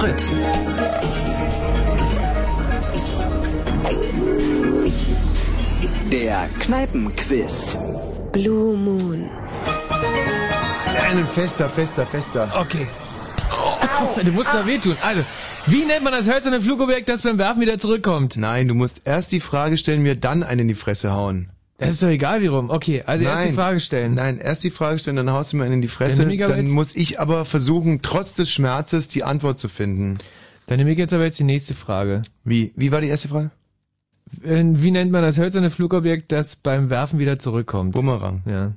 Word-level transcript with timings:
Fritz. 0.00 0.30
Der 6.10 6.48
Kneipenquiz. 6.58 7.76
Blue 8.32 8.78
Moon. 8.78 9.28
Ein 11.10 11.26
fester, 11.26 11.68
fester, 11.68 12.06
fester. 12.06 12.48
Okay. 12.58 12.86
Du 14.24 14.32
musst 14.32 14.54
da 14.54 14.64
wehtun. 14.64 14.96
Also, 15.02 15.22
wie 15.66 15.84
nennt 15.84 16.02
man 16.02 16.14
das 16.14 16.30
hölzerne 16.30 16.62
Flugobjekt, 16.62 17.10
das 17.10 17.20
beim 17.20 17.36
Werfen 17.38 17.60
wieder 17.60 17.78
zurückkommt? 17.78 18.38
Nein, 18.38 18.68
du 18.68 18.74
musst 18.74 19.02
erst 19.04 19.32
die 19.32 19.40
Frage 19.40 19.76
stellen, 19.76 20.02
mir 20.02 20.14
dann 20.14 20.42
einen 20.42 20.60
in 20.60 20.68
die 20.68 20.74
Fresse 20.74 21.12
hauen. 21.12 21.50
Das 21.80 21.90
ist 21.90 22.02
doch 22.02 22.08
egal 22.08 22.42
wie 22.42 22.46
rum. 22.46 22.70
Okay, 22.70 23.02
also 23.06 23.24
erst 23.24 23.48
die 23.48 23.52
Frage 23.52 23.80
stellen. 23.80 24.14
Nein, 24.14 24.38
erst 24.38 24.62
die 24.64 24.70
Frage 24.70 24.98
stellen, 24.98 25.16
dann 25.16 25.30
haust 25.30 25.52
du 25.52 25.56
mir 25.56 25.64
einen 25.64 25.74
in 25.74 25.82
die 25.82 25.88
Fresse. 25.88 26.26
Dann 26.26 26.36
Dann 26.36 26.70
muss 26.70 26.94
ich 26.94 27.18
aber 27.18 27.44
versuchen, 27.44 28.02
trotz 28.02 28.34
des 28.34 28.50
Schmerzes 28.50 29.08
die 29.08 29.24
Antwort 29.24 29.58
zu 29.58 29.68
finden. 29.68 30.18
Dann 30.66 30.76
nehme 30.78 30.92
ich 30.92 30.98
jetzt 30.98 31.12
aber 31.14 31.24
jetzt 31.24 31.38
die 31.38 31.44
nächste 31.44 31.74
Frage. 31.74 32.22
Wie? 32.44 32.72
Wie 32.76 32.92
war 32.92 33.00
die 33.00 33.08
erste 33.08 33.28
Frage? 33.28 33.50
Äh, 34.44 34.62
Wie 34.64 34.90
nennt 34.90 35.10
man 35.10 35.22
das 35.22 35.38
hölzerne 35.38 35.70
Flugobjekt, 35.70 36.30
das 36.30 36.56
beim 36.56 36.90
Werfen 36.90 37.18
wieder 37.18 37.38
zurückkommt? 37.38 37.92
Bumerang. 37.92 38.42
Ja. 38.46 38.72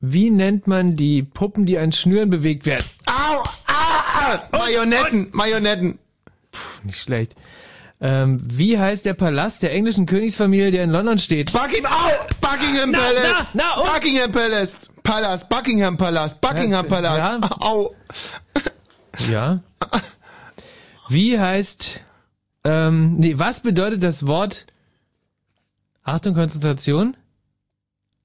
Wie 0.00 0.30
nennt 0.30 0.66
man 0.66 0.94
die 0.96 1.22
Puppen, 1.24 1.66
die 1.66 1.78
an 1.78 1.92
Schnüren 1.92 2.30
bewegt 2.30 2.64
werden? 2.64 2.84
Au! 3.06 3.42
Ah! 3.66 4.38
Marionetten! 4.52 5.28
Marionetten! 5.32 5.98
Nicht 6.84 7.00
schlecht. 7.00 7.34
Ähm, 8.00 8.40
wie 8.44 8.78
heißt 8.78 9.04
der 9.06 9.14
Palast 9.14 9.62
der 9.62 9.72
englischen 9.72 10.06
Königsfamilie, 10.06 10.70
der 10.70 10.84
in 10.84 10.90
London 10.90 11.18
steht? 11.18 11.52
Buckingham! 11.52 11.92
Buckingham 12.40 12.92
Palace! 12.92 13.48
na, 13.54 13.76
na? 13.76 13.82
Buckingham 13.82 14.30
Palace! 14.30 14.78
Palast! 15.02 15.48
Buckingham 15.48 15.96
Palast! 15.96 16.40
Buckingham 16.40 16.84
Ja, 16.84 16.90
Palast! 16.90 17.38
ja. 17.42 17.50
Au! 17.60 17.94
Ja. 19.28 19.60
Wie 21.08 21.38
heißt, 21.40 22.00
ähm, 22.62 23.16
nee, 23.16 23.36
was 23.36 23.60
bedeutet 23.60 24.02
das 24.02 24.26
Wort, 24.28 24.66
Achtung, 26.04 26.34
Konzentration? 26.34 27.16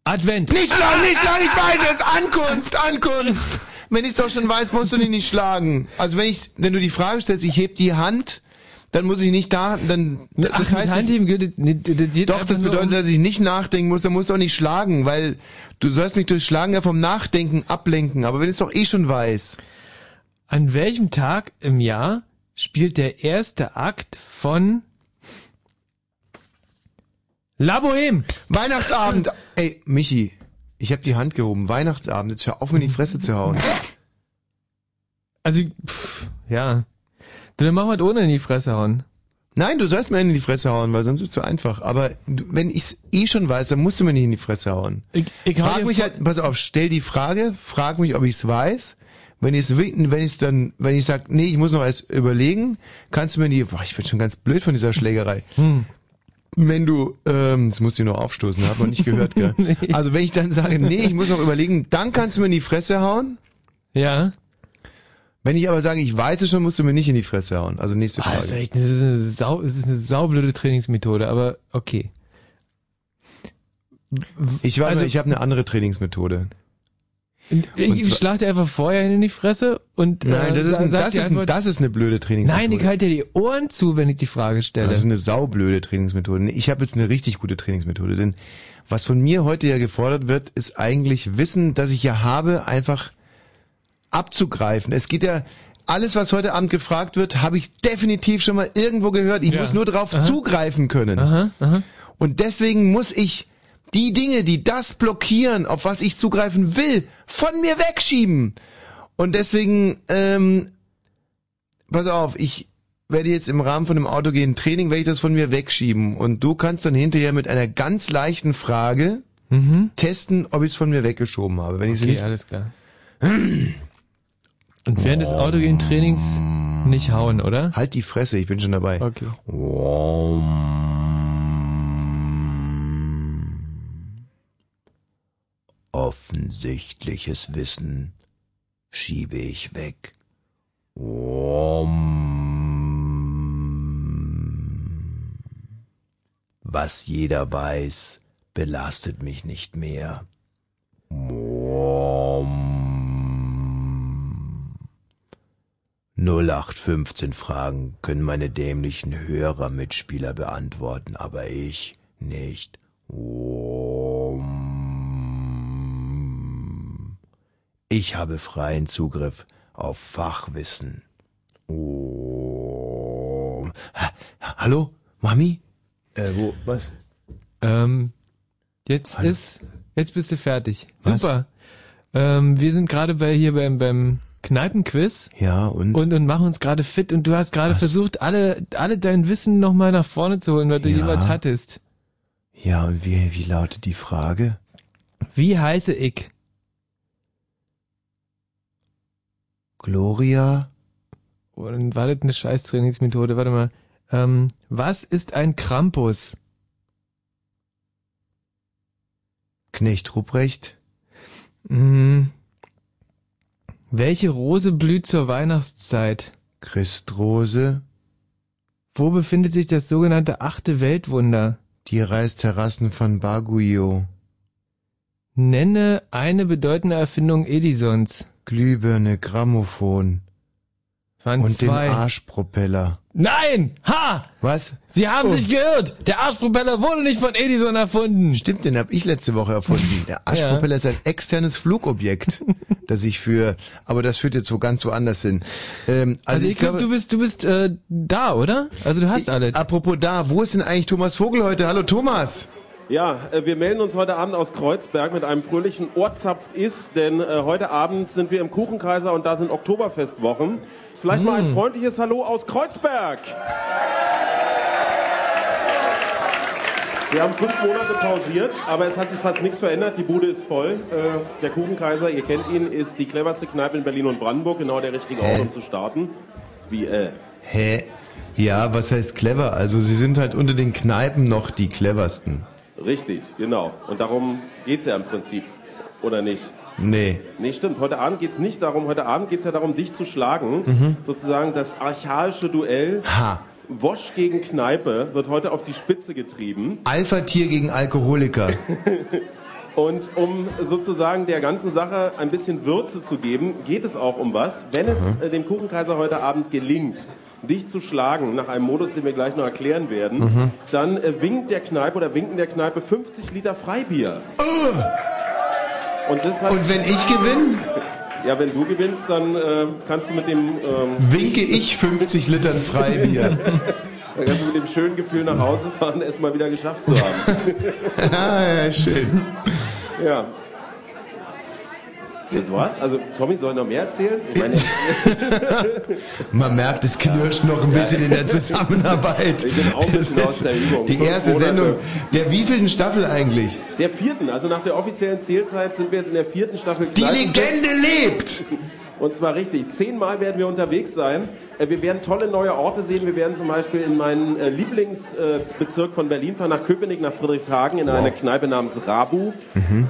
Advent. 0.03 0.51
Nicht 0.51 0.71
schlagen, 0.71 1.01
nicht 1.01 1.17
schlagen, 1.17 1.45
ich 1.45 1.55
weiß 1.55 1.91
es! 1.91 2.01
Ankunft, 2.01 2.75
Ankunft! 2.75 3.59
Wenn 3.89 4.05
ich 4.05 4.11
es 4.11 4.17
doch 4.17 4.29
schon 4.29 4.47
weiß, 4.47 4.71
musst 4.73 4.91
du 4.91 4.97
dich 4.97 5.09
nicht 5.09 5.27
schlagen. 5.27 5.87
Also 5.97 6.17
wenn 6.17 6.27
ich, 6.27 6.51
wenn 6.57 6.73
du 6.73 6.79
die 6.79 6.89
Frage 6.89 7.21
stellst, 7.21 7.43
ich 7.43 7.57
heb 7.57 7.75
die 7.75 7.93
Hand, 7.93 8.42
dann 8.93 9.05
muss 9.05 9.21
ich 9.21 9.31
nicht 9.31 9.51
da, 9.51 9.77
dann, 9.87 10.29
das 10.37 10.51
Ach, 10.53 10.73
heißt, 10.77 10.93
Handheben 10.93 11.27
das 11.27 12.25
Doch, 12.25 12.45
das 12.45 12.61
bedeutet, 12.61 12.85
um- 12.85 12.91
dass 12.91 13.07
ich 13.07 13.17
nicht 13.17 13.41
nachdenken 13.41 13.89
muss, 13.89 14.03
dann 14.03 14.13
musst 14.13 14.29
du 14.29 14.35
auch 14.35 14.37
nicht 14.37 14.53
schlagen, 14.53 15.05
weil 15.05 15.35
du 15.79 15.89
sollst 15.89 16.15
mich 16.15 16.27
durch 16.27 16.45
Schlagen 16.45 16.73
ja 16.73 16.81
vom 16.81 16.99
Nachdenken 16.99 17.63
ablenken, 17.67 18.23
aber 18.23 18.39
wenn 18.39 18.47
ich 18.47 18.53
es 18.53 18.59
doch 18.59 18.73
eh 18.73 18.85
schon 18.85 19.09
weiß. 19.09 19.57
An 20.47 20.73
welchem 20.75 21.09
Tag 21.09 21.53
im 21.59 21.79
Jahr 21.79 22.21
spielt 22.53 22.97
der 22.97 23.23
erste 23.23 23.75
Akt 23.75 24.15
von 24.15 24.83
La 27.57 27.79
Boheme? 27.79 28.23
Weihnachtsabend! 28.49 29.31
Ey, 29.55 29.81
Michi, 29.85 30.31
ich 30.77 30.91
habe 30.91 31.01
die 31.01 31.15
Hand 31.15 31.33
gehoben. 31.33 31.67
Weihnachtsabend, 31.67 32.31
jetzt 32.31 32.45
hör 32.45 32.61
auf, 32.61 32.71
mir 32.71 32.79
in 32.79 32.87
die 32.87 32.93
Fresse 32.93 33.19
zu 33.19 33.35
hauen. 33.35 33.57
Also, 35.41 35.61
pff, 35.85 36.27
ja. 36.47 36.85
Du, 37.57 37.65
dann 37.65 37.73
machen 37.73 37.89
wir 37.89 37.97
das 37.97 38.07
ohne 38.07 38.21
in 38.21 38.29
die 38.29 38.39
Fresse 38.39 38.73
hauen. 38.73 39.03
Nein, 39.55 39.77
du 39.77 39.87
sollst 39.87 40.09
mir 40.09 40.19
in 40.19 40.33
die 40.33 40.39
Fresse 40.39 40.71
hauen, 40.71 40.93
weil 40.93 41.03
sonst 41.03 41.21
ist 41.21 41.29
es 41.29 41.33
zu 41.33 41.41
einfach. 41.41 41.81
Aber 41.81 42.09
du, 42.25 42.43
wenn 42.49 42.69
ich 42.69 42.77
es 42.77 42.97
eh 43.11 43.27
schon 43.27 43.47
weiß, 43.47 43.67
dann 43.67 43.79
musst 43.79 43.99
du 43.99 44.03
mir 44.03 44.13
nicht 44.13 44.23
in 44.23 44.31
die 44.31 44.37
Fresse 44.37 44.71
hauen. 44.71 45.03
Ich, 45.11 45.25
ich 45.45 45.59
Frag 45.59 45.85
mich 45.85 46.01
halt, 46.01 46.23
pass 46.23 46.39
auf, 46.39 46.57
stell 46.57 46.89
die 46.89 47.01
Frage, 47.01 47.53
frag 47.57 47.99
mich, 47.99 48.15
ob 48.15 48.23
ich 48.23 48.35
es 48.35 48.47
weiß. 48.47 48.97
Wenn 49.41 49.53
ich 49.53 49.69
es 49.69 49.77
wenn 49.77 50.21
ich 50.21 50.37
dann, 50.37 50.73
wenn 50.79 50.95
ich 50.95 51.05
sag, 51.05 51.29
nee, 51.29 51.45
ich 51.45 51.57
muss 51.57 51.71
noch 51.71 51.83
erst 51.83 52.09
überlegen, 52.09 52.77
kannst 53.11 53.35
du 53.35 53.41
mir 53.41 53.49
die, 53.49 53.63
boah, 53.65 53.81
ich 53.83 53.95
bin 53.95 54.05
schon 54.05 54.17
ganz 54.17 54.37
blöd 54.37 54.63
von 54.63 54.73
dieser 54.73 54.93
Schlägerei. 54.93 55.43
Hm. 55.55 55.85
Wenn 56.55 56.85
du, 56.85 57.17
ähm, 57.25 57.69
das 57.69 57.79
musst 57.79 57.99
du 57.99 58.05
nur 58.05 58.21
aufstoßen, 58.21 58.63
hab 58.67 58.79
noch 58.79 58.87
nicht 58.87 59.05
gehört, 59.05 59.35
gell? 59.35 59.53
Also 59.91 60.13
wenn 60.13 60.23
ich 60.23 60.31
dann 60.31 60.51
sage, 60.51 60.79
nee, 60.79 61.01
ich 61.01 61.13
muss 61.13 61.29
noch 61.29 61.39
überlegen, 61.39 61.87
dann 61.89 62.11
kannst 62.11 62.37
du 62.37 62.41
mir 62.41 62.45
in 62.45 62.53
die 62.53 62.61
Fresse 62.61 63.01
hauen. 63.01 63.37
Ja. 63.93 64.33
Wenn 65.45 65.57
ich 65.57 65.69
aber 65.69 65.81
sage, 65.81 65.99
ich 65.99 66.15
weiß 66.15 66.41
es 66.41 66.49
schon, 66.49 66.63
musst 66.63 66.79
du 66.79 66.83
mir 66.83 66.93
nicht 66.93 67.09
in 67.09 67.15
die 67.15 67.23
Fresse 67.23 67.57
hauen. 67.59 67.77
Also 67.79 67.95
nächste 67.95 68.21
Ah, 68.21 68.25
Frage. 68.25 68.37
das 68.37 68.45
ist 68.45 68.51
echt 68.53 68.73
eine, 68.75 68.83
ist 68.85 69.01
eine, 69.01 69.29
sau, 69.29 69.61
das 69.61 69.75
ist 69.75 69.85
eine 69.87 69.97
saublöde 69.97 70.53
Trainingsmethode, 70.53 71.27
aber 71.27 71.57
okay. 71.71 72.11
ich 74.61 74.79
weiß, 74.79 74.89
also- 74.91 75.05
ich 75.05 75.17
habe 75.17 75.27
eine 75.27 75.39
andere 75.41 75.65
Trainingsmethode. 75.65 76.47
Ich 77.75 78.15
schlag 78.15 78.39
dir 78.39 78.47
einfach 78.47 78.69
vorher 78.69 79.05
in 79.11 79.19
die 79.19 79.27
Fresse 79.27 79.81
und 79.95 80.23
Nein, 80.23 80.53
äh, 80.53 80.55
das 80.55 80.65
ist, 80.65 80.77
sa- 80.77 80.83
ein, 80.83 80.91
das, 80.91 81.13
ist, 81.15 81.25
Antwort- 81.27 81.49
das 81.49 81.65
ist 81.65 81.79
eine 81.79 81.89
blöde 81.89 82.19
Trainingsmethode. 82.21 82.69
Nein, 82.69 82.79
ich 82.79 82.85
halte 82.85 83.09
dir 83.09 83.15
die 83.15 83.25
Ohren 83.33 83.69
zu, 83.69 83.97
wenn 83.97 84.07
ich 84.07 84.15
die 84.15 84.25
Frage 84.27 84.63
stelle. 84.63 84.87
Das 84.87 84.99
ist 84.99 85.03
eine 85.05 85.17
saublöde 85.17 85.81
Trainingsmethode. 85.81 86.49
Ich 86.51 86.69
habe 86.69 86.81
jetzt 86.85 86.95
eine 86.95 87.09
richtig 87.09 87.39
gute 87.39 87.57
Trainingsmethode, 87.57 88.15
denn 88.15 88.35
was 88.87 89.03
von 89.03 89.19
mir 89.19 89.43
heute 89.43 89.67
ja 89.67 89.77
gefordert 89.77 90.29
wird, 90.29 90.51
ist 90.55 90.79
eigentlich 90.79 91.37
Wissen, 91.37 91.73
das 91.73 91.91
ich 91.91 92.01
ja 92.01 92.21
habe, 92.23 92.65
einfach 92.65 93.11
abzugreifen. 94.13 94.93
Es 94.93 95.07
geht 95.07 95.23
ja 95.23 95.43
alles, 95.85 96.15
was 96.15 96.31
heute 96.31 96.53
Abend 96.53 96.69
gefragt 96.69 97.17
wird, 97.17 97.41
habe 97.41 97.57
ich 97.57 97.75
definitiv 97.77 98.41
schon 98.43 98.55
mal 98.55 98.69
irgendwo 98.73 99.11
gehört. 99.11 99.43
Ich 99.43 99.51
Ja. 99.51 99.61
muss 99.61 99.73
nur 99.73 99.85
darauf 99.85 100.11
zugreifen 100.11 100.87
können. 100.87 101.19
Aha, 101.19 101.51
aha. 101.59 101.83
Und 102.17 102.39
deswegen 102.39 102.91
muss 102.91 103.11
ich 103.11 103.47
die 103.93 104.13
Dinge, 104.13 104.43
die 104.43 104.63
das 104.63 104.93
blockieren, 104.93 105.65
auf 105.65 105.83
was 105.85 106.01
ich 106.01 106.15
zugreifen 106.15 106.75
will, 106.77 107.07
von 107.27 107.59
mir 107.61 107.77
wegschieben. 107.77 108.55
Und 109.17 109.35
deswegen, 109.35 109.97
ähm, 110.07 110.69
pass 111.91 112.07
auf, 112.07 112.39
ich 112.39 112.69
werde 113.09 113.29
jetzt 113.29 113.49
im 113.49 113.61
Rahmen 113.61 113.85
von 113.85 113.97
einem 113.97 114.07
autogenen 114.07 114.55
Training, 114.55 114.89
werde 114.89 115.01
ich 115.01 115.05
das 115.05 115.19
von 115.19 115.33
mir 115.33 115.51
wegschieben. 115.51 116.15
Und 116.17 116.39
du 116.39 116.55
kannst 116.55 116.85
dann 116.85 116.95
hinterher 116.95 117.33
mit 117.33 117.47
einer 117.47 117.67
ganz 117.67 118.09
leichten 118.09 118.53
Frage 118.53 119.21
testen, 119.97 120.47
ob 120.49 120.63
ich 120.63 120.71
es 120.71 120.75
von 120.75 120.89
mir 120.89 121.03
weggeschoben 121.03 121.61
habe. 121.61 121.79
Wenn 121.79 121.91
ich 121.93 121.99
Mhm. 121.99 122.03
Okay, 122.05 122.09
nicht, 122.11 122.23
alles 122.23 122.47
klar. 122.47 122.71
Und 124.85 125.03
während 125.03 125.21
des 125.21 125.31
autogenen 125.31 125.79
Trainings 125.79 126.39
nicht 126.85 127.11
hauen, 127.11 127.39
oder? 127.39 127.71
halt 127.71 127.93
die 127.93 128.01
Fresse, 128.01 128.37
ich 128.37 128.47
bin 128.47 128.59
schon 128.59 128.73
dabei. 128.73 129.01
Okay. 129.01 129.27
Offensichtliches 135.93 137.53
Wissen 137.53 138.13
schiebe 138.91 139.37
ich 139.37 139.73
weg. 139.73 140.11
Was 146.63 147.07
jeder 147.07 147.51
weiß, 147.51 148.19
belastet 148.53 149.23
mich 149.23 149.45
nicht 149.45 149.77
mehr. 149.77 150.25
0815 156.25 157.33
Fragen 157.33 157.97
können 158.01 158.21
meine 158.21 158.49
dämlichen 158.49 159.27
Hörer-Mitspieler 159.27 160.33
beantworten, 160.33 161.17
aber 161.17 161.49
ich 161.49 161.95
nicht. 162.19 162.79
Ich 167.89 168.15
habe 168.15 168.37
freien 168.39 168.87
Zugriff 168.87 169.45
auf 169.73 169.97
Fachwissen. 169.97 171.01
Ha, 173.93 174.11
hallo, 174.41 174.93
Mami? 175.19 175.59
Äh, 176.15 176.31
wo, 176.35 176.53
was? 176.65 176.93
Ähm, 177.61 178.13
jetzt 178.87 179.17
Hallo. 179.17 179.29
ist, 179.29 179.59
jetzt 179.95 180.13
bist 180.13 180.31
du 180.31 180.37
fertig. 180.37 180.87
Was? 181.01 181.21
Super. 181.21 181.47
Ähm, 182.13 182.59
wir 182.61 182.71
sind 182.71 182.87
gerade 182.87 183.15
bei 183.15 183.33
hier 183.35 183.53
beim, 183.53 183.77
beim 183.77 184.19
Kneipenquiz 184.43 185.29
Ja, 185.39 185.65
und? 185.67 185.95
und, 185.95 186.13
und 186.13 186.25
machen 186.27 186.45
uns 186.45 186.59
gerade 186.59 186.83
fit 186.83 187.11
und 187.13 187.23
du 187.25 187.35
hast 187.35 187.51
gerade 187.53 187.73
versucht, 187.75 188.21
alle, 188.21 188.65
alle 188.75 188.97
dein 188.99 189.27
Wissen 189.27 189.59
nochmal 189.59 189.91
nach 189.91 190.05
vorne 190.05 190.39
zu 190.39 190.53
holen, 190.53 190.69
was 190.69 190.81
du 190.81 190.89
Ja. 190.89 190.97
jemals 190.97 191.27
hattest. 191.27 191.79
Ja, 192.53 192.83
und 192.85 193.03
wie, 193.05 193.33
wie 193.33 193.43
lautet 193.45 193.85
die 193.85 193.93
Frage? 193.95 194.59
Wie 195.33 195.57
heiße 195.57 195.93
ich? 195.93 196.29
Gloria? 199.79 200.69
Und 201.55 201.95
war 201.95 202.07
das 202.07 202.21
eine 202.21 202.33
scheiß 202.33 202.63
Trainingsmethode? 202.63 203.37
Warte 203.37 203.51
mal. 203.51 203.71
Ähm, 204.11 204.49
was 204.69 205.03
ist 205.03 205.33
ein 205.33 205.55
Krampus? 205.55 206.35
Knecht 209.71 210.15
Ruprecht? 210.15 210.77
Hm. 211.67 212.31
Welche 213.95 214.31
Rose 214.31 214.71
blüht 214.71 215.05
zur 215.05 215.27
Weihnachtszeit? 215.27 216.31
Christrose? 216.61 217.83
Wo 218.95 219.11
befindet 219.11 219.53
sich 219.53 219.67
das 219.67 219.87
sogenannte 219.87 220.41
achte 220.41 220.79
Weltwunder? 220.79 221.59
Die 221.89 222.01
Reisterrassen 222.01 222.89
von 222.89 223.19
Baguio? 223.19 224.05
Nenne 225.35 226.01
eine 226.09 226.47
bedeutende 226.47 226.95
Erfindung 226.95 227.45
Edisons. 227.45 228.25
Glühbirne, 228.45 229.19
Grammophon. 229.19 230.21
Waren 231.23 231.41
Und 231.41 231.51
zwei. 231.51 231.85
den 231.85 231.93
Arschpropeller. 231.93 232.97
Nein! 233.15 233.75
Ha! 233.85 234.23
Was? 234.41 234.73
Sie 234.89 235.07
haben 235.07 235.29
Oh. 235.29 235.33
sich 235.33 235.47
geirrt! 235.47 235.95
Der 236.07 236.19
Arschpropeller 236.21 236.81
wurde 236.81 237.03
nicht 237.03 237.19
von 237.19 237.35
Edison 237.35 237.75
erfunden! 237.75 238.33
Stimmt, 238.35 238.65
den 238.65 238.75
habe 238.75 238.91
ich 238.91 239.05
letzte 239.05 239.35
Woche 239.35 239.53
erfunden. 239.53 240.05
Der 240.07 240.21
Arschpropeller 240.27 240.75
ist 240.77 240.87
ein 240.87 240.97
externes 241.03 241.55
Flugobjekt, 241.57 242.43
das 242.87 243.03
ich 243.03 243.19
für, 243.19 243.55
aber 243.85 244.01
das 244.01 244.17
führt 244.17 244.33
jetzt 244.33 244.47
so 244.47 244.57
ganz 244.57 244.83
woanders 244.85 245.21
hin. 245.21 245.43
Ähm, 245.87 246.17
also, 246.25 246.37
Also, 246.37 246.47
ich, 246.47 246.55
glaube, 246.55 246.79
du 246.79 246.89
bist, 246.89 247.13
du 247.13 247.19
bist 247.19 247.43
äh, 247.43 247.69
da, 247.87 248.33
oder? 248.33 248.69
Also 248.83 248.99
du 248.99 249.07
hast 249.09 249.29
alle. 249.29 249.53
Apropos 249.53 249.97
da, 249.99 250.29
wo 250.31 250.41
ist 250.41 250.55
denn 250.55 250.63
eigentlich 250.63 250.87
Thomas 250.87 251.15
Vogel 251.17 251.43
heute? 251.43 251.67
Hallo 251.67 251.83
Thomas. 251.83 252.47
Ja, 252.89 253.19
äh, 253.31 253.45
wir 253.45 253.55
melden 253.55 253.79
uns 253.79 253.93
heute 253.95 254.15
Abend 254.15 254.33
aus 254.35 254.53
Kreuzberg 254.53 255.13
mit 255.13 255.23
einem 255.23 255.43
fröhlichen 255.43 255.87
Ohrzapft 255.95 256.53
ist, 256.55 256.95
denn 256.95 257.21
äh, 257.21 257.41
heute 257.43 257.69
Abend 257.69 258.09
sind 258.09 258.31
wir 258.31 258.41
im 258.41 258.49
Kuchenkaiser 258.49 259.13
und 259.13 259.25
da 259.25 259.37
sind 259.37 259.51
Oktoberfestwochen. 259.51 260.57
Vielleicht 261.03 261.25
mal 261.25 261.41
ein 261.41 261.53
freundliches 261.53 261.99
Hallo 261.99 262.23
aus 262.23 262.47
Kreuzberg. 262.47 263.19
Wir 267.11 267.21
haben 267.21 267.33
fünf 267.33 267.51
Monate 267.61 267.93
pausiert, 267.99 268.51
aber 268.69 268.87
es 268.87 268.95
hat 268.97 269.09
sich 269.09 269.19
fast 269.19 269.41
nichts 269.41 269.59
verändert. 269.59 269.97
Die 269.97 270.03
Bude 270.03 270.27
ist 270.27 270.45
voll. 270.45 270.79
Äh, 270.91 271.19
der 271.41 271.49
Kuchenkaiser, 271.49 272.09
ihr 272.09 272.21
kennt 272.21 272.45
ihn, 272.49 272.71
ist 272.71 272.99
die 272.99 273.05
cleverste 273.05 273.47
Kneipe 273.47 273.75
in 273.75 273.83
Berlin 273.83 274.05
und 274.05 274.17
Brandenburg. 274.17 274.59
Genau 274.59 274.79
der 274.79 274.93
richtige 274.93 275.21
Ort, 275.23 275.41
um 275.41 275.51
zu 275.51 275.59
starten. 275.59 276.07
Wie, 276.69 276.85
äh, 276.85 277.09
Hä? 277.41 277.83
Ja, 278.37 278.73
was 278.73 278.93
heißt 278.93 279.17
clever? 279.17 279.51
Also 279.51 279.81
sie 279.81 279.95
sind 279.95 280.17
halt 280.17 280.33
unter 280.33 280.53
den 280.53 280.71
Kneipen 280.71 281.25
noch 281.25 281.51
die 281.51 281.67
cleversten. 281.67 282.45
richtig, 282.81 283.25
genau. 283.37 283.73
Und 283.89 283.99
darum 283.99 284.41
geht's 284.65 284.85
ja 284.85 284.95
im 284.95 285.03
Prinzip. 285.03 285.43
Oder 286.01 286.21
nicht? 286.21 286.49
Nee. 286.77 287.21
Nee, 287.39 287.53
stimmt. 287.53 287.79
Heute 287.79 287.99
Abend 287.99 288.19
geht's 288.19 288.39
nicht 288.39 288.61
darum. 288.61 288.87
Heute 288.87 289.05
Abend 289.05 289.29
geht's 289.29 289.45
ja 289.45 289.51
darum, 289.51 289.75
dich 289.75 289.93
zu 289.93 290.05
schlagen. 290.05 290.97
Sozusagen 291.03 291.53
das 291.53 291.79
archaische 291.79 292.49
Duell 292.49 293.01
Ha. 293.05 293.41
Wosch 293.69 294.11
gegen 294.15 294.41
Kneipe 294.41 295.09
wird 295.13 295.29
heute 295.29 295.51
auf 295.51 295.63
die 295.63 295.73
Spitze 295.73 296.13
getrieben. 296.13 296.79
Alpha-Tier 296.83 297.47
gegen 297.47 297.69
Alkoholiker. 297.69 298.49
Und 299.75 300.09
um 300.15 300.47
sozusagen 300.61 301.25
der 301.25 301.41
ganzen 301.41 301.71
Sache 301.71 302.11
ein 302.17 302.29
bisschen 302.29 302.65
Würze 302.65 303.01
zu 303.01 303.17
geben, 303.17 303.55
geht 303.65 303.85
es 303.85 303.95
auch 303.95 304.17
um 304.17 304.33
was. 304.33 304.65
Wenn 304.71 304.87
es 304.87 305.15
äh, 305.15 305.29
dem 305.29 305.47
Kuchenkaiser 305.47 305.97
heute 305.97 306.21
Abend 306.21 306.51
gelingt, 306.51 307.07
dich 307.41 307.67
zu 307.67 307.79
schlagen, 307.79 308.35
nach 308.35 308.49
einem 308.49 308.65
Modus, 308.65 308.93
den 308.93 309.03
wir 309.03 309.13
gleich 309.13 309.35
noch 309.35 309.43
erklären 309.45 309.89
werden, 309.89 310.51
dann 310.71 310.97
äh, 310.97 311.21
winkt 311.21 311.49
der 311.49 311.61
Kneipe 311.61 311.97
oder 311.97 312.13
winken 312.13 312.37
der 312.37 312.47
Kneipe 312.47 312.81
50 312.81 313.31
Liter 313.31 313.55
Freibier. 313.55 314.21
Und 316.09 316.23
das 316.23 316.41
Und 316.41 316.69
wenn 316.69 316.81
ich 316.81 317.07
gewinne, 317.07 317.57
ja, 318.25 318.37
wenn 318.39 318.53
du 318.53 318.65
gewinnst, 318.65 319.09
dann 319.09 319.35
äh, 319.35 319.67
kannst 319.87 320.09
du 320.09 320.13
mit 320.13 320.27
dem 320.27 320.57
ähm, 320.59 320.95
winke 320.99 321.41
ich 321.41 321.77
50 321.77 322.27
Litern 322.27 322.57
Freibier. 322.57 323.37
Dann 324.15 324.25
kannst 324.27 324.41
du 324.41 324.45
mit 324.45 324.55
dem 324.55 324.67
schönen 324.67 324.95
Gefühl 324.95 325.23
nach 325.23 325.39
Hause 325.39 325.71
fahren, 325.71 326.03
es 326.03 326.19
mal 326.19 326.31
wieder 326.35 326.47
geschafft 326.47 326.85
zu 326.85 326.91
haben. 326.91 327.55
ah, 328.13 328.65
ja, 328.65 328.71
schön. 328.71 329.21
Ja. 330.05 330.25
Das 332.33 332.51
war's? 332.51 332.81
Also, 332.81 332.99
Tommy 333.17 333.37
soll 333.37 333.53
noch 333.53 333.67
mehr 333.67 333.81
erzählen? 333.81 334.21
Man 336.31 336.55
merkt, 336.55 336.83
es 336.83 336.97
knirscht 336.97 337.43
noch 337.43 337.63
ein 337.63 337.71
bisschen 337.71 338.03
in 338.03 338.11
der 338.11 338.25
Zusammenarbeit. 338.25 339.45
Ich 339.45 339.55
bin 339.55 339.73
auch 339.73 339.85
ein 339.85 339.91
bisschen 339.91 340.21
aus 340.23 340.39
der 340.39 340.55
Übung. 340.55 340.85
Die 340.85 340.99
erste 340.99 341.31
Monate. 341.31 341.45
Sendung. 341.45 341.75
Der 342.13 342.31
wievielten 342.31 342.69
Staffel 342.69 343.05
eigentlich? 343.05 343.59
der 343.77 343.89
vierten, 343.89 344.29
also 344.29 344.47
nach 344.47 344.63
der 344.63 344.77
offiziellen 344.77 345.19
Zählzeit 345.19 345.75
sind 345.75 345.91
wir 345.91 345.99
jetzt 345.99 346.07
in 346.07 346.13
der 346.13 346.25
vierten 346.25 346.57
Staffel. 346.57 346.87
Die. 346.87 347.01
Legende 347.01 347.69
lebt! 347.81 348.43
Und 348.99 349.13
zwar 349.13 349.35
richtig. 349.35 349.69
Zehnmal 349.69 350.21
werden 350.21 350.37
wir 350.37 350.47
unterwegs 350.47 350.93
sein. 350.93 351.27
Äh, 351.59 351.69
Wir 351.69 351.81
werden 351.81 352.01
tolle 352.01 352.27
neue 352.27 352.55
Orte 352.55 352.83
sehen. 352.83 353.05
Wir 353.05 353.15
werden 353.15 353.35
zum 353.35 353.47
Beispiel 353.47 353.81
in 353.81 353.97
meinen 353.97 354.39
äh, 354.39 354.49
Lieblingsbezirk 354.49 355.93
von 355.93 356.09
Berlin 356.09 356.35
fahren, 356.35 356.49
nach 356.49 356.63
Köpenick, 356.63 357.01
nach 357.01 357.13
Friedrichshagen, 357.13 357.79
in 357.79 357.89
eine 357.89 358.11
Kneipe 358.11 358.47
namens 358.47 358.79
Rabu. 358.85 359.33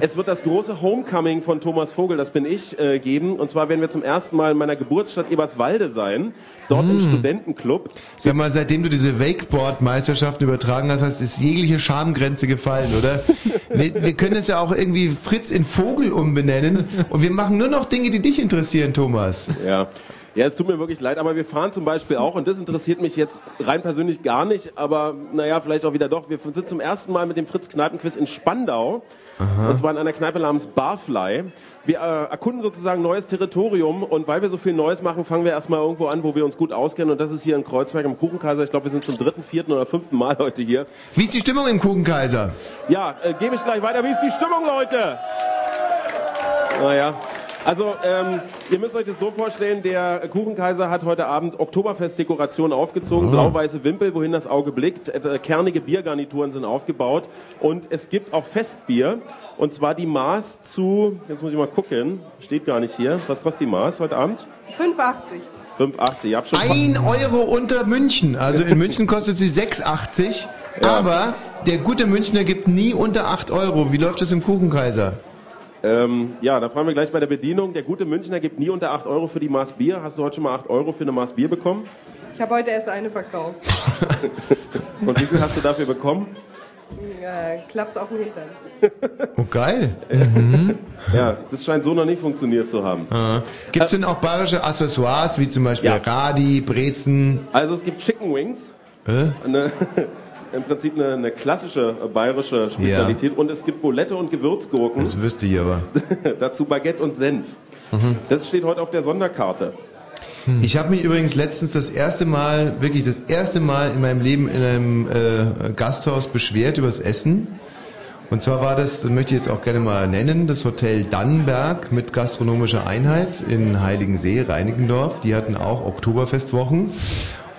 Es 0.00 0.16
wird 0.16 0.28
das 0.28 0.42
große 0.42 0.80
Homecoming 0.80 1.42
von 1.42 1.60
Thomas 1.60 1.92
Vogel, 1.92 2.16
das 2.16 2.30
bin 2.30 2.44
ich, 2.44 2.78
äh, 2.78 2.98
geben. 2.98 3.36
Und 3.36 3.48
zwar 3.50 3.68
werden 3.68 3.80
wir 3.80 3.90
zum 3.90 4.02
ersten 4.02 4.36
Mal 4.36 4.52
in 4.52 4.58
meiner 4.58 4.76
Geburtsstadt 4.76 5.30
Eberswalde 5.30 5.88
sein, 5.88 6.34
dort 6.68 6.88
im 6.88 7.00
Studentenclub. 7.00 7.90
Sag 8.16 8.34
mal, 8.34 8.50
seitdem 8.50 8.82
du 8.82 8.88
diese 8.88 9.20
Wakeboard-Meisterschaft 9.20 10.42
übertragen 10.42 10.90
hast, 10.90 11.02
hast 11.02 11.20
ist 11.20 11.38
jegliche 11.40 11.78
Schamgrenze 11.78 12.46
gefallen, 12.46 12.90
oder? 12.98 13.20
wir, 13.70 14.02
wir 14.02 14.12
können 14.14 14.36
es 14.36 14.46
ja 14.46 14.60
auch 14.60 14.74
irgendwie 14.74 15.10
Fritz 15.10 15.50
in 15.50 15.64
Vogel 15.64 16.12
umbenennen 16.12 16.88
und 17.10 17.22
wir 17.22 17.30
machen 17.30 17.58
nur 17.58 17.68
noch 17.68 17.86
Dinge, 17.86 18.10
die 18.10 18.20
dich 18.20 18.40
interessieren, 18.40 18.92
Thomas. 18.94 19.48
Ja. 19.66 19.88
Ja, 20.34 20.46
es 20.46 20.56
tut 20.56 20.66
mir 20.66 20.78
wirklich 20.78 21.00
leid, 21.00 21.18
aber 21.18 21.36
wir 21.36 21.44
fahren 21.44 21.72
zum 21.72 21.84
Beispiel 21.84 22.16
auch, 22.16 22.34
und 22.34 22.48
das 22.48 22.58
interessiert 22.58 23.00
mich 23.00 23.14
jetzt 23.14 23.40
rein 23.60 23.82
persönlich 23.82 24.22
gar 24.22 24.44
nicht, 24.44 24.76
aber 24.76 25.14
naja, 25.32 25.60
vielleicht 25.60 25.84
auch 25.84 25.92
wieder 25.92 26.08
doch. 26.08 26.28
Wir 26.28 26.38
sind 26.38 26.68
zum 26.68 26.80
ersten 26.80 27.12
Mal 27.12 27.26
mit 27.26 27.36
dem 27.36 27.46
Fritz-Kneipen-Quiz 27.46 28.16
in 28.16 28.26
Spandau. 28.26 29.02
Und 29.38 29.76
zwar 29.76 29.90
in 29.90 29.98
einer 29.98 30.12
Kneipe 30.12 30.38
namens 30.38 30.68
Barfly. 30.68 31.44
Wir 31.84 31.96
äh, 31.98 32.30
erkunden 32.30 32.62
sozusagen 32.62 33.02
neues 33.02 33.26
Territorium 33.26 34.04
und 34.04 34.28
weil 34.28 34.42
wir 34.42 34.48
so 34.48 34.56
viel 34.56 34.72
Neues 34.72 35.02
machen, 35.02 35.24
fangen 35.24 35.44
wir 35.44 35.50
erstmal 35.50 35.80
irgendwo 35.80 36.06
an, 36.06 36.22
wo 36.22 36.36
wir 36.36 36.44
uns 36.44 36.56
gut 36.56 36.72
auskennen. 36.72 37.10
Und 37.10 37.20
das 37.20 37.32
ist 37.32 37.42
hier 37.42 37.56
in 37.56 37.64
Kreuzberg 37.64 38.06
am 38.06 38.16
Kuchenkaiser. 38.16 38.62
Ich 38.62 38.70
glaube, 38.70 38.86
wir 38.86 38.92
sind 38.92 39.04
zum 39.04 39.18
dritten, 39.18 39.42
vierten 39.42 39.72
oder 39.72 39.86
fünften 39.86 40.16
Mal 40.16 40.36
heute 40.38 40.62
hier. 40.62 40.86
Wie 41.14 41.24
ist 41.24 41.34
die 41.34 41.40
Stimmung 41.40 41.66
im 41.66 41.80
Kuchenkaiser? 41.80 42.52
Ja, 42.88 43.16
äh, 43.24 43.34
gebe 43.34 43.56
ich 43.56 43.64
gleich 43.64 43.82
weiter. 43.82 44.04
Wie 44.04 44.10
ist 44.10 44.20
die 44.20 44.30
Stimmung, 44.30 44.64
Leute? 44.66 45.18
Naja. 46.80 47.14
Also, 47.64 47.94
ähm, 48.04 48.42
ihr 48.70 48.78
müsst 48.78 48.94
euch 48.94 49.06
das 49.06 49.18
so 49.18 49.30
vorstellen, 49.30 49.82
der 49.82 50.28
Kuchenkaiser 50.28 50.90
hat 50.90 51.02
heute 51.04 51.26
Abend 51.26 51.58
Oktoberfest-Dekoration 51.58 52.74
aufgezogen, 52.74 53.30
blau-weiße 53.30 53.82
Wimpel, 53.84 54.14
wohin 54.14 54.32
das 54.32 54.46
Auge 54.46 54.70
blickt, 54.70 55.08
äh, 55.08 55.38
kernige 55.42 55.80
Biergarnituren 55.80 56.52
sind 56.52 56.66
aufgebaut 56.66 57.26
und 57.60 57.86
es 57.88 58.10
gibt 58.10 58.34
auch 58.34 58.44
Festbier 58.44 59.18
und 59.56 59.72
zwar 59.72 59.94
die 59.94 60.04
Maß 60.04 60.60
zu, 60.60 61.18
jetzt 61.28 61.42
muss 61.42 61.52
ich 61.52 61.58
mal 61.58 61.66
gucken, 61.66 62.20
steht 62.40 62.66
gar 62.66 62.80
nicht 62.80 62.96
hier, 62.96 63.18
was 63.28 63.42
kostet 63.42 63.62
die 63.62 63.66
Maß 63.66 64.00
heute 64.00 64.16
Abend? 64.16 64.46
5,80. 64.78 65.14
5,80, 65.78 66.24
ich 66.24 66.34
hab 66.34 66.46
schon... 66.46 66.58
Ein 66.60 66.98
Euro 66.98 67.42
unter 67.42 67.84
München. 67.84 68.36
Also 68.36 68.62
in 68.62 68.78
München 68.78 69.06
kostet 69.06 69.36
sie 69.36 69.48
6,80. 69.48 70.46
Aber 70.84 71.34
der 71.66 71.78
gute 71.78 72.06
Münchner 72.06 72.44
gibt 72.44 72.68
nie 72.68 72.94
unter 72.94 73.26
8 73.26 73.50
Euro. 73.50 73.92
Wie 73.92 73.96
läuft 73.96 74.20
das 74.20 74.30
im 74.30 74.42
Kuchenkaiser? 74.42 75.14
Ähm, 75.84 76.32
ja, 76.40 76.58
da 76.60 76.68
fragen 76.70 76.86
wir 76.86 76.94
gleich 76.94 77.12
bei 77.12 77.20
der 77.20 77.26
Bedienung. 77.26 77.74
Der 77.74 77.82
gute 77.82 78.06
Münchner 78.06 78.40
gibt 78.40 78.58
nie 78.58 78.70
unter 78.70 78.90
8 78.92 79.06
Euro 79.06 79.26
für 79.26 79.38
die 79.40 79.50
Maß 79.50 79.74
Bier. 79.74 80.02
Hast 80.02 80.16
du 80.16 80.22
heute 80.24 80.36
schon 80.36 80.44
mal 80.44 80.54
8 80.54 80.70
Euro 80.70 80.92
für 80.92 81.02
eine 81.04 81.12
Maß 81.12 81.34
Bier 81.34 81.48
bekommen? 81.48 81.84
Ich 82.34 82.40
habe 82.40 82.54
heute 82.54 82.70
erst 82.70 82.88
eine 82.88 83.10
verkauft. 83.10 83.56
Und 85.06 85.20
wie 85.20 85.24
viel 85.24 85.40
hast 85.40 85.56
du 85.56 85.60
dafür 85.60 85.84
bekommen? 85.86 86.26
Äh, 87.22 87.58
klappt 87.70 87.98
auf 87.98 88.08
dem 88.08 88.18
Hintern. 88.18 88.48
Oh, 89.36 89.44
geil. 89.50 89.94
Ja, 91.12 91.36
das 91.50 91.64
scheint 91.64 91.84
so 91.84 91.92
noch 91.94 92.04
nicht 92.04 92.20
funktioniert 92.20 92.68
zu 92.68 92.82
haben. 92.84 93.06
Gibt 93.72 93.84
es 93.84 93.90
denn 93.92 94.04
auch 94.04 94.16
bayerische 94.16 94.62
Accessoires, 94.64 95.38
wie 95.38 95.48
zum 95.48 95.64
Beispiel 95.64 95.90
Ja. 95.90 95.96
Radi, 95.96 96.60
Brezen? 96.60 97.40
Also 97.52 97.74
es 97.74 97.84
gibt 97.84 98.00
Chicken 98.00 98.34
Wings, 98.34 98.72
Hä? 99.06 99.32
eine, 99.44 99.70
im 100.54 100.62
Prinzip 100.62 100.94
eine, 100.94 101.14
eine 101.14 101.30
klassische 101.30 101.96
äh, 102.02 102.08
bayerische 102.08 102.70
Spezialität. 102.70 103.36
Und 103.36 103.50
es 103.50 103.64
gibt 103.64 103.82
Bulette 103.82 104.16
und 104.16 104.30
Gewürzgurken, 104.30 105.02
Das 105.02 105.20
wüsste 105.20 105.46
ich 105.46 105.58
aber. 105.58 105.82
dazu 106.40 106.64
Baguette 106.64 107.02
und 107.02 107.16
Senf. 107.16 107.46
Das 108.28 108.48
steht 108.48 108.64
heute 108.64 108.82
auf 108.82 108.90
der 108.90 109.02
Sonderkarte. 109.02 109.72
Ich 110.60 110.76
habe 110.76 110.90
mich 110.90 111.02
übrigens 111.02 111.34
letztens 111.34 111.72
das 111.72 111.90
erste 111.90 112.26
Mal, 112.26 112.76
wirklich 112.80 113.04
das 113.04 113.18
erste 113.28 113.60
Mal 113.60 113.92
in 113.92 114.00
meinem 114.00 114.20
Leben 114.20 114.48
in 114.48 114.62
einem 114.62 115.08
äh, 115.08 115.72
Gasthaus 115.74 116.26
beschwert 116.26 116.76
übers 116.76 117.00
Essen. 117.00 117.46
Und 118.30 118.42
zwar 118.42 118.60
war 118.60 118.76
das, 118.76 119.02
das 119.02 119.10
möchte 119.10 119.34
ich 119.34 119.40
jetzt 119.40 119.50
auch 119.50 119.62
gerne 119.62 119.80
mal 119.80 120.08
nennen, 120.08 120.46
das 120.46 120.64
Hotel 120.64 121.04
Dannenberg 121.04 121.92
mit 121.92 122.12
gastronomischer 122.12 122.86
Einheit 122.86 123.42
in 123.48 123.80
Heiligensee, 123.80 124.42
Reinickendorf. 124.42 125.20
Die 125.20 125.34
hatten 125.34 125.56
auch 125.56 125.84
Oktoberfestwochen. 125.84 126.90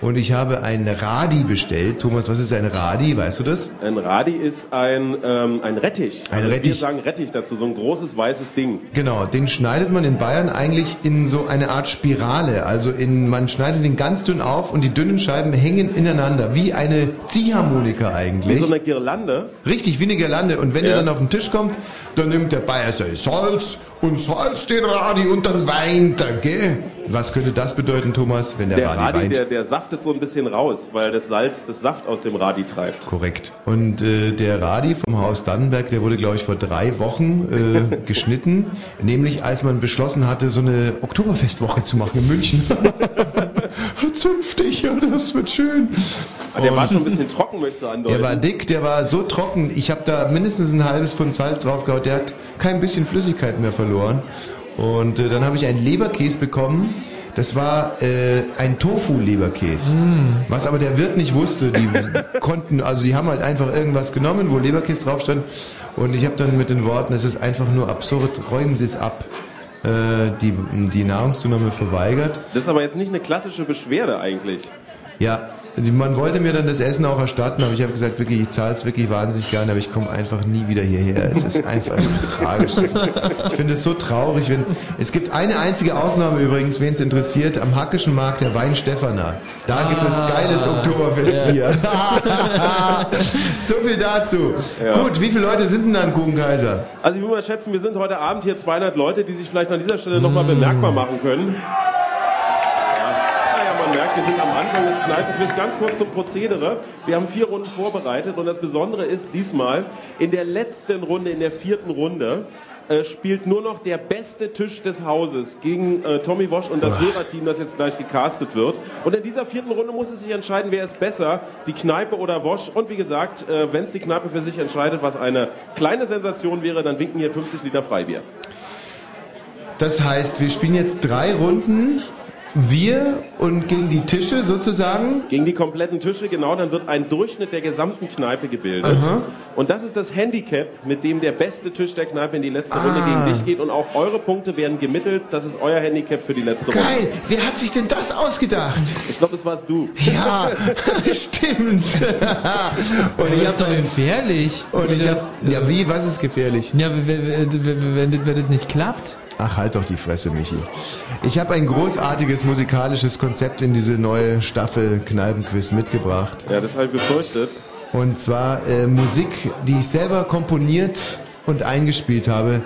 Und 0.02 0.18
ich 0.18 0.32
habe 0.32 0.62
ein 0.62 0.86
Radi 0.86 1.42
bestellt. 1.44 2.00
Thomas, 2.02 2.28
was 2.28 2.38
ist 2.38 2.52
ein 2.52 2.66
Radi? 2.66 3.16
Weißt 3.16 3.40
du 3.40 3.44
das? 3.44 3.70
Ein 3.82 3.96
Radi 3.96 4.32
ist 4.32 4.70
ein, 4.70 5.16
ähm, 5.24 5.60
ein 5.62 5.78
Rettich. 5.78 6.24
Ein 6.30 6.36
also 6.38 6.48
Wir 6.50 6.56
Rettich. 6.56 6.78
sagen 6.78 7.00
Rettich 7.00 7.30
dazu, 7.30 7.56
so 7.56 7.64
ein 7.64 7.74
großes 7.74 8.14
weißes 8.14 8.52
Ding. 8.52 8.80
Genau, 8.92 9.24
den 9.24 9.48
schneidet 9.48 9.90
man 9.90 10.04
in 10.04 10.18
Bayern 10.18 10.50
eigentlich 10.50 10.96
in 11.02 11.26
so 11.26 11.46
eine 11.46 11.70
Art 11.70 11.88
Spirale. 11.88 12.66
Also 12.66 12.90
in, 12.90 13.28
man 13.28 13.48
schneidet 13.48 13.86
den 13.86 13.96
ganz 13.96 14.22
dünn 14.22 14.42
auf 14.42 14.70
und 14.70 14.84
die 14.84 14.90
dünnen 14.90 15.18
Scheiben 15.18 15.54
hängen 15.54 15.94
ineinander, 15.94 16.54
wie 16.54 16.74
eine 16.74 17.08
Ziehharmonika 17.28 18.10
Wie 18.10 18.14
eigentlich. 18.14 18.60
so 18.60 18.66
eine 18.66 18.80
Girlande. 18.80 19.48
Richtig, 19.64 19.98
wie 19.98 20.04
eine 20.04 20.16
Girlande. 20.16 20.58
Und 20.58 20.74
wenn 20.74 20.84
Ja. 20.84 20.90
der 20.90 20.96
dann 20.98 21.08
auf 21.08 21.18
den 21.18 21.30
Tisch 21.30 21.50
kommt, 21.50 21.78
dann 22.16 22.28
nimmt 22.28 22.52
der 22.52 22.60
Bayer 22.60 22.92
sein 22.92 23.16
Salz 23.16 23.78
und 24.02 24.18
salzt 24.18 24.68
den 24.70 24.84
Radi 24.84 25.26
und 25.26 25.46
dann 25.46 25.66
weint 25.66 26.20
er, 26.20 26.34
gell? 26.34 26.78
Was 27.08 27.32
könnte 27.32 27.52
das 27.52 27.74
bedeuten, 27.76 28.12
Thomas, 28.12 28.58
wenn 28.58 28.68
der, 28.68 28.78
Der 28.78 28.88
Radi, 28.90 29.00
Radi, 29.02 29.18
weint? 29.18 29.36
der, 29.36 29.44
der 29.44 29.64
saftet 29.64 30.02
so 30.02 30.12
ein 30.12 30.18
bisschen 30.20 30.46
raus, 30.46 30.90
weil 30.92 31.12
das 31.12 31.28
Salz 31.28 31.64
das 31.64 31.80
Saft 31.80 32.06
aus 32.06 32.22
dem 32.22 32.36
Radi 32.36 32.64
treibt. 32.64 33.06
Korrekt. 33.06 33.52
Und 33.64 34.02
äh, 34.02 34.32
der 34.32 34.60
Radi 34.60 34.94
vom 34.96 35.18
Haus 35.18 35.44
Dannenberg, 35.44 35.88
der 35.90 36.02
wurde, 36.02 36.16
glaube 36.16 36.36
ich, 36.36 36.42
vor 36.44 36.56
drei 36.56 36.98
Wochen 36.98 37.48
äh, 37.92 37.96
geschnitten. 38.06 38.70
Nämlich 39.02 39.44
als 39.44 39.62
man 39.62 39.80
beschlossen 39.80 40.26
hatte, 40.28 40.50
so 40.50 40.60
eine 40.60 40.94
Oktoberfestwoche 41.00 41.82
zu 41.84 41.96
machen 41.96 42.18
in 42.20 42.26
München. 42.28 42.62
Zünftig, 44.12 44.82
ja, 44.82 44.96
das 44.98 45.34
wird 45.34 45.50
schön. 45.50 45.88
Aber 46.54 46.62
der 46.62 46.76
war 46.76 46.88
schon 46.88 46.98
ein 46.98 47.04
bisschen 47.04 47.28
trocken, 47.28 47.60
möchtest 47.60 47.82
du 47.82 47.88
andeuten. 47.88 48.18
Der 48.18 48.28
war 48.28 48.36
dick, 48.36 48.66
der 48.66 48.82
war 48.82 49.04
so 49.04 49.22
trocken. 49.22 49.70
Ich 49.74 49.90
habe 49.90 50.02
da 50.04 50.28
mindestens 50.28 50.72
ein 50.72 50.84
halbes 50.84 51.12
Pfund 51.12 51.34
Salz 51.34 51.62
draufgehauen. 51.62 52.02
Der 52.02 52.16
hat 52.16 52.34
kein 52.58 52.80
bisschen 52.80 53.06
Flüssigkeit 53.06 53.60
mehr 53.60 53.72
verloren. 53.72 54.22
Und 54.76 55.18
äh, 55.18 55.28
dann 55.28 55.44
habe 55.44 55.56
ich 55.56 55.66
einen 55.66 55.84
Leberkäse 55.84 56.38
bekommen. 56.38 56.94
Das 57.34 57.54
war 57.54 58.00
äh, 58.02 58.44
ein 58.56 58.78
Tofu-Leberkäse. 58.78 59.98
Was 60.48 60.66
aber 60.66 60.78
der 60.78 60.96
Wirt 60.96 61.18
nicht 61.18 61.34
wusste. 61.34 61.70
Die 61.70 61.86
konnten, 62.40 62.80
also 62.80 63.04
die 63.04 63.14
haben 63.14 63.28
halt 63.28 63.42
einfach 63.42 63.74
irgendwas 63.74 64.12
genommen, 64.12 64.50
wo 64.50 64.58
Leberkäse 64.58 65.04
drauf 65.04 65.20
stand. 65.20 65.44
Und 65.96 66.14
ich 66.14 66.24
habe 66.24 66.36
dann 66.36 66.56
mit 66.56 66.70
den 66.70 66.84
Worten, 66.84 67.12
es 67.12 67.24
ist 67.24 67.36
einfach 67.36 67.66
nur 67.70 67.90
absurd, 67.90 68.40
räumen 68.50 68.78
Sie 68.78 68.84
es 68.84 68.96
ab, 68.96 69.24
die, 69.84 70.52
die 70.92 71.04
Nahrungszunahme 71.04 71.70
verweigert. 71.70 72.40
Das 72.54 72.64
ist 72.64 72.68
aber 72.68 72.82
jetzt 72.82 72.96
nicht 72.96 73.08
eine 73.08 73.20
klassische 73.20 73.64
Beschwerde 73.64 74.18
eigentlich. 74.18 74.68
Ja, 75.18 75.50
man 75.92 76.16
wollte 76.16 76.40
mir 76.40 76.54
dann 76.54 76.66
das 76.66 76.80
Essen 76.80 77.04
auch 77.04 77.18
erstatten, 77.20 77.62
aber 77.62 77.72
ich 77.72 77.82
habe 77.82 77.92
gesagt, 77.92 78.18
wirklich, 78.18 78.40
ich 78.40 78.50
zahle 78.50 78.72
es 78.72 78.86
wirklich 78.86 79.10
wahnsinnig 79.10 79.50
gerne, 79.50 79.72
aber 79.72 79.78
ich 79.78 79.92
komme 79.92 80.08
einfach 80.08 80.46
nie 80.46 80.66
wieder 80.68 80.82
hierher. 80.82 81.30
Es 81.30 81.44
ist 81.44 81.66
einfach, 81.66 81.98
es 81.98 82.22
ist 82.22 82.30
tragisch. 82.30 82.78
Es 82.78 82.94
ist, 82.94 83.08
ich 83.48 83.52
finde 83.52 83.74
es 83.74 83.82
so 83.82 83.92
traurig. 83.92 84.48
Wenn, 84.48 84.64
es 84.98 85.12
gibt 85.12 85.32
eine 85.34 85.58
einzige 85.58 85.96
Ausnahme 85.96 86.40
übrigens, 86.40 86.80
wen 86.80 86.94
es 86.94 87.00
interessiert, 87.00 87.58
am 87.58 87.76
Hackischen 87.76 88.14
Markt 88.14 88.40
der 88.40 88.54
Wein 88.54 88.74
Stefana. 88.74 89.36
Da 89.66 89.88
gibt 89.90 90.02
es 90.02 90.18
geiles 90.18 90.66
Oktoberfestbier. 90.66 91.76
so 93.60 93.74
viel 93.74 93.98
dazu. 93.98 94.54
Ja. 94.82 94.96
Gut, 95.02 95.20
wie 95.20 95.28
viele 95.28 95.40
Leute 95.40 95.66
sind 95.66 95.84
denn 95.86 95.92
da 95.92 96.02
im 96.04 96.14
Kuchenkaiser? 96.14 96.84
Also 97.02 97.16
ich 97.16 97.22
würde 97.22 97.34
mal 97.34 97.42
schätzen, 97.42 97.74
wir 97.74 97.80
sind 97.80 97.96
heute 97.96 98.18
Abend 98.18 98.44
hier 98.44 98.56
200 98.56 98.96
Leute, 98.96 99.24
die 99.24 99.34
sich 99.34 99.50
vielleicht 99.50 99.70
an 99.70 99.80
dieser 99.80 99.98
Stelle 99.98 100.22
nochmal 100.22 100.44
bemerkbar 100.44 100.92
machen 100.92 101.20
können. 101.20 101.54
Ja. 101.54 101.86
Naja, 103.58 103.74
man 103.78 103.94
merkt, 103.94 104.16
wir 104.16 104.24
sind 104.24 104.40
am 104.40 104.45
Anfang 104.76 104.94
des 104.94 105.04
Kneipenquiz. 105.06 105.56
Ganz 105.56 105.78
kurz 105.78 105.98
zum 105.98 106.10
Prozedere. 106.10 106.78
Wir 107.06 107.16
haben 107.16 107.28
vier 107.28 107.46
Runden 107.46 107.68
vorbereitet 107.68 108.36
und 108.36 108.44
das 108.44 108.58
Besondere 108.58 109.06
ist 109.06 109.32
diesmal, 109.32 109.86
in 110.18 110.30
der 110.30 110.44
letzten 110.44 111.02
Runde, 111.02 111.30
in 111.30 111.40
der 111.40 111.50
vierten 111.50 111.90
Runde, 111.90 112.44
äh, 112.88 113.02
spielt 113.02 113.46
nur 113.46 113.62
noch 113.62 113.78
der 113.78 113.96
beste 113.96 114.52
Tisch 114.52 114.82
des 114.82 115.02
Hauses 115.02 115.60
gegen 115.62 116.04
äh, 116.04 116.18
Tommy 116.18 116.50
Wosch 116.50 116.68
und 116.68 116.82
das 116.82 117.00
Hörerteam, 117.00 117.46
das 117.46 117.58
jetzt 117.58 117.76
gleich 117.76 117.96
gecastet 117.96 118.54
wird. 118.54 118.78
Und 119.04 119.14
in 119.14 119.22
dieser 119.22 119.46
vierten 119.46 119.70
Runde 119.70 119.92
muss 119.92 120.10
es 120.10 120.20
sich 120.20 120.30
entscheiden, 120.30 120.70
wer 120.70 120.84
ist 120.84 121.00
besser, 121.00 121.40
die 121.66 121.72
Kneipe 121.72 122.16
oder 122.16 122.44
Wosch. 122.44 122.68
Und 122.72 122.90
wie 122.90 122.96
gesagt, 122.96 123.48
äh, 123.48 123.72
wenn 123.72 123.84
es 123.84 123.92
die 123.92 124.00
Kneipe 124.00 124.28
für 124.28 124.42
sich 124.42 124.58
entscheidet, 124.58 125.02
was 125.02 125.16
eine 125.16 125.48
kleine 125.74 126.06
Sensation 126.06 126.62
wäre, 126.62 126.82
dann 126.82 126.98
winken 126.98 127.18
hier 127.18 127.30
50 127.30 127.62
Liter 127.62 127.82
Freibier. 127.82 128.20
Das 129.78 130.02
heißt, 130.02 130.40
wir 130.40 130.50
spielen 130.50 130.74
jetzt 130.74 131.00
drei 131.00 131.34
Runden, 131.34 132.02
wir 132.70 133.22
und 133.38 133.68
gegen 133.68 133.88
die 133.88 134.00
Tische 134.00 134.44
sozusagen. 134.44 135.22
Gegen 135.28 135.44
die 135.44 135.52
kompletten 135.52 136.00
Tische, 136.00 136.28
genau, 136.28 136.56
dann 136.56 136.70
wird 136.70 136.88
ein 136.88 137.08
Durchschnitt 137.08 137.52
der 137.52 137.60
gesamten 137.60 138.08
Kneipe 138.08 138.48
gebildet. 138.48 138.96
Und 139.56 139.70
das 139.70 139.82
ist 139.84 139.96
das 139.96 140.14
Handicap, 140.14 140.66
mit 140.86 141.04
dem 141.04 141.20
der 141.20 141.32
beste 141.32 141.70
Tisch 141.70 141.94
der 141.94 142.06
Kneipe 142.06 142.36
in 142.36 142.42
die 142.42 142.50
letzte 142.50 142.78
Runde 142.78 143.00
Ah. 143.02 143.24
gegen 143.24 143.34
dich 143.34 143.44
geht. 143.44 143.60
Und 143.60 143.70
auch 143.70 143.94
eure 143.94 144.18
Punkte 144.18 144.56
werden 144.56 144.78
gemittelt. 144.78 145.22
Das 145.30 145.44
ist 145.44 145.60
euer 145.60 145.80
Handicap 145.80 146.24
für 146.24 146.34
die 146.34 146.42
letzte 146.42 146.66
Runde. 146.72 146.80
Geil, 146.80 147.08
wer 147.28 147.46
hat 147.46 147.56
sich 147.56 147.70
denn 147.72 147.88
das 147.88 148.10
ausgedacht? 148.12 148.82
Ich 149.08 149.18
glaube, 149.18 149.36
das 149.36 149.44
warst 149.44 149.68
du. 149.68 149.88
Ja, 150.14 150.50
stimmt. 151.12 151.84
und 153.16 153.32
ich 153.34 153.42
Das 153.42 153.52
ist 153.52 153.60
doch 153.60 153.68
gefährlich. 153.76 154.64
und 154.72 154.90
ich 154.90 155.08
hab, 155.08 155.18
ja, 155.48 155.66
wie, 155.68 155.88
was 155.88 156.06
ist 156.06 156.20
gefährlich? 156.20 156.72
Ja, 156.76 156.90
wenn, 156.90 157.06
wenn, 157.06 157.96
wenn, 157.96 158.26
wenn 158.26 158.34
das 158.40 158.48
nicht 158.48 158.68
klappt. 158.68 159.16
Ach, 159.38 159.56
halt 159.56 159.74
doch 159.74 159.84
die 159.84 159.96
Fresse, 159.96 160.30
Michi. 160.30 160.56
Ich 161.22 161.38
habe 161.38 161.54
ein 161.54 161.66
großartiges 161.66 162.44
musikalisches 162.44 163.18
Konzept 163.18 163.60
in 163.60 163.74
diese 163.74 163.94
neue 163.94 164.40
Staffel 164.40 165.00
Kneipenquiz 165.04 165.72
mitgebracht. 165.72 166.46
Ja, 166.48 166.60
das 166.60 166.74
habe 166.74 166.86
ich 166.86 166.92
befürchtet. 166.92 167.50
Und 167.92 168.18
zwar 168.18 168.66
äh, 168.66 168.86
Musik, 168.86 169.28
die 169.66 169.78
ich 169.78 169.86
selber 169.86 170.24
komponiert 170.24 171.18
und 171.44 171.62
eingespielt 171.62 172.28
habe. 172.28 172.62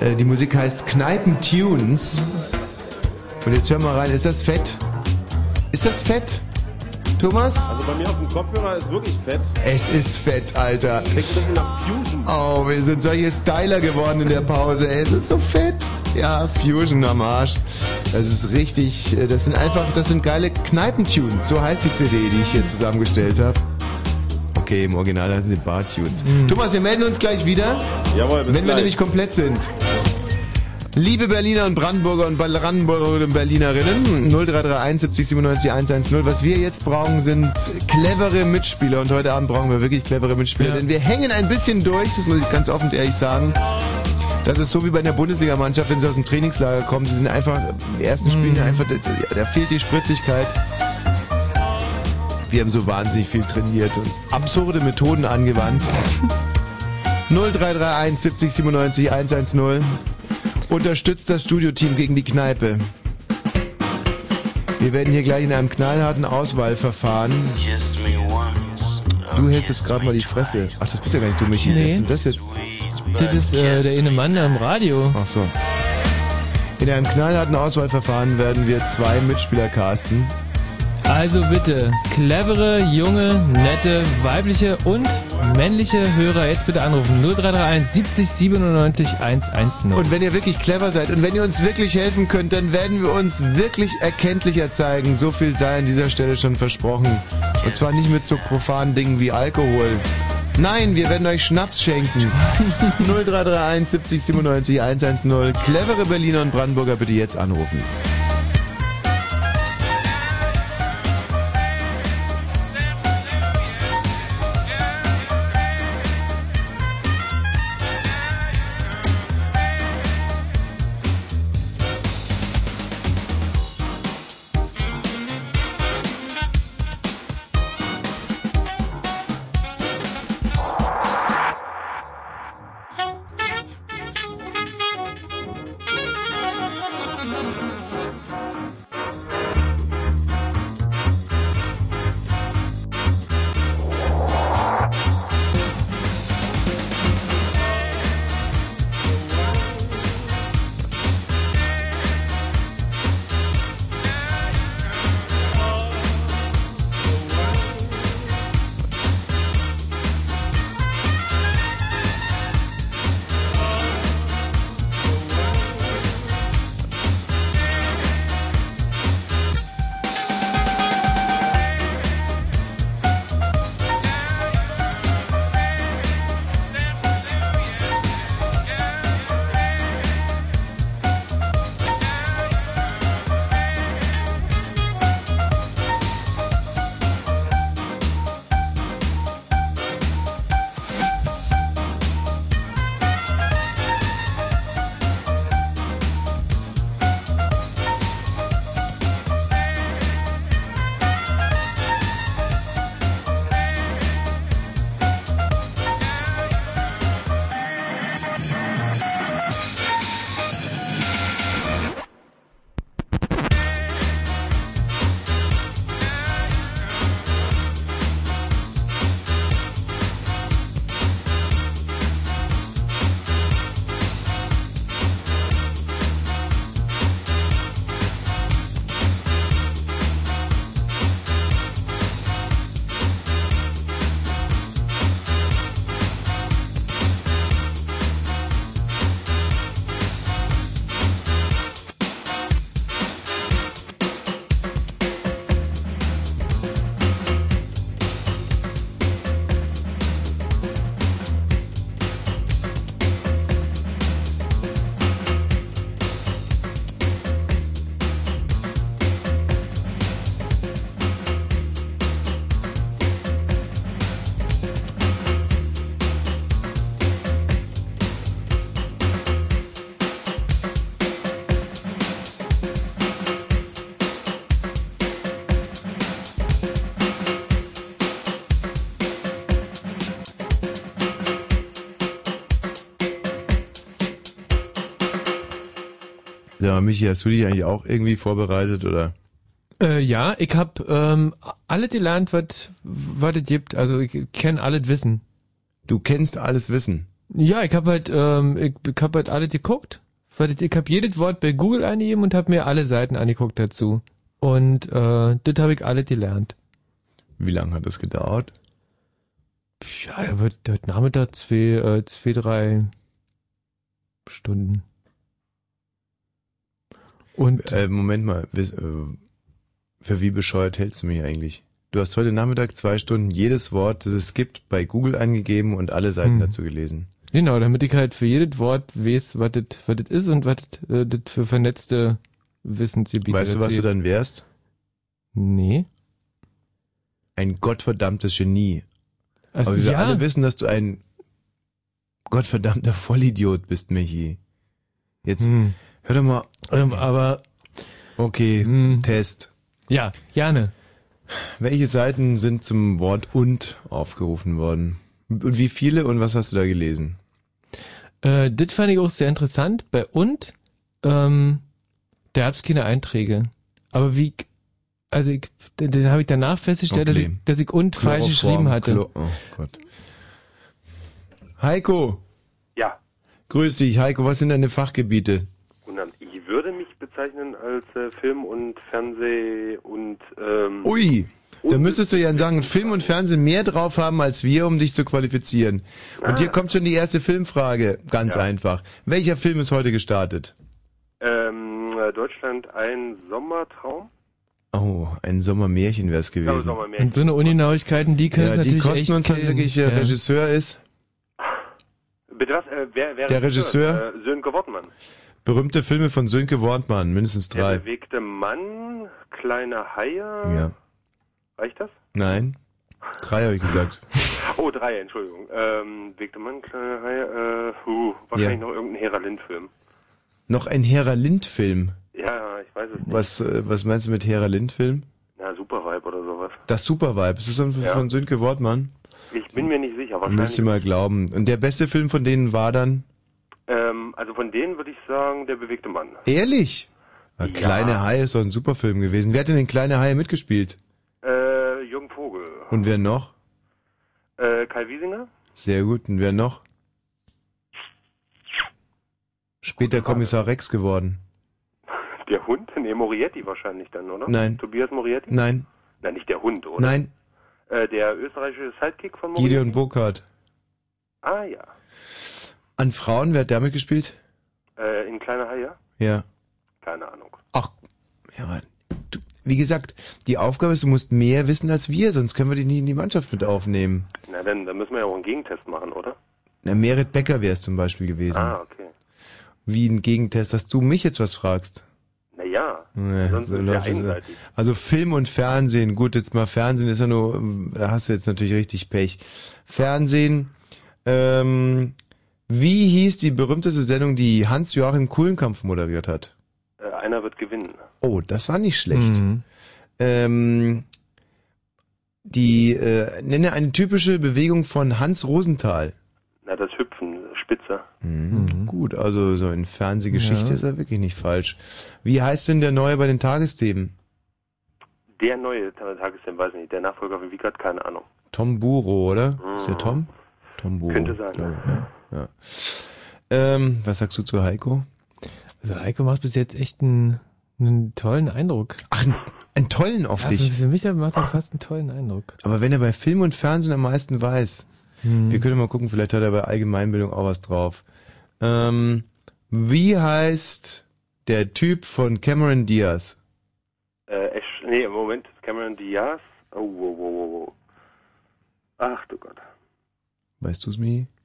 Äh, 0.00 0.14
die 0.14 0.24
Musik 0.24 0.54
heißt 0.54 0.86
Kneipentunes. 0.86 2.22
Und 3.46 3.56
jetzt 3.56 3.70
hör 3.70 3.80
mal 3.80 3.96
rein, 3.96 4.10
ist 4.10 4.26
das 4.26 4.42
fett? 4.42 4.76
Ist 5.72 5.86
das 5.86 6.02
fett? 6.02 6.40
Thomas? 7.18 7.68
Also 7.68 7.86
bei 7.86 7.94
mir 7.94 8.08
auf 8.08 8.18
dem 8.18 8.28
Kopfhörer 8.28 8.76
ist 8.76 8.90
wirklich 8.90 9.14
fett. 9.26 9.40
Es 9.64 9.88
ist 9.88 10.16
fett, 10.16 10.56
Alter. 10.56 11.02
Klingt 11.02 11.18
ein 11.18 11.34
bisschen 11.34 11.52
nach 11.54 11.80
Fusion. 11.80 12.24
Oh, 12.26 12.66
wir 12.66 12.80
sind 12.80 13.02
solche 13.02 13.30
Styler 13.30 13.80
geworden 13.80 14.22
in 14.22 14.28
der 14.28 14.40
Pause. 14.40 14.88
Es 14.88 15.12
ist 15.12 15.28
so 15.28 15.38
fett. 15.38 15.76
Ja, 16.14 16.48
Fusion 16.48 17.04
am 17.04 17.20
Arsch. 17.22 17.54
Das 18.12 18.26
ist 18.28 18.50
richtig, 18.52 19.16
äh, 19.16 19.26
das 19.26 19.44
sind 19.44 19.56
einfach, 19.56 19.86
das 19.94 20.08
sind 20.08 20.22
geile 20.22 20.50
Kneipentunes. 20.50 21.48
So 21.48 21.60
heißt 21.60 21.84
die 21.84 21.94
CD, 21.94 22.28
die 22.30 22.40
ich 22.42 22.52
hier 22.52 22.66
zusammengestellt 22.66 23.38
habe. 23.38 23.54
Okay, 24.58 24.84
im 24.84 24.94
Original 24.94 25.32
heißen 25.32 25.48
sie 25.48 25.56
Bar-Tunes. 25.56 26.24
Thomas, 26.48 26.72
wir 26.72 26.80
melden 26.80 27.02
uns 27.04 27.18
gleich 27.18 27.44
wieder, 27.44 27.78
Jawohl, 28.16 28.44
bis 28.44 28.54
wenn 28.54 28.54
wir 28.54 28.62
gleich. 28.62 28.76
nämlich 28.76 28.96
komplett 28.96 29.34
sind. 29.34 29.58
Liebe 30.96 31.28
Berliner 31.28 31.66
und 31.66 31.76
Brandenburger 31.76 32.26
und 32.26 32.36
Brandenburger 32.36 33.24
und 33.24 33.32
Berlinerinnen, 33.32 34.28
0331 34.28 35.00
70 35.02 35.28
97 35.28 35.70
110. 35.72 36.26
Was 36.26 36.42
wir 36.42 36.56
jetzt 36.58 36.84
brauchen, 36.84 37.20
sind 37.20 37.48
clevere 37.86 38.44
Mitspieler. 38.44 39.00
Und 39.00 39.10
heute 39.12 39.32
Abend 39.32 39.48
brauchen 39.48 39.70
wir 39.70 39.80
wirklich 39.80 40.02
clevere 40.02 40.34
Mitspieler, 40.34 40.70
Ja. 40.70 40.76
denn 40.76 40.88
wir 40.88 40.98
hängen 40.98 41.30
ein 41.30 41.48
bisschen 41.48 41.82
durch, 41.84 42.08
das 42.16 42.26
muss 42.26 42.38
ich 42.38 42.50
ganz 42.50 42.68
offen 42.68 42.88
und 42.90 42.94
ehrlich 42.94 43.14
sagen. 43.14 43.52
Das 44.44 44.58
ist 44.58 44.70
so 44.70 44.84
wie 44.84 44.90
bei 44.90 45.00
einer 45.00 45.12
Bundesligamannschaft, 45.12 45.90
wenn 45.90 46.00
sie 46.00 46.08
aus 46.08 46.14
dem 46.14 46.24
Trainingslager 46.24 46.82
kommen. 46.86 47.06
Sie 47.06 47.14
sind 47.14 47.28
einfach, 47.28 47.58
im 47.98 48.04
ersten 48.04 48.30
Spiel 48.30 48.58
einfach, 48.60 48.86
da, 48.88 48.96
da 49.34 49.44
fehlt 49.44 49.70
die 49.70 49.78
Spritzigkeit. 49.78 50.46
Wir 52.48 52.62
haben 52.62 52.70
so 52.70 52.86
wahnsinnig 52.86 53.28
viel 53.28 53.44
trainiert 53.44 53.96
und 53.96 54.08
absurde 54.32 54.82
Methoden 54.82 55.24
angewandt. 55.24 55.84
0331 57.28 58.18
70 58.18 58.52
97 58.52 59.12
110. 59.12 59.84
Unterstützt 60.68 61.30
das 61.30 61.44
Studioteam 61.44 61.96
gegen 61.96 62.16
die 62.16 62.24
Kneipe. 62.24 62.78
Wir 64.80 64.92
werden 64.92 65.12
hier 65.12 65.22
gleich 65.22 65.44
in 65.44 65.52
einem 65.52 65.68
knallharten 65.68 66.24
Auswahlverfahren. 66.24 67.32
Du 69.36 69.48
hältst 69.48 69.70
jetzt 69.70 69.84
gerade 69.84 70.04
mal 70.04 70.14
die 70.14 70.22
Fresse. 70.22 70.70
Ach, 70.80 70.88
das 70.88 71.00
bist 71.00 71.14
ja 71.14 71.20
gar 71.20 71.28
nicht 71.28 71.40
du, 71.40 71.44
Michi. 71.44 71.68
Nee. 71.68 71.76
Wer 71.76 71.88
ist 71.88 71.96
denn 71.98 72.06
das 72.06 72.24
jetzt? 72.24 72.40
Das 73.18 73.34
ist 73.34 73.54
äh, 73.54 73.82
der 73.82 73.98
eine 73.98 74.10
Mann 74.10 74.36
am 74.36 74.56
Radio. 74.56 75.10
Ach 75.14 75.26
so. 75.26 75.42
In 76.80 76.88
einem 76.88 77.06
knallharten 77.06 77.54
Auswahlverfahren 77.54 78.38
werden 78.38 78.66
wir 78.66 78.86
zwei 78.88 79.20
Mitspieler 79.20 79.68
casten. 79.68 80.26
Also 81.04 81.44
bitte, 81.50 81.90
clevere, 82.14 82.82
junge, 82.84 83.34
nette, 83.52 84.04
weibliche 84.22 84.78
und 84.84 85.08
männliche 85.56 86.02
Hörer 86.16 86.46
jetzt 86.46 86.66
bitte 86.66 86.82
anrufen. 86.82 87.20
0331 87.20 87.88
70 88.06 88.28
97 88.28 89.08
110. 89.20 89.92
Und 89.92 90.10
wenn 90.10 90.22
ihr 90.22 90.32
wirklich 90.32 90.58
clever 90.60 90.92
seid 90.92 91.10
und 91.10 91.22
wenn 91.22 91.34
ihr 91.34 91.42
uns 91.42 91.64
wirklich 91.64 91.96
helfen 91.96 92.28
könnt, 92.28 92.52
dann 92.52 92.72
werden 92.72 93.02
wir 93.02 93.12
uns 93.12 93.42
wirklich 93.56 93.90
erkenntlicher 94.00 94.72
zeigen. 94.72 95.16
So 95.16 95.32
viel 95.32 95.56
sei 95.56 95.78
an 95.78 95.86
dieser 95.86 96.08
Stelle 96.10 96.36
schon 96.36 96.54
versprochen. 96.54 97.08
Und 97.66 97.74
zwar 97.74 97.92
nicht 97.92 98.08
mit 98.08 98.24
so 98.24 98.38
profanen 98.48 98.94
Dingen 98.94 99.18
wie 99.18 99.32
Alkohol. 99.32 100.00
Nein, 100.58 100.94
wir 100.94 101.08
werden 101.08 101.26
euch 101.26 101.44
Schnaps 101.44 101.82
schenken. 101.82 102.30
0331 103.04 103.88
70 103.88 104.22
97 104.22 104.82
110. 104.82 105.52
Clevere 105.64 106.06
Berliner 106.06 106.42
und 106.42 106.52
Brandenburger 106.52 106.96
bitte 106.96 107.12
jetzt 107.12 107.36
anrufen. 107.36 107.82
Mal, 286.80 286.86
Michi, 286.86 287.06
hast 287.06 287.24
du 287.24 287.28
dich 287.28 287.44
eigentlich 287.46 287.64
auch 287.64 287.86
irgendwie 287.86 288.16
vorbereitet 288.16 288.84
oder? 288.84 289.14
Äh, 289.82 290.00
ja, 290.00 290.34
ich 290.38 290.54
hab 290.54 290.80
ähm, 290.88 291.34
alles 291.66 291.90
gelernt, 291.90 292.32
was 292.32 292.70
was 292.82 293.36
es 293.36 293.44
gibt. 293.44 293.74
Also 293.74 293.98
ich 294.00 294.26
kenne 294.32 294.62
alles 294.62 294.88
Wissen. 294.88 295.22
Du 295.86 295.98
kennst 295.98 296.38
alles 296.38 296.70
Wissen. 296.70 297.06
Ja, 297.34 297.62
ich 297.62 297.74
hab 297.74 297.86
halt, 297.86 298.10
ähm, 298.12 298.56
ich, 298.56 298.74
ich 298.86 299.02
hab 299.02 299.14
halt 299.14 299.30
alles 299.30 299.50
geguckt. 299.50 300.00
Ich 300.38 300.70
hab 300.74 300.88
jedes 300.88 301.18
Wort 301.18 301.40
bei 301.40 301.52
Google 301.52 301.84
eingegeben 301.84 302.24
und 302.24 302.32
hab 302.32 302.48
mir 302.48 302.66
alle 302.66 302.86
Seiten 302.86 303.16
angeguckt 303.16 303.58
dazu. 303.58 304.00
Und 304.38 304.86
äh, 304.90 305.36
das 305.44 305.54
habe 305.58 305.74
ich 305.74 305.84
alles 305.84 306.06
gelernt. 306.06 306.56
Wie 307.38 307.50
lange 307.50 307.74
hat 307.74 307.86
das 307.86 307.98
gedauert? 307.98 308.52
Ja, 310.06 310.38
wird 310.38 310.56
heute 310.68 310.88
Nachmittag 310.88 311.36
zwei, 311.36 311.56
äh, 311.56 312.04
zwei, 312.04 312.32
drei 312.32 312.84
Stunden. 314.28 314.82
Und 317.36 317.72
Äh, 317.72 317.88
Moment 317.88 318.24
mal, 318.24 318.46
äh, 318.54 318.62
für 320.00 320.20
wie 320.20 320.30
bescheuert 320.30 320.78
hältst 320.78 321.02
du 321.02 321.06
mich 321.06 321.22
eigentlich? 321.22 321.62
Du 321.92 322.00
hast 322.00 322.16
heute 322.16 322.32
Nachmittag 322.32 322.76
zwei 322.76 322.98
Stunden 322.98 323.30
jedes 323.30 323.72
Wort, 323.72 324.06
das 324.06 324.12
es 324.12 324.34
gibt, 324.34 324.68
bei 324.68 324.84
Google 324.84 325.16
eingegeben 325.16 325.74
und 325.74 325.90
alle 325.92 326.12
Seiten 326.12 326.34
Hm. 326.34 326.40
dazu 326.40 326.62
gelesen. 326.62 327.06
genau, 327.32 327.58
damit 327.60 327.82
ich 327.82 327.92
halt 327.94 328.14
für 328.14 328.26
jedes 328.26 328.58
Wort 328.58 328.92
weiß, 328.94 329.38
was 329.38 329.52
das 329.52 329.64
was 329.86 329.96
das 329.96 330.08
ist 330.10 330.28
und 330.28 330.44
was 330.44 330.56
das, 330.88 330.90
äh, 330.90 331.18
für 331.26 331.46
vernetzte 331.46 332.18
Wissensgebiete 332.62 333.36
weißt 333.38 333.54
du, 333.54 333.60
was 333.60 333.74
du 333.74 333.82
dann 333.82 334.04
wärst? 334.04 334.46
Nee. 335.34 335.84
Ein 337.36 337.60
gottverdammtes 337.60 338.36
Genie. 338.36 338.82
Also, 339.52 339.72
Aber 339.72 339.82
wir 339.84 339.92
ja, 339.92 339.98
alle 339.98 340.20
wissen, 340.20 340.42
dass 340.42 340.56
du 340.56 340.66
ein 340.66 341.02
gottverdammter 342.24 342.92
Vollidiot 342.92 343.66
bist, 343.66 343.90
Michi. 343.90 344.38
Jetzt, 345.24 345.48
hm. 345.48 345.74
Hör 346.10 346.14
doch 346.14 346.22
mal, 346.22 346.42
ähm, 346.72 346.92
aber 346.92 347.42
okay, 348.16 348.64
hm. 348.64 349.00
Test. 349.02 349.52
ja, 349.88 350.12
gerne. 350.34 350.72
Welche 351.60 351.86
Seiten 351.86 352.36
sind 352.36 352.64
zum 352.64 352.98
Wort 352.98 353.28
und 353.32 353.78
aufgerufen 353.88 354.56
worden? 354.58 354.96
Und 355.28 355.58
wie 355.58 355.68
viele 355.68 356.04
und 356.04 356.18
was 356.18 356.34
hast 356.34 356.50
du 356.50 356.56
da 356.56 356.66
gelesen? 356.66 357.16
Äh, 358.22 358.50
das 358.50 358.72
fand 358.72 358.90
ich 358.90 358.98
auch 358.98 359.10
sehr 359.10 359.28
interessant. 359.28 359.88
Bei 359.92 360.04
und, 360.06 360.54
ähm, 361.04 361.60
da 362.32 362.40
gab's 362.42 362.64
keine 362.64 362.84
Einträge. 362.84 363.44
Aber 363.92 364.16
wie, 364.16 364.34
also 365.10 365.30
ich, 365.30 365.42
den, 365.78 365.92
den 365.92 366.06
habe 366.10 366.22
ich 366.22 366.26
danach 366.26 366.58
festgestellt, 366.58 367.06
dass, 367.08 367.16
ich, 367.16 367.26
Okay. 367.26 367.36
dass 367.44 367.58
ich 367.60 367.70
und 367.72 367.94
falsch 367.94 368.26
geschrieben 368.26 368.68
hatte. 368.68 368.94
Chlo- 368.96 369.10
oh 369.14 369.28
Gott. 369.56 369.78
Heiko, 371.62 372.20
Ja, 372.76 372.98
grüß 373.50 373.76
dich. 373.76 373.98
Heiko, 373.98 374.24
was 374.24 374.38
sind 374.40 374.48
deine 374.48 374.68
Fachgebiete? 374.68 375.46
guten 375.84 375.98
Abend. 375.98 376.14
Ich 376.20 376.46
würde 376.46 376.72
mich 376.72 376.86
bezeichnen 377.20 377.54
als 377.56 377.84
äh, 377.94 378.10
Film- 378.20 378.44
und 378.44 378.78
Fernseh- 378.90 379.78
und 379.82 380.18
ähm, 380.40 380.84
Ui, 380.86 381.26
da 381.62 381.76
müsstest 381.78 382.12
du 382.12 382.16
ja 382.16 382.36
sagen, 382.36 382.62
Film 382.62 382.90
und 382.92 383.02
Fernsehen 383.02 383.44
mehr 383.44 383.64
drauf 383.64 383.98
haben 383.98 384.20
als 384.20 384.44
wir, 384.44 384.66
um 384.66 384.78
dich 384.78 384.94
zu 384.94 385.04
qualifizieren. 385.04 385.82
Und 386.22 386.38
hier 386.38 386.48
kommt 386.48 386.72
schon 386.72 386.84
die 386.84 386.94
erste 386.94 387.20
Filmfrage. 387.20 387.98
Ganz 388.10 388.36
Ja. 388.36 388.42
einfach. 388.42 388.82
Welcher 389.04 389.36
Film 389.36 389.60
ist 389.60 389.70
heute 389.72 389.92
gestartet? 389.92 390.54
ähm, 391.22 391.92
äh, 391.98 392.12
Deutschland 392.14 392.72
ein 392.74 393.16
Sommertraum. 393.28 394.08
Oh, 394.72 395.08
ein 395.22 395.42
Sommermärchen 395.42 396.08
wäre 396.08 396.20
es 396.20 396.32
gewesen. 396.32 396.62
Sommermärchen. 396.62 397.06
Und 397.08 397.14
so 397.14 397.20
eine 397.20 397.34
Ungenauigkeiten, 397.34 398.16
die 398.16 398.30
können 398.30 398.46
Ja, 398.46 398.54
es 398.54 398.60
die 398.62 398.68
natürlich 398.76 398.82
kosten 398.82 398.98
echt 399.00 399.10
uns 399.10 399.26
dann 399.26 399.36
killen. 399.36 399.48
wirklich, 399.48 399.76
äh, 399.76 399.82
ja. 399.82 399.88
Regisseur 399.90 400.48
ist 400.48 400.80
Bitte 402.38 402.54
was? 402.54 402.64
Äh, 402.68 402.86
wer, 402.94 403.14
wer 403.18 403.28
Der 403.28 403.42
Regisseur? 403.42 404.14
Äh, 404.14 404.24
Sönke 404.24 404.50
Wortmann. 404.50 404.84
Berühmte 405.44 405.82
Filme 405.82 406.10
von 406.10 406.26
Sönke 406.28 406.60
Wortmann, 406.60 407.12
mindestens 407.14 407.48
Der 407.48 407.62
drei. 407.62 407.78
bewegte 407.78 408.20
Mann, 408.20 409.08
kleine 409.30 409.96
Haie. 409.96 410.16
Ja. 410.18 410.70
Reicht 411.58 411.80
das? 411.80 411.90
Nein? 412.14 412.56
Drei 413.22 413.44
habe 413.44 413.56
ich 413.56 413.62
gesagt. 413.62 414.00
Oh, 414.56 414.70
drei, 414.70 414.98
Entschuldigung. 414.98 415.46
Ähm, 415.54 416.12
bewegte 416.16 416.38
Mann, 416.38 416.60
kleine 416.60 417.00
Haie. 417.02 417.22
Äh, 417.70 417.72
huh, 417.86 418.14
wahrscheinlich 418.28 418.60
Ja. 418.60 418.66
noch 418.66 418.74
irgendein 418.74 418.98
Hera 419.00 419.16
Lind-Film. 419.18 419.68
Noch 420.48 420.66
ein 420.66 420.82
Hera 420.82 421.12
Lind-Film. 421.14 421.92
Ja, 422.14 422.58
ich 422.58 422.74
weiß 422.74 422.90
es 422.92 422.98
nicht. 423.06 423.12
Was, 423.12 423.40
äh, 423.40 423.62
was 423.68 423.84
meinst 423.84 424.08
du 424.08 424.10
mit 424.10 424.26
Hera 424.26 424.46
Lind-Film? 424.46 425.04
Na, 425.38 425.54
Supervibe 425.54 426.04
oder 426.06 426.22
sowas. 426.24 426.50
Das 426.66 426.82
Supervibe. 426.84 427.38
Ist 427.38 427.48
das 427.48 427.56
von, 427.56 427.82
Ja. 427.82 427.92
von 427.92 428.10
Sönke 428.10 428.40
Wortmann? 428.40 428.90
Ich 429.32 429.46
bin 429.54 429.68
mir 429.68 429.78
nicht 429.78 429.96
sicher, 429.96 430.14
wahrscheinlich. 430.20 430.40
Müsst 430.40 430.58
ihr 430.58 430.64
mal 430.64 430.80
glauben. 430.80 431.30
Und 431.32 431.46
der 431.46 431.56
beste 431.56 431.86
Film 431.86 432.10
von 432.10 432.24
denen 432.24 432.52
war 432.52 432.72
dann? 432.72 433.04
Ähm, 433.70 434.14
also 434.16 434.34
von 434.34 434.50
denen 434.50 434.76
würde 434.76 434.90
ich 434.90 434.96
sagen, 435.06 435.46
der 435.46 435.54
bewegte 435.56 435.88
Mann. 435.88 436.08
Ehrlich? 436.26 436.90
Ja. 437.38 437.46
Kleine 437.46 438.02
Haie 438.02 438.24
ist 438.24 438.34
doch 438.34 438.40
ein 438.40 438.50
super 438.50 438.74
Film 438.74 439.00
gewesen. 439.00 439.32
Wer 439.32 439.40
hat 439.40 439.48
denn 439.48 439.56
den 439.56 439.68
Kleine 439.68 439.98
Haie 440.00 440.14
mitgespielt? 440.16 440.76
Äh, 441.22 441.82
Jürgen 441.84 442.10
Vogel. 442.10 442.42
Und 442.70 442.84
wer 442.84 442.98
noch? 442.98 443.32
Äh, 444.38 444.66
Kai 444.66 444.88
Wiesinger? 444.88 445.28
Sehr 445.54 445.84
gut. 445.84 446.08
Und 446.08 446.18
wer 446.18 446.32
noch? 446.32 446.62
Später 449.60 450.00
Kommissar 450.00 450.46
Rex 450.46 450.68
geworden. 450.68 451.18
Der 452.28 452.44
Hund? 452.46 452.70
Nee, 452.76 452.94
Morietti 452.94 453.44
wahrscheinlich 453.46 453.88
dann, 453.90 454.10
oder? 454.10 454.28
Nein. 454.28 454.58
Tobias 454.58 454.90
Morietti? 454.90 455.32
Nein, 455.32 455.66
Nein, 456.02 456.14
nicht 456.14 456.28
der 456.28 456.42
Hund, 456.42 456.66
oder? 456.66 456.80
nein, 456.84 457.12
Äh, 457.68 457.86
der 457.88 458.16
österreichische 458.18 458.72
Sidekick 458.80 459.16
von 459.18 459.30
Morietti? 459.32 459.48
Gideon 459.48 459.72
Burkhardt. 459.72 460.24
Ah, 461.22 461.44
ja. 461.44 461.62
An 462.80 462.92
Frauen, 462.92 463.34
wer 463.34 463.42
hat 463.42 463.50
damit 463.50 463.74
gespielt? 463.74 464.16
Äh, 464.78 465.06
in 465.06 465.18
Kleiner 465.18 465.50
Haie? 465.50 465.72
Ja. 465.98 466.24
Keine 466.80 467.12
Ahnung. 467.12 467.28
Ach, 467.52 467.72
ja, 468.38 468.62
du, 469.10 469.18
wie 469.44 469.58
gesagt, 469.58 469.94
die 470.26 470.38
Aufgabe 470.38 470.72
ist, 470.72 470.82
du 470.82 470.86
musst 470.86 471.12
mehr 471.12 471.46
wissen 471.46 471.70
als 471.70 471.90
wir, 471.90 472.14
sonst 472.14 472.32
können 472.32 472.48
wir 472.48 472.56
dich 472.56 472.64
nicht 472.64 472.78
in 472.78 472.86
die 472.86 472.94
Mannschaft 472.94 473.32
mit 473.32 473.44
aufnehmen. 473.44 474.06
Na, 474.32 474.42
dann, 474.42 474.64
dann 474.64 474.78
müssen 474.78 474.92
wir 474.92 475.00
ja 475.00 475.04
auch 475.04 475.12
einen 475.12 475.24
Gegentest 475.24 475.68
machen, 475.68 475.92
oder? 475.92 476.16
Na, 476.62 476.74
Merit 476.74 477.12
Becker 477.12 477.42
wäre 477.42 477.52
es 477.52 477.60
zum 477.60 477.76
Beispiel 477.76 478.06
gewesen. 478.06 478.38
Ah, 478.38 478.62
okay. 478.62 478.88
Wie 479.66 479.86
ein 479.86 480.00
Gegentest, 480.00 480.54
dass 480.54 480.66
du 480.66 480.80
mich 480.80 481.04
jetzt 481.04 481.20
was 481.20 481.34
fragst. 481.34 481.84
Naja, 482.34 482.86
Nee, 482.94 483.28
sonst 483.28 483.48
so 483.48 483.56
läuft 483.56 483.88
es 483.88 484.00
ja. 484.02 484.16
Also 484.54 484.72
Film 484.72 485.12
und 485.12 485.28
Fernsehen, 485.28 485.94
gut, 485.94 486.14
jetzt 486.14 486.32
mal 486.32 486.46
Fernsehen 486.46 486.88
ist 486.88 487.02
ja 487.02 487.06
nur, 487.06 487.42
da 487.74 487.90
hast 487.90 488.08
du 488.08 488.14
jetzt 488.14 488.26
natürlich 488.26 488.54
richtig 488.54 488.88
Pech. 488.88 489.18
Fernsehen, 489.66 490.48
ähm, 491.04 491.92
wie 492.50 492.86
hieß 492.88 493.16
die 493.18 493.30
berühmteste 493.30 493.82
Sendung, 493.82 494.16
die 494.16 494.46
Hans-Joachim 494.48 495.08
Kuhlenkampf 495.08 495.64
moderiert 495.64 496.08
hat? 496.08 496.34
Äh, 496.78 496.90
einer 496.92 497.22
wird 497.22 497.38
gewinnen. 497.38 497.70
Oh, 498.00 498.20
das 498.26 498.48
war 498.48 498.58
nicht 498.58 498.78
schlecht. 498.78 499.16
Mhm. 499.16 499.42
Ähm, 499.98 500.84
die, 502.24 502.74
äh, 502.74 503.22
nenne 503.22 503.52
eine 503.52 503.72
typische 503.72 504.18
Bewegung 504.18 504.64
von 504.64 504.98
Hans 505.00 505.26
Rosenthal. 505.26 505.92
Na, 506.44 506.56
das 506.56 506.70
Hüpfen, 506.76 507.18
Spitzer. 507.34 507.84
Mhm. 508.02 508.66
Gut, 508.66 508.94
also 508.94 509.36
so 509.36 509.50
in 509.50 509.64
Fernsehgeschichte 509.64 510.48
Ja. 510.50 510.54
ist 510.54 510.62
er 510.62 510.76
wirklich 510.78 510.98
nicht 510.98 511.16
falsch. 511.16 511.56
Wie 512.02 512.20
heißt 512.22 512.48
denn 512.48 512.60
der 512.60 512.72
Neue 512.72 512.96
bei 512.96 513.06
den 513.06 513.18
Tagesthemen? 513.18 513.94
Der 515.20 515.36
neue 515.36 515.72
Tagesthemen, 515.74 516.38
weiß 516.38 516.52
ich 516.54 516.60
nicht. 516.60 516.72
Der 516.72 516.80
Nachfolger 516.80 517.18
von 517.18 517.30
Wiegert, 517.30 517.58
keine 517.58 517.84
Ahnung. 517.84 518.02
Tom 518.32 518.58
Buro, 518.58 519.10
oder? 519.10 519.38
Ist 519.54 519.66
der 519.66 519.74
Mhm. 519.74 519.78
Tom? 519.78 520.06
Tom 520.56 520.78
Buro. 520.78 520.92
Könnte 520.94 521.14
sein, 521.16 521.32
glaube 521.34 521.56
ich, 521.62 521.70
ja. 521.70 521.86
Ja. 522.12 522.28
Ähm, 523.30 523.80
was 523.84 523.98
sagst 523.98 524.18
du 524.18 524.22
zu 524.22 524.42
Heiko? 524.42 524.82
Also 525.62 525.76
Heiko 525.76 526.04
macht 526.04 526.22
bis 526.22 526.34
jetzt 526.34 526.54
echt 526.58 526.80
einen, 526.80 527.20
einen 527.58 527.94
tollen 527.94 528.28
Eindruck. 528.28 528.74
Ach, 528.90 529.02
einen, 529.04 529.14
einen 529.54 529.68
tollen 529.68 530.06
auf 530.06 530.24
Also 530.24 530.36
dich. 530.36 530.52
für 530.52 530.66
mich 530.66 530.84
macht 530.84 531.16
er 531.16 531.24
fast 531.24 531.52
einen 531.52 531.60
tollen 531.60 531.90
Eindruck. 531.90 532.34
Aber 532.42 532.60
wenn 532.60 532.72
er 532.72 532.78
bei 532.78 532.92
Film 532.92 533.20
und 533.20 533.34
Fernsehen 533.34 533.72
am 533.72 533.82
meisten 533.82 534.20
weiß, 534.20 534.66
Hm. 535.02 535.30
wir 535.30 535.40
können 535.40 535.56
mal 535.56 535.68
gucken, 535.68 535.88
vielleicht 535.88 536.12
hat 536.12 536.22
er 536.22 536.30
bei 536.30 536.42
Allgemeinbildung 536.42 537.10
auch 537.12 537.24
was 537.24 537.40
drauf. 537.40 537.84
Ähm, 538.42 539.04
wie 539.48 539.96
heißt 539.96 540.84
der 541.26 541.54
Typ 541.54 541.84
von 541.86 542.20
Cameron 542.20 542.66
Diaz? 542.66 543.16
Äh, 544.06 544.40
nee, 544.66 544.82
im 544.82 544.92
Moment, 544.92 545.26
Cameron 545.42 545.74
Diaz. 545.76 546.20
Oh, 546.52 546.58
wow, 546.60 546.98
wow, 546.98 547.12
wow, 547.12 547.30
wow. 547.46 547.54
Ach 548.78 549.06
du 549.08 549.16
Gott. 549.16 549.36
Weißt 550.40 550.66
du's, 550.66 550.76
Mi? 550.78 550.88
Cameron 550.88 551.19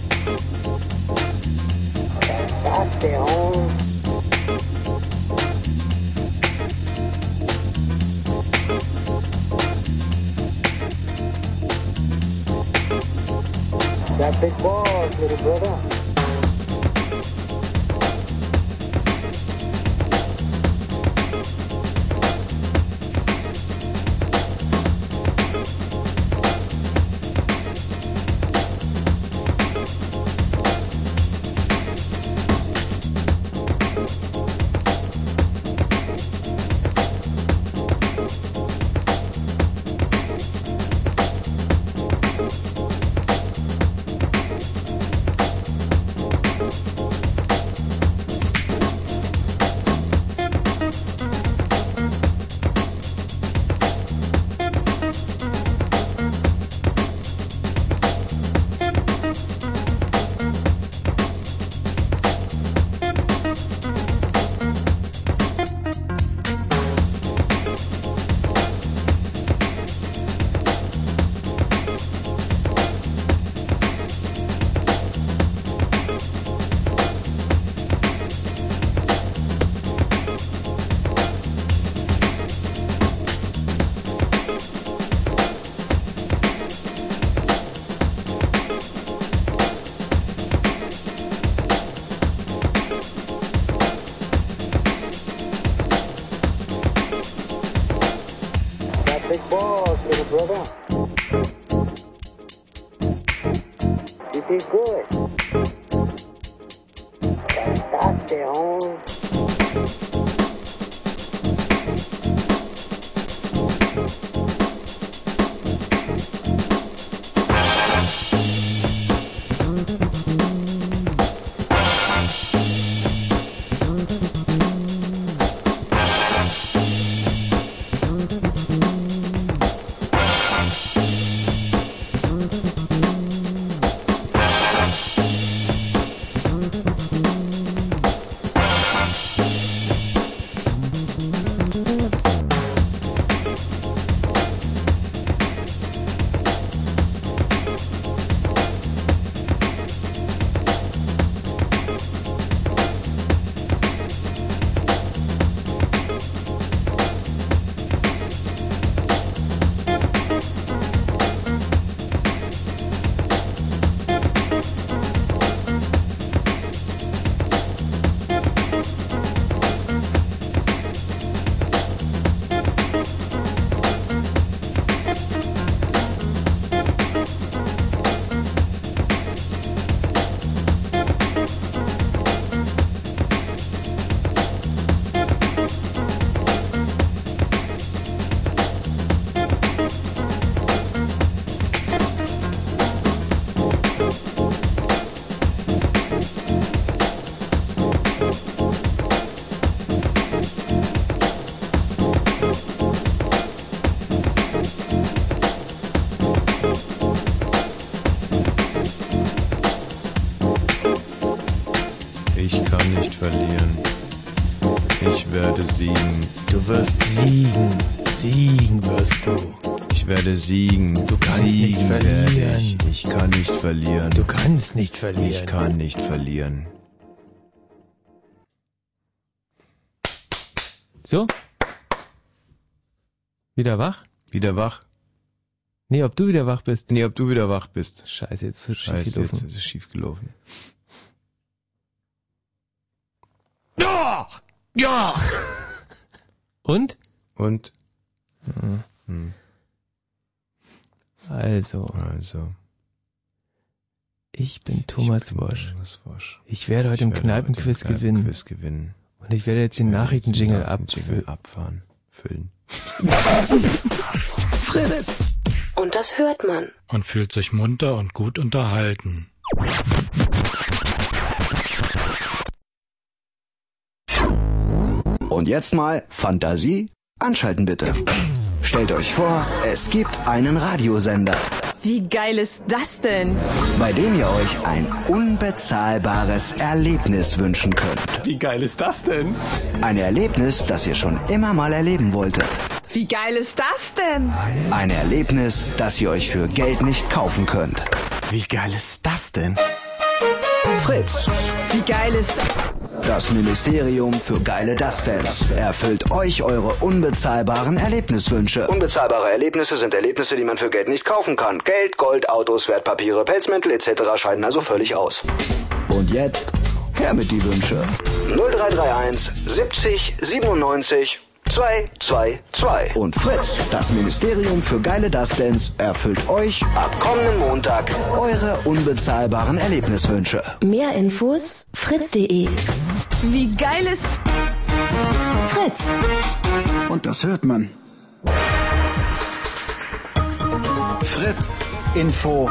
Werde 220.11 220.35
siegen. 220.35 220.93
Du 221.07 221.17
kannst 221.17 221.53
siegen 221.53 221.67
nicht 221.67 221.81
verlieren. 221.87 222.51
ich. 222.51 222.77
ich 222.91 223.03
kann 223.03 223.29
nicht 223.29 223.51
verlieren. 223.51 224.09
Du 224.09 224.25
kannst 224.25 224.75
nicht 224.75 224.97
verlieren. 224.97 225.29
Ich 225.31 225.45
kann 225.45 225.77
nicht 225.77 226.01
verlieren. 226.01 226.67
So? 231.05 231.27
Wieder 233.55 233.77
wach? 233.77 234.03
Wieder 234.31 234.57
wach? 234.57 234.81
Nee, 235.87 236.03
ob 236.03 236.13
du 236.17 236.27
wieder 236.27 236.45
wach 236.45 236.61
bist. 236.61 236.91
Nee, 236.91 237.05
ob 237.05 237.15
du 237.15 237.29
wieder 237.29 237.47
wach 237.47 237.67
bist. 237.67 238.03
Scheiße, 238.09 238.45
jetzt 238.45 238.67
ist 238.67 238.79
Scheiße, 238.79 239.03
schief 239.03 239.15
jetzt 239.15 239.31
gelaufen. 239.31 239.47
ist 239.47 239.55
es 239.55 239.63
schief 239.63 239.89
gelaufen. 239.89 240.29
Ja! 243.79 244.29
Ja! 244.75 245.15
Und? 246.63 246.97
Und? 247.35 247.71
Also. 251.55 251.83
Also. 251.83 252.47
Ich 254.31 254.61
bin 254.61 254.87
Thomas 254.87 255.37
Wosch. 255.37 255.71
Thomas 255.73 255.99
Wosch. 256.05 256.41
Ich 256.45 256.69
werde 256.69 256.89
heute 256.89 257.03
im 257.03 257.11
Ich 257.11 257.17
im 257.17 257.23
Kneipenquiz 257.23 257.81
gewinnen. 257.83 258.15
Kneipenquiz 258.15 258.45
gewinnen. 258.45 258.95
Und 259.19 259.33
ich 259.33 259.45
werde 259.45 259.59
jetzt 259.61 259.77
den 259.79 259.87
Ich 259.87 259.93
Nachrichtenjingle 259.93 260.65
abfüllen. 260.65 261.27
abfahren. 261.27 261.83
Füllen. 262.09 262.51
Fritz. 264.63 265.35
Und 265.75 265.93
das 265.95 266.17
hört 266.17 266.45
man. 266.47 266.69
und 266.87 267.05
fühlt 267.05 267.33
sich 267.33 267.51
munter 267.51 267.95
und 267.97 268.13
gut 268.13 268.39
unterhalten. 268.39 269.27
Und 275.29 275.47
jetzt 275.47 275.73
mal 275.73 276.03
Fantasie 276.09 276.89
anschalten 277.19 277.65
bitte. 277.65 277.93
Stellt 278.61 278.91
euch 278.91 279.13
vor, 279.13 279.45
es 279.65 279.89
gibt 279.89 280.27
einen 280.27 280.55
Radiosender, 280.57 281.35
Wie 281.83 282.01
geil 282.07 282.37
ist 282.37 282.63
das 282.67 283.01
denn? 283.01 283.35
bei 283.79 283.91
dem 283.91 284.17
ihr 284.17 284.29
euch 284.29 284.65
ein 284.65 284.85
unbezahlbares 285.07 286.53
Erlebnis 286.53 287.39
wünschen 287.39 287.75
könnt. 287.75 287.99
Wie 288.25 288.37
geil 288.37 288.61
ist 288.63 288.79
das 288.79 289.03
denn? 289.03 289.35
Ein 289.81 289.97
Erlebnis, 289.97 290.65
das 290.65 290.85
ihr 290.85 290.95
schon 290.95 291.19
immer 291.29 291.53
mal 291.53 291.73
erleben 291.73 292.13
wolltet. 292.13 292.45
Wie 292.93 293.07
geil 293.07 293.35
ist 293.35 293.57
das 293.57 293.93
denn? 293.95 294.31
Ein 294.69 294.89
Erlebnis, 294.91 295.65
das 295.77 295.99
ihr 295.99 296.11
euch 296.11 296.29
für 296.29 296.47
Geld 296.47 296.81
nicht 296.81 297.09
kaufen 297.09 297.45
könnt. 297.45 297.83
Wie 298.29 298.41
geil 298.43 298.73
ist 298.73 299.05
das 299.05 299.31
denn? 299.31 299.57
Fritz, 300.83 301.29
Wie 301.71 301.81
geil 301.81 302.13
ist 302.13 302.31
das 302.37 302.70
Ministerium 303.33 304.13
für 304.13 304.39
geile 304.39 304.75
Dustdance, 304.75 305.45
erfüllt 305.55 306.11
euch 306.11 306.43
eure 306.43 306.73
unbezahlbaren 306.81 307.77
Erlebniswünsche. 307.77 308.67
Unbezahlbare 308.67 309.31
Erlebnisse 309.31 309.77
sind 309.77 309.93
Erlebnisse, 309.93 310.35
die 310.35 310.43
man 310.43 310.57
für 310.57 310.69
Geld 310.69 310.87
nicht 310.87 311.05
kaufen 311.05 311.35
kann. 311.35 311.59
Geld, 311.59 311.97
Gold, 311.97 312.29
Autos, 312.29 312.67
Wertpapiere, 312.67 313.25
Pelzmäntel 313.25 313.71
etc. 313.71 314.03
scheiden 314.15 314.43
also 314.43 314.61
völlig 314.61 314.95
aus. 314.95 315.21
Und 315.89 316.11
jetzt 316.11 316.51
her 316.93 317.13
mit 317.13 317.31
die 317.31 317.43
Wünsche. 317.43 317.83
0331 318.29 319.31
70 319.47 320.15
97 320.19 321.19
222. 321.51 322.95
Und 322.95 323.13
Fritz, 323.13 323.57
das 323.71 323.91
Ministerium 323.91 324.61
für 324.61 324.79
geile 324.79 325.09
Dustdance, 325.09 325.73
erfüllt 325.77 326.29
euch 326.29 326.63
ab 326.75 326.97
kommenden 327.01 327.39
Montag 327.39 327.91
eure 328.17 328.57
unbezahlbaren 328.63 329.57
Erlebniswünsche. 329.57 330.41
Mehr 330.63 330.93
Infos 330.93 331.65
fritz.de. 331.73 332.47
Wie 333.23 333.53
geil 333.57 333.85
ist 333.91 334.05
Fritz. 335.49 335.91
Und 336.87 337.05
das 337.05 337.21
hört 337.25 337.43
man. 337.43 337.69
Fritz, 341.03 341.59
Info. 341.95 342.49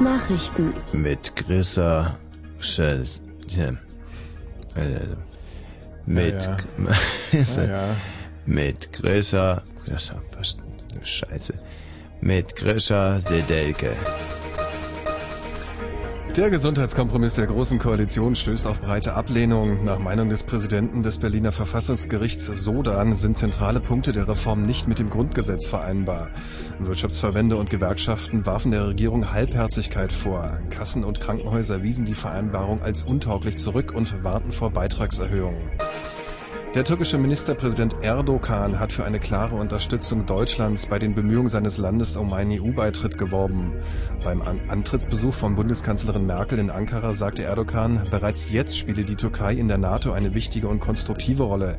Nachrichten. 0.00 0.74
Mit. 0.92 1.32
Ja. 3.48 3.68
Äh, 4.74 4.98
Mit, 6.04 6.44
Ja, 6.44 6.56
Ist- 7.32 7.56
Ja, 7.58 7.64
ja. 7.64 7.84
Mit 8.46 8.92
größer, 8.92 9.62
größer, 9.84 10.22
Scheiße. 11.02 11.54
Mit 12.20 12.56
größer 12.56 13.20
Sedelke. 13.20 13.90
Der 16.36 16.50
Gesundheitskompromiss 16.50 17.34
der 17.34 17.46
Großen 17.46 17.78
Koalition 17.78 18.36
stößt 18.36 18.66
auf 18.66 18.82
breite 18.82 19.14
Ablehnung. 19.14 19.84
Nach 19.84 19.98
Meinung 19.98 20.28
des 20.28 20.42
Präsidenten 20.42 21.02
des 21.02 21.16
Berliner 21.16 21.50
Verfassungsgerichts 21.50 22.44
Sodan 22.44 23.16
sind 23.16 23.38
zentrale 23.38 23.80
Punkte 23.80 24.12
der 24.12 24.28
Reform 24.28 24.64
nicht 24.64 24.86
mit 24.86 24.98
dem 24.98 25.08
Grundgesetz 25.08 25.68
vereinbar. 25.68 26.28
Wirtschaftsverbände 26.78 27.56
und 27.56 27.70
Gewerkschaften 27.70 28.44
warfen 28.44 28.70
der 28.70 28.86
Regierung 28.88 29.32
Halbherzigkeit 29.32 30.12
vor. 30.12 30.60
Kassen 30.68 31.04
und 31.04 31.22
Krankenhäuser 31.22 31.82
wiesen 31.82 32.04
die 32.04 32.14
Vereinbarung 32.14 32.82
als 32.82 33.04
untauglich 33.04 33.56
zurück 33.56 33.94
und 33.94 34.22
warnten 34.22 34.52
vor 34.52 34.70
Beitragserhöhungen. 34.70 35.70
Der 36.76 36.84
türkische 36.84 37.16
Ministerpräsident 37.16 38.02
Erdogan 38.02 38.78
hat 38.78 38.92
für 38.92 39.06
eine 39.06 39.18
klare 39.18 39.54
Unterstützung 39.54 40.26
Deutschlands 40.26 40.84
bei 40.84 40.98
den 40.98 41.14
Bemühungen 41.14 41.48
seines 41.48 41.78
Landes 41.78 42.18
um 42.18 42.34
einen 42.34 42.52
EU-Beitritt 42.52 43.16
geworben. 43.16 43.72
Beim 44.22 44.42
An 44.42 44.60
Antrittsbesuch 44.68 45.32
von 45.32 45.56
Bundeskanzlerin 45.56 46.26
Merkel 46.26 46.58
in 46.58 46.68
Ankara 46.68 47.14
sagte 47.14 47.44
Erdogan, 47.44 48.06
bereits 48.10 48.50
jetzt 48.50 48.76
spiele 48.76 49.06
die 49.06 49.16
Türkei 49.16 49.54
in 49.54 49.68
der 49.68 49.78
NATO 49.78 50.12
eine 50.12 50.34
wichtige 50.34 50.68
und 50.68 50.80
konstruktive 50.80 51.44
Rolle. 51.44 51.78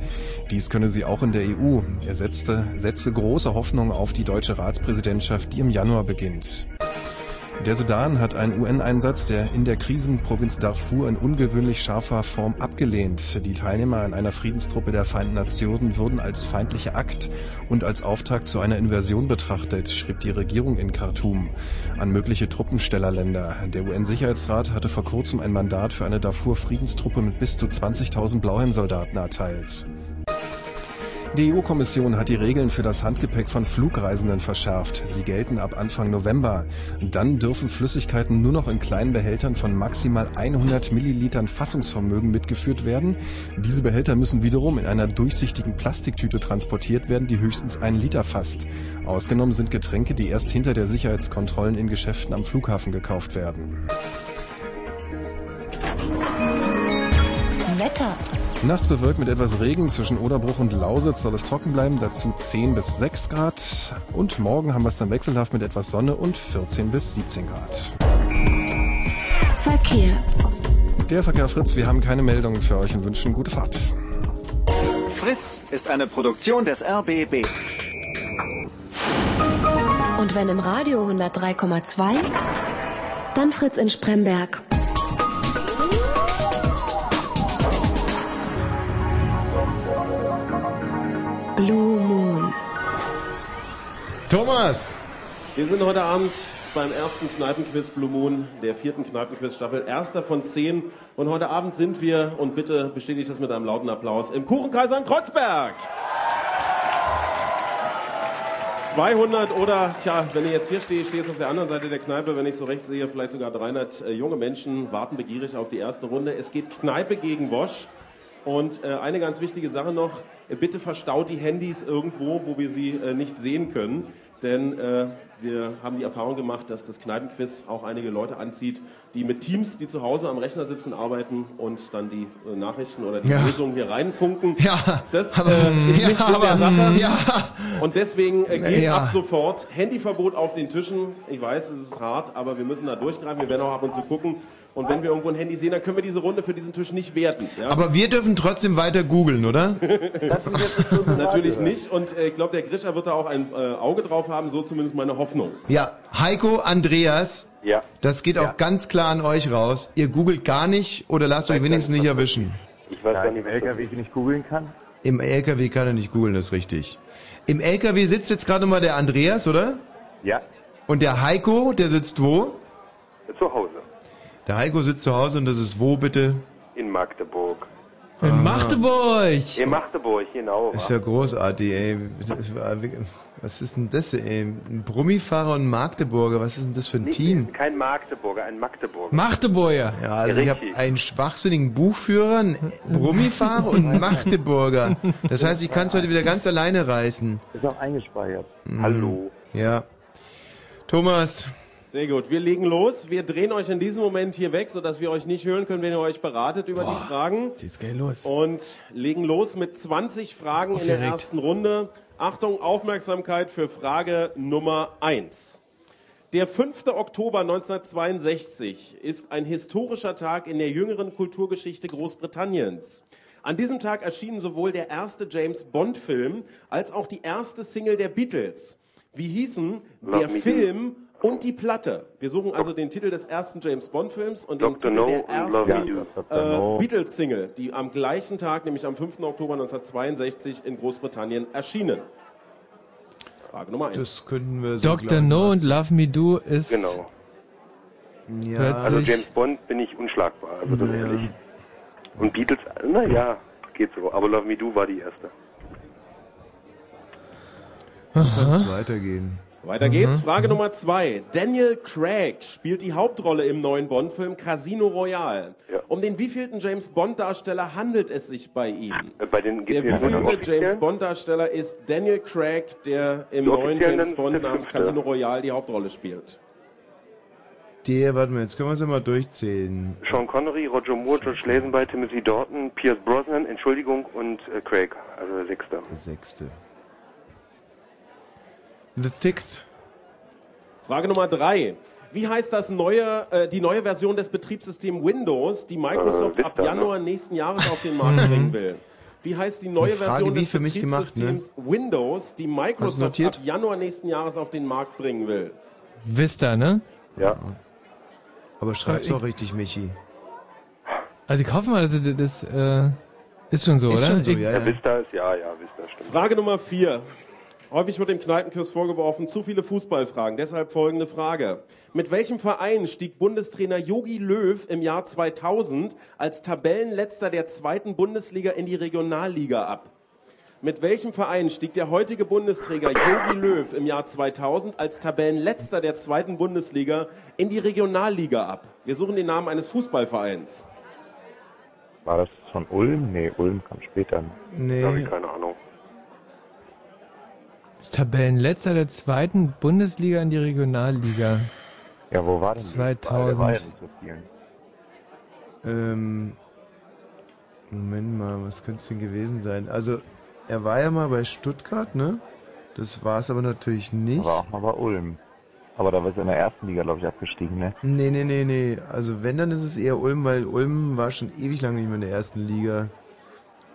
Dies 0.50 0.68
könne 0.72 0.90
sie 0.90 1.06
auch 1.06 1.22
in 1.22 1.32
der 1.32 1.44
EU. 1.44 1.82
Er 2.04 2.16
setzte, 2.16 2.66
setzte 2.78 3.14
große 3.14 3.54
Hoffnung 3.54 3.92
auf 3.92 4.14
die 4.14 4.24
deutsche 4.24 4.58
Ratspräsidentschaft, 4.58 5.54
die 5.54 5.60
im 5.60 5.70
Januar 5.70 6.06
beginnt. 6.06 6.66
Der 7.66 7.76
Sudan 7.76 8.20
hat 8.20 8.34
einen 8.34 8.62
UN-Einsatz 8.62 9.26
der 9.26 9.52
in 9.54 9.66
der 9.66 9.76
Krisenprovinz 9.76 10.58
Darfur 10.58 11.10
in 11.10 11.18
ungewöhnlich 11.18 11.84
scharfer 11.84 12.24
Form 12.24 12.56
abgelehnt. 12.60 13.46
Die 13.46 13.54
Teilnehmer 13.54 14.02
an 14.02 14.14
einer 14.14 14.32
Friedenstruppe 14.32 14.92
der 14.92 15.04
Vereinten 15.04 15.34
Nationen 15.34 15.98
wurden 15.98 16.20
als 16.20 16.44
feindlicher 16.44 16.96
Akt 16.96 17.30
und 17.68 17.84
als 17.84 18.04
Auftakt 18.04 18.48
zu 18.48 18.62
einer 18.62 18.78
Invasion 18.78 19.28
betrachtet, 19.28 19.90
schrieb 19.90 20.22
die 20.22 20.30
Regierung 20.30 20.78
in 20.78 20.94
Khartoum 20.94 21.50
an 21.98 22.12
mögliche 22.12 22.48
Truppenstellerländer. 22.48 23.56
Der 23.68 23.84
UN-Sicherheitsrat 23.84 24.72
hatte 24.72 24.88
vor 24.88 25.04
kurzem 25.04 25.42
ein 25.42 25.52
Mandat 25.52 25.92
für 25.92 26.06
eine 26.06 26.22
Darfur-Friedenstruppe 26.22 27.22
mit 27.22 27.40
bis 27.40 27.58
zu 27.58 27.66
20.000 27.66 28.40
Blauhelmsoldaten 28.40 29.18
erteilt. 29.18 29.86
Die 31.36 31.54
EU-Kommission 31.54 32.16
hat 32.16 32.30
die 32.30 32.36
Regeln 32.36 32.72
für 32.72 32.84
das 32.84 33.04
Handgepäck 33.04 33.50
von 33.50 33.66
Flugreisenden 33.66 34.40
verschärft. 34.40 35.04
Sie 35.06 35.24
gelten 35.24 35.60
ab 35.60 35.78
Anfang 35.78 36.10
November. 36.10 36.66
Dann 37.02 37.38
dürfen 37.38 37.70
Flüssigkeiten 37.70 38.42
nur 38.42 38.52
noch 38.52 38.68
in 38.68 38.80
kleinen 38.80 39.14
Behältern 39.14 39.56
von 39.56 39.76
maximal 39.76 40.30
100 40.36 40.92
Millilitern 40.92 41.48
Fassungsvermögen 41.48 42.32
mitgeführt 42.32 42.86
werden. 42.86 43.16
Diese 43.58 43.82
Behälter 43.82 44.16
müssen 44.16 44.42
wiederum 44.42 44.78
in 44.78 44.86
einer 44.86 45.08
durchsichtigen 45.08 45.76
Plastiktüte 45.78 46.40
transportiert 46.40 47.10
werden, 47.10 47.28
die 47.28 47.40
höchstens 47.40 47.82
einen 47.82 48.00
Liter 48.00 48.24
fasst. 48.24 48.68
Ausgenommen 49.06 49.54
sind 49.54 49.70
Getränke, 49.70 50.16
die 50.16 50.30
erst 50.30 50.50
hinter 50.50 50.74
der 50.74 50.88
Sicherheitskontrollen 50.88 51.76
in 51.76 51.88
Geschäften 51.88 52.34
am 52.34 52.46
Flughafen 52.46 52.92
gekauft 52.92 53.36
werden. 53.36 53.88
Wetter. 57.78 58.16
Nachts 58.64 58.88
bewölkt 58.88 59.20
mit 59.20 59.30
etwas 59.30 59.60
Regen 59.60 59.90
zwischen 59.90 60.18
Oderbruch 60.18 60.58
und 60.58 60.74
Lausitz 60.74 61.22
soll 61.22 61.36
es 61.36 61.44
trocken 61.46 61.74
bleiben, 61.74 62.00
dazu 62.00 62.34
10 62.36 62.74
bis 62.74 62.98
6 62.98 63.30
Grad. 63.30 63.62
Und 64.14 64.40
morgen 64.40 64.74
haben 64.74 64.84
wir 64.84 64.90
es 64.90 64.98
dann 64.98 65.12
wechselhaft 65.12 65.54
mit 65.54 65.62
etwas 65.62 65.92
Sonne 65.92 66.16
und 66.16 66.36
14 66.38 66.90
bis 66.90 67.16
17 67.16 67.48
Grad. 67.48 67.92
Verkehr. 69.58 70.24
Der 71.08 71.24
Verkehr 71.24 71.48
Fritz, 71.48 71.76
wir 71.76 71.86
haben 71.86 72.02
keine 72.02 72.24
Meldungen 72.24 72.62
für 72.62 72.78
euch 72.78 72.96
und 72.96 73.06
wünschen 73.06 73.34
gute 73.34 73.52
Fahrt. 73.52 73.78
Fritz 75.16 75.62
ist 75.70 75.90
eine 75.90 76.08
Produktion 76.08 76.66
des 76.66 76.84
RBB. 76.84 77.46
Und 80.20 80.36
wenn 80.36 80.50
im 80.50 80.60
Radio 80.60 81.08
103,2, 81.08 82.16
dann 83.36 83.52
Fritz 83.52 83.78
in 83.78 83.90
Spremberg. 83.90 84.67
Blue 91.68 92.00
Moon. 92.00 92.54
Thomas! 94.30 94.98
Wir 95.58 95.68
sind 95.68 95.84
heute 95.84 96.02
Abend 96.02 96.32
beim 96.74 96.94
ersten 96.94 97.28
Kneipenquiz 97.28 97.90
Blue 97.90 98.10
Moon, 98.10 98.48
der 98.62 98.74
vierten 98.74 99.04
Kneipenquiz-Staffel, 99.04 99.84
erster 99.86 100.24
von 100.24 100.46
zehn. 100.46 100.84
Und 101.18 101.28
heute 101.28 101.50
Abend 101.50 101.76
sind 101.76 102.00
wir, 102.00 102.36
und 102.38 102.56
bitte 102.56 102.86
bestätigt 102.86 103.30
das 103.30 103.42
mit 103.42 103.52
einem 103.52 103.66
lauten 103.66 103.90
Applaus, 103.90 104.32
im 104.32 104.46
Kuchenkaiser 104.46 104.98
in 104.98 105.04
Kreuzberg. 105.04 105.74
200 108.96 109.52
oder, 109.52 109.94
tja, 110.02 110.26
wenn 110.34 110.46
ich 110.46 110.54
jetzt 110.54 110.70
hier 110.70 110.80
stehe, 110.80 111.02
ich 111.02 111.10
stehe 111.10 111.22
jetzt 111.22 111.30
auf 111.30 111.38
der 111.38 111.50
anderen 111.50 111.68
Seite 111.68 111.90
der 111.90 112.00
Kneipe, 112.00 112.38
wenn 112.38 112.46
ich 112.46 112.56
so 112.56 112.64
recht 112.64 112.86
sehe, 112.86 113.10
vielleicht 113.10 113.34
sogar 113.34 113.52
300 113.52 114.04
äh, 114.04 114.12
junge 114.12 114.38
Menschen 114.38 114.90
warten 114.94 115.18
begierig 115.18 115.58
auf 115.58 115.68
die 115.68 115.80
erste 115.80 116.06
Runde. 116.06 116.34
Es 116.34 116.50
geht 116.50 116.70
Kneipe 116.80 117.18
gegen 117.18 117.52
Wosch. 117.52 117.90
Und 118.48 118.82
äh, 118.86 118.94
eine 118.94 119.20
ganz 119.20 119.42
wichtige 119.42 119.70
Sache 119.70 119.92
noch, 119.92 120.22
bitte 120.62 120.80
verstaut 120.80 121.30
die 121.30 121.36
Handys 121.36 121.84
irgendwo, 121.84 122.42
wo 122.46 122.58
wir 122.58 122.70
sie 122.70 122.92
äh, 122.92 123.14
nicht 123.14 123.38
sehen 123.38 123.74
können. 123.74 124.08
Denn 124.42 124.80
äh, 124.80 125.08
wir 125.42 125.74
haben 125.84 125.98
die 125.98 126.04
Erfahrung 126.04 126.36
gemacht, 126.38 126.70
dass 126.70 126.86
das 126.86 127.00
Kneipenquiz 127.00 127.66
auch 127.68 127.84
einige 127.84 128.10
Leute 128.10 128.38
anzieht, 128.38 128.80
die 129.16 129.24
mit 129.26 129.42
Teams, 129.42 129.78
die 129.78 129.88
zu 129.88 130.02
Hause 130.04 130.30
am 130.30 130.38
Rechner 130.38 130.64
sitzen, 130.66 130.94
arbeiten 130.94 131.44
und 131.58 131.92
dann 131.94 132.10
die 132.10 132.28
äh, 132.50 132.56
Nachrichten 132.56 133.04
oder 133.04 133.20
die 133.20 133.30
Ja. 133.30 133.44
Lösungen 133.44 133.74
hier 133.74 133.90
reinfunken. 133.90 134.56
Ja, 134.60 134.80
Das 135.12 135.38
aber- 135.38 135.50
äh, 135.52 135.90
ist 135.90 136.02
ja, 136.04 136.08
nicht 136.10 136.20
der 136.22 136.36
aber- 136.36 136.56
Sache. 136.56 136.94
ja. 137.02 137.18
Und 137.82 137.96
deswegen 137.96 138.46
äh, 138.46 138.60
gilt 138.60 138.84
Ja. 138.84 138.98
ab 138.98 139.10
sofort 139.12 139.68
Handyverbot 139.72 140.36
auf 140.36 140.54
den 140.54 140.70
Tischen. 140.70 141.08
Ich 141.28 141.42
weiß, 141.42 141.72
es 141.72 141.82
ist 141.92 142.00
hart, 142.00 142.34
aber 142.36 142.58
wir 142.58 142.64
müssen 142.64 142.86
da 142.86 142.96
durchgreifen. 142.96 143.42
Wir 143.42 143.50
werden 143.50 143.64
auch 143.64 143.74
ab 143.74 143.84
und 143.84 143.94
zu 143.94 144.02
gucken. 144.04 144.36
Und 144.78 144.90
wenn 144.90 145.02
wir 145.02 145.10
irgendwo 145.10 145.30
ein 145.30 145.34
Handy 145.34 145.56
sehen, 145.56 145.72
dann 145.72 145.82
können 145.82 145.98
wir 145.98 146.04
diese 146.04 146.20
Runde 146.20 146.44
für 146.44 146.54
diesen 146.54 146.72
Tisch 146.72 146.92
nicht 146.92 147.16
werten. 147.16 147.50
Ja? 147.60 147.70
Aber 147.70 147.96
wir 147.96 148.12
dürfen 148.12 148.36
trotzdem 148.36 148.78
weiter 148.78 149.04
googeln, 149.04 149.44
oder? 149.44 149.76
Natürlich 151.18 151.60
nicht. 151.60 151.92
Und 151.92 152.16
äh, 152.16 152.28
ich 152.28 152.36
glaube, 152.36 152.56
der 152.56 152.62
Grischer 152.62 152.94
wird 152.94 153.08
da 153.08 153.14
auch 153.14 153.26
ein 153.26 153.48
äh, 153.52 153.56
Auge 153.56 154.04
drauf 154.04 154.28
haben, 154.28 154.52
so 154.52 154.62
zumindest 154.62 154.96
meine 154.96 155.18
Hoffnung. 155.18 155.50
Ja, 155.68 155.98
Heiko, 156.14 156.58
Andreas. 156.58 157.50
Ja. 157.64 157.82
Das 158.02 158.22
geht 158.22 158.38
auch 158.38 158.56
ganz 158.56 158.88
klar 158.88 159.10
an 159.10 159.22
euch 159.22 159.52
raus. 159.52 159.92
Ihr 159.96 160.10
googelt 160.10 160.46
gar 160.46 160.68
nicht 160.68 161.10
oder 161.10 161.28
lasst 161.28 161.50
euch 161.50 161.64
wenigstens 161.64 161.98
nicht 161.98 162.06
erwischen. 162.06 162.54
Ich 162.92 163.04
weiß 163.04 163.16
Ja, 163.16 163.24
gar 163.24 163.32
nicht, 163.32 163.48
im 163.48 163.48
LKW 163.48 163.88
nicht 163.96 164.14
googeln 164.14 164.46
kann. 164.48 164.72
Im 165.02 165.20
LKW 165.20 165.70
kann 165.70 165.88
er 165.88 165.94
nicht 165.94 166.12
googeln, 166.12 166.36
das 166.36 166.46
ist 166.46 166.52
richtig. 166.52 167.00
Im 167.48 167.62
LKW 167.62 168.06
sitzt 168.06 168.30
jetzt 168.30 168.46
gerade 168.46 168.68
mal 168.68 168.80
der 168.80 168.96
Andreas, 168.96 169.48
oder? 169.48 169.80
Ja. 170.22 170.44
Und 170.86 171.02
der 171.02 171.24
Heiko, 171.24 171.74
der 171.74 171.88
sitzt 171.88 172.22
wo? 172.22 172.54
Zu 173.40 173.52
Hause. 173.52 173.67
Der 174.48 174.58
Heiko 174.58 174.82
sitzt 174.82 175.04
zu 175.04 175.14
Hause 175.14 175.40
und 175.40 175.46
das 175.46 175.58
ist 175.58 175.80
wo 175.80 175.98
bitte? 175.98 176.36
In 176.76 176.90
Magdeburg. 176.90 177.68
In 178.22 178.44
Magdeburg. 178.44 179.58
In 179.60 179.70
Magdeburg, 179.70 180.26
genau. 180.34 180.72
Ist 180.72 180.90
ja 180.90 180.98
großartig, 180.98 181.72
ey. 181.72 181.98
Das 182.28 182.56
war 182.56 182.82
wirklich- 182.82 183.06
Was 183.42 183.62
ist 183.62 183.76
denn 183.78 183.90
das, 183.92 184.14
ey? 184.16 184.42
Ein 184.42 184.84
Brummifahrer 184.84 185.54
und 185.54 185.62
ein 185.66 185.70
Magdeburger, 185.70 186.40
was 186.40 186.58
ist 186.58 186.66
denn 186.66 186.74
das 186.74 186.88
für 186.88 186.98
ein 186.98 187.04
Nicht- 187.04 187.18
Team? 187.18 187.54
Kein 187.54 187.78
Magdeburger, 187.78 188.46
ein 188.46 188.58
Magdeburger. 188.58 189.16
Magdeburger. 189.16 189.94
Ja, 190.02 190.10
also 190.16 190.42
ich 190.42 190.50
habe 190.50 190.62
Richtig. 190.62 190.78
einen 190.78 190.98
schwachsinnigen 190.98 191.74
Buchführer, 191.76 192.40
einen 192.40 192.58
Brummifahrer 192.92 193.68
und 193.70 193.86
einen 193.86 194.00
Magdeburger. 194.00 194.96
Das 195.30 195.44
heißt, 195.44 195.62
ich 195.62 195.70
kann 195.70 195.86
es 195.86 195.94
heute 195.94 196.10
wieder 196.10 196.24
ganz 196.24 196.48
alleine 196.48 196.88
reißen. 196.88 197.40
Ist 197.54 197.66
auch 197.66 197.78
eingespeichert. 197.80 198.46
Mhm. 198.66 198.82
Hallo. 198.82 199.32
Ja. 199.54 199.84
Thomas, 200.88 201.48
Sehr 201.98 202.06
gut, 202.06 202.30
wir 202.30 202.40
legen 202.40 202.64
los. 202.64 203.10
Wir 203.10 203.24
drehen 203.24 203.52
euch 203.52 203.70
in 203.70 203.80
diesem 203.80 204.04
Moment 204.04 204.36
hier 204.36 204.52
weg, 204.52 204.70
sodass 204.70 205.00
wir 205.00 205.10
euch 205.10 205.26
nicht 205.26 205.46
hören 205.46 205.66
können, 205.66 205.82
wenn 205.82 205.94
ihr 205.94 205.98
euch 205.98 206.22
beratet 206.22 206.68
über 206.68 206.84
die 206.84 207.08
Fragen. 207.08 207.54
Jetzt 207.58 207.80
geht 207.80 207.96
los. 207.98 208.24
Und 208.24 208.62
legen 208.94 209.24
los 209.24 209.56
mit 209.56 209.76
20 209.76 210.36
Fragen 210.36 210.74
in 210.74 210.86
der 210.86 210.98
Aufgeregt. 210.98 211.12
ersten 211.12 211.40
Runde. 211.40 211.90
Achtung, 212.20 212.62
Aufmerksamkeit 212.62 213.50
für 213.50 213.68
Frage 213.68 214.32
Nummer 214.36 214.96
1. 215.00 215.60
Der 216.34 216.46
5. 216.46 216.86
Oktober 216.86 217.40
1962 217.40 218.98
ist 219.02 219.32
ein 219.32 219.46
historischer 219.46 220.16
Tag 220.16 220.46
in 220.46 220.60
der 220.60 220.70
jüngeren 220.70 221.16
Kulturgeschichte 221.16 221.88
Großbritanniens. 221.88 223.06
An 223.42 223.58
diesem 223.58 223.80
Tag 223.80 224.04
erschienen 224.04 224.40
sowohl 224.40 224.72
der 224.72 224.92
erste 224.92 225.28
James 225.28 225.64
Bond-Film 225.64 226.44
als 226.70 226.92
auch 226.92 227.08
die 227.08 227.22
erste 227.24 227.64
Single 227.64 227.98
der 227.98 228.10
Beatles. 228.10 228.78
Wie 229.18 229.28
hießen 229.28 229.82
Love 230.02 230.18
der 230.20 230.28
Do. 230.28 230.34
Film 230.36 230.96
und 231.22 231.44
die 231.44 231.52
Platte? 231.52 232.06
Wir 232.20 232.30
suchen 232.30 232.54
also 232.54 232.74
den 232.74 232.90
Titel 232.90 233.10
des 233.10 233.26
ersten 233.26 233.60
James 233.62 233.90
Bond-Films 233.90 234.46
und 234.46 234.62
den. 234.62 234.74
Titel 234.76 234.92
No 234.92 235.08
der 235.08 235.28
ersten 235.28 235.70
äh, 236.30 236.78
Beatles-Single, 236.78 237.48
die 237.58 237.74
am 237.74 237.92
gleichen 237.92 238.38
Tag, 238.38 238.66
nämlich 238.66 238.86
am 238.86 238.96
5. 238.96 239.20
Oktober 239.22 239.54
1962 239.54 240.64
in 240.66 240.78
Großbritannien 240.78 241.48
erschienen. 241.54 242.00
Frage 243.50 243.72
Nummer 243.72 243.88
1. 243.88 243.98
das 243.98 244.26
könnten 244.26 244.62
wir 244.62 244.78
so 244.78 244.90
Dr. 244.90 245.22
No 245.22 245.52
und 245.52 245.64
Love 245.64 245.94
Me 245.94 246.08
Do 246.08 246.38
ist 246.38 246.70
Genau. 246.70 247.10
Ja, 248.44 248.74
Also 248.76 249.00
James 249.00 249.26
Bond 249.28 249.66
bin 249.68 249.80
ich 249.80 249.98
unschlagbar, 249.98 250.60
also 250.62 250.76
das 250.76 250.90
Ja. 250.90 250.96
ehrlich. 250.96 251.30
Und 252.20 252.34
Beatles, 252.34 252.60
naja, 252.86 253.38
geht 253.74 253.90
so. 253.96 254.12
Aber 254.12 254.28
Love 254.28 254.46
Me 254.46 254.58
Do 254.58 254.76
war 254.76 254.86
die 254.86 255.00
erste. 255.00 255.30
Kann 258.14 258.50
es 258.52 258.68
weitergehen. 258.70 259.40
Weiter 259.64 259.90
geht's. 259.90 260.22
Frage 260.22 260.48
Nummer 260.48 260.72
2. 260.72 261.24
Daniel 261.34 261.76
Craig 261.76 262.42
spielt 262.42 262.82
die 262.82 262.94
Hauptrolle 262.94 263.44
im 263.46 263.60
neuen 263.60 263.90
Bond-Film 263.90 264.38
Casino 264.38 264.88
Royale. 264.88 265.56
Ja. 265.70 265.82
Um 265.90 266.00
den 266.00 266.18
wievielten 266.18 266.62
James 266.62 266.88
Bond-Darsteller 266.88 267.76
handelt 267.76 268.10
es 268.10 268.28
sich 268.28 268.52
bei 268.52 268.70
ihm? 268.70 268.94
Äh, 269.20 269.26
Bei 269.26 269.42
den 269.42 269.66
Der 269.66 269.84
wievielte? 269.84 270.40
James 270.52 270.76
Bond-Darsteller 270.78 271.52
ist 271.52 271.80
Daniel 271.88 272.20
Craig, 272.20 272.82
der 272.86 273.28
im 273.32 273.46
neuen 273.46 273.82
James 273.82 274.14
Bond 274.16 274.42
namens. 274.42 274.68
Casino 274.68 275.02
Royale 275.02 275.42
die 275.42 275.52
Hauptrolle 275.52 275.90
spielt? 275.90 276.40
Der, 277.88 278.16
warte 278.16 278.32
mal, 278.34 278.42
jetzt 278.42 278.56
können 278.58 278.70
wir 278.70 278.74
es 278.74 278.80
ja 278.82 278.86
mal 278.86 279.02
durchzählen. 279.02 279.96
Sean 280.10 280.28
Connery, 280.28 280.66
Roger 280.66 280.96
Moore, 280.96 281.20
George 281.20 281.42
Lazenby, 281.46 281.86
Timothy 281.88 282.22
Dalton, 282.22 282.70
Pierce 282.72 283.00
Brosnan, 283.04 283.46
Entschuldigung, 283.46 284.06
und 284.14 284.40
äh, 284.54 284.62
Craig, 284.62 284.96
also 285.18 285.36
der 285.38 285.46
Sechste. 285.48 285.80
Der 285.90 285.96
sechste. 285.98 286.46
The 289.02 289.10
Sixth. 289.22 289.64
Frage 290.84 291.08
Nummer 291.08 291.28
drei. 291.28 291.76
Wie 292.12 292.28
heißt 292.28 292.52
das 292.54 292.70
neue, 292.70 293.28
äh, 293.32 293.48
die 293.48 293.60
neue 293.62 293.84
Version 293.84 294.16
des 294.16 294.30
Betriebssystems 294.30 295.04
Windows, 295.04 295.68
die 295.68 295.78
Microsoft 295.78 296.40
Äh, 296.40 296.44
ab 296.44 296.58
ne? 296.58 296.66
Januar 296.66 297.00
nächsten 297.00 297.36
Jahres 297.36 297.70
auf 297.70 297.82
den 297.82 297.98
Markt 297.98 298.28
bringen 298.28 298.54
will? 298.54 298.76
Wie 299.24 299.36
heißt 299.36 299.62
die 299.62 299.68
neue 299.70 299.92
Frage 299.92 300.12
Version 300.12 300.36
wie 300.36 300.40
des 300.40 300.50
für 300.50 300.60
mich 300.60 300.80
gemacht, 300.80 301.18
ne? 301.18 301.26
Betriebssystems 301.26 301.68
Windows, 301.70 302.36
die 302.36 302.48
Microsoft 302.48 303.20
ab 303.22 303.38
Januar 303.44 303.76
nächsten 303.76 304.08
Jahres 304.08 304.38
auf 304.38 304.50
den 304.50 304.66
Markt 304.66 304.98
bringen 304.98 305.28
will? 305.28 305.52
Vista, 306.06 306.56
ne? 306.56 306.80
Ja. 307.18 307.36
Aber 308.62 308.74
schreib's 308.74 309.10
doch 309.10 309.22
richtig, 309.22 309.54
Michi. 309.54 309.90
Also 311.28 311.44
ich 311.44 311.54
hoffe 311.54 311.70
mal, 311.70 311.82
dass 311.82 312.02
das, 312.02 312.16
das 312.16 312.44
äh, 312.44 312.90
ist 313.52 313.66
schon 313.66 313.80
so, 313.80 313.90
Ist 313.90 313.98
oder? 313.98 314.08
schon 314.14 314.24
so, 314.24 314.32
Ja, 314.32 314.52
ja. 314.52 314.66
Vista 314.66 314.98
ist, 315.00 315.12
ja, 315.14 315.36
ja, 315.36 315.54
Vista 315.60 315.88
stimmt. 315.94 316.10
Frage 316.10 316.36
Nummer 316.36 316.58
vier. 316.58 317.02
Häufig 317.70 318.00
wird 318.00 318.10
dem 318.10 318.20
Kneipenkurs 318.20 318.70
vorgeworfen, 318.70 319.28
zu 319.28 319.44
viele 319.44 319.62
Fußballfragen. 319.62 320.38
Deshalb 320.38 320.72
folgende 320.72 321.06
Frage. 321.06 321.64
Mit 321.94 322.12
welchem 322.12 322.40
Verein 322.40 322.88
stieg 322.88 323.20
Bundestrainer 323.20 323.78
Jogi 323.78 324.20
Löw 324.20 324.66
im 324.70 324.82
Jahr 324.82 325.04
2000 325.04 325.96
als 326.18 326.42
Tabellenletzter 326.42 327.30
der 327.30 327.46
zweiten 327.48 327.96
Bundesliga 327.98 328.52
in 328.52 328.66
die 328.68 328.76
Regionalliga 328.76 329.66
ab? 329.66 329.90
Mit 330.62 330.82
welchem 330.82 331.12
Verein 331.12 331.50
stieg 331.50 331.74
der 331.74 331.92
heutige 331.92 332.24
Bundestrainer 332.24 332.92
Jogi 332.92 333.38
Löw 333.38 333.74
im 333.74 333.86
Jahr 333.86 334.06
2000 334.06 334.80
als 334.80 335.00
Tabellenletzter 335.00 335.82
der 335.82 335.94
zweiten 335.96 336.38
Bundesliga 336.38 337.08
in 337.36 337.50
die 337.50 337.60
Regionalliga 337.60 338.48
ab? 338.48 338.64
Wir 338.86 338.96
suchen 338.96 339.18
den 339.18 339.26
Namen 339.26 339.50
eines 339.50 339.68
Fußballvereins. 339.68 340.66
War 342.06 342.20
das 342.20 342.30
von 342.54 342.66
Ulm? 342.70 343.12
Nee, 343.12 343.30
Ulm 343.38 343.62
kam 343.68 343.82
später. 343.82 344.18
Habe 344.18 344.26
Nee. 344.56 345.02
ich 345.02 345.10
keine 345.10 345.28
Ahnung. 345.30 345.54
Ist 347.80 347.96
Tabellenletzter 347.96 348.74
der 348.74 348.88
zweiten 348.88 349.54
Bundesliga 349.60 350.22
in 350.22 350.30
die 350.30 350.38
Regionalliga. 350.38 351.40
Ja, 352.12 352.26
wo 352.26 352.42
war 352.42 352.56
denn 352.56 352.64
die? 352.64 352.70
2000. 352.70 353.30
Der 353.30 353.38
war 353.38 353.54
ja 353.54 353.60
so. 353.60 355.70
Ähm, 355.70 356.34
Moment 357.72 358.18
mal, 358.18 358.44
was 358.44 358.64
könnte 358.64 358.80
es 358.80 358.88
denn 358.88 359.00
gewesen 359.00 359.42
sein? 359.42 359.68
Also, 359.68 360.00
er 360.48 360.64
war 360.64 360.80
ja 360.80 360.90
mal 360.90 361.10
bei 361.10 361.24
Stuttgart, 361.24 361.94
ne? 361.96 362.20
Das 362.76 363.04
war 363.04 363.20
es 363.20 363.30
aber 363.30 363.42
natürlich 363.42 363.92
nicht. 363.92 364.22
Aber 364.22 364.40
auch 364.40 364.50
mal 364.50 364.62
bei 364.62 364.72
Ulm. 364.72 365.18
Aber 365.78 365.92
da 365.92 366.02
war 366.02 366.12
es 366.12 366.18
in 366.18 366.28
der 366.28 366.38
ersten 366.38 366.68
Liga, 366.68 366.84
glaube 366.84 367.00
ich, 367.00 367.06
abgestiegen, 367.06 367.60
ne? 367.60 367.74
Nee, 367.84 368.10
nee, 368.10 368.24
nee, 368.24 368.46
nee. 368.46 368.78
Also 368.90 369.22
wenn, 369.22 369.38
dann 369.38 369.52
ist 369.52 369.64
es 369.64 369.78
eher 369.78 370.00
Ulm, 370.00 370.24
weil 370.24 370.46
Ulm 370.46 370.98
war 370.98 371.12
schon 371.12 371.32
ewig 371.38 371.62
lang 371.62 371.76
nicht 371.76 371.86
mehr 371.86 371.96
in 371.96 372.02
der 372.02 372.12
ersten 372.12 372.48
Liga. 372.48 372.88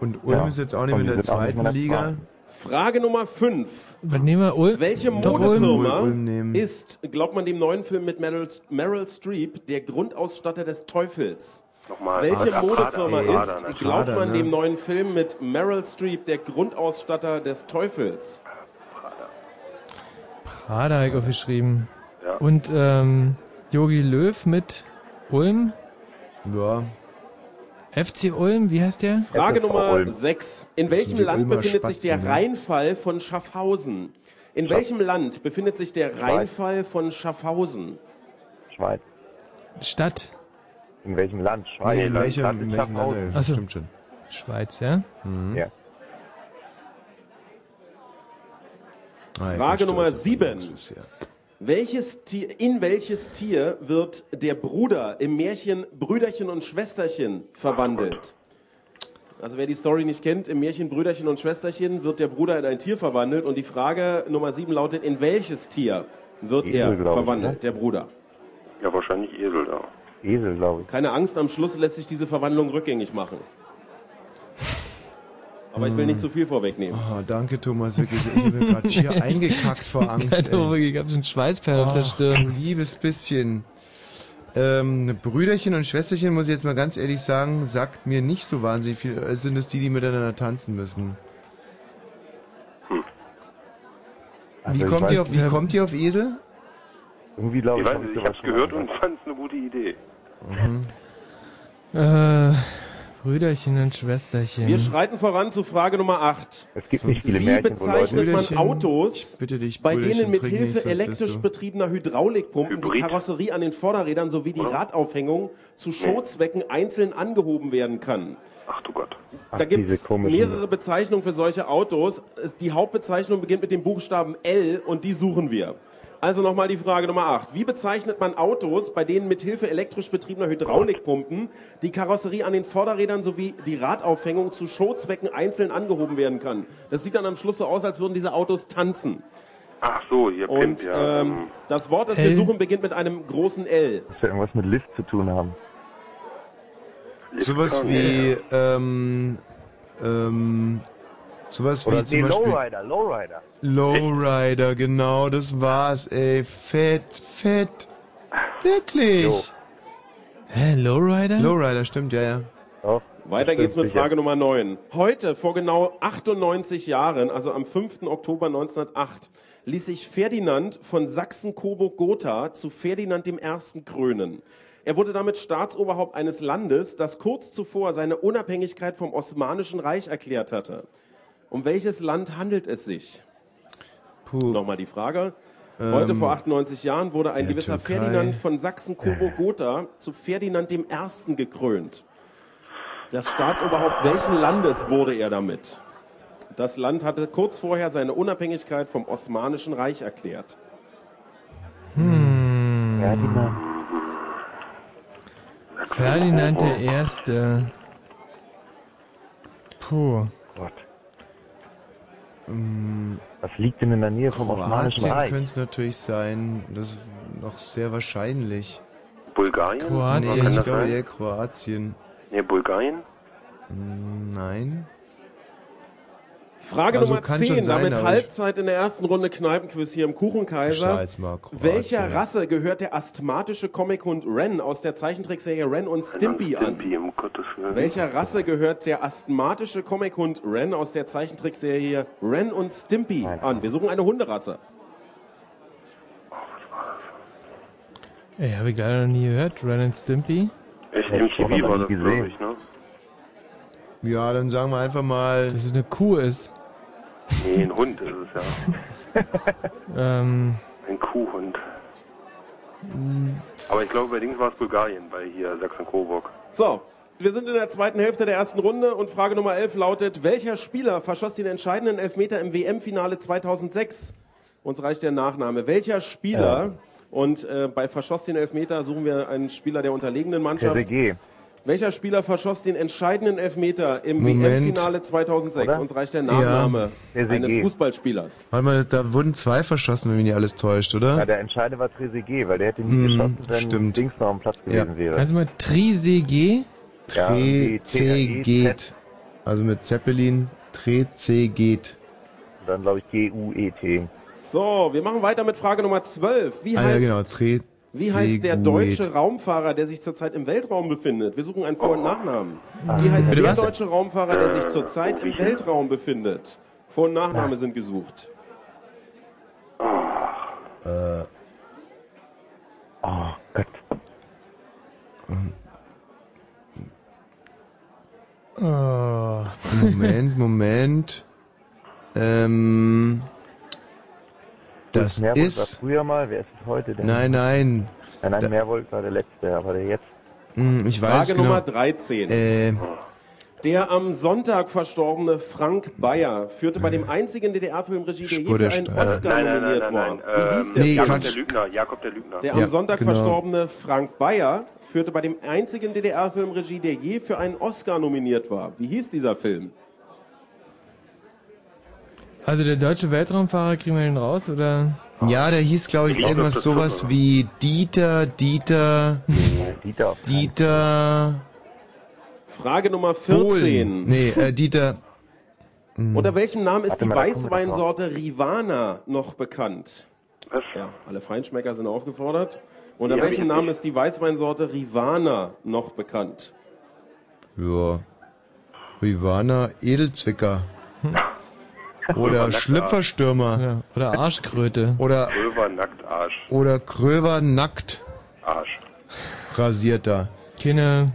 Und 0.00 0.24
Ulm 0.24 0.40
Ja. 0.40 0.48
ist 0.48 0.58
jetzt 0.58 0.74
auch 0.74 0.86
nicht 0.86 0.96
mehr 0.96 1.04
in 1.04 1.14
der 1.14 1.22
zweiten 1.22 1.64
Liga. 1.66 2.02
zweiten. 2.02 2.26
Frage 2.52 3.00
Nummer 3.00 3.26
fünf. 3.26 3.96
Was 4.02 4.20
nehmen 4.20 4.42
wir? 4.42 4.56
Ulm? 4.56 4.78
Welche. 4.78 5.10
Modefirma 5.10 6.08
ist, 6.52 7.00
glaubt 7.10 7.34
man 7.34 7.44
dem 7.44 7.58
neuen 7.58 7.82
Film 7.84 8.04
mit 8.04 8.20
Meryl, 8.20 8.48
Meryl 8.70 9.06
Streep, 9.08 9.66
der 9.66 9.80
Grundausstatter 9.80 10.64
des 10.64 10.86
Teufels? 10.86 11.62
Nochmal. 11.88 12.22
Welche 12.22 12.54
Ah, 12.54 12.62
Modefirma 12.62 13.20
Prada, 13.20 13.20
ist, 13.20 13.26
Prada, 13.26 13.68
ne? 13.68 13.74
glaubt 13.74 14.04
Prada, 14.06 14.14
man 14.14 14.30
ne? 14.32 14.38
dem 14.38 14.50
neuen 14.50 14.76
Film 14.76 15.14
mit 15.14 15.40
Meryl 15.40 15.84
Streep, 15.84 16.26
der 16.26 16.38
Grundausstatter 16.38 17.40
des 17.40 17.66
Teufels? 17.66 18.40
Prada 20.44 20.96
habe 20.96 21.08
ich 21.08 21.14
aufgeschrieben. 21.14 21.88
Ja. 22.24 22.36
Und 22.36 22.70
ähm, 22.72 23.36
Jogi 23.72 24.00
Löw 24.02 24.46
mit 24.46 24.84
Ulm. 25.30 25.72
Ja. 26.54 26.84
FC 27.92 28.32
Ulm, 28.34 28.70
wie 28.70 28.82
heißt 28.82 29.02
der? 29.02 29.20
Frage 29.20 29.60
FFV 29.60 29.66
Nummer 29.68 30.10
6. 30.10 30.66
In 30.76 30.90
welchem 30.90 31.18
Land 31.18 31.42
Ulmer 31.42 31.56
befindet 31.56 31.82
Spatzen, 31.82 32.00
sich 32.00 32.02
der 32.02 32.16
ne? 32.16 32.28
Rheinfall 32.28 32.96
von 32.96 33.20
Schaffhausen? 33.20 34.14
In 34.54 34.68
Schaff 34.68 34.76
welchem 34.78 35.00
Land 35.00 35.42
befindet 35.42 35.76
sich 35.76 35.92
der 35.92 36.18
Rheinfall 36.18 36.84
von 36.84 37.12
Schaffhausen? 37.12 37.98
Schweiz. 38.74 39.00
Stadt. 39.82 40.30
In 41.04 41.16
welchem 41.16 41.40
Land? 41.40 41.68
Schweiz. 41.68 41.96
Nee, 41.96 42.06
in, 42.06 42.14
welchem, 42.14 42.42
Land 42.42 42.62
in 42.62 42.72
welchem 42.72 42.96
Land? 42.96 43.36
Achso. 43.36 43.52
Stimmt 43.52 43.72
schon. 43.72 43.88
Schweiz, 44.30 44.80
ja? 44.80 45.02
Mhm. 45.24 45.56
Ja. 45.56 45.66
Ah, 49.38 49.54
Frage 49.56 49.86
Nummer 49.86 50.10
7. 50.10 50.60
Welches 51.64 52.24
Tier, 52.24 52.58
in 52.58 52.80
welches 52.80 53.30
Tier 53.30 53.78
wird 53.80 54.24
der 54.32 54.54
Bruder 54.56 55.20
im 55.20 55.36
Märchen 55.36 55.86
Brüderchen 55.96 56.50
und 56.50 56.64
Schwesterchen 56.64 57.44
verwandelt? 57.52 58.34
Also 59.40 59.58
wer 59.58 59.66
die 59.68 59.76
Story 59.76 60.04
nicht 60.04 60.24
kennt, 60.24 60.48
im 60.48 60.58
Märchen 60.58 60.88
Brüderchen 60.88 61.28
und 61.28 61.38
Schwesterchen 61.38 62.02
wird 62.02 62.18
der 62.18 62.26
Bruder 62.26 62.58
in 62.58 62.64
ein 62.64 62.80
Tier 62.80 62.98
verwandelt 62.98 63.44
und 63.44 63.56
die 63.56 63.62
Frage 63.62 64.24
Nummer 64.28 64.50
sieben 64.50 64.72
lautet, 64.72 65.04
in 65.04 65.20
welches 65.20 65.68
Tier 65.68 66.06
wird 66.40 66.66
Esel, 66.66 66.80
er 66.80 66.96
glaub 66.96 67.06
ich, 67.06 67.12
verwandelt, 67.12 67.52
ne? 67.52 67.58
der 67.60 67.70
Bruder? 67.70 68.08
Ja, 68.82 68.92
wahrscheinlich 68.92 69.32
Esel 69.34 69.64
da. 69.66 69.84
Esel, 70.24 70.56
glaube 70.56 70.80
ich. 70.80 70.88
Keine 70.88 71.12
Angst, 71.12 71.38
am 71.38 71.46
Schluss 71.48 71.78
lässt 71.78 71.94
sich 71.94 72.08
diese 72.08 72.26
Verwandlung 72.26 72.70
rückgängig 72.70 73.14
machen. 73.14 73.38
Aber 75.74 75.88
ich 75.88 75.96
will 75.96 76.06
nicht 76.06 76.20
zu 76.20 76.28
viel 76.28 76.46
vorwegnehmen. 76.46 76.98
Oh, 77.10 77.22
danke 77.26 77.60
Thomas, 77.60 77.98
wirklich. 77.98 78.20
Ich 78.26 78.52
bin 78.52 78.66
gerade 78.66 78.88
hier 78.88 79.10
eingekackt 79.22 79.84
vor 79.84 80.08
Angst. 80.10 80.50
Ja, 80.52 80.74
ich 80.74 80.96
hab 80.96 81.10
schon 81.10 81.24
Schweißperlen 81.24 81.84
auf 81.84 81.94
der 81.94 82.04
Stirn. 82.04 82.44
du 82.44 82.50
liebes 82.50 82.96
bisschen. 82.96 83.64
Ähm, 84.54 85.18
Brüderchen 85.22 85.72
und 85.72 85.86
Schwesterchen, 85.86 86.34
muss 86.34 86.48
ich 86.48 86.52
jetzt 86.52 86.64
mal 86.64 86.74
ganz 86.74 86.98
ehrlich 86.98 87.22
sagen, 87.22 87.64
sagt 87.64 88.06
mir 88.06 88.20
nicht 88.20 88.44
so 88.44 88.62
wahnsinnig 88.62 88.98
viel. 88.98 89.16
Es 89.16 89.40
sind 89.40 89.56
es 89.56 89.66
die, 89.68 89.80
die 89.80 89.88
miteinander 89.88 90.36
tanzen 90.36 90.76
müssen. 90.76 91.16
Also 94.64 94.80
wie 94.80 94.84
kommt, 94.84 95.02
weiß 95.02 95.12
ihr 95.12 95.22
auf, 95.22 95.32
wie 95.32 95.38
nicht. 95.38 95.48
kommt 95.48 95.74
ihr 95.74 95.84
auf 95.84 95.94
Esel? 95.94 96.36
Irgendwie 97.36 97.62
glaube 97.62 97.80
Ich 97.80 97.86
ich, 97.86 97.94
weiß 97.94 98.02
nicht, 98.02 98.16
ich 98.16 98.24
hab's 98.24 98.42
gehört 98.42 98.72
und 98.74 98.90
fand 99.00 99.18
es 99.18 99.26
eine 99.26 99.34
gute 99.34 99.56
Idee. 99.56 99.96
Äh, 101.94 102.52
Brüderchen 103.22 103.80
und 103.80 103.94
Schwesterchen. 103.94 104.66
Wir 104.66 104.80
schreiten 104.80 105.16
voran 105.16 105.52
zu 105.52 105.62
Frage 105.62 105.96
Nummer 105.96 106.22
8. 106.22 106.66
Es 106.74 106.88
gibt 106.88 107.04
nicht 107.04 107.22
viele 107.22 107.38
Wie 107.40 107.44
Märchen, 107.44 107.78
wo 107.78 107.86
Leute- 107.86 108.02
bezeichnet 108.02 108.50
man 108.50 108.58
Autos, 108.58 109.38
dich, 109.38 109.80
bei 109.80 109.94
denen 109.94 110.30
mit 110.30 110.44
Hilfe 110.44 110.88
elektrisch 110.88 111.36
betriebener 111.38 111.88
Hydraulikpumpen 111.90 112.80
die 112.80 112.88
Hybrid. 112.88 113.00
Karosserie 113.02 113.52
an 113.54 113.60
den 113.60 113.72
Vorderrädern 113.72 114.28
sowie 114.28 114.52
die 114.52 114.60
Radaufhängung 114.60 115.50
zu 115.76 115.92
Showzwecken 115.92 116.64
einzeln 116.68 117.12
angehoben 117.12 117.70
werden 117.70 118.00
kann? 118.00 118.36
Ach 118.66 118.82
du 118.82 118.92
Gott. 118.92 119.16
Da 119.56 119.64
gibt 119.66 119.88
es 119.90 120.08
mehrere 120.08 120.66
Bezeichnungen 120.66 121.22
für 121.22 121.32
solche 121.32 121.68
Autos. 121.68 122.22
Die 122.60 122.72
Hauptbezeichnung 122.72 123.40
beginnt 123.40 123.62
mit 123.62 123.70
dem 123.70 123.82
Buchstaben 123.84 124.34
L 124.42 124.82
und 124.84 125.04
die 125.04 125.12
suchen 125.14 125.50
wir. 125.50 125.76
Also 126.22 126.40
nochmal 126.40 126.68
die 126.68 126.76
Frage 126.76 127.08
Nummer 127.08 127.26
8. 127.26 127.52
Wie 127.52 127.64
bezeichnet 127.64 128.20
man 128.20 128.38
Autos, 128.38 128.94
bei 128.94 129.02
denen 129.02 129.26
mit 129.26 129.40
Hilfe 129.40 129.68
elektrisch 129.68 130.08
betriebener 130.08 130.46
Hydraulikpumpen 130.46 131.48
die 131.82 131.90
Karosserie 131.90 132.44
an 132.44 132.52
den 132.52 132.62
Vorderrädern 132.64 133.24
sowie 133.24 133.56
die 133.66 133.74
Radaufhängung 133.74 134.52
zu 134.52 134.68
Showzwecken 134.68 135.34
einzeln 135.34 135.72
angehoben 135.72 136.16
werden 136.16 136.38
kann? 136.38 136.66
Das 136.90 137.02
sieht 137.02 137.16
dann 137.16 137.26
am 137.26 137.34
Schluss 137.34 137.58
so 137.58 137.66
aus, 137.66 137.84
als 137.84 137.98
würden 137.98 138.14
diese 138.14 138.34
Autos 138.34 138.68
tanzen. 138.68 139.24
Ach 139.80 140.00
so, 140.08 140.30
hier 140.30 140.48
Und 140.48 140.60
Pimp, 140.60 140.84
ja. 140.84 141.22
ähm, 141.22 141.48
das 141.68 141.90
Wort, 141.90 142.08
das 142.08 142.20
L? 142.20 142.28
wir 142.28 142.36
suchen, 142.36 142.56
beginnt 142.56 142.84
mit 142.84 142.92
einem 142.92 143.26
großen 143.26 143.66
L. 143.66 144.04
Das 144.06 144.22
ja 144.22 144.28
irgendwas 144.28 144.54
mit 144.54 144.66
Lift 144.66 144.94
zu 144.94 145.02
tun 145.02 145.28
haben. 145.28 145.52
Sowas 147.38 147.84
wie, 147.84 148.36
ähm, 148.52 149.38
ähm, 150.00 150.82
sowas 151.52 151.86
wie 151.86 151.90
Oder 151.90 152.04
zum 152.04 152.20
nee, 152.20 152.26
Beispiel 152.26 152.46
Lowrider, 152.46 152.82
Lowrider. 152.82 153.42
Lowrider, 153.60 154.74
genau, 154.74 155.28
das 155.28 155.60
war's, 155.60 156.06
ey. 156.08 156.44
Fett, 156.44 157.02
fett. 157.14 157.88
Wirklich. 158.62 159.24
Jo. 159.24 159.34
Hä, 160.48 160.74
Lowrider? 160.74 161.38
Lowrider, 161.38 161.84
stimmt, 161.84 162.12
ja, 162.12 162.22
ja. 162.22 162.40
Doch, 162.82 163.02
Weiter 163.24 163.56
geht's 163.56 163.76
mit. 163.76 163.92
Frage 163.92 164.16
Nummer 164.16 164.36
9. 164.36 164.78
Heute, 164.92 165.34
vor 165.34 165.54
genau 165.54 165.96
98 166.00 166.86
Jahren, 166.86 167.30
also 167.30 167.52
am 167.52 167.64
5. 167.64 168.02
Oktober 168.02 168.46
1908, 168.46 169.30
ließ 169.64 169.86
sich 169.86 170.08
Ferdinand 170.08 170.80
von 170.82 171.06
Sachsen-Coburg-Gotha 171.06 172.52
zu 172.52 172.68
Ferdinand 172.70 173.28
I. 173.28 173.82
krönen. 173.84 174.42
Er 174.84 174.96
wurde 174.96 175.12
damit 175.12 175.38
Staatsoberhaupt 175.38 176.16
eines 176.16 176.40
Landes, 176.40 176.96
das 176.96 177.18
kurz 177.18 177.52
zuvor 177.52 177.92
seine 177.92 178.16
Unabhängigkeit 178.16 178.96
vom 178.96 179.14
Osmanischen 179.14 179.78
Reich 179.78 180.08
erklärt 180.08 180.50
hatte. 180.50 180.88
Um 181.52 181.66
welches 181.66 182.00
Land 182.00 182.38
handelt 182.38 182.66
es 182.66 182.86
sich? 182.86 183.22
Puh. 184.24 184.38
Nochmal 184.38 184.78
die 184.78 184.86
Frage. 184.86 185.34
Heute 185.78 186.12
Ähm, 186.12 186.18
vor 186.18 186.32
98 186.32 186.82
Jahren 186.82 187.12
wurde 187.12 187.34
ein 187.34 187.46
gewisser 187.46 187.76
Türkei. 187.76 188.00
Ferdinand 188.00 188.34
von 188.36 188.56
Sachsen-Coburg-Gotha 188.56 189.86
zu 189.98 190.12
Ferdinand 190.14 190.72
I. 190.72 190.86
gekrönt. 191.36 192.04
Das 193.10 193.30
Staatsoberhaupt 193.30 194.02
welchen 194.02 194.34
Landes 194.34 194.88
wurde 194.88 195.14
er 195.14 195.28
damit? 195.28 195.78
Das 196.56 196.78
Land 196.78 197.04
hatte 197.04 197.26
kurz 197.26 197.58
vorher 197.58 197.90
seine 197.90 198.14
Unabhängigkeit 198.14 198.88
vom 198.88 199.04
Osmanischen 199.04 199.74
Reich 199.74 200.00
erklärt. 200.00 200.56
Ferdinand. 201.94 203.56
Ferdinand 205.88 206.60
der 206.62 206.76
Erste. 206.78 207.70
Puh. 209.80 210.28
Gott. 210.56 210.81
Ähm, 212.48 213.18
Was 213.40 213.50
liegt 213.58 213.80
denn 213.82 213.92
in 213.92 214.00
der 214.00 214.10
Nähe 214.10 214.32
vom 214.32 214.50
Osmanischen 214.50 215.02
Kroatien 215.04 215.12
Reich? 215.12 215.30
könnte 215.30 215.44
es 215.44 215.56
natürlich 215.56 215.96
sein. 215.96 216.64
Das 216.74 216.90
ist 216.94 217.00
noch 217.40 217.58
sehr 217.58 217.92
wahrscheinlich. 217.92 218.80
Bulgarien? 219.34 219.86
Kroatien. 219.86 220.44
Nee, 220.44 220.50
ich 220.50 220.62
glaube 220.62 220.88
eher 220.88 221.02
Kroatien. 221.02 221.94
Nee, 222.30 222.42
Bulgarien? 222.42 223.02
Nein. 223.68 224.86
Frage 226.62 226.98
Also 226.98 227.14
Nummer 227.14 227.26
kann 227.26 227.38
10, 227.38 227.46
schon 227.46 227.62
sein, 227.62 227.82
damit 227.90 228.02
Halbzeit 228.02 228.56
in 228.56 228.66
der 228.66 228.76
ersten 228.76 229.04
Runde 229.04 229.28
Kneipenquiz 229.30 229.92
hier 229.92 230.04
im 230.04 230.14
Kuchenkaiser. 230.14 231.06
Welcher 231.50 232.14
Rasse 232.14 232.46
gehört 232.46 232.80
der 232.80 232.94
asthmatische 232.94 233.68
Comichund 233.68 234.24
Ren 234.26 234.60
aus 234.60 234.80
der 234.80 234.94
Zeichentrickserie 234.94 235.68
Ren 235.70 235.88
und 235.88 236.04
Stimpy 236.04 236.56
an? 236.56 236.76
Stimpy, 236.76 236.96
um 236.96 237.12
Gottes 237.16 237.44
Willen. 237.56 237.74
Welcher 237.74 238.14
Rasse 238.14 238.44
gehört 238.44 238.86
der 238.86 239.02
asthmatische 239.02 239.82
Comichund 239.82 240.40
Ren 240.44 240.72
aus 240.72 240.92
der 240.92 241.06
Zeichentrickserie 241.06 242.06
Ren 242.22 242.52
und 242.52 242.70
Stimpy 242.72 243.26
an? 243.26 243.62
Wir 243.62 243.70
suchen 243.70 243.88
eine 243.88 244.04
Hunderasse. 244.04 244.58
Ey, 248.38 248.52
habe 248.52 248.70
ich 248.70 248.76
gar 248.76 249.02
noch 249.02 249.12
nie 249.12 249.26
gehört. 249.26 249.62
Ren 249.64 249.80
and 249.80 249.96
Stimpy. 249.96 250.48
Echt, 250.92 251.10
ich 251.10 251.44
auch 251.44 251.48
MTV 251.48 251.68
war 251.68 251.78
das, 251.78 251.88
gesehen. 251.88 252.04
glaube 252.04 252.28
ich, 252.28 252.40
ne? 252.40 252.54
Ja, 254.02 254.32
dann 254.32 254.50
sagen 254.50 254.70
wir 254.70 254.78
einfach 254.78 255.02
mal. 255.02 255.50
Dass 255.50 255.64
es 255.64 255.72
eine 255.72 255.84
Kuh 255.84 256.16
ist. 256.16 256.52
Nee, 257.44 257.62
ein 257.62 257.74
Hund 257.74 258.00
ist 258.00 258.10
es 258.34 258.42
ja. 259.14 259.22
Ähm, 259.96 260.54
Ein 260.88 260.98
Kuhhund. 260.98 261.56
Aber 263.68 263.84
ich 263.84 263.90
glaube, 263.90 264.08
bei 264.08 264.20
Dings 264.20 264.38
war 264.38 264.48
es 264.48 264.54
Bulgarien, 264.54 265.04
bei 265.10 265.26
hier 265.26 265.56
Sachsen-Coburg. 265.58 266.28
So, 266.50 266.80
wir 267.18 267.32
sind 267.32 267.46
in 267.46 267.54
der 267.54 267.68
zweiten 267.68 268.00
Hälfte 268.00 268.26
der 268.26 268.34
ersten 268.36 268.58
Runde 268.58 268.94
und 268.94 269.10
Frage 269.10 269.36
Nummer 269.36 269.54
11 269.54 269.74
lautet, 269.76 270.24
welcher 270.24 270.56
Spieler 270.56 271.00
verschoss 271.00 271.34
den 271.34 271.46
entscheidenden 271.46 271.98
Elfmeter 271.98 272.40
im 272.40 272.52
WM-Finale 272.52 273.18
2006? 273.18 274.14
Uns 274.64 274.82
reicht 274.82 275.02
der 275.02 275.12
Nachname. 275.12 275.66
Welcher 275.66 276.00
Spieler, 276.00 276.72
und 277.12 277.44
äh, 277.44 277.68
bei 277.68 277.88
verschoss 277.88 278.24
den 278.24 278.36
Elfmeter 278.36 278.82
suchen 278.82 279.04
wir 279.04 279.28
einen 279.28 279.50
Spieler 279.50 279.82
der 279.82 279.92
unterlegenen 279.92 280.42
Mannschaft. 280.42 280.74
TCG. 280.74 281.14
Welcher 281.64 281.92
Spieler 281.92 282.24
verschoss 282.24 282.64
den 282.64 282.74
entscheidenden 282.74 283.38
Elfmeter 283.38 284.04
im. 284.04 284.24
WM-Finale 284.24 285.00
2006? 285.02 285.68
Oder? 285.68 285.80
Uns 285.80 285.94
reicht 285.94 286.12
der 286.14 286.22
Nachname 286.22 286.90
Ja. 287.14 287.26
eines. 287.28 287.52
Fußballspielers. 287.62 288.48
Warte 288.50 288.64
mal, 288.64 288.84
da 288.84 289.12
wurden 289.12 289.32
zwei 289.34 289.62
verschossen, 289.62 290.10
wenn 290.10 290.16
mich 290.16 290.24
nicht 290.26 290.34
alles 290.34 290.56
täuscht, 290.56 290.92
Ja, 290.92 290.96
oder? 290.98 291.24
der 291.24 291.38
Entscheidende 291.38 291.78
war 291.78 291.88
Trezeguet, 291.88 292.48
weil 292.48 292.58
der 292.58 292.66
hätte 292.68 292.82
nie 292.82 292.90
Hm, 292.90 293.02
geschossen, 293.06 293.38
wenn 293.48 293.60
stimmt. 293.60 293.96
Dings 293.96 294.12
noch 294.18 294.26
am 294.28 294.40
Platz 294.40 294.56
gewesen 294.64 294.96
wäre. 294.96 295.14
kannst 295.14 295.30
du 295.32 295.36
mal 295.36 295.46
Trisege? 295.58 296.64
Ja, 297.14 297.26
Tre 297.28 297.34
T- 297.78 297.80
C 297.84 297.98
T- 298.26 298.42
geht. 298.42 298.94
Also 299.44 299.62
mit 299.62 299.84
Zeppelin. 299.84 300.48
Tre 300.72 301.06
C 301.14 301.46
geht. 301.48 301.96
Und 302.60 302.68
dann 302.70 302.82
glaube 302.82 302.98
ich 303.00 303.08
G-U-E-T. 303.10 304.08
So, 304.34 304.90
wir 304.92 305.02
machen 305.02 305.22
weiter 305.22 305.44
mit 305.44 305.56
Frage 305.56 305.82
Nummer 305.82 306.02
12. 306.02 306.64
Wie 306.64 306.76
Ah 306.76 306.82
ja, 306.82 306.88
heißt 306.88 307.02
genau. 307.04 307.22
Tre 307.22 307.60
Wie 307.94 308.10
heißt 308.12 308.42
der 308.42 308.52
Seguet. 308.54 308.66
deutsche 308.66 309.12
Raumfahrer, 309.12 309.74
der 309.74 309.86
sich 309.86 310.00
zurzeit 310.02 310.34
im 310.34 310.46
Weltraum 310.46 310.88
befindet? 310.88 311.36
Wir 311.36 311.44
suchen 311.44 311.64
einen 311.64 311.76
Vor- 311.76 311.90
und 311.90 312.02
Nachnamen. 312.02 312.58
Wie 312.98 313.10
heißt 313.10 313.28
Bitte 313.30 313.42
der 313.42 313.52
was? 313.52 313.60
deutsche 313.62 313.84
Raumfahrer, 313.84 314.36
der 314.38 314.52
sich 314.54 314.68
zurzeit 314.68 315.22
im 315.22 315.36
Weltraum 315.38 315.88
befindet? 315.88 316.58
Vor- 316.88 317.04
und 317.04 317.12
Nachname 317.14 317.56
sind 317.56 317.74
gesucht. 317.74 318.28
Äh, 320.84 321.24
Oh 323.04 323.34
Gott. 323.52 323.66
Oh. 328.60 329.44
Moment, 329.82 330.38
Moment. 330.38 331.24
Ähm, 332.14 333.22
das 334.92 335.20
Meerwold 335.20 335.38
war 335.38 335.46
ist. 335.46 335.78
früher 335.80 336.04
mal, 336.04 336.30
wer 336.30 336.40
ist 336.40 336.46
es 336.60 336.66
heute 336.66 336.94
denn? 336.94 337.06
Nein, 337.06 337.30
nein. 337.30 337.88
Nein, 338.22 338.30
nein, 338.32 338.40
Da- 338.40 338.48
Meerwold 338.48 338.90
war 338.92 339.02
der 339.02 339.10
letzte, 339.10 339.56
aber 339.56 339.72
der 339.74 339.86
jetzt. 339.86 340.04
Hm, 340.54 340.86
Ich 340.86 341.00
weiß 341.00 341.10
Frage 341.28 341.32
genau. 341.32 341.42
Nummer 341.44 341.60
13. 341.62 342.30
Äh, 342.30 342.72
Der 343.64 343.90
am 343.92 344.12
Sonntag 344.12 344.68
verstorbene 344.70 345.38
Frank 345.38 345.92
Bayer 345.98 346.48
führte 346.48 346.80
bei 346.80 346.90
dem 346.90 347.08
einzigen 347.08 347.52
DDR-Film-Regie, 347.52 348.26
der 348.26 348.38
je 348.40 348.58
für 348.58 348.68
einen. 348.68 348.88
Oscar 348.88 349.28
Nein, 349.28 349.44
nein, 349.44 349.44
nein, 349.44 349.54
nominiert 349.62 349.82
nein, 349.84 349.94
war. 349.94 350.08
nein. 350.08 350.20
Wie 350.26 350.56
hieß 350.58 350.66
Ähm, 350.68 350.74
der 350.74 350.82
Nee, 350.82 350.88
Film? 350.88 350.96
Jakob 350.96 351.06
Quatsch. 351.14 351.24
der 351.24 351.32
Lügner, 351.42 351.66
Jakob 351.68 352.02
der 352.02 352.10
Lügner. 352.10 352.40
Der 352.40 352.54
Ja, 352.56 352.62
am 352.64 352.68
Sonntag 352.68 352.98
genau. 352.98 353.12
verstorbene 353.12 353.68
Frank 353.68 354.18
Bayer 354.18 354.64
führte 354.80 355.12
bei 355.12 355.20
dem 355.20 355.36
einzigen 355.46 355.94
DDR-Filmregie, 355.94 356.80
der 356.80 356.94
je 356.94 357.20
für 357.20 357.38
einen 357.38 357.54
Oscar 357.56 357.98
nominiert 358.00 358.50
war. 358.50 358.72
Wie 358.78 358.88
hieß 358.88 359.10
dieser 359.10 359.36
Film? 359.36 359.70
Also 362.44 362.64
der 362.64 362.76
deutsche 362.76 363.10
Weltraumfahrer, 363.10 363.76
kriegen 363.76 363.96
wir 363.96 364.02
den 364.02 364.16
raus, 364.16 364.50
oder? 364.50 364.92
ja, 365.28 365.50
der 365.50 365.60
hieß, 365.60 365.88
glaube 365.88 366.10
ich, 366.10 366.16
Ich 366.16 366.18
glaub, 366.18 366.30
irgendwas 366.30 366.62
sowas 366.62 367.08
wie 367.08 367.46
Dieter, 367.62 368.26
Dieter, 368.26 369.22
Dieter 369.84 370.16
Dieter. 370.26 371.40
Frage 372.48 372.90
Nummer 372.90 373.14
Bohlen. 373.14 374.04
14. 374.04 374.04
Nee, 374.04 374.28
äh, 374.30 374.52
Dieter. 374.52 374.96
Hm. 375.94 376.16
Unter 376.16 376.34
welchem 376.34 376.64
Namen 376.64 376.84
ist 376.84 377.00
Warte 377.00 377.04
die 377.04 377.10
Weißweinsorte 377.10 378.16
Rivana 378.16 379.00
noch 379.06 379.34
bekannt? 379.34 380.06
Ja, 380.74 380.90
alle 381.06 381.20
Feinschmecker 381.20 381.74
sind 381.74 381.86
aufgefordert. 381.86 382.60
Unter 382.98 383.16
hab 383.16 383.24
welchem 383.24 383.46
Namen 383.46 383.68
ist 383.68 383.84
die 383.84 383.94
Weißweinsorte 383.94 384.72
Rivana 384.72 385.54
noch 385.64 385.92
bekannt? 385.92 386.52
Ja. 387.56 388.00
Rivana 389.00 389.70
Edelzwicker. 389.80 390.62
Oder 392.16 392.50
Schlüpferstürmer. 392.52 393.60
Ja, 393.60 393.80
oder 393.94 394.18
Arschkröte. 394.18 394.94
Oder, 394.98 395.28
Pulver, 395.32 395.68
nackt, 395.68 396.04
Arsch. 396.04 396.46
oder 396.50 396.78
Kröver 396.78 397.40
nackt 397.40 398.02
Arsch. 398.44 398.80
rasierter. 399.56 400.28
Keine, 400.62 401.06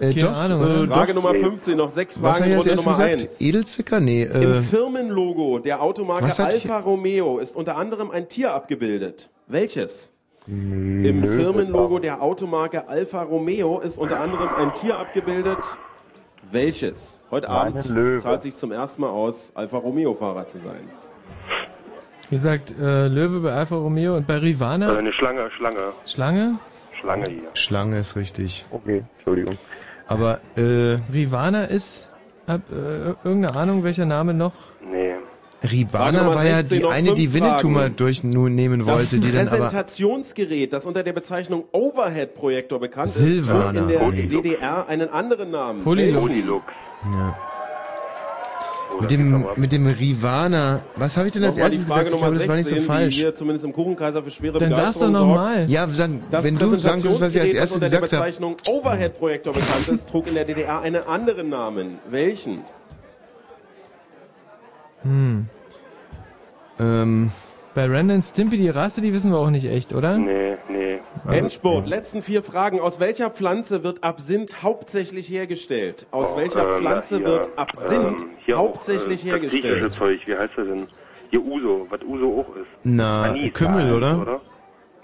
Äh, 0.00 0.10
keine 0.12 0.22
doch, 0.22 0.36
Ahnung. 0.36 0.60
äh, 0.60 0.64
oder? 0.82 0.94
Frage 0.94 1.14
doch. 1.14 1.22
Nummer 1.22 1.34
15, 1.34 1.76
noch 1.76 1.90
sechs 1.90 2.20
Was 2.20 2.38
Fragen 2.38 2.50
habe 2.50 2.50
ich 2.52 2.56
Runde 2.58 2.70
erstes 2.70 2.86
Nummer 2.86 2.96
gesagt? 2.98 3.22
1. 3.22 3.40
Edelzwicker? 3.40 4.00
Nee, 4.00 4.22
Im 4.24 4.52
äh, 4.54 4.60
Firmenlogo 4.62 5.58
der 5.60 5.80
Automarke 5.82 6.24
Was 6.26 6.40
Alfa 6.40 6.78
Romeo 6.80 7.38
ist 7.38 7.54
unter 7.56 7.76
anderem 7.76 8.10
ein 8.10 8.28
Tier 8.28 8.52
abgebildet. 8.52 9.30
Welches? 9.46 10.10
Im 10.46 11.04
Im 11.04 11.22
Firmenlogo 11.24 11.98
der 12.00 12.20
Automarke 12.20 12.86
Alfa 12.88 13.22
Romeo 13.22 13.78
ist 13.80 13.98
unter 13.98 14.20
anderem 14.20 14.48
ein 14.58 14.74
Tier 14.74 14.98
abgebildet. 14.98 15.58
Welches? 16.50 17.20
Heute 17.30 17.48
Meine 17.48 17.60
Abend 17.60 17.88
Löwe. 17.88 18.18
zahlt 18.18 18.42
sich 18.42 18.54
zum 18.54 18.72
ersten 18.72 19.00
Mal 19.02 19.10
aus, 19.10 19.52
Alfa 19.54 19.78
Romeo-Fahrer 19.78 20.46
zu 20.46 20.58
sein. 20.58 20.88
Wie 22.30 22.36
gesagt, 22.36 22.74
äh, 22.80 23.08
Löwe 23.08 23.40
bei 23.40 23.52
Alfa 23.52 23.76
Romeo 23.76 24.16
und 24.16 24.26
bei 24.26 24.34
Äh, 24.34 24.38
Rivana 24.38 24.96
eine 24.96 25.12
Schlange, 25.12 25.50
Schlange. 25.50 25.92
Schlange. 26.06 26.58
Schlange 27.00 27.24
hier. 27.30 27.48
Schlange 27.54 27.98
ist 27.98 28.16
richtig. 28.16 28.64
Okay, 28.70 29.04
Entschuldigung. 29.18 29.58
Aber, 30.06 30.40
äh, 30.56 30.98
Rivana 31.12 31.64
ist, 31.64 32.08
hab 32.46 32.60
äh, 32.70 33.14
irgendeine 33.24 33.54
Ahnung, 33.56 33.84
welcher 33.84 34.06
Name 34.06 34.32
noch? 34.34 34.54
Nee. 34.90 35.03
Nummer 36.12 36.34
war 36.34 36.44
ja 36.44 36.58
16 36.58 36.78
die 36.78 36.86
eine, 36.86 37.14
die 37.14 37.32
Winnetou 37.32 37.68
mal 37.68 37.90
durchnehmen 37.90 38.86
wollte, 38.86 39.18
die 39.18 39.32
dann 39.32 39.48
aber... 39.48 39.56
Präsentationsgerät, 39.56 40.72
das 40.72 40.86
unter 40.86 41.02
der 41.02 41.12
Bezeichnung 41.12 41.64
Overhead-Projektor 41.72 42.80
bekannt 42.80 43.10
Silvana, 43.10 43.80
ist, 43.80 43.98
trug 43.98 44.14
in 44.14 44.28
der 44.28 44.40
nee. 44.40 44.42
DDR 44.42 44.88
einen 44.88 45.08
anderen 45.08 45.50
Namen. 45.50 45.82
Polylux. 45.82 46.22
Polylux. 46.22 46.64
Ja. 47.12 47.36
Oh, 48.96 49.00
Mit 49.00 49.10
das 49.10 49.16
dem, 49.18 49.46
mit 49.56 49.72
dem 49.72 49.86
Rivana. 49.88 50.80
Was 50.94 51.16
habe 51.16 51.26
ich 51.26 51.32
denn 51.32 51.42
als 51.42 51.56
erstes 51.56 51.84
Frage 51.84 52.04
gesagt? 52.04 52.14
Ich 52.14 52.20
glaube, 52.20 52.38
das 52.38 52.48
war 52.48 52.56
nicht 52.56 52.68
so 52.68 52.76
16, 52.76 52.86
falsch. 52.86 53.34
zumindest 53.34 53.64
im 53.64 53.72
Kuchenkaiser 53.72 54.22
für 54.22 54.30
schwere 54.30 54.58
Dann 54.58 54.72
sag's 54.72 54.98
doch 55.00 55.10
nochmal. 55.10 55.68
Ja, 55.68 55.86
dann, 55.86 56.22
Das 56.30 56.44
wenn 56.44 56.56
du 56.56 56.76
sagen 56.76 57.02
würdest, 57.02 57.20
was 57.20 57.34
ich 57.34 57.40
als 57.40 57.50
Präsentationsgerät, 57.50 57.54
das 57.54 57.54
erstes 57.54 57.76
unter 57.76 57.88
der 57.88 58.00
gesagt 58.00 58.12
habe. 58.12 58.30
Bezeichnung 58.30 58.56
Overhead-Projektor 58.68 59.52
bekannt 59.52 59.88
ist, 59.88 60.08
trug 60.08 60.28
in 60.28 60.34
der 60.34 60.44
DDR 60.44 60.80
einen 60.80 61.02
anderen 61.06 61.48
Namen. 61.48 61.98
Welchen? 62.08 62.60
Hm. 65.04 65.46
Ähm, 66.78 67.30
Bei 67.74 67.86
Random 67.86 68.20
Stimpy 68.20 68.56
die 68.56 68.68
Rasse, 68.68 69.00
die 69.00 69.12
wissen 69.12 69.30
wir 69.30 69.38
auch 69.38 69.50
nicht 69.50 69.66
echt, 69.66 69.92
oder? 69.94 70.18
Nee, 70.18 70.56
nee. 70.68 70.98
Endspurt, 71.28 71.86
letzten 71.86 72.22
vier 72.22 72.42
Fragen. 72.42 72.80
Aus 72.80 73.00
welcher 73.00 73.30
Pflanze 73.30 73.82
wird 73.82 74.02
Absinth 74.04 74.62
hauptsächlich 74.62 75.28
hergestellt? 75.30 76.06
Aus 76.10 76.32
Oh, 76.34 76.36
welcher 76.36 76.68
ähm, 76.68 76.78
Pflanze 76.78 77.16
hier, 77.18 77.26
wird 77.26 77.50
Absinth 77.56 78.22
ähm, 78.22 78.30
hier 78.44 78.58
hauptsächlich 78.58 79.22
auch, 79.22 79.28
äh, 79.36 79.40
Das 79.40 79.52
hergestellt? 79.52 79.92
Zeug, 79.92 80.20
wie 80.26 80.34
heißt 80.36 80.52
das 80.56 80.66
denn? 80.68 80.86
Hier 81.30 81.42
Uso, 81.42 81.86
was 81.88 82.00
Uso 82.02 82.40
auch 82.40 82.56
ist. 82.56 82.66
Na, 82.82 83.24
Anis, 83.24 83.52
Kümmel, 83.54 83.88
ja, 83.88 83.94
oder? 83.96 84.40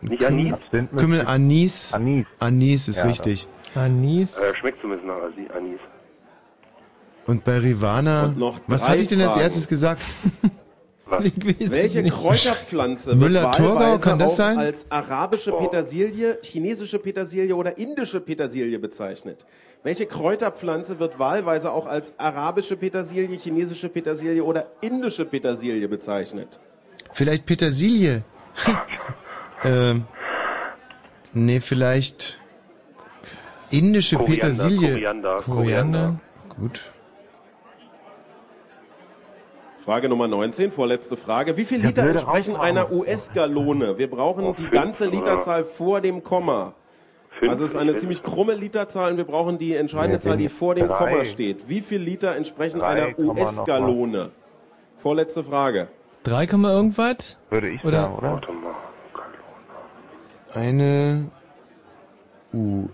Nicht 0.02 0.24
Anis? 0.24 0.54
Kümmel 0.96 1.22
Anis. 1.26 1.94
Anis. 1.94 2.26
Anis 2.38 2.88
ist 2.88 2.98
Ja, 3.00 3.06
richtig. 3.06 3.48
Anis. 3.74 4.38
Äh, 4.38 4.54
schmeckt 4.56 4.80
zumindest 4.80 5.06
nach 5.06 5.56
Anis. 5.56 5.80
Und 7.30 7.44
bei 7.44 7.58
Rivana, 7.58 8.24
Und 8.24 8.38
noch 8.38 8.58
was 8.66 8.88
hatte 8.88 9.02
ich 9.02 9.06
denn 9.06 9.20
als 9.20 9.34
Fragen. 9.34 9.44
erstes 9.44 9.68
gesagt? 9.68 10.02
Welche 11.06 12.02
nicht. 12.02 12.12
Kräuterpflanze 12.12 13.10
wird 13.10 13.20
Müller-Thurgau, 13.20 13.78
wahlweise 13.78 14.02
kann 14.02 14.18
das 14.18 14.32
auch 14.32 14.36
sein? 14.36 14.58
als 14.58 14.90
arabische 14.90 15.52
Petersilie, 15.52 16.38
chinesische 16.42 16.98
Petersilie 16.98 17.54
oder 17.54 17.78
indische 17.78 18.20
Petersilie 18.20 18.80
bezeichnet? 18.80 19.46
Welche 19.84 20.06
Kräuterpflanze 20.06 20.98
wird 20.98 21.20
wahlweise 21.20 21.70
auch 21.70 21.86
als 21.86 22.14
arabische 22.18 22.76
Petersilie, 22.76 23.38
chinesische 23.38 23.88
Petersilie 23.88 24.42
oder 24.42 24.66
indische 24.80 25.24
Petersilie 25.24 25.86
bezeichnet? 25.86 26.58
Vielleicht 27.12 27.46
Petersilie. 27.46 28.24
ähm, 29.64 30.04
nee, 31.32 31.60
vielleicht 31.60 32.40
indische 33.70 34.16
Koriander, 34.16 34.48
Petersilie. 34.48 34.90
Koriander, 34.90 35.36
Koriander. 35.42 36.20
Gut. 36.48 36.90
Frage 39.90 40.08
Nummer 40.08 40.28
19, 40.28 40.70
vorletzte 40.70 41.16
Frage. 41.16 41.56
Wie 41.56 41.64
viel 41.64 41.80
Ja, 41.80 41.88
Liter 41.88 42.08
entsprechen 42.08 42.54
einer 42.54 42.92
US-Gallone? 42.92 43.98
Wir 43.98 44.08
brauchen 44.08 44.44
Oh, 44.44 44.54
die 44.56 44.68
ganze? 44.68 45.06
Literzahl 45.06 45.64
vor 45.64 46.00
dem 46.00 46.22
Komma. 46.22 46.74
Also 47.42 47.64
es 47.64 47.70
ist 47.72 47.76
eine 47.76 47.96
ziemlich 47.96 48.22
krumme 48.22 48.54
Literzahl 48.54 49.10
und 49.10 49.16
wir 49.16 49.24
brauchen 49.24 49.58
die 49.58 49.74
entscheidende 49.74 50.18
Nee, 50.18 50.22
Zahl, 50.22 50.36
die 50.36 50.48
vor 50.48 50.76
dem 50.76 50.86
drei. 50.86 50.96
Komma 51.10 51.24
steht. 51.24 51.68
Wie 51.68 51.80
viel 51.80 52.00
Liter 52.00 52.36
entsprechen 52.36 52.82
einer. 52.82 53.18
US-Gallone? 53.18 54.30
Vorletzte 54.98 55.42
Frage. 55.42 55.88
3, 56.22 56.44
irgendwas? 56.44 57.40
Würde 57.50 57.70
ich 57.70 57.84
Oder- 57.84 58.02
sagen, 58.02 58.14
oder? 58.14 58.32
Warte 58.34 58.52
mal. 58.52 58.74
Eine. 60.54 61.32
Uh. 62.54 62.86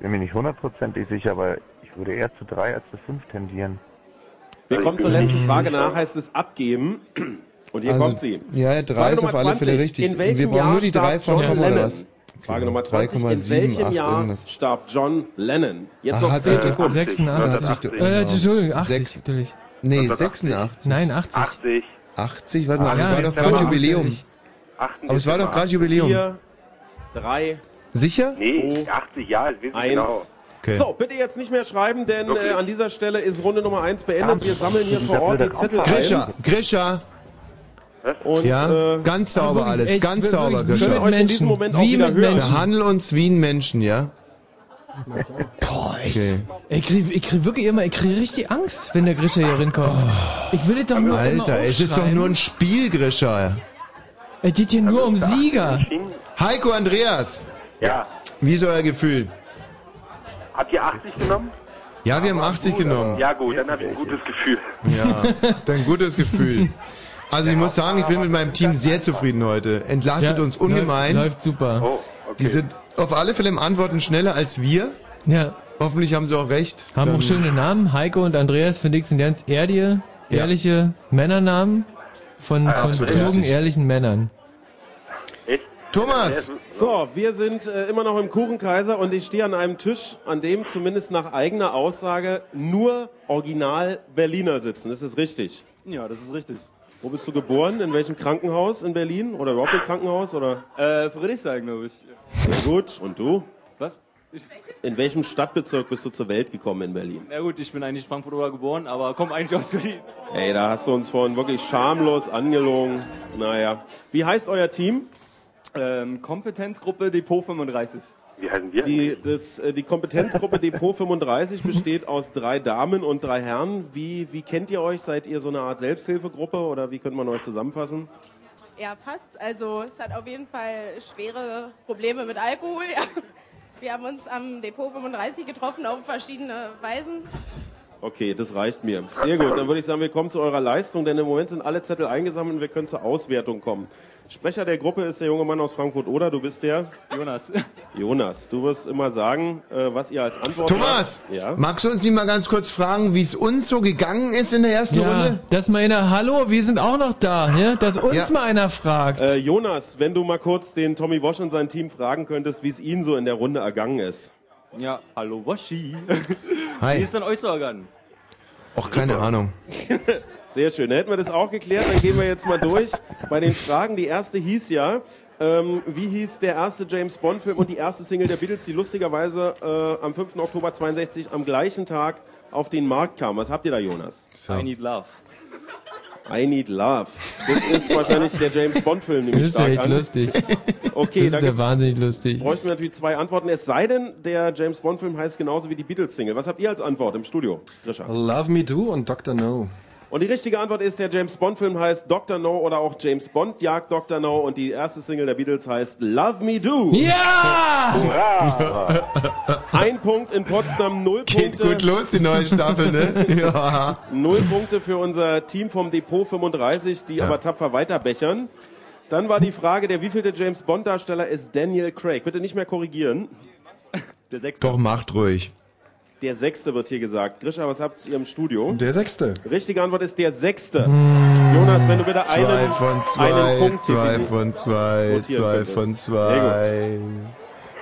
Bin 0.00 0.10
mir 0.12 0.18
nicht 0.18 0.32
hundertprozentig 0.32 1.08
sicher, 1.10 1.32
aber 1.32 1.58
ich 1.82 1.94
würde 1.94 2.14
eher 2.14 2.34
zu 2.38 2.46
drei 2.46 2.72
als 2.72 2.84
zu 2.90 2.96
fünf 3.04 3.22
tendieren. 3.26 3.78
Wir 4.68 4.80
kommen 4.82 4.98
zur 4.98 5.10
letzten 5.10 5.46
Frage, 5.46 5.70
danach 5.70 5.94
heißt 5.94 6.16
es 6.16 6.34
abgeben. 6.34 7.00
Und 7.72 7.82
hier 7.82 7.92
Also, 7.92 8.04
kommt 8.04 8.18
sie. 8.20 8.40
Ja, 8.52 8.74
ja, 8.74 8.82
drei 8.82 8.94
Frage 8.94 9.12
ist 9.14 9.24
auf 9.24 9.32
Nummer 9.32 9.38
alle 9.46 9.56
Fälle 9.56 9.70
20. 9.76 9.80
richtig. 9.82 10.04
In 10.12 10.18
welchem 10.18 10.38
Wir 10.38 10.46
brauchen 10.48 10.56
Jahr 10.58 10.70
nur 10.72 10.80
die 10.80 10.90
drei 10.90 11.18
starb 11.20 11.24
von 11.24 11.42
John 11.44 11.58
Lennon? 11.60 11.82
was? 11.84 12.06
Frage 12.40 12.64
Nummer 12.64 12.84
20. 12.84 13.20
In 13.20 13.26
3,78 13.28 13.50
welchem 13.50 13.92
Jahr 13.92 14.12
irgendwas. 14.20 14.50
starb 14.50 14.82
John 14.88 15.24
Lennon? 15.36 15.88
Jetzt 16.02 16.22
noch 16.22 16.30
hat 16.32 16.42
10 16.42 16.52
sich 16.54 16.58
doch- 16.62 16.68
Sekunden. 16.70 16.92
86. 16.92 17.68
80. 17.70 17.92
Äh, 18.00 18.20
Entschuldigung, 18.20 18.76
80 18.78 18.96
Sechs. 18.96 19.16
natürlich. 19.16 19.54
Nee, 19.82 20.06
86. 20.08 20.48
86. 20.48 20.86
Nein, 20.88 21.10
80. 21.10 21.36
80. 21.42 21.84
80, 22.16 22.68
warte 22.68 22.82
mal, 22.82 22.90
Ah, 22.90 22.94
das 22.96 22.98
ja, 23.04 23.12
war 23.12 23.22
doch 23.22 23.34
gerade 23.34 23.64
Jubiläum. 23.64 24.00
80. 24.06 24.24
8. 24.78 24.90
Aber 25.04 25.14
es 25.16 25.26
war 25.26 25.38
doch 25.38 25.50
gerade 25.52 25.68
Jubiläum. 25.68 26.06
4, 26.08 26.38
3, 27.14 27.58
Sicher? 27.92 28.34
Nee, 28.38 28.86
80 28.90 29.28
Jahre, 29.28 29.52
das 29.54 29.62
wissen 29.62 29.72
wir 29.74 29.80
1. 29.80 29.90
genau. 29.90 30.22
Okay. 30.62 30.76
So, 30.76 30.92
bitte 30.98 31.14
jetzt 31.14 31.36
nicht 31.36 31.50
mehr 31.50 31.64
schreiben, 31.64 32.04
denn 32.06 32.30
Okay. 32.30 32.48
äh, 32.48 32.52
an 32.52 32.66
dieser 32.66 32.90
Stelle 32.90 33.20
ist 33.20 33.42
Runde 33.44 33.62
Nummer 33.62 33.82
1 33.82 34.02
beendet. 34.04 34.44
Wir 34.44 34.54
sammeln 34.54 34.84
hier 34.86 35.00
vor 35.00 35.22
Ort 35.22 35.40
die 35.40 35.50
Zettel 35.50 35.80
ein. 35.80 35.86
Grisha, 35.92 36.28
Grisha. 36.42 37.00
Und, 38.24 38.44
Ja, 38.44 38.94
äh, 38.96 38.98
ganz 39.02 39.34
sauber 39.34 39.66
alles, 39.66 39.90
echt, 39.90 40.00
ganz 40.00 40.30
sauber, 40.30 40.66
wir 40.66 40.74
euch 40.74 40.82
in 41.18 41.26
diesem 41.28 41.46
Menschen. 41.46 41.46
Moment 41.46 41.74
auch 41.76 41.80
Wie 41.82 41.92
wieder 41.92 42.08
mit 42.10 42.16
hören. 42.24 42.36
Behandle 42.36 42.84
uns 42.84 43.12
wie 43.12 43.28
ein 43.28 43.38
Menschen, 43.38 43.82
ja? 43.82 44.08
Boah, 45.60 45.98
echt. 46.02 46.16
Okay. 46.16 46.38
Ich 46.70 46.86
krieg, 46.86 47.06
ich 47.16 47.22
krieg 47.22 47.44
wirklich 47.44 47.66
immer, 47.66 47.84
ich 47.84 47.92
krieg 47.92 48.16
richtig 48.18 48.50
Angst, 48.50 48.90
wenn 48.94 49.04
der 49.04 49.14
Grisha 49.14 49.40
hier 49.40 49.58
reinkommt. 49.58 49.90
Ich 50.52 50.66
will 50.66 50.76
das 50.76 50.86
doch 50.86 51.00
nur 51.00 51.20
immer 51.20 51.40
Alter, 51.42 51.60
es 51.60 51.80
ist 51.80 51.96
doch 51.96 52.10
nur 52.10 52.26
ein 52.26 52.36
Spiel, 52.36 52.90
Grisha. 52.90 53.56
Es 54.42 54.54
geht 54.54 54.70
hier 54.70 54.82
nur 54.82 55.04
um 55.04 55.16
Sieger. 55.16 55.80
Heiko 56.40 56.70
Andreas, 56.70 57.42
Ja. 57.80 58.02
wie 58.40 58.54
ist 58.54 58.64
euer 58.64 58.82
Gefühl? 58.82 59.28
Habt 60.58 60.72
ihr 60.72 60.82
80 60.84 61.14
genommen? 61.16 61.50
Ja, 62.04 62.22
wir 62.22 62.30
haben 62.30 62.40
80 62.40 62.76
genommen. 62.76 63.18
Ja 63.18 63.32
gut, 63.32 63.56
dann 63.56 63.70
habe 63.70 63.82
ich 63.84 63.88
ein 63.90 63.94
gutes 63.94 64.18
Gefühl. 64.26 64.58
Ja, 64.96 65.22
dein 65.64 65.84
gutes 65.84 66.16
Gefühl. 66.16 66.68
Also 67.30 67.50
ich 67.50 67.56
muss 67.56 67.74
sagen, 67.74 67.98
ich 67.98 68.06
bin 68.06 68.20
mit 68.20 68.30
meinem 68.30 68.52
Team 68.52 68.74
sehr 68.74 69.00
zufrieden 69.00 69.44
heute. 69.44 69.84
Entlastet 69.86 70.36
Ja, 70.38 70.42
uns 70.42 70.56
ungemein. 70.56 71.14
Läuft, 71.14 71.26
läuft 71.36 71.42
super. 71.42 71.80
Oh, 71.82 71.86
okay. 72.26 72.34
Die 72.40 72.46
sind 72.46 72.74
auf 72.96 73.12
alle 73.12 73.34
Fälle 73.34 73.48
im 73.50 73.58
Antworten 73.58 74.00
schneller 74.00 74.34
als 74.34 74.60
wir. 74.60 74.90
Ja, 75.26 75.54
Hoffentlich 75.80 76.12
haben 76.14 76.26
sie 76.26 76.36
auch 76.36 76.50
recht. 76.50 76.86
haben 76.96 77.06
Dann- 77.10 77.18
auch 77.20 77.22
schöne 77.22 77.52
Namen. 77.52 77.92
Heiko 77.92 78.24
und 78.24 78.34
Andreas 78.34 78.78
finde 78.78 78.98
ich 78.98 79.06
sind 79.06 79.18
ganz 79.18 79.44
ehrliche, 79.46 80.00
Ja. 80.30 80.90
Männernamen 81.12 81.84
von, 82.40 82.62
von 82.62 82.68
absolut 82.68 83.10
klugen, 83.12 83.44
ehrlichen 83.44 83.84
Männern. 83.86 84.30
Thomas, 85.92 86.52
So, 86.68 87.08
wir 87.14 87.32
sind 87.32 87.66
äh, 87.66 87.86
immer 87.88 88.04
noch 88.04 88.18
im 88.18 88.28
Kuchenkaiser 88.28 88.98
und 88.98 89.12
ich 89.14 89.24
stehe 89.24 89.44
an 89.44 89.54
einem 89.54 89.78
Tisch, 89.78 90.16
an 90.26 90.42
dem 90.42 90.66
zumindest 90.66 91.10
nach 91.10 91.32
eigener 91.32 91.72
Aussage 91.72 92.42
nur 92.52 93.08
Original 93.26 93.98
Berliner 94.14 94.60
sitzen. 94.60 94.90
Ist 94.90 95.02
das 95.02 95.16
richtig? 95.16 95.64
Ja, 95.86 96.06
das 96.06 96.20
ist 96.20 96.32
richtig. 96.32 96.58
Wo 97.00 97.08
bist 97.08 97.26
du 97.26 97.32
geboren? 97.32 97.80
In 97.80 97.92
welchem 97.94 98.16
Krankenhaus 98.16 98.82
in 98.82 98.92
Berlin? 98.92 99.34
Oder 99.34 99.52
überhaupt 99.52 99.72
im 99.72 99.80
Krankenhaus? 99.80 100.34
Oder? 100.34 100.64
Äh, 100.76 101.08
Friedrichshain, 101.08 101.64
glaube 101.64 101.86
ich. 101.86 101.92
Sehr 102.32 102.70
gut. 102.70 103.00
Und 103.00 103.18
du? 103.18 103.42
Was? 103.78 104.02
In 104.82 104.98
welchem 104.98 105.22
Stadtbezirk 105.22 105.88
bist 105.88 106.04
du 106.04 106.10
zur 106.10 106.28
Welt 106.28 106.52
gekommen 106.52 106.82
in 106.82 106.92
Berlin? 106.92 107.26
na 107.30 107.40
gut, 107.40 107.58
ich 107.58 107.72
bin 107.72 107.82
eigentlich 107.82 108.06
Frankfurter 108.06 108.50
geboren, 108.50 108.86
aber 108.86 109.14
komme 109.14 109.34
eigentlich 109.34 109.58
aus 109.58 109.70
Berlin. 109.70 110.00
Ey, 110.34 110.52
da 110.52 110.68
hast 110.68 110.86
du 110.86 110.92
uns 110.92 111.08
vorhin 111.08 111.34
wirklich 111.34 111.62
schamlos 111.62 112.28
angelogen. 112.28 113.00
Naja. 113.38 113.82
Wie 114.12 114.26
heißt 114.26 114.50
euer 114.50 114.70
Team? 114.70 115.06
Ähm, 115.78 116.22
Kompetenzgruppe 116.22 117.10
Depot 117.10 117.44
35. 117.44 118.02
Wie 118.38 118.50
heißen 118.50 118.72
wir 118.72 118.82
Die, 118.82 119.16
das, 119.22 119.58
äh, 119.58 119.72
die 119.72 119.82
Kompetenzgruppe 119.82 120.58
Depot 120.60 120.96
35 120.96 121.62
besteht 121.62 122.06
aus 122.08 122.32
drei 122.32 122.58
Damen 122.58 123.04
und 123.04 123.22
drei 123.22 123.40
Herren. 123.42 123.88
Wie, 123.92 124.28
wie 124.32 124.42
kennt 124.42 124.70
ihr 124.70 124.80
euch? 124.80 125.02
Seid 125.02 125.26
ihr 125.26 125.40
so 125.40 125.48
eine 125.48 125.60
Art 125.60 125.80
Selbsthilfegruppe 125.80 126.58
oder 126.58 126.90
wie 126.90 126.98
könnte 126.98 127.16
man 127.16 127.28
euch 127.28 127.42
zusammenfassen? 127.42 128.08
Ja, 128.78 128.94
passt. 128.94 129.40
Also 129.40 129.82
es 129.82 129.98
hat 129.98 130.12
auf 130.12 130.26
jeden 130.26 130.46
Fall 130.46 130.94
schwere 131.14 131.72
Probleme 131.86 132.24
mit 132.24 132.36
Alkohol. 132.36 132.84
Ja. 132.94 133.02
Wir 133.80 133.92
haben 133.92 134.04
uns 134.04 134.26
am 134.26 134.60
Depot 134.60 134.92
35 134.92 135.46
getroffen 135.46 135.86
auf 135.86 136.04
verschiedene 136.04 136.70
Weisen. 136.80 137.22
Okay, 138.00 138.32
das 138.34 138.54
reicht 138.54 138.84
mir. 138.84 139.04
Sehr 139.24 139.36
gut, 139.38 139.56
dann 139.58 139.66
würde 139.66 139.80
ich 139.80 139.86
sagen, 139.86 140.00
wir 140.00 140.08
kommen 140.08 140.30
zu 140.30 140.40
eurer 140.40 140.60
Leistung, 140.60 141.04
denn 141.04 141.18
im 141.18 141.26
Moment 141.26 141.48
sind 141.48 141.62
alle 141.62 141.82
Zettel 141.82 142.06
eingesammelt 142.06 142.54
und 142.56 142.60
wir 142.60 142.68
können 142.68 142.86
zur 142.86 143.02
Auswertung 143.02 143.60
kommen. 143.60 143.88
Sprecher 144.30 144.66
der 144.66 144.76
Gruppe 144.76 145.04
ist 145.04 145.20
der 145.22 145.28
junge 145.28 145.44
Mann 145.44 145.58
aus 145.58 145.72
Frankfurt-Oder, 145.72 146.30
du 146.30 146.38
bist 146.40 146.62
der? 146.62 146.90
Jonas. 147.16 147.50
Jonas, 147.98 148.48
du 148.50 148.62
wirst 148.62 148.86
immer 148.86 149.10
sagen, 149.10 149.62
äh, 149.70 149.86
was 149.92 150.10
ihr 150.10 150.22
als 150.22 150.36
Antwort 150.36 150.68
Thomas, 150.68 151.22
habt. 151.24 151.34
Ja? 151.34 151.54
magst 151.56 151.84
du 151.86 151.90
uns 151.90 152.02
nicht 152.04 152.12
mal 152.12 152.26
ganz 152.26 152.46
kurz 152.48 152.70
fragen, 152.70 153.14
wie 153.14 153.22
es 153.22 153.34
uns 153.34 153.68
so 153.70 153.80
gegangen 153.80 154.32
ist 154.34 154.52
in 154.52 154.62
der 154.64 154.72
ersten 154.74 155.00
Ja, 155.00 155.10
Runde? 155.10 155.40
dass 155.48 155.68
mal 155.70 155.78
einer, 155.78 156.10
hallo, 156.10 156.50
wir 156.50 156.62
sind 156.62 156.78
auch 156.78 156.98
noch 156.98 157.14
da, 157.14 157.48
ne? 157.50 157.76
dass 157.80 157.96
uns 157.96 158.28
Ja. 158.28 158.34
mal 158.34 158.42
einer 158.42 158.68
fragt. 158.68 159.20
Äh, 159.22 159.36
Jonas, 159.36 159.98
wenn 159.98 160.12
du 160.12 160.22
mal 160.24 160.38
kurz 160.38 160.74
den 160.74 160.94
Tommy 160.94 161.22
Wosch 161.22 161.40
und 161.40 161.50
sein 161.50 161.70
Team 161.70 161.88
fragen 161.88 162.26
könntest, 162.26 162.62
wie 162.62 162.68
es 162.68 162.80
ihnen 162.80 163.02
so 163.04 163.16
in 163.16 163.24
der 163.24 163.34
Runde 163.34 163.60
ergangen 163.60 163.98
ist. 163.98 164.32
Ja, 164.76 165.00
hallo 165.16 165.44
Waschi. 165.44 165.96
Hi. 166.80 166.98
Wie 166.98 167.02
ist 167.02 167.14
denn 167.14 167.22
euch 167.22 167.40
so 167.40 167.48
ergangen? 167.48 167.88
Och, 168.76 168.90
keine 168.90 169.16
Ahnung. 169.16 169.52
Sehr 170.48 170.70
schön. 170.70 170.90
Dann 170.90 170.98
hätten 170.98 171.10
wir 171.10 171.16
das 171.16 171.30
auch 171.30 171.50
geklärt. 171.50 171.86
Dann 171.90 172.00
gehen 172.00 172.16
wir 172.18 172.26
jetzt 172.26 172.46
mal 172.46 172.60
durch 172.60 172.92
bei 173.30 173.40
den 173.40 173.52
Fragen. 173.52 173.96
Die 173.96 174.06
erste 174.06 174.38
hieß 174.38 174.68
ja, 174.68 175.00
ähm, 175.40 175.82
wie 175.86 176.06
hieß 176.06 176.38
der 176.40 176.54
erste 176.54 176.86
James 176.88 177.16
Bond-Film 177.18 177.56
und 177.56 177.70
die 177.70 177.76
erste 177.76 178.04
Single 178.04 178.28
der 178.28 178.36
Beatles, 178.36 178.64
die 178.66 178.72
lustigerweise 178.72 179.54
äh, 179.62 180.04
am 180.04 180.14
5. 180.14 180.36
Oktober 180.36 180.70
62 180.70 181.32
am 181.32 181.44
gleichen 181.44 181.86
Tag 181.86 182.20
auf 182.50 182.68
den 182.68 182.86
Markt 182.86 183.18
kam. 183.18 183.36
Was 183.36 183.50
habt 183.50 183.64
ihr 183.64 183.72
da, 183.72 183.78
Jonas? 183.78 184.26
I 184.50 184.62
need 184.62 184.80
love. 184.80 185.06
I 186.30 186.46
Need 186.46 186.68
Love. 186.68 187.06
Das 187.46 187.70
ist 187.70 187.96
wahrscheinlich 187.96 188.32
der 188.32 188.50
James 188.50 188.80
Bond-Film, 188.82 189.26
nehme 189.26 189.38
Das 189.38 189.40
ich 189.40 189.46
ist 189.54 189.58
ja 189.58 189.66
echt 189.68 189.78
an. 189.80 189.90
lustig. 189.92 190.30
Okay, 190.94 191.22
das 191.30 191.30
da 191.30 191.36
ist 191.38 191.44
ja 191.44 191.58
wahnsinnig 191.58 191.96
lustig. 191.98 192.38
bräuchten 192.40 192.64
wir 192.64 192.70
natürlich 192.72 192.92
zwei 192.92 193.16
Antworten. 193.16 193.48
Es 193.48 193.64
sei 193.64 193.86
denn, 193.86 194.12
der 194.24 194.52
James 194.54 194.80
Bond-Film 194.80 195.16
heißt 195.16 195.38
genauso 195.38 195.70
wie 195.70 195.76
die 195.76 195.84
Beatles-Single. 195.84 196.34
Was 196.36 196.46
habt 196.46 196.60
ihr 196.60 196.68
als 196.70 196.80
Antwort 196.80 197.14
im 197.14 197.24
Studio, 197.24 197.60
Grisha? 197.84 198.06
Love 198.06 198.50
Me 198.50 198.64
Do 198.64 198.92
und 198.92 199.08
Dr. 199.08 199.34
No. 199.34 199.68
Und 200.10 200.20
die 200.22 200.26
richtige 200.26 200.58
Antwort 200.58 200.80
ist, 200.80 200.98
der 200.98 201.10
James 201.10 201.36
Bond-Film 201.36 201.78
heißt 201.78 202.10
Dr. 202.10 202.38
No 202.38 202.56
oder 202.58 202.78
auch 202.78 202.94
James 202.98 203.28
Bond 203.28 203.60
jagt 203.60 203.92
Dr. 203.92 204.18
No 204.20 204.38
und 204.38 204.56
die 204.56 204.70
erste 204.70 205.02
Single 205.02 205.26
der 205.26 205.34
Beatles 205.34 205.68
heißt 205.68 206.00
Love 206.00 206.42
Me 206.42 206.58
Do. 206.58 206.90
Ja! 206.94 207.94
Ein 209.72 209.98
Punkt 210.00 210.32
in 210.32 210.44
Potsdam, 210.44 211.04
null 211.04 211.24
Geht 211.26 211.58
Punkte. 211.58 211.74
gut 211.74 211.82
los, 211.82 212.10
die 212.10 212.20
neue 212.20 212.44
Staffel, 212.46 212.90
ne? 212.90 213.26
Ja. 213.38 213.96
Null 214.10 214.40
Punkte 214.42 214.80
für 214.80 214.96
unser 214.96 215.46
Team 215.46 215.68
vom 215.68 215.90
Depot 215.90 216.26
35, 216.26 217.04
die 217.04 217.16
Ja. 217.16 217.26
aber 217.26 217.38
tapfer 217.40 217.72
weiterbechern. 217.74 218.48
Dann 219.10 219.28
war 219.28 219.40
die 219.40 219.52
Frage, 219.52 219.88
der 219.88 220.00
wievielte 220.02 220.32
James 220.34 220.62
Bond-Darsteller 220.62 221.28
ist 221.28 221.54
Daniel 221.54 221.92
Craig? 221.92 222.24
Bitte 222.24 222.40
nicht 222.40 222.54
mehr 222.54 222.66
korrigieren. 222.66 223.28
Der 224.30 224.40
sechste. 224.40 224.66
Doch, 224.66 224.76
macht 224.78 225.14
ruhig. 225.14 225.50
Der 226.22 226.34
sechste 226.34 226.74
wird 226.74 226.88
hier 226.88 226.98
gesagt. 226.98 227.40
Grisha, 227.40 227.66
was 227.68 227.78
habt 227.80 228.04
ihr 228.06 228.16
im 228.16 228.26
Studio? 228.26 228.72
Der 228.72 228.92
sechste. 228.92 229.34
Richtige 229.48 229.82
Antwort 229.82 230.02
ist 230.02 230.18
der 230.18 230.32
sechste. 230.32 230.80
Jonas, 231.54 231.86
wenn 231.88 231.98
du 231.98 232.04
bitte 232.04 232.22
Zwei 232.24 232.46
einen, 232.46 232.72
von 232.72 233.02
zwei, 233.04 233.32
einen 233.34 233.58
Punkt 233.60 233.82
zwei 233.84 234.18
von 234.20 234.54
zwei, 234.54 235.20
zwei 235.28 235.64
von 235.64 235.96
zwei. 235.96 236.98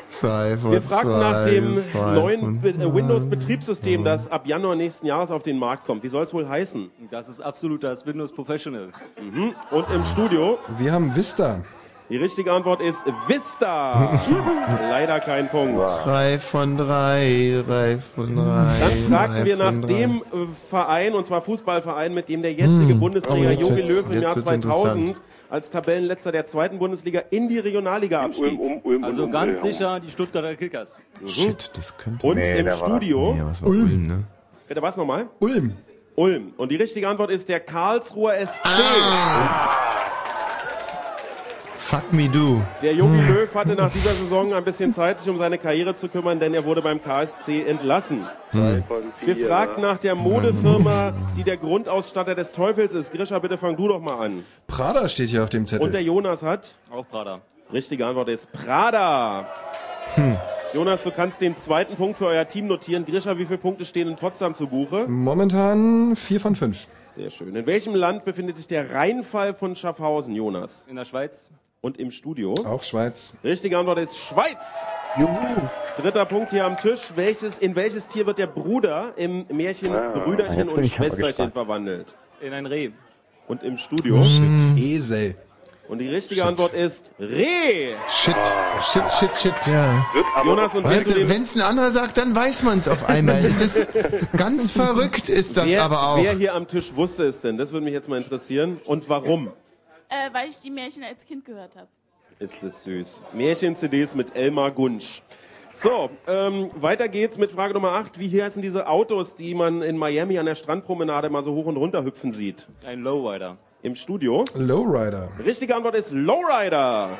Zwei 0.08 0.56
von 0.56 0.70
Wir 0.72 0.82
fragten 0.82 1.10
zwei. 1.10 1.18
nach 1.18 1.44
dem 1.46 1.76
zwei 1.78 2.14
neuen 2.14 2.60
Be- 2.60 2.68
äh, 2.68 2.94
Windows-Betriebssystem, 2.94 4.04
das 4.04 4.30
ab 4.30 4.46
Januar 4.46 4.76
nächsten 4.76 5.06
Jahres 5.06 5.32
auf 5.32 5.42
den 5.42 5.58
Markt 5.58 5.84
kommt. 5.84 6.04
Wie 6.04 6.08
soll 6.08 6.22
es 6.24 6.32
wohl 6.32 6.48
heißen? 6.48 6.90
Das 7.10 7.28
ist 7.28 7.40
absolut 7.40 7.82
das 7.82 8.06
Windows 8.06 8.32
Professional. 8.32 8.90
Mhm. 9.20 9.54
Und 9.72 9.86
im 9.92 10.04
Studio? 10.04 10.58
Wir 10.78 10.92
haben 10.92 11.16
Vista. 11.16 11.60
Die 12.08 12.16
richtige 12.16 12.52
Antwort 12.52 12.80
ist 12.80 13.04
Vista. 13.26 14.20
Leider 14.90 15.18
kein 15.18 15.48
Punkt. 15.48 15.80
Drei 16.04 16.38
von 16.38 16.76
drei, 16.76 17.64
drei 17.66 17.98
von 17.98 18.36
drei. 18.36 18.72
Dann 18.78 18.90
fragten 19.08 19.44
wir 19.44 19.56
nach 19.56 19.86
dem 19.86 20.18
äh, 20.22 20.46
Verein, 20.70 21.14
und 21.14 21.26
zwar 21.26 21.42
Fußballverein, 21.42 22.14
mit 22.14 22.28
dem 22.28 22.42
der 22.42 22.52
jetzige 22.52 22.92
Hm. 22.94 23.00
Bundesliga 23.00 23.50
Oh, 23.50 23.60
Jogi 23.60 23.82
Löw 23.82 24.04
im 24.10 24.22
Jahr 24.22 24.36
wird's 24.36 24.48
2000 24.48 24.54
interessant. 25.08 25.22
als 25.50 25.70
Tabellenletzter 25.70 26.30
der 26.30 26.46
zweiten 26.46 26.78
Bundesliga 26.78 27.22
in 27.30 27.48
die 27.48 27.58
Regionalliga 27.58 28.22
abstieg. 28.22 28.56
Also 29.02 29.28
ganz 29.28 29.62
sicher 29.62 29.98
die 29.98 30.10
Stuttgarter 30.10 30.54
Kickers. 30.54 31.00
Shit, 31.26 31.72
das 31.76 31.96
könnte. 31.98 32.24
Und 32.24 32.36
Nee, 32.36 32.60
im 32.60 32.70
Studio? 32.70 33.34
Nee, 33.34 33.42
was 33.44 33.62
war 33.62 33.68
Ulm, 33.70 34.06
ne? 34.06 34.24
Bitte 34.68 34.80
was 34.80 34.96
nochmal? 34.96 35.26
Ulm. 35.40 35.72
Ulm. 36.14 36.52
Und 36.56 36.70
die 36.70 36.76
richtige 36.76 37.08
Antwort 37.08 37.30
ist 37.32 37.48
der 37.48 37.58
Karlsruher 37.60 38.34
SC. 38.46 38.60
Ah. 38.64 39.70
Fuck 41.88 42.12
me 42.12 42.28
do. 42.28 42.60
Der 42.82 42.94
Jogi 42.94 43.16
Hm. 43.18 43.28
Löw 43.28 43.54
hatte 43.54 43.76
nach 43.76 43.92
dieser 43.92 44.10
Saison 44.10 44.52
ein 44.52 44.64
bisschen 44.64 44.92
Zeit, 44.92 45.20
sich 45.20 45.30
um 45.30 45.38
seine 45.38 45.56
Karriere 45.56 45.94
zu 45.94 46.08
kümmern, 46.08 46.40
denn 46.40 46.52
er 46.52 46.64
wurde 46.64 46.82
beim 46.82 47.00
KSC 47.00 47.62
entlassen. 47.62 48.26
Hm. 48.50 48.82
Wir 49.24 49.36
fragten 49.46 49.82
nach 49.82 49.96
der 49.98 50.16
Modefirma, 50.16 51.12
die 51.36 51.44
der 51.44 51.56
Grundausstatter 51.56 52.34
des 52.34 52.50
Teufels 52.50 52.92
ist. 52.92 53.12
Grisha, 53.12 53.38
bitte 53.38 53.56
fang 53.56 53.76
du 53.76 53.86
doch 53.86 54.00
mal 54.00 54.18
an. 54.18 54.44
Prada 54.66 55.08
steht 55.08 55.28
hier 55.28 55.44
auf 55.44 55.48
dem 55.50 55.64
Zettel. 55.64 55.84
Und 55.86 55.92
der 55.94 56.02
Jonas 56.02 56.42
hat? 56.42 56.76
Auch 56.90 57.06
Prada. 57.08 57.40
Richtige 57.72 58.04
Antwort 58.04 58.30
ist 58.30 58.50
Prada. 58.50 59.46
Hm. 60.16 60.36
Jonas, 60.74 61.04
du 61.04 61.12
kannst 61.12 61.40
den 61.40 61.54
zweiten 61.54 61.94
Punkt 61.94 62.18
für 62.18 62.26
euer 62.26 62.48
Team 62.48 62.66
notieren. 62.66 63.04
Grisha, 63.06 63.38
wie 63.38 63.46
viele 63.46 63.58
Punkte 63.58 63.84
stehen 63.84 64.08
in 64.08 64.16
Potsdam 64.16 64.56
zu 64.56 64.66
Buche? 64.66 65.06
Momentan 65.06 66.16
vier 66.16 66.40
von 66.40 66.56
fünf. 66.56 66.88
Sehr 67.14 67.30
schön. 67.30 67.54
In 67.54 67.64
welchem 67.64 67.94
Land 67.94 68.24
befindet 68.24 68.56
sich 68.56 68.66
der 68.66 68.92
Rheinfall 68.92 69.54
von 69.54 69.76
Schaffhausen, 69.76 70.34
Jonas? 70.34 70.84
In 70.90 70.96
der 70.96 71.04
Schweiz. 71.04 71.52
Und 71.82 71.98
im 71.98 72.10
Studio? 72.10 72.54
Auch 72.64 72.82
Schweiz. 72.82 73.34
Richtige 73.44 73.78
Antwort 73.78 73.98
ist 73.98 74.16
Schweiz. 74.16 74.84
Dritter 75.96 76.24
Punkt 76.24 76.50
hier 76.50 76.64
am 76.64 76.76
Tisch. 76.76 77.00
Welches, 77.14 77.58
in 77.58 77.76
welches 77.76 78.08
Tier 78.08 78.26
wird 78.26 78.38
der 78.38 78.48
Bruder 78.48 79.12
im 79.16 79.46
Märchen 79.52 79.94
Ah, 79.94 80.08
Brüderchen 80.24 80.68
und 80.68 80.84
Schwesterchen 80.86 81.52
verwandelt? 81.52 82.16
In 82.40 82.52
ein 82.52 82.66
Reh. 82.66 82.90
Und 83.46 83.62
im 83.62 83.78
Studio? 83.78 84.22
Shit. 84.22 84.60
Esel. 84.76 85.36
Und 85.88 85.98
die 86.00 86.08
richtige 86.08 86.40
Shit. 86.40 86.48
Antwort 86.48 86.72
ist 86.74 87.12
Reh. 87.20 87.90
Shit, 88.08 88.34
shit, 88.82 89.12
shit, 89.12 89.36
shit. 89.36 89.54
Ja. 89.72 90.04
Jonas, 90.44 90.74
und 90.74 90.82
weißt 90.82 91.08
wenn 91.14 91.22
du 91.22 91.28
wenn 91.28 91.42
es 91.42 91.54
ein 91.54 91.60
anderer 91.62 91.92
sagt, 91.92 92.18
dann 92.18 92.34
weiß 92.34 92.64
man 92.64 92.78
es 92.80 92.88
auf 92.88 93.08
einmal. 93.08 93.36
Es 93.44 93.60
ist 93.60 93.90
ganz 94.36 94.72
verrückt, 94.72 95.28
ist 95.28 95.56
das 95.56 95.68
wer, 95.68 95.84
aber 95.84 96.08
auch. 96.08 96.16
Wer 96.20 96.32
hier 96.32 96.54
am 96.54 96.66
Tisch 96.66 96.96
wusste 96.96 97.24
es 97.24 97.40
denn? 97.40 97.56
Das 97.56 97.70
würde 97.72 97.84
mich 97.84 97.94
jetzt 97.94 98.08
mal 98.08 98.18
interessieren. 98.18 98.80
Und 98.84 99.08
warum? 99.08 99.52
Äh, 100.08 100.32
weil 100.32 100.48
ich 100.50 100.58
die 100.60 100.70
Märchen 100.70 101.02
als 101.04 101.24
Kind 101.24 101.44
gehört 101.44 101.76
habe. 101.76 101.88
Ist 102.38 102.62
es 102.62 102.82
süß. 102.84 103.24
Märchen-CDs 103.32 104.14
mit 104.14 104.36
Elmar 104.36 104.70
Gunsch. 104.70 105.22
So, 105.72 106.10
ähm, 106.26 106.70
weiter 106.76 107.08
geht's 107.08 107.36
mit 107.38 107.52
Frage 107.52 107.74
Nummer 107.74 107.92
8. 107.92 108.18
Wie 108.18 108.42
heißen 108.42 108.62
diese 108.62 108.86
Autos, 108.88 109.36
die 109.36 109.54
man 109.54 109.82
in 109.82 109.98
Miami 109.98 110.38
an 110.38 110.46
der 110.46 110.54
Strandpromenade 110.54 111.28
mal 111.28 111.42
so 111.42 111.54
hoch 111.54 111.66
und 111.66 111.76
runter 111.76 112.02
hüpfen 112.04 112.32
sieht? 112.32 112.66
Ein 112.86 113.00
Lowrider. 113.00 113.58
Im 113.82 113.94
Studio? 113.94 114.44
Lowrider. 114.54 115.28
Richtige 115.44 115.76
Antwort 115.76 115.94
ist 115.96 116.12
Lowrider. 116.12 117.10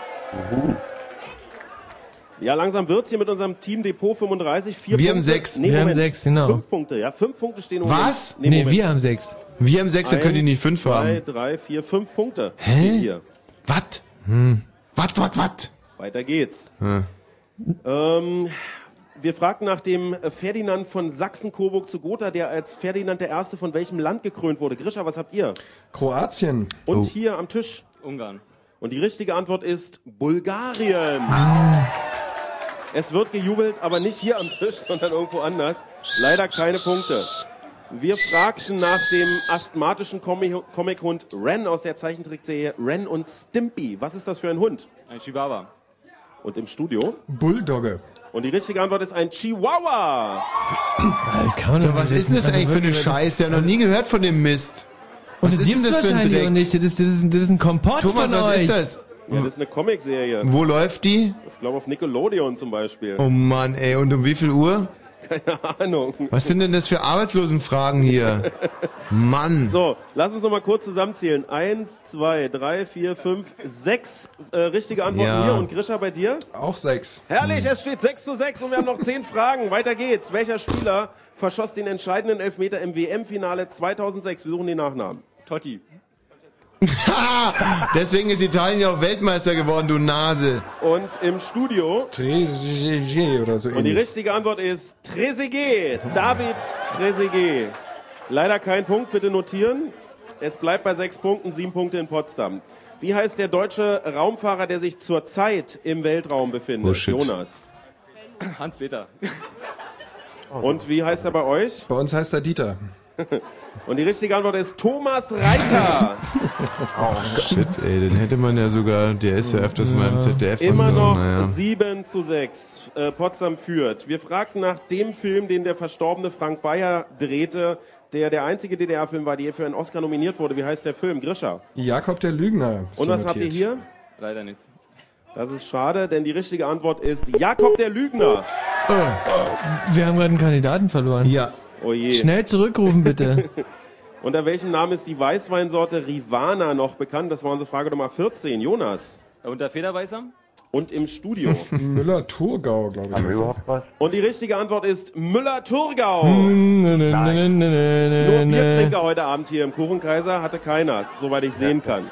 Ja, 2.40 2.54
langsam 2.54 2.86
wird's 2.88 3.08
hier 3.08 3.18
mit 3.18 3.28
unserem 3.28 3.58
Team 3.60 3.82
Depot 3.82 4.16
35. 4.16 4.76
Vier 4.76 4.98
Wir 4.98 5.08
haben 5.08 5.16
Punkte. 5.16 5.32
sechs. 5.32 5.58
Nee, 5.58 5.68
Wir 5.70 5.74
haben 5.76 5.80
Moment. 5.88 5.96
sechs, 5.96 6.24
genau. 6.24 6.46
Fünf 6.48 6.68
Punkte, 6.68 6.98
ja. 6.98 7.12
Fünf 7.12 7.38
Punkte 7.38 7.62
stehen 7.62 7.82
Was? 7.84 8.36
Moment. 8.36 8.50
Nee, 8.50 8.58
Moment. 8.58 8.76
wir 8.76 8.88
haben 8.88 9.00
sechs. 9.00 9.36
Wir 9.58 9.80
haben 9.80 9.90
sechs, 9.90 10.10
dann 10.10 10.20
können 10.20 10.34
die 10.34 10.42
nicht 10.42 10.60
fünf 10.60 10.82
zwei, 10.82 11.16
haben. 11.16 11.24
drei, 11.24 11.58
vier, 11.58 11.82
fünf 11.82 12.14
Punkte. 12.14 12.52
Hä? 12.56 13.14
Was? 13.66 13.82
Hm. 14.26 14.62
Was, 14.94 15.16
was, 15.16 15.30
was? 15.36 15.70
Weiter 15.98 16.24
geht's. 16.24 16.70
Hm. 16.78 17.04
Ähm, 17.84 18.48
wir 19.22 19.32
fragten 19.34 19.66
nach 19.66 19.80
dem 19.80 20.14
Ferdinand 20.30 20.86
von 20.86 21.10
Sachsen-Coburg 21.10 21.88
zu 21.88 22.00
Gotha, 22.00 22.30
der 22.30 22.48
als 22.50 22.74
Ferdinand 22.74 23.20
der 23.20 23.28
Erste 23.30 23.56
von 23.56 23.72
welchem 23.72 23.98
Land 23.98 24.22
gekrönt 24.22 24.60
wurde. 24.60 24.76
Grisha, 24.76 25.06
was 25.06 25.16
habt 25.16 25.32
ihr? 25.32 25.54
Kroatien. 25.92 26.68
Und 26.84 26.98
Oh. 26.98 27.08
hier 27.08 27.38
am 27.38 27.48
Tisch. 27.48 27.82
Ungarn. 28.02 28.40
Und 28.78 28.92
die 28.92 28.98
richtige 29.00 29.34
Antwort 29.34 29.64
ist 29.64 30.00
Bulgarien. 30.04 31.22
Es 32.92 33.12
wird 33.12 33.32
gejubelt, 33.32 33.76
aber 33.80 34.00
nicht 34.00 34.18
hier 34.18 34.38
am 34.38 34.48
Tisch, 34.50 34.76
sondern 34.86 35.12
irgendwo 35.12 35.40
anders. 35.40 35.86
Leider 36.20 36.46
keine 36.46 36.78
Punkte. 36.78 37.24
Wir 37.90 38.16
fragten 38.16 38.76
nach 38.78 38.98
dem 39.12 39.28
asthmatischen 39.48 40.20
Comi- 40.20 40.62
Comic-Hund 40.74 41.26
Ren 41.32 41.66
aus 41.66 41.82
der 41.82 41.96
Zeichentrickserie 41.96 42.74
Ren 42.78 43.06
und 43.06 43.26
Stimpy. 43.28 43.96
Was 44.00 44.14
ist 44.14 44.26
das 44.26 44.38
für 44.40 44.50
ein 44.50 44.58
Hund? 44.58 44.88
Ein 45.08 45.20
Chihuahua. 45.20 45.68
Und 46.42 46.56
im 46.56 46.66
Studio? 46.66 47.14
Bulldogge. 47.28 48.00
Und 48.32 48.42
die 48.42 48.48
richtige 48.50 48.82
Antwort 48.82 49.02
ist 49.02 49.12
ein 49.12 49.30
Chihuahua. 49.30 50.42
Man 50.98 51.78
So, 51.80 51.94
was 51.94 52.10
ist 52.10 52.28
denn 52.28 52.36
das 52.36 52.46
eigentlich 52.46 52.68
für 52.68 52.76
eine 52.78 52.92
Scheiße? 52.92 53.44
Ja, 53.44 53.48
noch 53.50 53.60
nie 53.62 53.78
gehört 53.78 54.06
von 54.06 54.20
dem 54.20 54.42
Mist. 54.42 54.86
Und 55.40 55.50
Was 55.52 55.58
das 55.58 55.68
ist 55.68 55.74
denn 55.84 55.92
das 55.92 56.08
für 56.08 56.14
ein 56.14 56.30
Dreck? 56.32 56.50
nicht. 56.50 56.74
Das 56.74 56.82
ist, 56.84 56.98
das 56.98 57.06
ist, 57.06 57.22
ein- 57.22 57.30
das 57.30 57.42
ist 57.42 57.50
ein 57.50 57.58
Kompott 57.58 58.00
Thomas, 58.02 58.32
von 58.32 58.40
was 58.40 58.48
euch. 58.48 58.62
ist 58.62 58.70
das? 58.70 59.04
Ja, 59.28 59.36
das 59.38 59.46
ist 59.46 59.56
eine 59.56 59.66
Comicserie. 59.66 60.42
Wo 60.44 60.64
läuft 60.64 61.04
die? 61.04 61.34
Ich 61.48 61.60
glaube 61.60 61.76
auf 61.78 61.86
Nickelodeon 61.86 62.56
zum 62.56 62.70
Beispiel. 62.70 63.16
Oh 63.18 63.28
Mann, 63.28 63.74
ey, 63.74 63.96
und 63.96 64.12
um 64.12 64.24
wie 64.24 64.34
viel 64.34 64.50
Uhr? 64.50 64.88
Keine 65.28 65.58
Ahnung. 65.78 66.14
Was 66.30 66.46
sind 66.46 66.60
denn 66.60 66.72
das 66.72 66.88
für 66.88 67.00
Arbeitslosenfragen 67.02 68.02
hier? 68.02 68.52
Mann. 69.10 69.68
So, 69.68 69.96
lass 70.14 70.32
uns 70.32 70.42
noch 70.42 70.50
mal 70.50 70.60
kurz 70.60 70.84
zusammenzählen. 70.84 71.48
Eins, 71.48 72.02
zwei, 72.02 72.48
drei, 72.48 72.86
vier, 72.86 73.16
fünf, 73.16 73.54
sechs 73.64 74.28
äh, 74.52 74.58
richtige 74.58 75.04
Antworten 75.04 75.28
Ja. 75.28 75.44
hier. 75.44 75.54
Und 75.54 75.70
Grisha 75.70 75.96
bei 75.96 76.10
dir? 76.10 76.38
Auch 76.52 76.76
sechs. 76.76 77.24
Herrlich, 77.28 77.64
es 77.64 77.80
steht 77.80 78.00
6 78.00 78.24
zu 78.24 78.34
6 78.34 78.62
und 78.62 78.70
wir 78.70 78.78
haben 78.78 78.84
noch 78.86 78.98
10 79.00 79.24
Fragen. 79.24 79.70
Weiter 79.70 79.94
geht's. 79.94 80.32
Welcher 80.32 80.58
Spieler 80.58 81.10
verschoss 81.34 81.74
den 81.74 81.86
entscheidenden 81.86 82.40
Elfmeter 82.40 82.80
im 82.80 82.94
WM-Finale 82.94 83.68
2006? 83.68 84.44
Wir 84.44 84.50
suchen 84.50 84.66
die 84.66 84.74
Nachnamen. 84.74 85.22
Totti. 85.46 85.80
Deswegen 87.94 88.30
ist 88.30 88.42
Italien 88.42 88.80
ja 88.80 88.90
auch 88.90 89.00
Weltmeister 89.00 89.54
geworden, 89.54 89.88
du 89.88 89.98
Nase. 89.98 90.62
Und 90.82 91.08
im 91.22 91.40
Studio. 91.40 92.06
Trezeguet 92.10 93.40
oder 93.42 93.58
so 93.58 93.68
Und 93.70 93.76
die 93.76 93.90
ähnlich. 93.90 93.98
richtige 93.98 94.32
Antwort 94.34 94.58
ist 94.60 94.96
Trezeguet. 95.02 96.00
David 96.14 96.56
Trezeguet. 96.96 97.70
Leider 98.28 98.58
kein 98.58 98.84
Punkt, 98.84 99.10
bitte 99.10 99.30
notieren. 99.30 99.92
Es 100.40 100.56
bleibt 100.56 100.84
bei 100.84 100.94
sechs 100.94 101.16
Punkten, 101.16 101.50
sieben 101.50 101.72
Punkte 101.72 101.98
in 101.98 102.08
Potsdam. 102.08 102.60
Wie 103.00 103.14
heißt 103.14 103.38
der 103.38 103.48
deutsche 103.48 104.02
Raumfahrer, 104.04 104.66
der 104.66 104.80
sich 104.80 104.98
zurzeit 104.98 105.78
im 105.84 106.04
Weltraum 106.04 106.50
befindet? 106.50 106.90
Oh, 106.90 106.94
shit. 106.94 107.14
Jonas. 107.18 107.66
Hans-Peter. 108.58 109.06
Und 110.50 110.88
wie 110.88 111.02
heißt 111.02 111.24
er 111.24 111.30
bei 111.30 111.42
euch? 111.42 111.86
Bei 111.88 111.94
uns 111.96 112.12
heißt 112.12 112.32
er 112.34 112.40
Dieter. 112.40 112.76
Und 113.86 113.96
die 113.96 114.02
richtige 114.02 114.36
Antwort 114.36 114.56
ist 114.56 114.76
Thomas 114.76 115.32
Reiter. 115.32 116.16
Shit, 117.40 117.78
ey, 117.84 118.00
den 118.00 118.14
hätte 118.16 118.36
man 118.36 118.56
ja 118.56 118.68
sogar, 118.68 119.14
der 119.14 119.38
ist 119.38 119.52
ja 119.54 119.60
öfters 119.60 119.92
mal 119.92 120.08
im 120.08 120.20
ZDF 120.20 120.60
Immer 120.60 120.88
und 120.88 120.94
so, 120.94 121.00
noch 121.00 121.16
naja. 121.16 121.44
7 121.44 122.04
zu 122.04 122.22
6. 122.22 122.90
Äh, 122.94 123.12
Potsdam 123.12 123.56
führt. 123.56 124.08
Wir 124.08 124.18
fragten 124.18 124.60
nach 124.60 124.78
dem 124.78 125.12
Film, 125.12 125.48
den 125.48 125.64
der 125.64 125.74
verstorbene 125.74 126.30
Frank 126.30 126.62
Bayer 126.62 127.06
drehte, 127.18 127.78
der 128.12 128.30
der 128.30 128.44
einzige 128.44 128.76
DDR-Film 128.76 129.24
war, 129.24 129.36
der 129.36 129.52
für 129.52 129.64
einen 129.64 129.74
Oscar 129.74 130.00
nominiert 130.00 130.38
wurde. 130.38 130.56
Wie 130.56 130.64
heißt 130.64 130.84
der 130.86 130.94
Film? 130.94 131.20
Grisha. 131.20 131.60
Jakob 131.74 132.20
der 132.20 132.32
Lügner. 132.32 132.86
Und 132.96 133.08
was 133.08 133.26
habt 133.26 133.36
ihr 133.36 133.46
hier? 133.46 133.78
Leider 134.18 134.44
nichts. 134.44 134.66
Das 135.34 135.50
ist 135.50 135.66
schade, 135.66 136.08
denn 136.08 136.24
die 136.24 136.30
richtige 136.30 136.66
Antwort 136.66 137.00
ist 137.00 137.28
Jakob 137.38 137.76
der 137.76 137.90
Lügner. 137.90 138.42
Wir 139.92 140.06
haben 140.06 140.16
gerade 140.16 140.30
einen 140.30 140.38
Kandidaten 140.38 140.88
verloren. 140.88 141.28
Ja. 141.28 141.52
Oh 141.82 141.92
je. 141.92 142.10
Schnell 142.10 142.44
zurückrufen, 142.44 143.04
bitte. 143.04 143.50
Unter 144.22 144.44
welchem 144.44 144.70
Namen 144.70 144.92
ist 144.92 145.06
die 145.06 145.18
Weißweinsorte 145.18 146.06
Rivana 146.06 146.74
noch 146.74 146.94
bekannt? 146.94 147.30
Das 147.30 147.44
war 147.44 147.52
unsere 147.52 147.68
Frage 147.68 147.90
Nummer 147.90 148.10
14. 148.10 148.60
Jonas. 148.60 149.20
Unter 149.44 149.70
Federweißer? 149.70 150.24
Und 150.72 150.90
im 150.90 151.06
Studio. 151.06 151.52
Müller-Thurgau, 151.70 152.90
glaube 152.90 153.08
ich. 153.08 153.14
Haben 153.14 153.22
wir 153.22 153.30
ist 153.30 153.36
überhaupt 153.36 153.62
was? 153.66 153.82
Und 153.98 154.14
die 154.14 154.20
richtige 154.20 154.56
Antwort 154.56 154.84
ist 154.84 155.14
Müller-Thurgau. 155.16 156.22
Hm, 156.24 156.82
ne, 156.82 156.98
ne, 156.98 157.10
ne, 157.12 157.48
ne, 157.48 157.68
ne, 158.10 158.46
Nur. 158.46 158.60
Biertrinker 158.60 159.02
heute 159.02 159.22
Abend 159.22 159.48
hier 159.48 159.64
im 159.64 159.72
Kuchenkaiser 159.72 160.42
hatte 160.42 160.58
keiner, 160.58 161.04
soweit 161.20 161.44
ich 161.44 161.54
sehen 161.54 161.82
kann. 161.82 162.10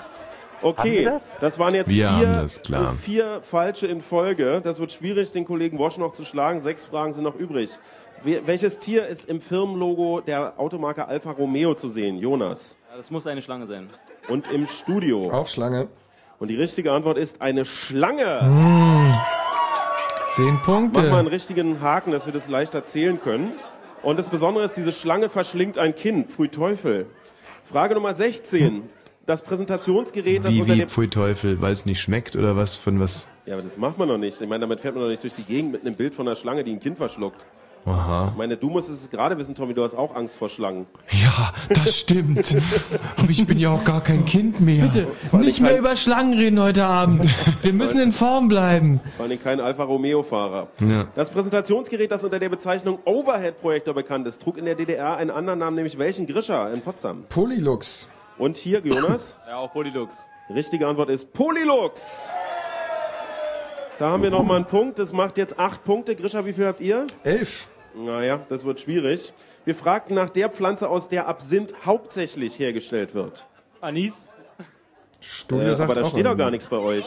Okay, 0.62 1.10
das 1.40 1.58
waren 1.58 1.74
jetzt 1.74 1.90
Wir 1.90 2.08
vier, 2.08 2.28
haben 2.28 2.32
das, 2.32 2.62
klar. 2.62 2.94
vier 2.94 3.40
falsche 3.42 3.86
in 3.86 4.00
Folge. 4.00 4.62
Das 4.64 4.78
wird 4.78 4.92
schwierig, 4.92 5.30
den 5.30 5.44
Kollegen 5.44 5.78
Wosch 5.78 5.98
noch 5.98 6.12
zu 6.12 6.24
schlagen. 6.24 6.60
Sechs 6.60 6.86
Fragen 6.86 7.12
sind 7.12 7.24
noch 7.24 7.34
übrig. 7.34 7.78
Welches 8.24 8.78
Tier 8.78 9.06
ist 9.06 9.28
im 9.28 9.38
Firmenlogo 9.38 10.22
der 10.22 10.58
Automarke 10.58 11.06
Alfa 11.06 11.32
Romeo 11.32 11.74
zu 11.74 11.90
sehen? 11.90 12.16
Jonas. 12.16 12.78
Ja, 12.90 12.96
das 12.96 13.10
muss 13.10 13.26
eine 13.26 13.42
Schlange 13.42 13.66
sein. 13.66 13.90
Und 14.28 14.50
im 14.50 14.66
Studio. 14.66 15.30
Auch 15.30 15.46
Schlange. 15.46 15.88
Und 16.38 16.48
die 16.48 16.56
richtige 16.56 16.92
Antwort 16.92 17.18
ist 17.18 17.42
eine 17.42 17.66
Schlange. 17.66 18.40
Hm. 18.40 19.14
Zehn 20.30 20.54
Mach 20.54 20.66
mal 20.66 20.76
einen 20.78 20.90
Punkte. 20.90 21.32
richtigen 21.32 21.82
Haken, 21.82 22.12
dass 22.12 22.24
wir 22.24 22.32
das 22.32 22.48
leichter 22.48 22.86
zählen 22.86 23.20
können. 23.20 23.52
Und 24.02 24.18
das 24.18 24.30
Besondere 24.30 24.64
ist, 24.64 24.74
diese 24.78 24.92
Schlange 24.92 25.28
verschlingt 25.28 25.76
ein 25.76 25.94
Kind. 25.94 26.30
Pfui 26.30 26.48
Teufel. 26.48 27.06
Frage 27.62 27.94
Nummer 27.94 28.14
16. 28.14 28.88
Das 29.26 29.42
Präsentationsgerät, 29.42 30.44
das 30.44 30.50
Wie, 30.50 30.62
unter 30.62 30.74
wie, 30.74 30.78
dem... 30.78 30.88
pfui 30.88 31.08
Teufel, 31.08 31.60
weil 31.60 31.74
es 31.74 31.84
nicht 31.84 32.00
schmeckt 32.00 32.36
oder 32.36 32.56
was 32.56 32.76
von 32.76 33.00
was? 33.00 33.28
Ja, 33.44 33.54
aber 33.54 33.62
das 33.62 33.76
macht 33.76 33.98
man 33.98 34.08
noch 34.08 34.18
nicht. 34.18 34.40
Ich 34.40 34.48
meine, 34.48 34.60
damit 34.60 34.80
fährt 34.80 34.94
man 34.94 35.04
doch 35.04 35.10
nicht 35.10 35.22
durch 35.22 35.34
die 35.34 35.44
Gegend 35.44 35.72
mit 35.72 35.82
einem 35.82 35.94
Bild 35.94 36.14
von 36.14 36.26
einer 36.26 36.36
Schlange, 36.36 36.64
die 36.64 36.72
ein 36.72 36.80
Kind 36.80 36.96
verschluckt. 36.96 37.46
Aha. 37.86 38.28
Ich 38.32 38.38
meine, 38.38 38.56
du 38.56 38.70
musst 38.70 38.88
es 38.88 39.10
gerade 39.10 39.36
wissen, 39.36 39.54
Tommy, 39.54 39.74
du 39.74 39.84
hast 39.84 39.94
auch 39.94 40.14
Angst 40.14 40.36
vor 40.36 40.48
Schlangen. 40.48 40.86
Ja, 41.10 41.52
das 41.68 41.98
stimmt. 41.98 42.56
Aber 43.16 43.28
ich 43.28 43.44
bin 43.46 43.58
ja 43.58 43.70
auch 43.70 43.84
gar 43.84 44.02
kein 44.02 44.24
Kind 44.24 44.60
mehr. 44.60 44.86
Bitte, 44.86 45.08
nicht 45.38 45.60
mehr 45.60 45.78
über 45.78 45.94
Schlangen 45.96 46.32
reden 46.38 46.60
heute 46.60 46.86
Abend. 46.86 47.28
Wir 47.62 47.74
müssen 47.74 48.00
in 48.00 48.12
Form 48.12 48.48
bleiben. 48.48 49.00
Vor 49.16 49.26
allem 49.26 49.42
kein 49.42 49.60
Alfa 49.60 49.84
Romeo-Fahrer. 49.84 50.68
Ja. 50.80 51.08
Das 51.14 51.28
Präsentationsgerät, 51.30 52.10
das 52.10 52.24
unter 52.24 52.38
der 52.38 52.48
Bezeichnung 52.48 52.98
Overhead-Projektor 53.04 53.92
bekannt 53.92 54.26
ist, 54.26 54.40
trug 54.40 54.56
in 54.56 54.64
der 54.64 54.76
DDR 54.76 55.16
einen 55.18 55.30
anderen 55.30 55.58
Namen, 55.58 55.76
nämlich 55.76 55.98
welchen? 55.98 56.26
Grisha 56.26 56.68
in 56.68 56.80
Potsdam. 56.80 57.24
Polylux. 57.28 58.08
Und 58.38 58.56
hier, 58.56 58.80
Jonas? 58.80 59.36
Ja, 59.46 59.58
auch 59.58 59.72
Polylux. 59.72 60.26
Richtige 60.48 60.86
Antwort 60.86 61.10
ist 61.10 61.32
Polylux. 61.32 62.30
Da 63.98 64.10
haben 64.10 64.22
wir 64.22 64.30
noch 64.30 64.42
mal 64.42 64.56
einen 64.56 64.64
Punkt. 64.64 64.98
Das 64.98 65.12
macht 65.12 65.38
jetzt 65.38 65.58
acht 65.58 65.84
Punkte. 65.84 66.16
Grisha, 66.16 66.44
wie 66.46 66.52
viel 66.52 66.66
habt 66.66 66.80
ihr? 66.80 67.06
Elf. 67.22 67.68
Naja, 67.96 68.40
das 68.48 68.64
wird 68.64 68.80
schwierig. 68.80 69.32
Wir 69.64 69.74
fragten 69.74 70.14
nach 70.14 70.30
der 70.30 70.50
Pflanze, 70.50 70.88
aus 70.88 71.08
der 71.08 71.26
Absinth 71.28 71.74
hauptsächlich 71.86 72.58
hergestellt 72.58 73.14
wird. 73.14 73.46
Anis? 73.80 74.28
Studio 75.20 75.68
Äh, 75.68 75.74
sagt 75.74 75.90
aber 75.90 76.00
da 76.00 76.06
auch 76.06 76.10
steht 76.10 76.26
doch 76.26 76.36
gar 76.36 76.50
nichts 76.50 76.66
bei 76.66 76.76
euch. 76.78 77.06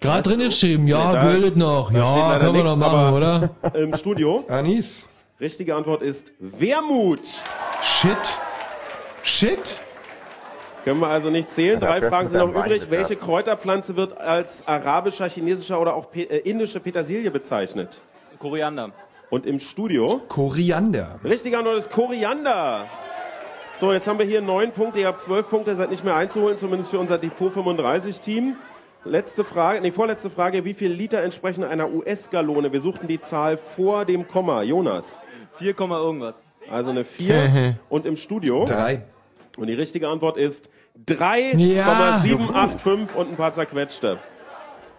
Gerade 0.00 0.22
drin 0.22 0.40
geschrieben, 0.40 0.86
ja, 0.86 1.12
Da- 1.12 1.30
gilt 1.30 1.56
noch. 1.56 1.90
Ja, 1.90 2.38
können 2.38 2.54
wir 2.54 2.64
noch 2.64 2.76
machen, 2.76 2.98
aber 2.98 3.16
oder? 3.16 3.50
Im 3.74 3.94
Studio. 3.94 4.44
Anis. 4.48 5.08
Richtige 5.40 5.74
Antwort 5.74 6.02
ist 6.02 6.32
Wermut. 6.38 7.20
Shit. 7.82 8.38
Shit. 9.22 9.80
Können 10.84 11.00
wir 11.00 11.08
also 11.08 11.30
nicht 11.30 11.50
zählen. 11.50 11.80
Drei 11.80 12.02
Fragen 12.02 12.28
sind 12.28 12.38
noch 12.40 12.54
übrig. 12.54 12.90
Welche 12.90 13.16
Kräuterpflanze 13.16 13.96
wird 13.96 14.18
als 14.18 14.68
arabischer, 14.68 15.28
chinesischer 15.30 15.80
oder 15.80 15.94
auch 15.94 16.10
pe 16.10 16.22
äh, 16.22 16.38
indische 16.48 16.78
Petersilie 16.78 17.30
bezeichnet? 17.30 18.02
Koriander. 18.38 18.90
Und 19.30 19.46
im 19.46 19.58
Studio? 19.58 20.20
Koriander. 20.28 21.18
Richtige 21.24 21.56
Antwort 21.56 21.78
ist 21.78 21.90
Koriander. 21.90 22.86
So, 23.72 23.94
jetzt 23.94 24.06
haben 24.06 24.18
wir 24.18 24.26
hier 24.26 24.42
neun 24.42 24.72
Punkte. 24.72 25.00
Ihr 25.00 25.06
habt 25.06 25.22
zwölf 25.22 25.48
Punkte, 25.48 25.74
seid 25.74 25.88
nicht 25.88 26.04
mehr 26.04 26.16
einzuholen, 26.16 26.58
zumindest 26.58 26.90
für 26.90 26.98
unser 26.98 27.16
Depot 27.16 27.50
35 27.50 28.20
Team. 28.20 28.56
Letzte 29.06 29.42
Frage, 29.42 29.80
nee, 29.80 29.90
vorletzte 29.90 30.28
Frage. 30.28 30.66
Wie 30.66 30.74
viel 30.74 30.92
Liter 30.92 31.22
entsprechen 31.22 31.64
einer 31.64 31.90
US-Gallone? 31.90 32.72
Wir 32.72 32.80
suchten 32.80 33.08
die 33.08 33.20
Zahl 33.20 33.56
vor 33.56 34.04
dem 34.04 34.28
Komma. 34.28 34.62
Jonas. 34.62 35.20
4, 35.54 35.72
Komma 35.72 35.96
irgendwas. 35.98 36.44
Also 36.70 36.90
eine 36.90 37.04
4. 37.04 37.76
Und 37.88 38.04
im 38.04 38.18
Studio? 38.18 38.66
Drei. 38.66 39.02
Und 39.56 39.68
die 39.68 39.74
richtige 39.74 40.08
Antwort 40.08 40.36
ist 40.36 40.70
Ja. 40.96 41.16
3,785 41.16 43.16
und 43.16 43.30
ein 43.30 43.36
paar 43.36 43.52
zerquetschte. 43.52 44.18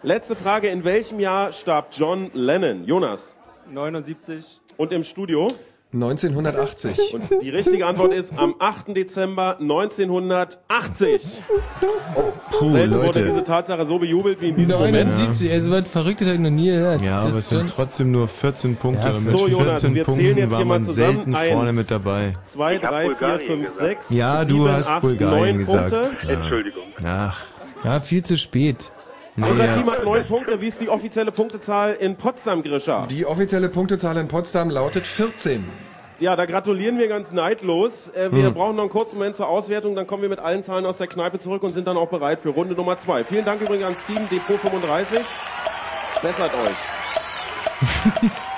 Letzte 0.03 0.35
Frage. 0.35 0.67
In 0.67 0.83
welchem 0.83 1.21
Jahr 1.21 1.53
starb 1.53 1.87
John 1.93 2.29
Lennon? 2.33 2.83
Jonas. 2.83 3.35
79. 3.71 4.59
Und 4.77 4.91
im 4.91 5.05
Studio? 5.05 5.47
1980. 5.95 7.13
Und 7.13 7.41
die 7.41 7.49
richtige 7.49 7.85
Antwort 7.87 8.13
ist 8.13 8.37
am 8.37 8.55
8. 8.59 8.95
Dezember 8.95 9.57
1980. 9.59 11.41
Puh, 12.51 12.71
Selten 12.71 12.93
wurde 12.95 13.05
Leute. 13.05 13.25
diese 13.25 13.43
Tatsache 13.43 13.85
so 13.85 13.97
bejubelt 13.99 14.41
wie 14.41 14.49
in 14.49 14.55
diesem 14.55 14.75
Moment. 14.77 14.93
79, 15.09 15.51
also 15.51 15.71
was 15.71 15.89
Verrücktes 15.89 16.27
habe 16.27 16.35
ich 16.35 16.41
noch 16.41 16.49
nie 16.49 16.67
gehört. 16.67 17.01
Ja, 17.01 17.19
aber 17.21 17.29
Das 17.29 17.37
es 17.39 17.49
sind 17.49 17.59
schon- 17.59 17.67
trotzdem 17.75 18.11
nur 18.11 18.27
14 18.27 18.75
Punkte. 18.75 19.07
Ja, 19.07 19.13
und 19.13 19.23
mit 19.25 19.37
so, 19.37 19.47
Jonas, 19.47 19.81
14 19.81 19.95
wir 19.95 20.05
zählen 20.05 20.05
Punkten 20.05 20.37
jetzt 20.37 20.51
war 20.51 20.57
hier 20.57 20.65
mal 20.65 20.73
man 20.79 20.83
zusammen. 20.83 21.15
selten 21.15 21.35
Eins. 21.35 21.53
vorne 21.53 21.73
mit 21.73 21.91
dabei. 21.91 22.33
2, 22.45 22.75
Ich 22.75 22.83
hab 22.83 22.89
3, 22.91 23.01
4, 23.01 23.09
Bulgarien 23.09 23.47
5, 23.47 23.63
gesagt. 23.65 24.03
6. 24.03 24.09
Ja, 24.11 24.45
du 24.45 24.55
7, 24.63 24.71
hast 24.71 24.89
8, 24.91 25.01
Bulgarien 25.01 25.55
9 25.57 25.65
gesagt. 25.65 25.91
Ja. 26.23 26.29
Entschuldigung. 26.29 26.83
Ach, 27.03 27.37
Ja, 27.83 27.99
viel 27.99 28.23
zu 28.23 28.35
spät. 28.37 28.91
Nee, 29.35 29.49
Unser 29.49 29.73
Team 29.73 29.89
hat 29.89 30.03
9 30.03 30.25
Punkte. 30.25 30.61
Wie 30.61 30.67
ist 30.67 30.81
die 30.81 30.89
offizielle 30.89 31.31
Punktezahl 31.31 31.93
in 31.93 32.15
Potsdam, 32.15 32.63
Grisha? 32.63 33.05
Die 33.05 33.25
offizielle 33.25 33.69
Punktezahl 33.69 34.17
in 34.17 34.27
Potsdam 34.27 34.69
lautet 34.69 35.05
14. 35.05 35.63
Ja, 36.19 36.35
da 36.37 36.45
gratulieren 36.45 36.97
wir 36.97 37.09
ganz 37.09 37.33
neidlos. 37.33 38.07
Äh, 38.09 38.31
wir 38.31 38.51
brauchen 38.51 38.77
noch 38.77 38.83
einen 38.83 38.91
kurzen 38.91 39.17
Moment 39.17 39.35
zur 39.35 39.49
Auswertung, 39.49 39.95
dann 39.95 40.07
kommen 40.07 40.21
wir 40.21 40.29
mit 40.29 40.39
allen 40.39 40.63
Zahlen 40.63 40.85
aus 40.85 40.97
der 40.97 41.07
Kneipe 41.07 41.39
zurück 41.39 41.61
und 41.63 41.71
sind 41.71 41.87
dann 41.87 41.97
auch 41.97 42.07
bereit 42.07 42.39
für 42.39 42.49
Runde 42.49 42.73
Nummer 42.73 42.97
2. 42.97 43.25
Vielen 43.25 43.43
Dank 43.43 43.61
übrigens 43.61 43.83
ans 43.83 44.03
Team 44.05 44.29
Depot 44.31 44.57
35. 44.57 45.19
Bessert 46.21 46.51
euch. 46.53 48.31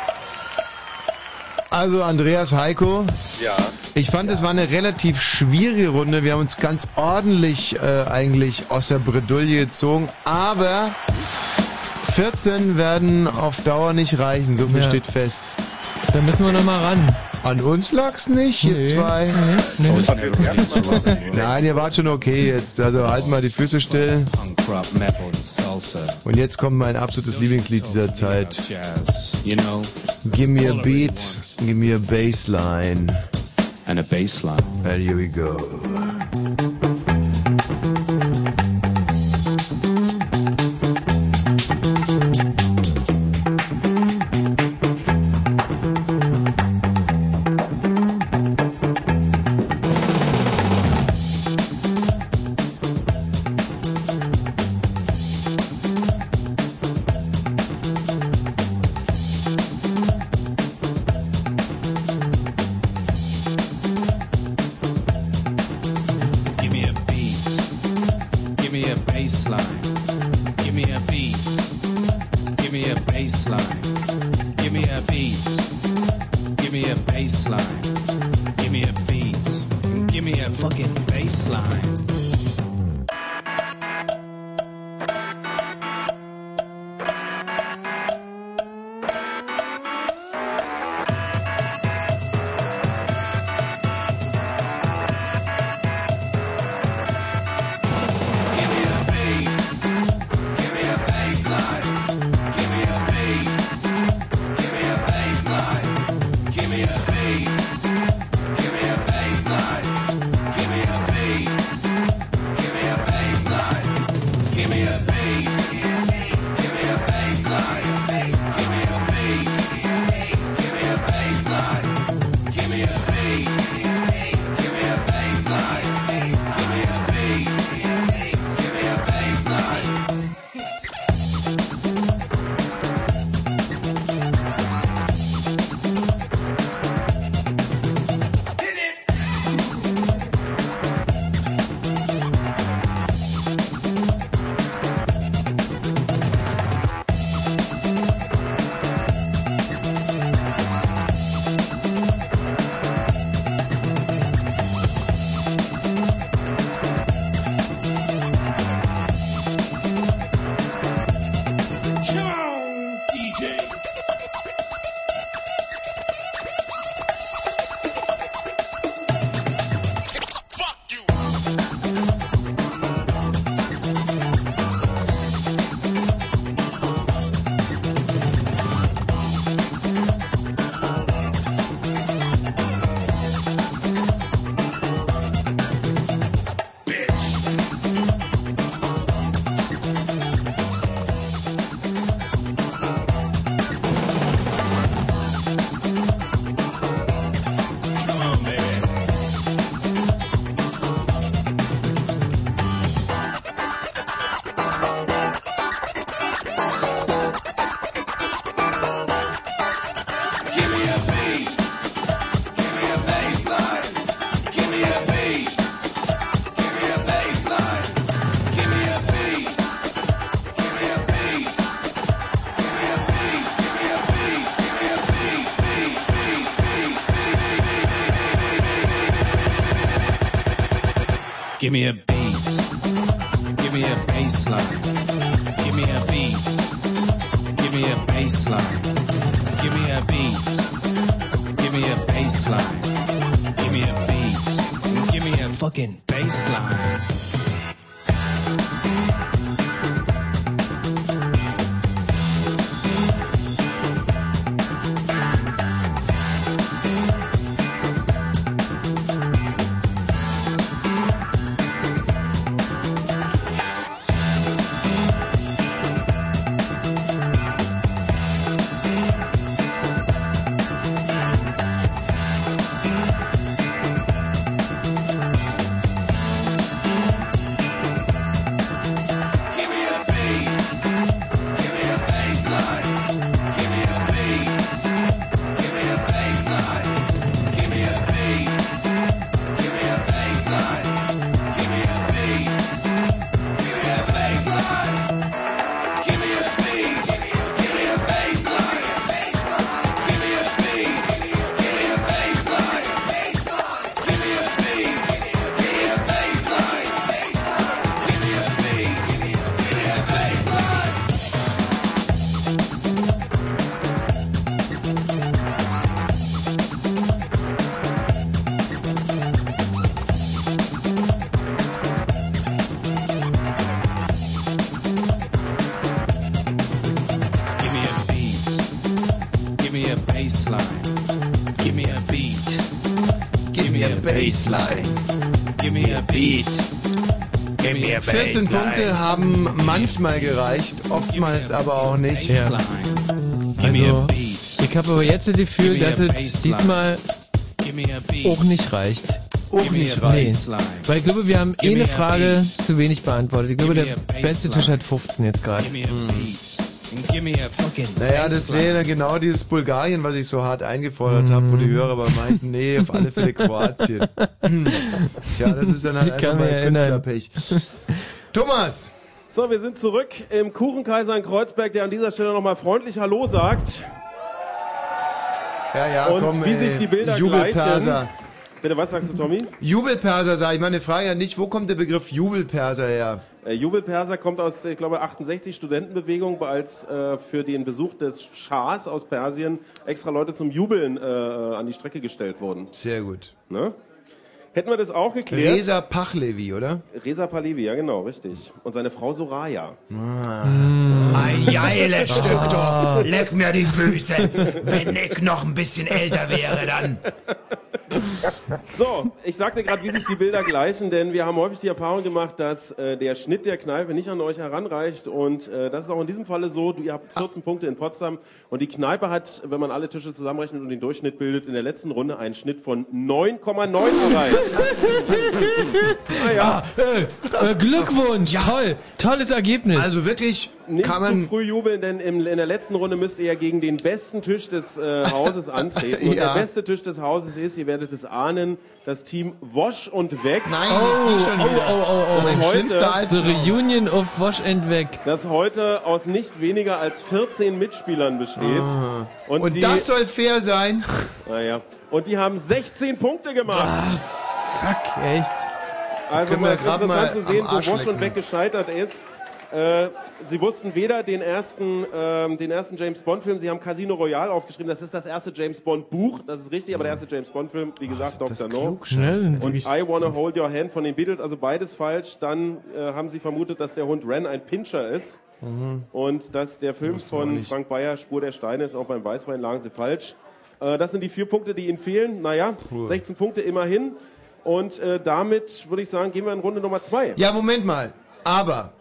Also 1.70 2.02
Andreas 2.04 2.54
Heiko, 2.54 3.06
Ja. 3.44 3.56
ich 3.94 4.10
fand, 4.10 4.32
es 4.32 4.42
war 4.42 4.52
eine 4.52 4.70
relativ 4.70 5.22
schwierige 5.22 5.90
Runde. 5.90 6.24
Wir 6.24 6.34
haben 6.34 6.40
uns 6.42 6.58
ganz 6.58 6.88
ordentlich 6.96 7.76
äh, 7.82 8.04
eigentlich 8.10 8.64
aus 8.70 8.88
der 8.88 9.00
Bredouille 9.00 9.58
gezogen, 9.66 10.08
aber 10.24 10.92
14 12.14 12.78
werden 12.78 13.28
auf 13.28 13.62
Dauer 13.62 13.94
nicht 13.94 14.18
reichen, 14.18 14.56
so 14.56 14.68
viel 14.68 14.78
Ja. 14.78 14.84
steht 14.88 15.08
fest. 15.08 15.42
Da 16.14 16.22
müssen 16.22 16.46
wir 16.46 16.52
noch 16.52 16.64
mal 16.64 16.82
ran. 16.84 17.16
An 17.44 17.62
uns 17.62 17.92
lag's 17.92 18.28
nicht, 18.28 18.64
ihr 18.64 18.78
Nee. 18.78 18.96
zwei. 18.96 19.28
Nee. 19.78 19.90
Oh, 19.90 21.36
Nein, 21.36 21.66
ihr 21.66 21.76
wart 21.76 21.96
schon 21.96 22.08
okay 22.08 22.48
jetzt. 22.48 22.80
Also 22.80 23.08
halten 23.08 23.30
mal 23.30 23.42
die 23.42 23.50
Füße 23.50 23.80
still. 23.80 24.26
Und 26.24 26.36
jetzt 26.36 26.58
kommt 26.58 26.78
mein 26.78 26.96
absolutes 26.96 27.40
Lieblingslied 27.40 27.86
dieser 27.88 28.14
Zeit. 28.16 28.62
Give 30.32 30.48
me 30.48 30.70
a 30.70 30.74
beat, 30.82 31.22
give 31.60 31.76
me 31.76 31.94
a 31.94 32.00
bassline. 32.00 33.08
And 33.88 34.00
a 34.00 34.04
bassline. 34.04 34.58
And 34.84 35.02
here 35.02 35.16
we 35.16 35.28
go. 35.30 35.56
Me 231.78 231.86
a 231.86 232.07
14 338.32 338.46
baseline. 338.46 338.64
Punkte 338.64 339.00
haben 339.00 339.50
manchmal 339.66 340.20
gereicht, 340.20 340.76
oftmals 340.90 341.52
aber 341.52 341.82
auch 341.82 341.98
nicht. 341.98 342.30
Ja. 342.30 342.58
Also, 343.64 344.08
ich 344.64 344.78
habe 344.78 344.92
aber 344.92 345.04
jetzt 345.04 345.28
das 345.28 345.36
Gefühl, 345.36 345.80
dass 345.80 346.00
es 346.00 346.42
diesmal 346.42 346.98
auch 348.26 348.44
nicht 348.44 348.72
reicht. 348.72 349.04
Auch 349.52 349.72
nicht 349.72 350.02
reicht. 350.02 350.48
Nee. 350.50 350.56
Weil 350.88 350.98
ich 350.98 351.04
glaube, 351.06 351.28
wir 351.28 351.40
haben 351.40 351.56
eh 351.62 351.76
eine 351.76 351.86
Frage 351.86 352.44
zu 352.64 352.78
wenig 352.78 353.04
beantwortet. 353.04 353.52
Ich 353.52 353.58
glaube, 353.58 353.74
der 353.76 353.88
beste 354.22 354.50
Tisch 354.50 354.68
hat 354.68 354.84
15 354.84 355.26
jetzt 355.26 355.44
gerade. 355.44 355.66
Naja, 358.00 358.30
das 358.30 358.52
wäre 358.54 358.84
genau 358.84 359.18
dieses 359.20 359.44
Bulgarien, 359.44 360.04
was 360.04 360.16
ich 360.16 360.28
so 360.28 360.42
hart 360.44 360.64
eingefordert 360.64 361.30
habe, 361.30 361.52
wo 361.52 361.58
die 361.58 361.68
Hörer 361.68 361.92
aber 361.92 362.10
meinten, 362.12 362.52
nee, 362.52 362.80
auf 362.80 362.94
alle 362.94 363.12
Fälle 363.12 363.34
Kroatien. 363.34 364.08
Tja, 365.38 365.50
das 365.50 365.70
ist 365.70 365.84
dann 365.86 365.98
halt 365.98 366.08
Ich 366.08 366.28
einfach 366.28 366.40
mal. 366.40 366.64
Künstlerpech. 366.64 367.32
Thomas! 368.38 368.92
So, 369.28 369.50
wir 369.50 369.60
sind 369.60 369.80
zurück 369.80 370.10
im 370.30 370.54
Kuchenkaiser 370.54 371.18
in 371.18 371.24
Kreuzberg, 371.24 371.74
der 371.74 371.86
an 371.86 371.90
dieser 371.90 372.12
Stelle 372.12 372.34
nochmal 372.34 372.56
freundlich 372.56 373.00
Hallo 373.00 373.26
sagt. 373.26 373.84
Ja, 375.74 375.88
ja, 375.88 376.06
Und 376.06 376.22
komm, 376.22 376.46
wie 376.46 376.52
ey, 376.52 376.70
sich 376.70 376.78
die 376.78 376.86
Bilder 376.86 377.18
Jubelperser. 377.18 377.92
gleichen. 377.92 378.10
Bitte, 378.62 378.78
was 378.78 378.92
sagst 378.92 379.10
du, 379.10 379.16
Tommy? 379.16 379.40
Jubelperser, 379.60 380.38
sag 380.38 380.54
ich. 380.54 380.60
Meine 380.60 380.80
Frage 380.82 381.08
ja 381.08 381.16
nicht, 381.16 381.40
wo 381.40 381.48
kommt 381.48 381.68
der 381.68 381.76
Begriff 381.76 382.12
Jubelperser 382.12 382.88
her? 382.88 383.24
Äh, 383.44 383.54
Jubelperser 383.54 384.18
kommt 384.18 384.40
aus, 384.40 384.64
ich 384.66 384.78
glaube, 384.78 385.02
68 385.02 385.56
Studentenbewegung, 385.56 386.40
als 386.44 386.84
äh, 386.84 387.18
für 387.18 387.44
den 387.44 387.66
Besuch 387.66 387.96
des 387.96 388.30
Schahs 388.34 388.88
aus 388.88 389.06
Persien 389.06 389.58
extra 389.88 390.12
Leute 390.12 390.36
zum 390.36 390.52
Jubeln 390.52 390.98
äh, 390.98 391.02
an 391.02 391.66
die 391.66 391.74
Strecke 391.74 392.02
gestellt 392.02 392.40
wurden. 392.40 392.68
Sehr 392.70 393.02
gut. 393.02 393.34
Ne? 393.50 393.74
Hätten 394.58 394.72
wir 394.72 394.78
das 394.78 394.90
auch 394.90 395.14
geklärt? 395.14 395.54
Reza 395.56 395.82
Pachlevi, 395.82 396.52
oder? 396.52 396.82
Reza 397.06 397.28
Pahlavi, 397.28 397.66
ja 397.66 397.76
genau, 397.76 398.02
richtig. 398.02 398.52
Und 398.64 398.74
seine 398.74 398.90
Frau 398.90 399.14
Soraya. 399.14 399.78
Ein 399.92 401.46
geiles 401.46 402.18
Stück, 402.18 402.32
Ah. 402.56 403.04
du. 403.04 403.08
Leck 403.08 403.32
mir 403.34 403.52
die 403.54 403.66
Füße. 403.66 404.16
Wenn 404.64 404.96
ich 404.96 405.22
noch 405.22 405.46
ein 405.46 405.54
bisschen 405.54 405.86
älter 405.86 406.28
wäre, 406.30 406.66
dann. 406.66 406.98
So, 408.76 409.12
ich 409.24 409.36
sagte 409.38 409.64
gerade, 409.64 409.82
wie 409.84 409.92
sich 409.92 410.06
die 410.06 410.16
Bilder 410.16 410.44
gleichen, 410.44 410.90
denn 410.90 411.14
wir 411.14 411.26
haben 411.26 411.38
häufig 411.38 411.60
die 411.60 411.70
Erfahrung 411.70 412.04
gemacht, 412.04 412.38
dass 412.38 412.72
äh, 412.72 412.98
der 412.98 413.16
Schnitt 413.16 413.46
der 413.46 413.58
Kneipe 413.58 413.94
nicht 413.94 414.10
an 414.10 414.20
euch 414.20 414.38
heranreicht 414.38 415.08
und 415.08 415.48
äh, 415.48 415.70
das 415.70 415.86
ist 415.86 415.90
auch 415.90 416.02
in 416.02 416.08
diesem 416.08 416.26
Falle 416.26 416.50
so. 416.50 416.74
Du, 416.74 416.84
ihr 416.84 416.94
habt 416.94 417.14
14 417.14 417.44
Punkte 417.44 417.68
in 417.68 417.78
Potsdam 417.78 418.18
und 418.50 418.62
die 418.62 418.68
Kneipe 418.68 419.10
hat, 419.10 419.42
wenn 419.46 419.60
man 419.62 419.72
alle 419.72 419.88
Tische 419.88 420.14
zusammenrechnet 420.14 420.62
und 420.62 420.68
den 420.70 420.82
Durchschnitt 420.82 421.18
bildet, 421.18 421.46
in 421.46 421.54
der 421.54 421.64
letzten 421.64 421.92
Runde 421.92 422.18
einen 422.20 422.34
Schnitt 422.34 422.60
von 422.60 422.86
9,9 422.88 424.12
erreicht. 424.12 424.38
Ah, 426.40 426.64
äh, 426.78 427.02
äh, 427.52 427.56
Glückwunsch, 427.56 428.34
toll, 428.34 428.76
tolles 428.98 429.32
Ergebnis. 429.32 429.84
Also 429.84 430.06
wirklich 430.06 430.50
Nicht 430.68 430.86
kann 430.86 431.02
man 431.02 431.22
zu 431.24 431.30
früh 431.30 431.44
jubeln, 431.44 431.82
denn 431.82 432.00
im, 432.00 432.26
in 432.28 432.38
der 432.38 432.46
letzten 432.46 432.76
Runde 432.76 432.96
müsst 432.96 433.18
ihr 433.20 433.26
ja 433.26 433.36
gegen 433.36 433.62
den 433.62 433.78
besten 433.78 434.22
Tisch 434.22 434.50
des 434.50 434.78
äh, 434.78 435.06
Hauses 435.10 435.50
antreten. 435.50 436.10
Und 436.10 436.16
Ja. 436.18 436.34
der 436.34 436.42
beste 436.42 436.64
Tisch 436.64 436.82
des 436.84 437.00
Hauses 437.00 437.38
ist, 437.38 437.58
ihr 437.58 437.66
werdet 437.68 437.92
es 437.94 438.06
ahnen, 438.06 438.58
das 438.86 439.04
Team 439.04 439.34
Wosch 439.42 439.88
und 439.88 440.24
Weg. 440.24 440.44
Nein, 440.50 440.70
nicht 440.70 441.02
die 441.12 441.24
schon 441.24 441.40
oh, 441.40 441.46
wieder. 441.46 441.68
oh, 441.70 441.86
oh, 441.88 442.18
oh. 442.18 442.22
Mein 442.24 442.40
Das 442.40 442.50
schlimmster 442.50 442.96
heute, 442.96 443.08
The. 443.44 443.50
Reunion 443.52 443.88
of 443.90 444.20
Wash 444.20 444.42
and 444.42 444.70
Weg. 444.70 444.88
das 445.06 445.26
heute 445.28 445.86
aus 445.86 446.06
nicht 446.06 446.40
weniger 446.42 446.80
als 446.80 447.02
14 447.02 447.58
Mitspielern 447.58 448.18
besteht. 448.20 448.44
Ah. 448.62 449.08
Und, 449.28 449.42
Und 449.42 449.56
die, 449.56 449.60
das 449.60 449.88
soll 449.88 450.06
fair 450.06 450.42
sein. 450.42 450.84
naja, 451.30 451.62
und 451.90 452.08
die 452.08 452.18
haben 452.18 452.38
16 452.38 452.98
Punkte 452.98 453.34
gemacht. 453.34 453.86
Fuck, 454.60 455.04
echt. 455.04 455.32
also 456.10 456.34
es 456.34 456.40
ist 456.40 456.48
interessant 456.48 456.88
mal 456.88 457.12
zu 457.12 457.22
sehen, 457.24 457.46
wo 457.50 457.56
Wosch 457.56 457.88
und. 457.88 458.00
Weg 458.00 458.14
gescheitert 458.16 458.70
ist. 458.70 459.08
Äh, 459.52 459.90
sie 460.26 460.42
wussten 460.42 460.76
weder 460.76 461.04
den 461.04 461.22
ersten, 461.22 461.86
ähm, 461.94 462.38
den 462.38 462.52
ersten 462.52 462.76
James 462.76 463.02
Bond 463.02 463.24
Film, 463.24 463.40
sie 463.40 463.50
haben 463.50 463.62
Casino 463.62 463.94
Royale 463.94 464.30
aufgeschrieben, 464.30 464.68
das 464.68 464.82
ist 464.82 464.94
das 464.94 465.06
erste 465.06 465.32
James 465.34 465.62
Bond 465.62 465.90
Buch, 465.90 466.20
das 466.28 466.42
ist 466.42 466.52
richtig, 466.52 466.76
aber 466.76 466.84
der 466.84 466.92
erste 466.92 467.08
James 467.10 467.30
Bond 467.30 467.50
Film, 467.50 467.72
wie 467.80 467.88
gesagt, 467.88 468.20
das 468.20 468.40
Dr. 468.40 468.50
No. 468.50 468.78
Schnell, 468.82 469.38
Und 469.40 469.56
I 469.56 469.88
Wanna 469.88 470.14
Hold 470.14 470.38
Your 470.38 470.52
Hand 470.52 470.74
von 470.74 470.84
den 470.84 470.96
Beatles, 470.96 471.22
also 471.22 471.38
beides 471.38 471.76
falsch. 471.76 472.18
Dann 472.20 472.58
äh, 472.76 472.92
haben 472.92 473.08
sie 473.08 473.22
vermutet, 473.22 473.62
dass 473.62 473.74
der 473.74 473.88
Hund 473.88 474.04
Ren 474.06 474.26
ein 474.26 474.46
Pinscher 474.46 474.90
ist. 474.92 475.22
Und 475.92 476.34
dass 476.34 476.58
der 476.58 476.74
Film 476.74 477.00
von. 477.00 477.44
Frank 477.46 477.70
Bayer, 477.70 477.96
Spur 477.96 478.22
der 478.22 478.32
Steine, 478.32 478.64
ist 478.64 478.76
auch 478.76 478.86
beim 478.86 479.04
Weißwein, 479.04 479.40
lagen 479.40 479.62
sie 479.62 479.70
falsch. 479.70 480.16
Äh, 480.60 480.78
das 480.78 480.92
sind 480.92 481.02
die 481.02 481.10
vier 481.10 481.26
Punkte, 481.26 481.54
die 481.54 481.68
ihnen 481.68 481.78
fehlen. 481.78 482.22
Naja, 482.22 482.58
16 482.72 483.16
Punkte 483.16 483.42
immerhin. 483.42 483.94
Und 484.48 484.80
äh, 484.80 484.98
damit 485.04 485.70
würde 485.70 485.82
ich 485.82 485.90
sagen, 485.90 486.14
gehen 486.14 486.26
wir 486.26 486.32
in 486.32 486.40
Runde 486.40 486.62
Nummer 486.62 486.82
zwei. 486.82 487.14
Ja, 487.18 487.34
Moment 487.34 487.66
mal. 487.66 487.92
Aber 488.24 488.72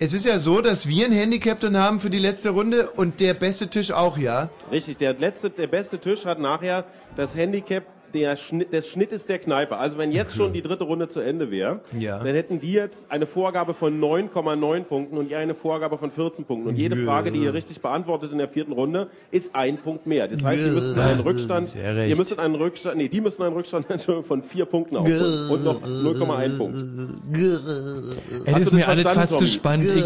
es 0.00 0.12
ist 0.12 0.26
ja 0.26 0.40
so, 0.40 0.60
dass 0.60 0.88
wir 0.88 1.06
ein 1.06 1.12
Handicap 1.12 1.60
dann 1.60 1.76
haben 1.76 2.00
für 2.00 2.10
die 2.10 2.18
letzte 2.18 2.50
Runde 2.50 2.90
und 2.90 3.20
der 3.20 3.34
beste 3.34 3.68
Tisch 3.68 3.92
auch, 3.92 4.18
ja? 4.18 4.48
Richtig, 4.72 4.96
der 4.96 5.14
letzte, 5.14 5.50
der 5.50 5.68
beste 5.68 6.00
Tisch 6.00 6.24
hat 6.26 6.40
nachher 6.40 6.84
das 7.14 7.36
Handicap 7.36 7.84
der 8.14 8.36
Schnitt, 8.36 8.72
des 8.72 8.88
Schnittes 8.88 9.26
der 9.26 9.38
Kneipe. 9.38 9.76
Also 9.76 9.98
wenn 9.98 10.12
jetzt 10.12 10.34
schon 10.36 10.52
die 10.52 10.62
dritte 10.62 10.84
Runde 10.84 11.08
zu 11.08 11.20
Ende 11.20 11.50
wäre, 11.50 11.80
Ja. 11.98 12.18
dann 12.18 12.34
hätten 12.34 12.60
die 12.60 12.72
jetzt 12.72 13.10
eine 13.10 13.26
Vorgabe 13.26 13.74
von 13.74 14.00
9,9 14.00 14.84
Punkten 14.84 15.18
und 15.18 15.30
ihr 15.30 15.38
eine 15.38 15.54
Vorgabe 15.54 15.98
von 15.98 16.10
14 16.10 16.44
Punkten. 16.44 16.68
Und 16.68 16.76
jede. 16.76 16.94
Frage, 16.96 17.32
die 17.32 17.40
ihr 17.40 17.52
richtig 17.52 17.80
beantwortet 17.80 18.30
in 18.32 18.38
der 18.38 18.48
vierten 18.48 18.72
Runde, 18.72 19.08
ist 19.30 19.54
ein 19.54 19.78
Punkt 19.78 20.06
mehr. 20.06 20.28
Das 20.28 20.44
heißt, 20.44 20.64
ihr 20.64 20.72
müsst 20.72 20.96
einen 20.96 21.20
Rückstand, 21.20 21.74
ihr 21.74 22.16
müsstet 22.16 22.38
einen 22.38 22.54
Rückstand, 22.54 22.96
nee, 22.96 23.08
die 23.08 23.20
müssen 23.20 23.42
einen 23.42 23.54
Rückstand 23.54 23.86
von 24.26 24.42
vier 24.42 24.64
Punkten 24.64 24.96
aufholen 24.96 25.50
und 25.50 25.64
noch 25.64 25.82
0,1 25.82 26.56
Punkt. 26.56 26.78
Ey, 27.34 28.44
das 28.46 28.54
Hast 28.54 28.62
ist 28.62 28.72
mir 28.72 28.88
alles 28.88 29.10
fast 29.10 29.38
zu 29.38 29.46
spannend. 29.46 29.90
Ich, 29.94 30.04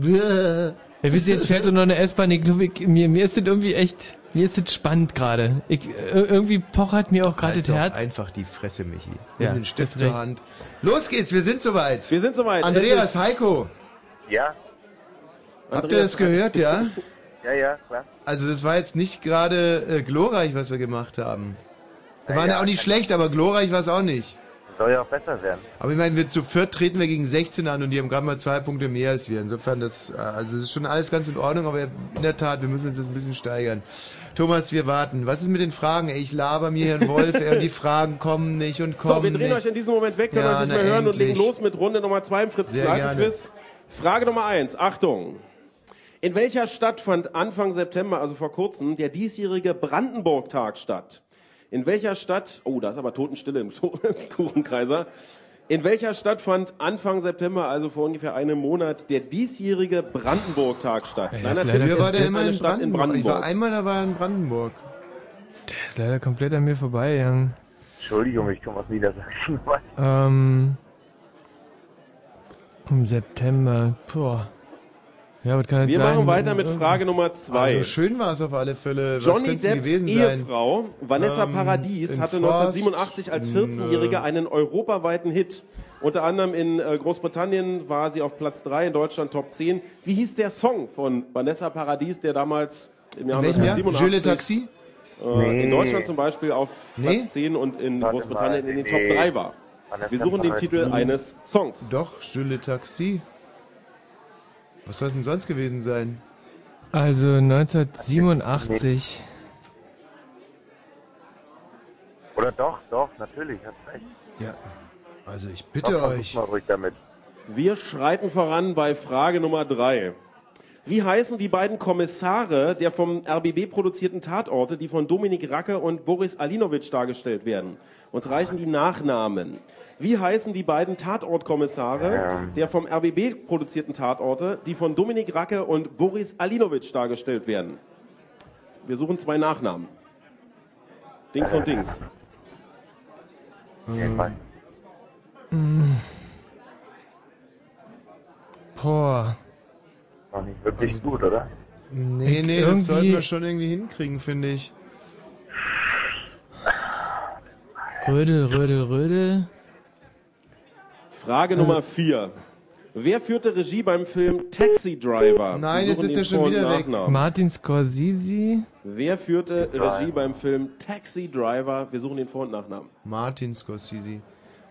ja, 0.00 0.72
wisst 1.02 1.28
ihr, 1.28 1.34
jetzt 1.34 1.46
fährt 1.46 1.66
doch 1.66 1.72
noch 1.72 1.82
eine 1.82 1.96
S-Bahn. 1.96 2.30
Ich 2.30 2.42
glaube, 2.42 2.64
ich, 2.66 2.86
mir, 2.86 3.08
mir 3.08 3.24
ist 3.24 3.36
das 3.36 3.44
irgendwie 3.46 3.74
echt, 3.74 4.17
mir 4.34 4.44
ist 4.44 4.58
das 4.58 4.74
spannend 4.74 5.14
gerade. 5.14 5.62
Irgendwie 5.68 6.58
pochert 6.58 7.12
mir 7.12 7.26
auch 7.26 7.36
gerade 7.36 7.54
Halt 7.56 7.68
das 7.68 7.74
Herz. 7.74 7.96
einfach 7.98 8.30
die 8.30 8.44
Fresse, 8.44 8.84
Michi. 8.84 9.10
Ja, 9.38 9.52
den 9.52 9.64
Stift 9.64 9.98
zur 9.98 10.08
recht. 10.08 10.14
Hand. 10.14 10.42
Los 10.82 11.08
geht's, 11.08 11.32
wir 11.32 11.42
sind 11.42 11.60
soweit. 11.60 12.10
Wir 12.10 12.20
sind 12.20 12.36
soweit. 12.36 12.64
Andreas, 12.64 13.10
Es 13.10 13.16
Heiko, 13.16 13.68
Ja, 14.28 14.54
habt 15.70 15.90
ihr 15.92 15.98
das 15.98 16.16
gehört, 16.16 16.56
ja? 16.56 16.86
ja, 17.44 17.52
ja, 17.52 17.78
klar. 17.88 18.04
Also 18.24 18.48
das 18.48 18.62
war 18.64 18.76
jetzt 18.76 18.96
nicht 18.96 19.22
gerade 19.22 19.82
äh, 19.88 20.02
glorreich, 20.02 20.54
was 20.54 20.70
wir 20.70 20.78
gemacht 20.78 21.18
haben. 21.18 21.56
Wir 22.26 22.36
waren 22.36 22.48
ja, 22.48 22.56
ja, 22.56 22.60
auch 22.60 22.66
nicht 22.66 22.82
schlecht, 22.82 23.10
aber 23.12 23.30
glorreich 23.30 23.72
war 23.72 23.80
es 23.80 23.88
auch 23.88 24.02
nicht. 24.02 24.38
Soll 24.78 24.92
ja 24.92 25.00
auch 25.02 25.06
besser 25.06 25.42
werden. 25.42 25.58
Aber 25.80 25.90
ich 25.90 25.98
meine, 25.98 26.14
wir 26.16 26.28
zu 26.28 26.42
viert 26.44 26.72
treten 26.72 27.00
wir 27.00 27.08
gegen 27.08 27.24
16 27.26 27.66
an 27.66 27.82
und 27.82 27.90
die 27.90 27.98
haben 27.98 28.08
gerade 28.08 28.24
mal 28.24 28.38
zwei 28.38 28.60
Punkte 28.60 28.88
mehr 28.88 29.10
als 29.10 29.28
wir. 29.28 29.40
Insofern, 29.40 29.80
das, 29.80 30.10
äh, 30.10 30.16
also 30.16 30.56
es 30.56 30.62
ist 30.64 30.72
schon 30.72 30.86
alles 30.86 31.10
ganz 31.10 31.26
in 31.28 31.36
Ordnung, 31.36 31.66
aber 31.66 31.82
in 31.82 31.90
der 32.22 32.36
Tat, 32.36 32.62
wir 32.62 32.68
müssen 32.68 32.86
uns 32.88 32.96
das 32.96 33.06
ein 33.08 33.14
bisschen 33.14 33.34
steigern. 33.34 33.82
Thomas, 34.36 34.72
wir 34.72 34.86
warten. 34.86 35.26
Was 35.26 35.42
ist 35.42 35.48
mit 35.48 35.60
den 35.60 35.72
Fragen? 35.72 36.08
Ey, 36.08 36.20
ich 36.20 36.32
laber 36.32 36.70
mir 36.70 36.84
hier 36.84 36.94
einen 36.94 37.08
Wolf, 37.08 37.34
ey, 37.34 37.54
und 37.54 37.60
die 37.62 37.68
Fragen 37.70 38.20
kommen 38.20 38.56
nicht 38.56 38.80
und 38.80 38.96
kommen 38.98 39.14
So, 39.16 39.22
wir 39.24 39.30
drehen 39.32 39.48
nicht. 39.48 39.52
euch 39.58 39.66
in 39.66 39.74
diesem 39.74 39.94
Moment 39.94 40.16
weg, 40.16 40.30
können 40.30 40.44
Ja, 40.44 40.60
euch 40.60 40.66
nicht 40.68 40.76
mehr 40.76 40.84
hören 40.84 41.08
und 41.08 41.16
legen 41.16 41.36
los 41.36 41.60
mit 41.60 41.76
Runde 41.76 42.00
Nummer 42.00 42.22
2 42.22 42.44
im 42.44 42.50
Fritz 42.52 42.72
Kneipen-Quiz. 42.72 43.50
Frage 43.88 44.26
Nummer 44.26 44.44
1, 44.46 44.78
Achtung. 44.78 45.36
In 46.20 46.34
welcher 46.36 46.66
Stadt 46.68 47.00
fand 47.00 47.34
Anfang 47.34 47.72
September, 47.72 48.20
also 48.20 48.36
vor 48.36 48.52
kurzem, 48.52 48.96
der 48.96 49.08
diesjährige 49.08 49.74
Brandenburg-Tag 49.74 50.78
statt? 50.78 51.22
In 51.70 51.84
welcher 51.86 52.14
Stadt, 52.14 52.62
oh, 52.64 52.80
da 52.80 52.90
ist 52.90 52.98
aber 52.98 53.12
Totenstille 53.12 53.60
im 53.60 53.72
Kuchenkaiser. 54.36 55.06
In 55.68 55.84
welcher 55.84 56.14
Stadt 56.14 56.40
fand 56.40 56.72
Anfang 56.78 57.20
September, 57.20 57.68
also 57.68 57.90
vor 57.90 58.06
ungefähr 58.06 58.34
einem 58.34 58.58
Monat, 58.58 59.10
der 59.10 59.20
diesjährige 59.20 60.02
Brandenburg-Tag 60.02 61.06
statt? 61.06 61.30
Ey, 61.34 61.40
Kleiner 61.40 61.60
Tipp, 61.62 61.74
Mir 61.84 61.98
war 61.98 62.10
der 62.12 62.24
immer 62.26 62.42
in 62.46 62.54
Stadt 62.54 62.80
in 62.80 62.90
Brandenburg. 62.92 63.18
Ich 63.18 63.24
war 63.26 63.40
Brandenburg. 63.40 63.44
einmal, 63.44 63.70
da 63.70 63.84
war 63.84 63.96
er 63.98 64.04
in 64.04 64.14
Brandenburg. 64.14 64.72
Der 65.68 65.88
ist 65.88 65.98
leider 65.98 66.18
komplett 66.20 66.54
an 66.54 66.64
mir 66.64 66.74
vorbei, 66.76 67.16
Jan. 67.16 67.52
Entschuldigung, 67.98 68.48
ich 68.50 68.62
komme 68.62 68.78
aus 68.78 68.86
Niedersachsen. 68.88 69.60
Ähm, 69.98 70.76
Im 72.88 73.04
September. 73.04 73.94
Puh. 74.06 74.36
Ja, 75.44 75.56
was 75.56 75.66
kann 75.68 75.86
Wir 75.86 75.98
sein? 75.98 76.16
machen 76.16 76.26
weiter 76.26 76.54
mit 76.54 76.68
Frage 76.68 77.06
Nummer 77.06 77.32
2. 77.32 77.58
Also 77.58 77.82
schön 77.84 78.18
war 78.18 78.32
es 78.32 78.40
auf 78.42 78.52
alle 78.52 78.74
Fälle. 78.74 79.18
Was 79.18 79.24
Johnny 79.24 79.38
könnte 79.48 79.54
es 79.56 79.62
Depps 79.62 79.76
gewesen 79.82 80.08
sein? 80.08 80.38
Ehefrau 80.40 80.84
Vanessa 81.00 81.44
Ähm, 81.44 81.52
Paradies 81.52 82.18
hatte 82.18 82.40
Forst, 82.40 82.78
1987 82.78 83.32
als 83.32 83.46
in, 83.48 83.54
14-Jährige 83.56 84.16
äh, 84.16 84.20
einen 84.20 84.46
europaweiten 84.48 85.30
Hit. 85.30 85.64
Unter 86.00 86.24
anderem 86.24 86.54
in 86.54 86.80
äh, 86.80 86.98
Großbritannien 86.98 87.88
war 87.88 88.10
sie 88.10 88.20
auf 88.22 88.36
Platz 88.36 88.62
3, 88.64 88.88
in 88.88 88.92
Deutschland 88.92 89.30
Top 89.32 89.52
10. 89.52 89.80
Wie 90.04 90.14
hieß 90.14 90.34
der 90.34 90.50
Song 90.50 90.88
von 90.88 91.24
Vanessa 91.32 91.70
Paradies, 91.70 92.20
der 92.20 92.32
damals 92.32 92.90
im 93.16 93.28
Jahr 93.28 93.38
In 93.38 93.44
welchem 93.46 93.64
Jahr? 93.64 93.74
1987 93.76 94.00
Jules 94.00 94.24
Le 94.24 94.30
Taxi? 94.30 94.68
äh, 95.24 95.50
in 95.62 95.68
Nee. 95.68 95.70
Deutschland 95.70 96.06
zum 96.06 96.16
Beispiel 96.16 96.50
auf 96.52 96.70
Nee? 96.96 97.16
Platz 97.18 97.30
10 97.32 97.54
und 97.56 97.80
in 97.80 98.00
Warte 98.02 98.12
Großbritannien 98.16 98.64
mal, 98.64 98.70
in 98.70 98.76
den 98.76 98.84
nee. 98.84 98.90
Top 99.08 99.16
3 99.16 99.34
war. 99.34 99.54
Vanessa 99.88 100.10
Wir 100.10 100.18
suchen 100.18 100.42
den. 100.42 100.54
Titel 100.56 100.88
eines 100.92 101.36
Songs. 101.46 101.88
Doch, 101.90 102.20
Jules 102.22 102.50
Le 102.50 102.60
Taxi. 102.60 103.20
Was 104.88 104.98
soll 104.98 105.08
es 105.08 105.14
denn 105.14 105.22
sonst 105.22 105.46
gewesen 105.46 105.80
sein? 105.82 106.20
Also 106.92 107.34
1987. 107.34 109.22
Oder 112.34 112.52
doch, 112.52 112.78
doch, 112.90 113.10
natürlich, 113.18 113.60
hast 113.66 113.76
recht. 113.92 114.06
Ja, 114.38 114.54
also 115.26 115.50
ich 115.50 115.62
bitte 115.66 115.92
Doch, 115.92 116.04
euch. 116.04 116.34
mal 116.34 116.44
ruhig 116.44 116.64
damit. 116.66 116.94
Wir 117.48 117.76
schreiten 117.76 118.30
voran 118.30 118.74
bei 118.74 118.94
Frage 118.94 119.40
Nummer 119.40 119.66
drei. 119.66 120.14
Wie 120.86 121.02
heißen 121.02 121.36
die 121.36 121.48
beiden 121.48 121.78
Kommissare 121.78 122.74
der 122.74 122.90
vom 122.90 123.26
RBB 123.26 123.70
produzierten 123.70 124.22
Tatorte, 124.22 124.78
die 124.78 124.88
von 124.88 125.06
Dominik 125.06 125.50
Racke 125.50 125.78
und 125.78 126.06
Boris 126.06 126.38
Alinovic 126.38 126.90
dargestellt 126.90 127.44
werden? 127.44 127.76
Uns 128.10 128.30
reichen 128.30 128.56
die 128.56 128.64
Nachnamen. 128.64 129.58
Wie 129.98 130.16
heißen 130.16 130.52
die 130.52 130.62
beiden 130.62 130.96
Tatortkommissare 130.96 132.14
Ähm. 132.14 132.54
der 132.54 132.68
vom 132.68 132.86
RBB 132.86 133.46
produzierten 133.46 133.92
Tatorte, 133.94 134.58
die 134.64 134.74
von 134.74 134.94
Dominik 134.94 135.34
Racke 135.34 135.64
und 135.64 135.96
Boris 135.96 136.36
Alinovic 136.38 136.92
dargestellt 136.92 137.46
werden? 137.46 137.78
Wir 138.86 138.96
suchen 138.96 139.18
zwei 139.18 139.38
Nachnamen. 139.38 139.88
Dings 141.34 141.52
und 141.52 141.66
Dings. 141.66 142.00
Mm. 145.50 145.92
Boah. 148.80 149.36
Noch 150.32 150.42
nicht 150.44 150.64
wirklich 150.64 151.02
gut, 151.02 151.22
oder? 151.22 151.48
Nee, 151.90 152.40
Ich 152.40 152.46
nee, 152.46 152.60
das 152.60 152.84
sollten 152.84 153.12
wir 153.12 153.22
schon 153.22 153.42
irgendwie 153.42 153.68
hinkriegen, 153.68 154.20
finde 154.20 154.48
ich. 154.48 154.72
Rödel, 158.06 158.46
Rödel, 158.46 158.82
Rödel. 158.84 159.48
Frage 161.28 161.58
Nummer 161.58 161.82
vier. 161.82 162.30
Wer 162.94 163.20
führte 163.20 163.54
Regie 163.54 163.82
beim 163.82 164.06
Film 164.06 164.50
Taxi 164.50 164.98
Driver? 164.98 165.58
Nein, 165.58 165.86
jetzt 165.88 166.02
ist 166.02 166.16
er 166.16 166.24
schon 166.24 166.38
Vor- 166.38 166.50
wieder 166.50 166.70
weg. 166.70 166.88
Nachnamen. 166.88 167.12
Martin 167.12 167.50
Scorsese. 167.50 168.60
Wer 168.82 169.18
führte 169.18 169.68
Regie 169.74 170.10
beim 170.10 170.34
Film 170.34 170.70
Taxi 170.78 171.30
Driver? 171.30 171.86
Wir 171.90 172.00
suchen 172.00 172.16
den 172.16 172.28
Vor- 172.28 172.44
und 172.46 172.52
Nachnamen. 172.52 172.88
Martin 173.04 173.54
Scorsese. 173.54 174.22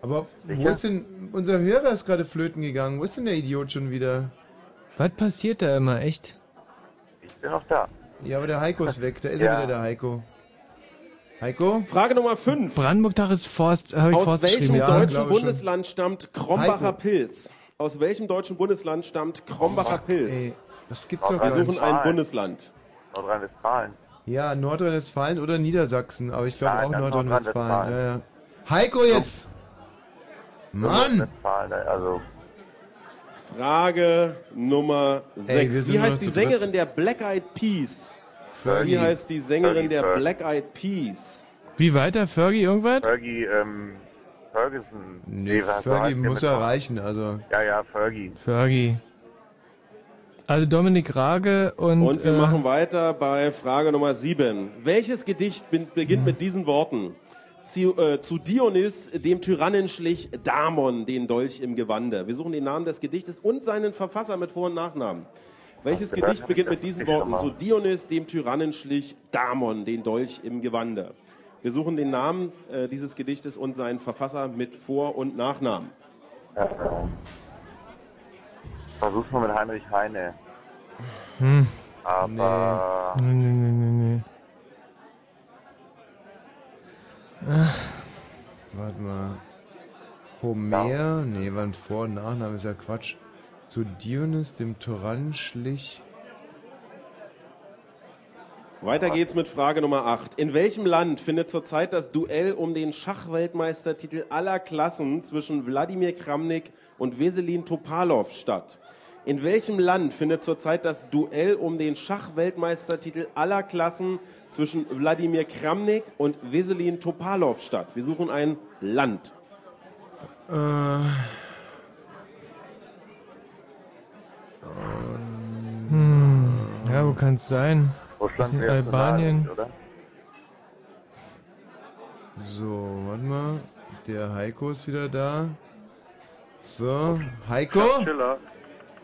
Aber 0.02 0.26
wo 0.46 0.68
ist 0.68 0.84
denn, 0.84 1.06
unser 1.32 1.60
Hörer 1.60 1.92
ist 1.92 2.06
gerade 2.08 2.26
flöten 2.26 2.64
gegangen. 2.64 3.00
Wo 3.00 3.04
ist 3.04 3.16
denn 3.18 3.26
der 3.26 3.36
Idiot 3.36 3.72
schon 3.72 3.92
wieder? 3.92 4.32
Was 4.98 5.12
passiert 5.12 5.62
da 5.62 5.78
immer, 5.78 6.02
echt? 6.02 6.36
Ich 7.22 7.32
bin 7.36 7.52
noch 7.52 7.64
da. 7.70 7.88
Ja, 8.26 8.38
aber 8.38 8.48
der 8.48 8.62
Heiko 8.62 8.86
ist 8.86 9.00
weg. 9.04 9.22
Da 9.22 9.30
ist 9.30 9.44
Ja. 9.44 9.52
er 9.54 9.58
wieder, 9.60 9.68
der 9.76 9.82
Heiko. 9.82 10.24
Heiko? 11.40 11.84
Frage 11.88 12.16
Nummer 12.16 12.36
5. 12.36 12.74
Brandenburg-Tag 12.74 13.30
ist 13.30 13.48
Forst, 13.48 13.96
habe 13.96 14.12
ich 14.12 14.18
Aus 14.18 14.42
welchem. 14.42 14.76
Ja, 14.76 14.88
deutschen 14.88 15.10
glaube 15.10 15.34
schon. 15.34 15.42
Bundesland 15.42 15.86
stammt 15.88 16.34
Krombacher 16.34 16.88
Heiko. 16.88 16.98
Pilz? 16.98 17.50
Aus 17.78 18.00
welchem 18.00 18.28
deutschen 18.28 18.58
Bundesland 18.58 19.06
stammt 19.06 19.46
Krombacher 19.46 20.00
Pilz? 20.00 20.32
Ey, 20.32 20.54
das 20.90 21.08
gibt's 21.08 21.28
doch 21.28 21.34
Wir 21.34 21.40
gar 21.40 21.52
suchen 21.52 21.68
nicht. 21.68 21.82
ein 21.82 22.02
Bundesland. 22.04 22.72
Nordrhein-Westfalen. 23.16 23.94
Ja, 24.26 24.56
Nordrhein-Westfalen 24.56 25.40
oder 25.40 25.58
Niedersachsen, 25.60 26.32
aber 26.32 26.48
ich 26.48 26.58
glaube 26.58 26.84
auch 26.86 26.92
Nordrhein-Westfalen. 26.92 27.92
Ja, 27.92 28.00
ja. 28.00 28.22
Heiko 28.70 29.04
jetzt! 29.04 29.50
Mann! 30.72 30.92
Nordrhein-Westfalen, 31.44 31.74
Also, 31.88 32.22
Frage 33.56 34.36
Nummer 34.56 35.22
6. 35.36 35.50
Ey, 35.50 35.72
wir 35.72 35.82
sind 35.84 35.96
Wie 35.96 36.00
heißt 36.02 36.22
die 36.22 36.30
Sängerin 36.30 36.72
der 36.72 36.86
Black 36.86 37.22
Eyed 37.22 37.54
Peas? 37.54 38.17
Fergie. 38.64 38.92
Wie 38.92 39.00
heißt 39.00 39.30
die 39.30 39.40
Sängerin 39.40 39.76
Fergie, 39.76 39.90
der 39.90 40.02
Fergie. 40.02 40.20
Black 40.20 40.42
Eyed 40.42 40.74
Peas? 40.74 41.46
Wie 41.78 41.94
weiter? 41.94 42.28
Fergie 42.28 42.64
irgendwas? 42.64 43.06
Fergie, 43.06 43.44
ähm, 43.44 43.96
Ferguson. 44.52 45.22
Nee, 45.26 45.62
so 45.62 45.90
Fergie 45.90 46.16
muss 46.16 46.44
erreichen, 46.44 47.00
also. 47.00 47.40
Ja, 47.52 47.62
ja, 47.62 47.84
Fergie. 47.84 48.32
Fergie. 48.44 48.98
Also 50.48 50.66
Dominik 50.66 51.14
Rage 51.14 51.74
und, 51.76 52.02
Und 52.04 52.24
wir 52.24 52.32
äh, 52.32 52.38
machen 52.38 52.64
weiter 52.64 53.14
bei 53.14 53.52
Frage 53.52 53.92
Nummer 53.92 54.14
7. 54.14 54.70
Welches 54.82 55.26
Gedicht 55.26 55.66
beginnt 55.94 56.26
mit 56.26 56.40
diesen 56.40 56.66
Worten? 56.66 57.16
Zu, 57.66 57.98
äh, 57.98 58.22
zu 58.22 58.38
Dionys, 58.38 59.12
dem 59.14 59.42
Tyrannen 59.42 59.90
schlich 59.90 60.30
Damon 60.46 61.06
den 61.06 61.28
Dolch 61.28 61.60
im 61.60 61.76
Gewande. 61.76 62.26
Wir 62.26 62.34
suchen 62.34 62.54
den 62.54 62.64
Namen 62.64 62.86
des 62.86 63.02
Gedichtes 63.02 63.40
und 63.40 63.66
seinen 63.66 63.92
Verfasser 63.92 64.38
mit 64.38 64.52
Vor- 64.52 64.68
und 64.68 64.74
Nachnamen. 64.74 65.26
Welches 65.84 66.12
Gedicht 66.12 66.48
beginnt 66.48 66.70
mit 66.70 66.84
diesen 66.84 67.06
Worten? 67.08 67.36
Zu 67.36 67.50
Dionys, 67.50 68.08
dem 68.08 68.28
Tyrannen 68.28 68.74
schlich 68.74 69.16
Damon 69.32 69.86
den 69.86 70.04
Dolch 70.04 70.42
im 70.44 70.62
Gewande. 70.62 71.14
Wir 71.62 71.72
suchen 71.72 71.96
den 71.96 72.10
Namen 72.10 72.52
äh, 72.72 72.88
dieses 72.88 73.16
Gedichtes 73.16 73.58
und 73.58 73.76
seinen 73.76 74.00
Verfasser 74.00 74.48
mit 74.48 74.76
Vor- 74.76 75.18
und 75.18 75.36
Nachnamen. 75.36 75.90
Ja, 76.56 76.66
ähm, 76.66 77.12
versuch's 79.00 79.32
mal 79.32 79.48
mit 79.48 79.58
Heinrich 79.58 79.84
Heine. 79.92 80.34
Hm. 81.40 81.68
Aber 82.04 83.16
Nee, 83.22 83.34
nee, 83.34 83.52
nee, 83.52 83.72
nee, 83.72 84.16
nee. 84.16 84.22
Ach, 87.50 87.78
Warte 88.74 89.02
mal. 89.02 89.30
Homer? 90.42 91.24
Nee, 91.26 91.54
war 91.54 91.64
ein 91.64 91.74
Vor- 91.74 92.06
und 92.06 92.16
Nachname, 92.16 92.56
ist 92.56 92.64
ja 92.66 92.74
Quatsch. 92.74 93.16
Zu 93.68 93.84
Dionys, 93.84 94.56
dem 94.56 94.80
Tyrann, 94.80 95.34
schlich. 95.34 96.02
Weiter 98.80 99.10
geht's 99.10 99.36
mit 99.36 99.50
Frage 99.50 99.82
Nummer 99.82 100.06
8. 100.06 100.36
In 100.36 100.54
welchem 100.54 100.86
Land 100.86 101.20
findet 101.20 101.50
zurzeit 101.50 101.92
das 101.92 102.14
Duell 102.14 102.54
um 102.54 102.74
den 102.74 102.94
Schachweltmeistertitel 102.94 104.26
aller 104.30 104.60
Klassen 104.60 105.22
zwischen 105.22 105.66
Wladimir 105.66 106.16
Kramnik 106.16 106.72
und 106.98 107.20
Weselin 107.20 107.66
Topalov 107.66 108.32
statt? 108.32 108.78
In 109.26 109.44
welchem 109.44 109.80
Land 109.80 110.14
findet 110.14 110.44
zurzeit 110.44 110.86
das 110.86 111.10
Duell 111.10 111.56
um 111.56 111.78
den 111.78 111.98
Schachweltmeistertitel 111.98 113.28
aller 113.36 113.64
Klassen 113.64 114.20
zwischen 114.50 114.86
Wladimir 114.90 115.44
Kramnik 115.44 116.06
und 116.18 116.38
Weselin 116.54 117.02
Topalov 117.02 117.62
statt? 117.62 117.90
Wir 117.96 118.06
suchen 118.06 118.30
ein 118.30 118.58
Land. 118.80 119.34
Äh. 120.50 121.47
Hm. 125.90 126.58
Ja, 126.92 127.06
wo 127.06 127.14
kann 127.14 127.36
es 127.36 127.48
sein? 127.48 127.90
Russland 128.20 128.40
Das 128.40 128.54
in 128.54 128.64
Albanien. 128.70 129.50
oder? 129.50 129.70
So, 132.38 132.90
warte 133.08 133.24
mal. 133.24 133.60
Der 134.08 134.34
Heiko 134.34 134.72
ist 134.72 134.88
wieder 134.88 135.10
da. 135.10 135.46
So, 136.62 137.20
Heiko? 137.50 137.82
Schiller. 138.04 138.38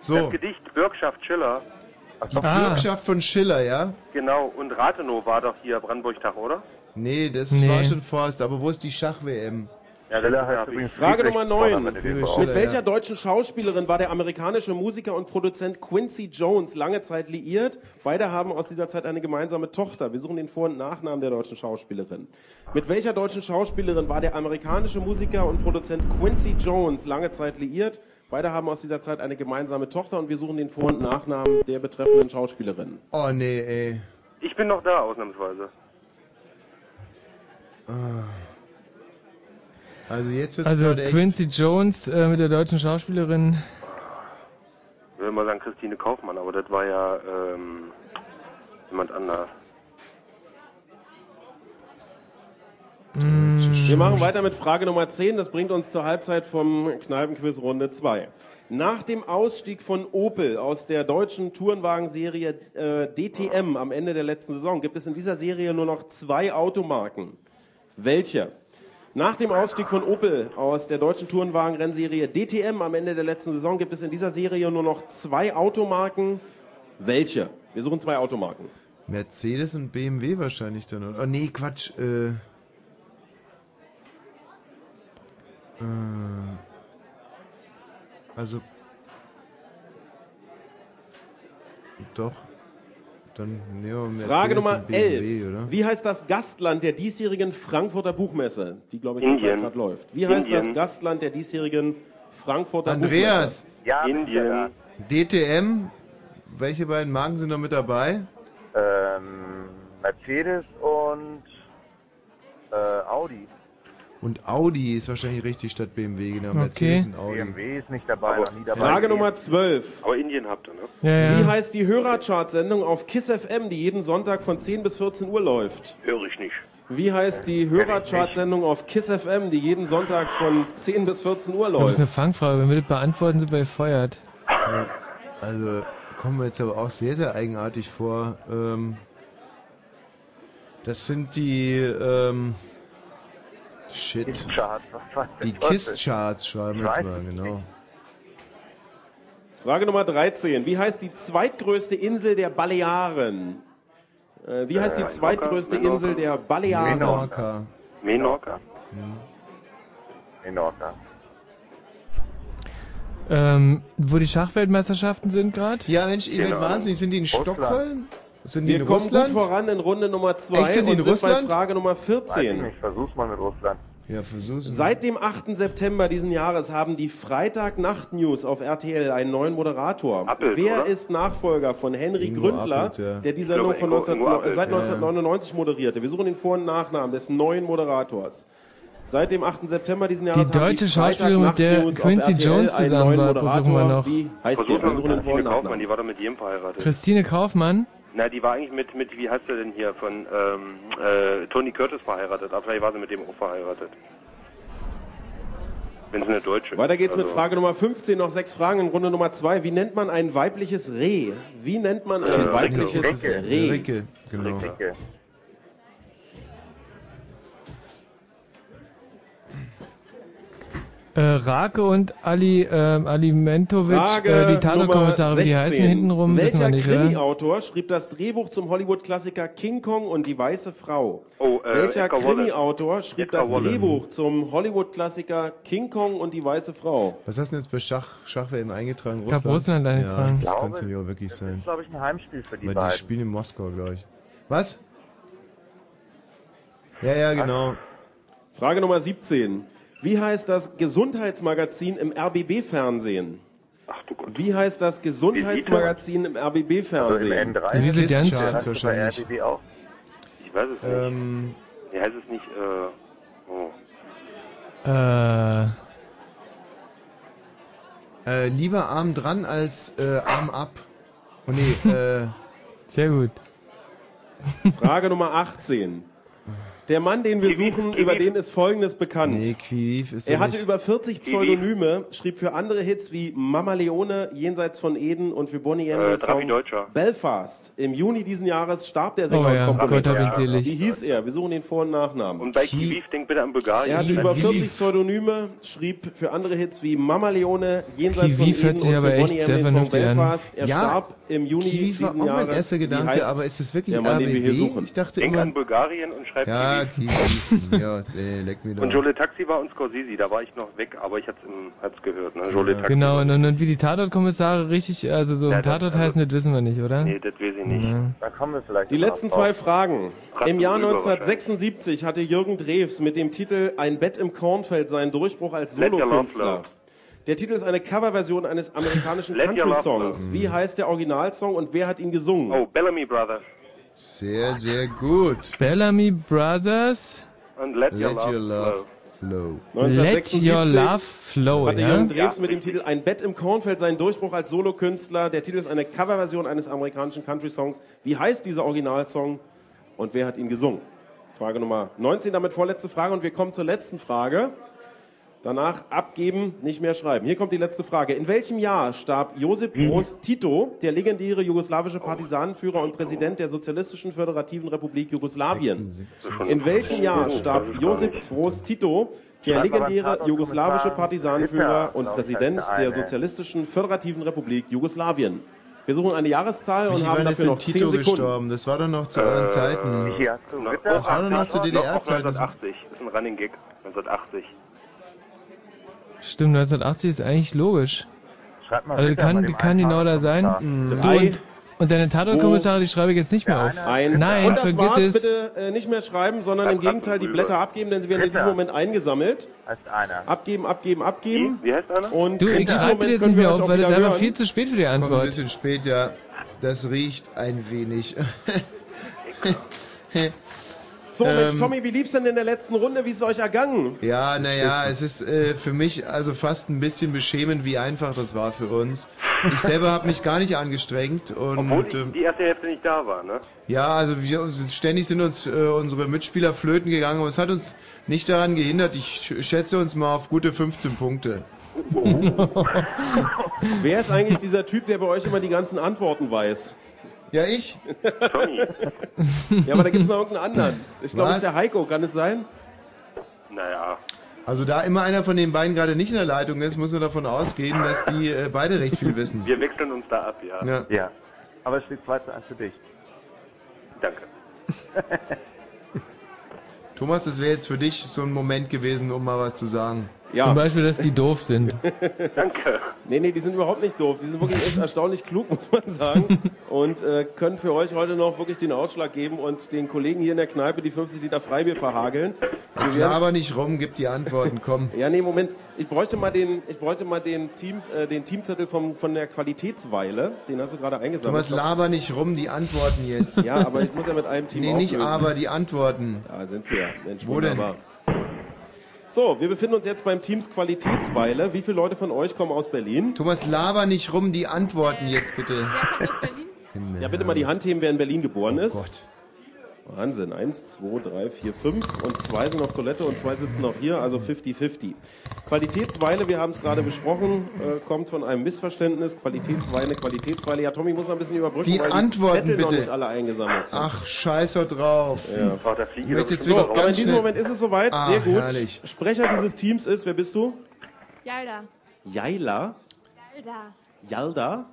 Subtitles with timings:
[0.02, 0.16] So.
[0.18, 1.62] Das Gedicht Bürgschaft Schiller.
[2.32, 3.94] Die Bürgschaft von Schiller, ja?
[4.14, 6.64] Genau, und Rathenow war doch hier Brandenburg-Tag, oder?
[6.96, 7.68] Nee, das Nee.
[7.68, 9.68] war schon Forst, aber wo ist die Schach-WM?
[10.14, 11.94] Frage Nummer Vorname 9.
[11.94, 17.80] mit welcher deutschen Schauspielerin war der amerikanische Musiker und Produzent Quincy Jones lange Zeit liiert?
[18.04, 20.14] Beide haben aus dieser Zeit eine gemeinsame Tochter.
[20.14, 22.28] Wir suchen den Vor- und Nachnamen der deutschen Schauspielerin.
[22.76, 28.00] Mit welcher deutschen Schauspielerin war der amerikanische Musiker und Produzent Quincy Jones lange Zeit liiert?
[28.30, 31.64] Beide haben aus dieser Zeit eine gemeinsame Tochter und wir suchen den Vor- und Nachnamen
[31.66, 33.00] der betreffenden Schauspielerin.
[33.12, 34.02] Oh nee, ey.
[34.42, 35.70] Ich bin noch da, ausnahmsweise.
[40.10, 40.94] Also jetzt wird's Also.
[40.96, 43.58] Quincy Jones äh, mit der deutschen Schauspielerin.
[45.16, 47.92] Ich will mal sagen Christine Kaufmann, aber das war ja ähm,
[48.92, 49.48] jemand anders.
[53.14, 55.38] Hm, Wir machen weiter mit Frage Nummer 10.
[55.38, 58.28] Das bringt uns zur Halbzeit vom Kneipenquiz Runde 2.
[58.70, 64.54] Nach dem Ausstieg von Opel aus der deutschen Tourenwagenserie äh, DTM am Ende der letzten
[64.54, 67.38] Saison gibt es in dieser Serie nur noch zwei Automarken.
[67.98, 68.52] Welche?
[69.16, 73.78] Nach dem Ausstieg von Opel aus der deutschen Tourenwagenrennserie DTM am Ende der letzten Saison
[73.78, 76.40] gibt es in dieser Serie nur noch zwei Automarken.
[76.98, 77.52] Welche?
[77.76, 78.66] Wir suchen zwei Automarken.
[79.06, 81.16] Mercedes und BMW wahrscheinlich dann?
[81.20, 81.92] Oh nee, Quatsch.
[82.00, 82.30] Äh.
[82.30, 82.34] Äh.
[88.36, 88.62] Also.
[92.16, 92.34] Doch.
[93.36, 95.50] Dann nehmen wir Frage Nummer und BMW, 11.
[95.50, 95.72] oder?
[95.72, 100.16] Wie heißt das Gastland der diesjährigen Frankfurter Buchmesse, die, glaube ich, zurzeit gerade läuft?
[100.16, 100.76] Wie heißt das Indien.
[100.76, 101.96] Gastland der diesjährigen
[102.30, 103.90] Frankfurter Andreas, Buchmesse?
[103.90, 104.70] Ja, Indien.
[105.10, 105.90] DTM,
[106.60, 108.22] welche beiden Marken sind noch mit dabei?
[108.76, 109.70] Ähm,
[110.04, 111.44] Mercedes und
[112.72, 112.76] äh,
[113.10, 113.48] Audi.
[114.24, 116.52] Und Audi ist wahrscheinlich richtig statt BMW, genau.
[116.52, 116.58] Okay.
[116.60, 117.44] Mercedes und Audi.
[117.44, 118.80] BMW ist nicht dabei, noch nie dabei.
[118.80, 120.02] Frage Nummer 12.
[120.04, 120.80] Aber Indien habt ihr, ne?
[121.02, 121.48] Ja, Wie ja.
[121.48, 125.98] heißt die Hörerchart-Sendung auf KISS FM, die jeden Sonntag von 10 bis 14 Uhr läuft?
[126.04, 126.54] Höre ich nicht.
[126.88, 131.70] Wie heißt die Hörerchart-Sendung auf KISS FM, die jeden Sonntag von 10 bis 14 Uhr
[131.70, 132.14] Das ist eine läuft?
[132.14, 132.62] Fangfrage.
[132.62, 134.22] Wenn wir das beantworten, sind wir gefeuert.
[135.42, 135.84] Also
[136.18, 138.38] kommen wir jetzt aber auch sehr, sehr eigenartig vor.
[138.50, 138.96] Ähm,
[140.86, 142.56] das sind die ähm,
[143.94, 144.46] Shit.
[145.44, 145.52] Die.
[145.54, 147.62] KISS-Charts schreiben wir jetzt mal, genau.
[149.64, 150.66] Frage Nummer 13.
[150.66, 153.62] Wie heißt die zweitgrößte Insel der Balearen?
[154.46, 156.98] Äh, wie heißt die Äh, zweitgrößte Insel der Balearen?
[157.00, 157.62] Menorca.
[158.02, 158.60] Menorca.
[160.44, 160.94] Menorca.
[163.30, 165.80] Ähm, wo die Schachweltmeisterschaften sind gerade?
[165.88, 166.70] Ja, Mensch, ihr werdet Genau.
[166.70, 166.98] wahnsinnig.
[167.00, 167.48] Sind die in Russland.
[167.58, 168.08] Stockholm?
[168.46, 169.34] Sind die Wir in kommen Russland?
[169.34, 171.48] gut voran in Runde Nummer 2 Echt, sind die und in sind Russland?
[171.48, 172.62] bei Frage Nummer Weiß ich 14.
[172.62, 173.80] nicht, versuch's mal mit Russland.
[174.10, 174.66] Ja, versuch's.
[174.66, 175.56] Seit dem 8.
[175.56, 180.28] September diesen Jahres haben die Freitag-Nacht-News auf RTL einen neuen Moderator.
[180.28, 180.86] Appelt, Wer oder?
[180.88, 183.20] ist Nachfolger von Henry Ingo Gründler, Appelt, ja.
[183.22, 184.76] der die Ich Sendung von Ingo- 19, Ingo Appelt, seit ja.
[184.78, 186.02] 1999 moderierte?
[186.02, 188.46] Wir suchen den Vor- und Nachnamen des neuen Moderators.
[189.06, 189.68] Seit dem 8.
[189.70, 193.52] September diesen Jahres Die haben deutsche Schauspielerin, mit der Quincy Jones zusammen war, Moderator.
[193.52, 194.06] versuchen wir noch.
[194.06, 194.82] Wie heißt Versuch der?
[194.82, 195.80] Wir mal suchen den Vor- und Christine Kaufmann, Nachnamen.
[195.80, 196.82] die war doch mit jedem verheiratet.
[196.84, 197.88] Christine Kaufmann?
[198.16, 201.72] Na, die war eigentlich mit, mit wie heißt der denn hier, von ähm, äh, Tony
[201.72, 203.90] Curtis verheiratet, aber vielleicht war sie mit dem auch verheiratet.
[206.12, 208.90] Wenn sie eine Deutsche Weiter geht's mit Also, Frage Nummer 15, noch sechs Fragen in
[208.90, 209.64] Runde Nummer 2.
[209.64, 211.32] Wie nennt man ein weibliches Reh?
[211.64, 213.44] Wie nennt man ein Äh, weibliches Ricke.
[213.44, 213.72] Reh?
[213.72, 214.58] Ricke, genau.
[214.60, 214.94] Dicke.
[221.16, 225.60] Äh, Rake und Ali, ähm, Alimentovic, Frage äh, die Nummer Tatortkommissare, wie die 16.
[225.72, 226.98] heißen hintenrum, wissen wir Welcher nicht, oder?
[227.04, 231.24] Krimi-Autor schrieb das Drehbuch zum Hollywood-Klassiker King Kong und die weiße Frau?
[231.38, 232.10] Oh, äh, Welcher.
[232.10, 233.70] Krimi-Autor schrieb Edgar das Wallace.
[233.74, 237.16] Drehbuch zum Hollywood-Klassiker King Kong und die weiße Frau?
[237.28, 239.22] Was hast du denn jetzt bei Schach, Schachwm eingetragen?
[239.28, 240.40] Ich hab Russland eingetragen.
[240.42, 241.58] Ja, das kann es glaube, nämlich auch wirklich Das sein.
[241.60, 242.98] ist, glaube ich, ein Heimspiel für die Weil die beiden.
[242.98, 244.06] spielen in Moskau, glaube ich.
[244.50, 244.80] Was?
[247.04, 247.76] Ja, ja, genau.
[248.56, 249.66] Frage Nummer 17.
[250.04, 253.40] Wie heißt das Gesundheitsmagazin im RBB-Fernsehen?
[253.88, 254.38] Ach du Gott.
[254.38, 257.56] Wie heißt das Gesundheitsmagazin im Also im RBB-Fernsehen?
[257.56, 259.20] N3 Diese Kiss Dance- Charts wahrscheinlich.
[259.20, 259.60] RTW auch.
[260.46, 260.94] Ich weiß es nicht.
[260.94, 261.56] Ähm,
[261.92, 262.46] Wie heißt es nicht?
[262.46, 263.72] Äh, oh.
[264.86, 265.66] Äh,
[268.26, 270.72] äh, lieber Arm dran als äh, Arm ab.
[271.48, 272.28] Oh nee, äh,
[272.88, 273.32] sehr gut.
[274.80, 276.04] Frage Nummer 18.
[276.90, 279.40] Der Mann, den wir suchen, über den ist Folgendes bekannt.
[279.40, 280.64] nee, Quiv ist Er hatte nicht.
[280.64, 285.60] über 40 Pseudonyme, schrieb für andere Hits wie Mama Leone, Jenseits von Eden und für
[285.60, 286.00] Bonnie M.
[286.02, 286.88] Äh, Song Deutscher.
[286.94, 287.72] Belfast.
[287.78, 290.08] Im Juni diesen Jahres starb der Sänger Oh ja, und Komponist.
[290.10, 290.68] Gott hab ihn Wie selig.
[290.68, 291.24] hieß er?
[291.24, 292.42] Wir suchen den Vor- und Nachnamen.
[292.42, 293.92] Und bei Kiviv, denk bitte an Bulgarien.
[293.92, 294.20] er hatte Kiviv.
[294.22, 298.74] über 40 Pseudonyme, schrieb für andere Hits wie Mama Leone, Jenseits von Kiviv Eden hört
[298.76, 299.46] und sich für aber echt Bonnie M.
[299.46, 300.18] sehr den Song vernünftig an.
[300.18, 300.54] Belfast.
[300.58, 302.56] Er Ja, starb im Juni Kief war diesen auch mein Jahres.
[302.58, 304.58] erster Wie Gedanke, aber ist es wirklich der Mann, den wir hier RBB?
[304.58, 304.84] suchen?
[304.84, 308.82] Ich dachte Denk an Bulgarien und schreib Ja, Doch.
[308.82, 311.72] Und Jole Taxi war und Scorsese, da war ich noch weg, aber ich hab's, im,
[311.82, 312.36] hab's gehört.
[312.36, 312.44] Ne?
[312.52, 312.88] Jole Taxi.
[312.88, 316.00] Genau, und, und, und wie die Tatortkommissare richtig, also so Ja, ein das- Tatort also-
[316.00, 317.04] heißen, das wissen wir nicht, oder?
[317.04, 317.84] Nee, das weiß ich nicht.
[317.86, 318.02] Ja.
[318.20, 319.38] Da kommen wir vielleicht Die letzten drauf.
[319.38, 320.12] zwei Fragen.
[320.36, 324.90] Ratten Im Jahr rüber 1976 hatte Jürgen Drews mit dem Titel Ein Bett im Kornfeld
[324.90, 326.62] seinen Durchbruch als Solokünstler.
[327.28, 330.28] Der Titel ist eine Coverversion eines amerikanischen Country-Songs.
[330.32, 332.52] Wie heißt der Originalsong und wer hat ihn gesungen?
[332.52, 333.44] Oh, Bellamy Brothers.
[333.96, 335.58] Sehr, sehr gut.
[335.60, 337.26] Bellamy Brothers,
[337.62, 338.86] Und Let, Your Let Love, your love
[339.20, 339.60] Flow.
[339.72, 339.88] flow.
[339.88, 341.90] Let Your Love Flow, hatte ja?
[341.90, 345.30] Jürgen Drews mit dem Titel Ein Bett im Kornfeld seinen Durchbruch als Solokünstler.
[345.30, 347.82] Der Titel ist eine Coverversion eines amerikanischen Country-Songs.
[348.04, 349.40] Wie heißt dieser Originalsong
[349.96, 350.82] und wer hat ihn gesungen?
[351.38, 354.52] Frage Nummer 19, damit vorletzte Frage und wir kommen zur letzten Frage.
[355.44, 357.26] Danach abgeben, nicht mehr schreiben.
[357.26, 358.14] Hier kommt die letzte Frage.
[358.14, 364.14] In welchem Jahr starb Josip Broz Tito, der legendäre jugoslawische Partisanenführer und Präsident der Sozialistischen
[364.14, 366.08] Föderativen Republik Jugoslawien?
[366.48, 369.16] In welchem Jahr starb Josip Broz Tito,
[369.46, 372.94] der legendäre jugoslawische Partisanenführer und Präsident der.
[372.94, 375.42] Sozialistischen Föderativen Republik Jugoslawien?
[375.86, 378.12] Wir suchen eine Jahreszahl und Wie haben dafür noch 10 Tito Sekunden.
[378.12, 378.50] gestorben?
[378.50, 380.06] Das war doch noch zu euren Zeiten.
[380.06, 380.30] Michi?
[380.86, 382.24] Das war doch noch zu DDR-Zeiten.
[382.30, 382.76] Noch 1980.
[382.90, 383.52] Das ist ein Running Gag.
[383.84, 384.46] 1980.
[386.26, 388.08] Stimmt, 1980 ist eigentlich logisch.
[388.68, 390.88] Schreib mal Also Ritter kann, kann genau da sein.
[390.90, 391.40] Du, Drei, und,
[391.80, 393.88] Und deine Tatortkommissare, die schreibe ich jetzt nicht mehr auf.
[393.88, 394.20] Eins.
[394.20, 394.98] Nein, Und das vergiss war's.
[395.00, 395.14] es.
[395.22, 398.32] Bitte äh, nicht mehr schreiben, sondern im Gegenteil die Blätter abgeben, denn sie werden in
[398.32, 399.48] diesem Moment eingesammelt.
[400.26, 401.60] Abgeben, abgeben, abgeben.
[401.62, 402.14] Wie heißt einer?
[402.14, 404.20] Und Du, ich schreibe dir jetzt nicht mehr auf, weil das ist einfach hören.
[404.20, 405.26] viel zu spät für die Kommt ein Antwort.
[405.26, 406.12] bisschen spät, ja.
[406.62, 408.16] Das riecht ein wenig.
[411.16, 413.06] So, Mensch, Ähm, Tommy, wie lief's denn in der letzten Runde?
[413.06, 413.98] Wie ist es euch ergangen?
[414.02, 418.34] Ja, naja, es ist äh, für mich also fast ein bisschen beschämend, wie einfach das
[418.34, 419.08] war für uns.
[419.54, 422.84] Ich selber habe mich gar nicht angestrengt und Obwohl die, ähm, die erste Hälfte nicht
[422.84, 423.40] da war, ne?
[423.68, 427.76] ja, also wir ständig sind uns äh, unsere Mitspieler flöten gegangen, aber es hat uns
[428.08, 428.96] nicht daran gehindert.
[428.96, 431.44] Ich sch- schätze uns mal auf gute 15 Punkte.
[433.82, 436.76] Wer ist eigentlich dieser Typ, der bei euch immer die ganzen Antworten weiß?
[437.34, 437.76] Ja, ich.
[439.66, 440.80] ja, aber da gibt's noch irgendeinen anderen.
[441.02, 441.38] Ich glaube, es Was?
[441.38, 442.46] ist der Heiko, kann es sein?
[443.50, 443.98] Naja.
[444.46, 447.02] Also da immer einer von den beiden gerade nicht in der Leitung ist, muss man
[447.02, 449.44] davon ausgehen, dass die äh, beide recht viel wissen.
[449.48, 450.64] Wir wechseln uns da ab, ja.
[450.64, 450.86] Ja.
[450.90, 451.12] Ja.
[451.64, 452.74] Aber es steht 2 zu 1 für dich.
[454.00, 454.22] Danke.
[456.96, 460.08] Thomas, das wäre jetzt für dich so ein Moment gewesen, um mal was zu sagen.
[460.34, 460.46] Ja.
[460.46, 461.76] Zum Beispiel, dass die doof sind.
[462.36, 462.80] Danke.
[463.08, 464.18] Nee, nee, die sind überhaupt nicht doof.
[464.22, 466.40] Die sind wirklich echt erstaunlich klug, muss man sagen.
[466.70, 470.32] Und äh, können für euch heute noch wirklich den Ausschlag geben und den Kollegen hier
[470.32, 472.34] in der Kneipe die 50 Liter Freibier verhageln.
[472.80, 474.90] Jetzt laber nicht rum, gib die Antworten, komm.
[474.98, 475.52] Ja, nee, Moment.
[475.78, 479.28] Ich bräuchte mal den, ich bräuchte mal den, Team, äh, den Teamzettel vom, von der
[479.28, 480.32] Qualitätsweile.
[480.48, 481.46] Den hast du gerade eingesammelt.
[481.48, 483.44] Thomas, laber nicht rum, die Antworten jetzt.
[483.44, 485.14] Ja, aber ich muss ja mit einem Team Nee, nicht auflösen.
[485.14, 486.24] aber, die Antworten.
[486.30, 486.88] Ja, sind sie ja.
[487.06, 487.58] Mensch, Wo denn?
[489.14, 491.54] So, wir befinden uns jetzt beim Teams Qualitätsweile.
[491.54, 493.14] Wie viele Leute von euch kommen aus Berlin?
[493.14, 495.70] Thomas, laber nicht rum, die Antworten jetzt bitte.
[497.00, 498.76] Ja, bitte mal die Hand heben, wer in Berlin geboren ist.
[498.76, 499.04] Oh Gott.
[499.86, 500.32] Wahnsinn.
[500.32, 504.00] Eins, zwei, drei, vier, fünf und zwei sind auf Toilette und zwei sitzen noch hier,
[504.00, 504.94] also 50-50.
[505.48, 509.20] Qualitätsweile, wir haben es gerade besprochen, äh, kommt von einem Missverständnis.
[509.20, 510.62] Qualitätsweile, Qualitätsweile.
[510.62, 512.80] Ja, Tommy muss noch ein bisschen überbrücken, Die weil Antworten die Zettel noch bitte.
[512.82, 513.80] nicht alle eingesammelt sind.
[513.80, 515.28] Ach, scheiße drauf.
[515.38, 515.58] Ja.
[515.64, 517.22] Oh, da fliege Ich möchte jetzt So, wirklich aber in ganz diesem schnell...
[517.22, 517.94] Moment ist es soweit.
[517.94, 518.34] Ah, Sehr gut.
[518.36, 518.82] herrlich.
[518.86, 520.54] Sprecher dieses Teams ist, wer bist du?
[521.26, 521.64] Jalda.
[522.06, 522.76] Jaila?
[523.36, 523.74] Jalda.
[524.10, 524.66] Yalda?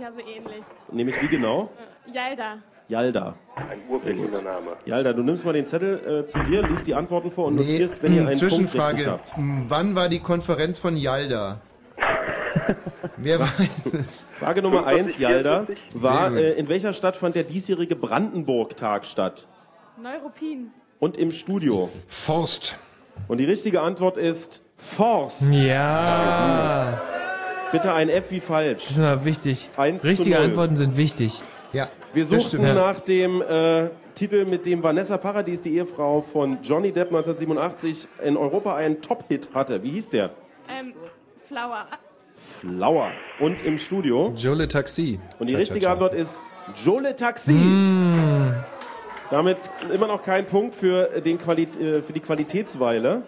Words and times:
Ja, 0.00 0.12
so 0.12 0.18
ähnlich. 0.20 0.62
Nämlich 0.90 1.20
wie 1.22 1.28
genau? 1.28 1.70
Äh, 2.08 2.12
Jalda. 2.88 3.20
Yalda. 3.20 3.34
Ein 3.70 3.80
urprägender 3.88 4.42
Name. 4.42 4.76
Yalda, 4.84 5.12
du 5.12 5.22
nimmst 5.22 5.44
mal 5.44 5.52
den 5.52 5.66
Zettel 5.66 6.22
äh, 6.24 6.26
zu 6.26 6.38
dir, 6.40 6.62
liest 6.62 6.86
die 6.86 6.94
Antworten 6.94 7.30
vor 7.30 7.46
und 7.46 7.56
Nee, 7.56 7.62
notierst, 7.62 8.02
wenn 8.02 8.12
ihr 8.14 8.18
einen 8.20 8.26
Punkt 8.28 8.42
richtig 8.42 8.58
Zwischenfrage. 8.58 9.06
habt. 9.10 9.36
M, 9.36 9.64
Wann 9.68 9.94
war 9.96 10.08
die 10.08 10.20
Konferenz 10.20 10.78
von 10.78 10.96
Yalda? 10.96 11.60
Wer 13.16 13.40
weiß 13.40 13.86
es? 13.94 14.26
Frage 14.38 14.62
Nummer 14.62 14.86
eins, 14.86 15.18
Yalda, 15.18 15.66
war, 15.94 16.34
äh, 16.36 16.52
in 16.52 16.68
welcher 16.68 16.92
Stadt 16.92 17.16
fand 17.16 17.34
der 17.34 17.44
diesjährige 17.44 17.96
Brandenburg-Tag 17.96 19.04
statt? 19.06 19.46
Neuruppin. 20.00 20.70
Und 20.98 21.16
im 21.16 21.32
Studio? 21.32 21.88
Forst. 22.08 22.78
Und 23.28 23.38
die 23.38 23.44
richtige 23.46 23.80
Antwort 23.80 24.16
ist 24.16 24.62
Forst. 24.76 25.52
Ja. 25.52 27.00
Bitte 27.72 27.92
ein 27.94 28.08
F 28.10 28.30
wie 28.30 28.40
falsch. 28.40 28.84
Das 28.84 28.90
ist 28.92 28.98
mal 28.98 29.24
wichtig. 29.24 29.70
Richtige. 29.78 30.38
Antworten 30.38 30.76
sind 30.76 30.96
wichtig. 30.96 31.42
Ja, 31.72 31.88
Wir 32.16 32.24
suchten 32.24 32.60
stimmt. 32.62 32.74
nach 32.76 32.98
dem 33.00 33.42
äh, 33.42 33.90
Titel, 34.14 34.46
mit 34.46 34.64
dem 34.64 34.82
Vanessa 34.82 35.18
Paradis, 35.18 35.60
die 35.60 35.74
Ehefrau 35.74 36.22
von 36.22 36.56
Johnny 36.62 36.90
Depp 36.90 37.08
1987, 37.08 38.08
in 38.24 38.38
Europa 38.38 38.74
einen 38.74 39.02
Top-Hit 39.02 39.50
hatte. 39.52 39.82
Wie 39.82 39.90
hieß 39.90 40.08
der? 40.08 40.30
Ähm, 40.66 40.94
Flower. 41.46 41.86
Flower. 42.34 43.10
Und 43.38 43.60
im 43.60 43.76
Studio? 43.76 44.32
Jole 44.34 44.66
Taxi. 44.66 45.20
Und 45.38 45.50
die 45.50 45.52
Cha, 45.52 45.58
richtige 45.58 45.80
cha. 45.84 45.92
Antwort 45.92 46.14
ist 46.14 46.40
Jole 46.86 47.14
Taxi. 47.14 47.52
Mm. 47.52 48.64
Damit 49.30 49.58
immer 49.92 50.06
noch 50.06 50.22
kein 50.22 50.46
Punkt 50.46 50.74
für, 50.74 51.20
den 51.20 51.36
Quali 51.36 51.64
äh, 51.64 52.00
für 52.00 52.14
die 52.14 52.20
Qualitätsweile. 52.20 53.24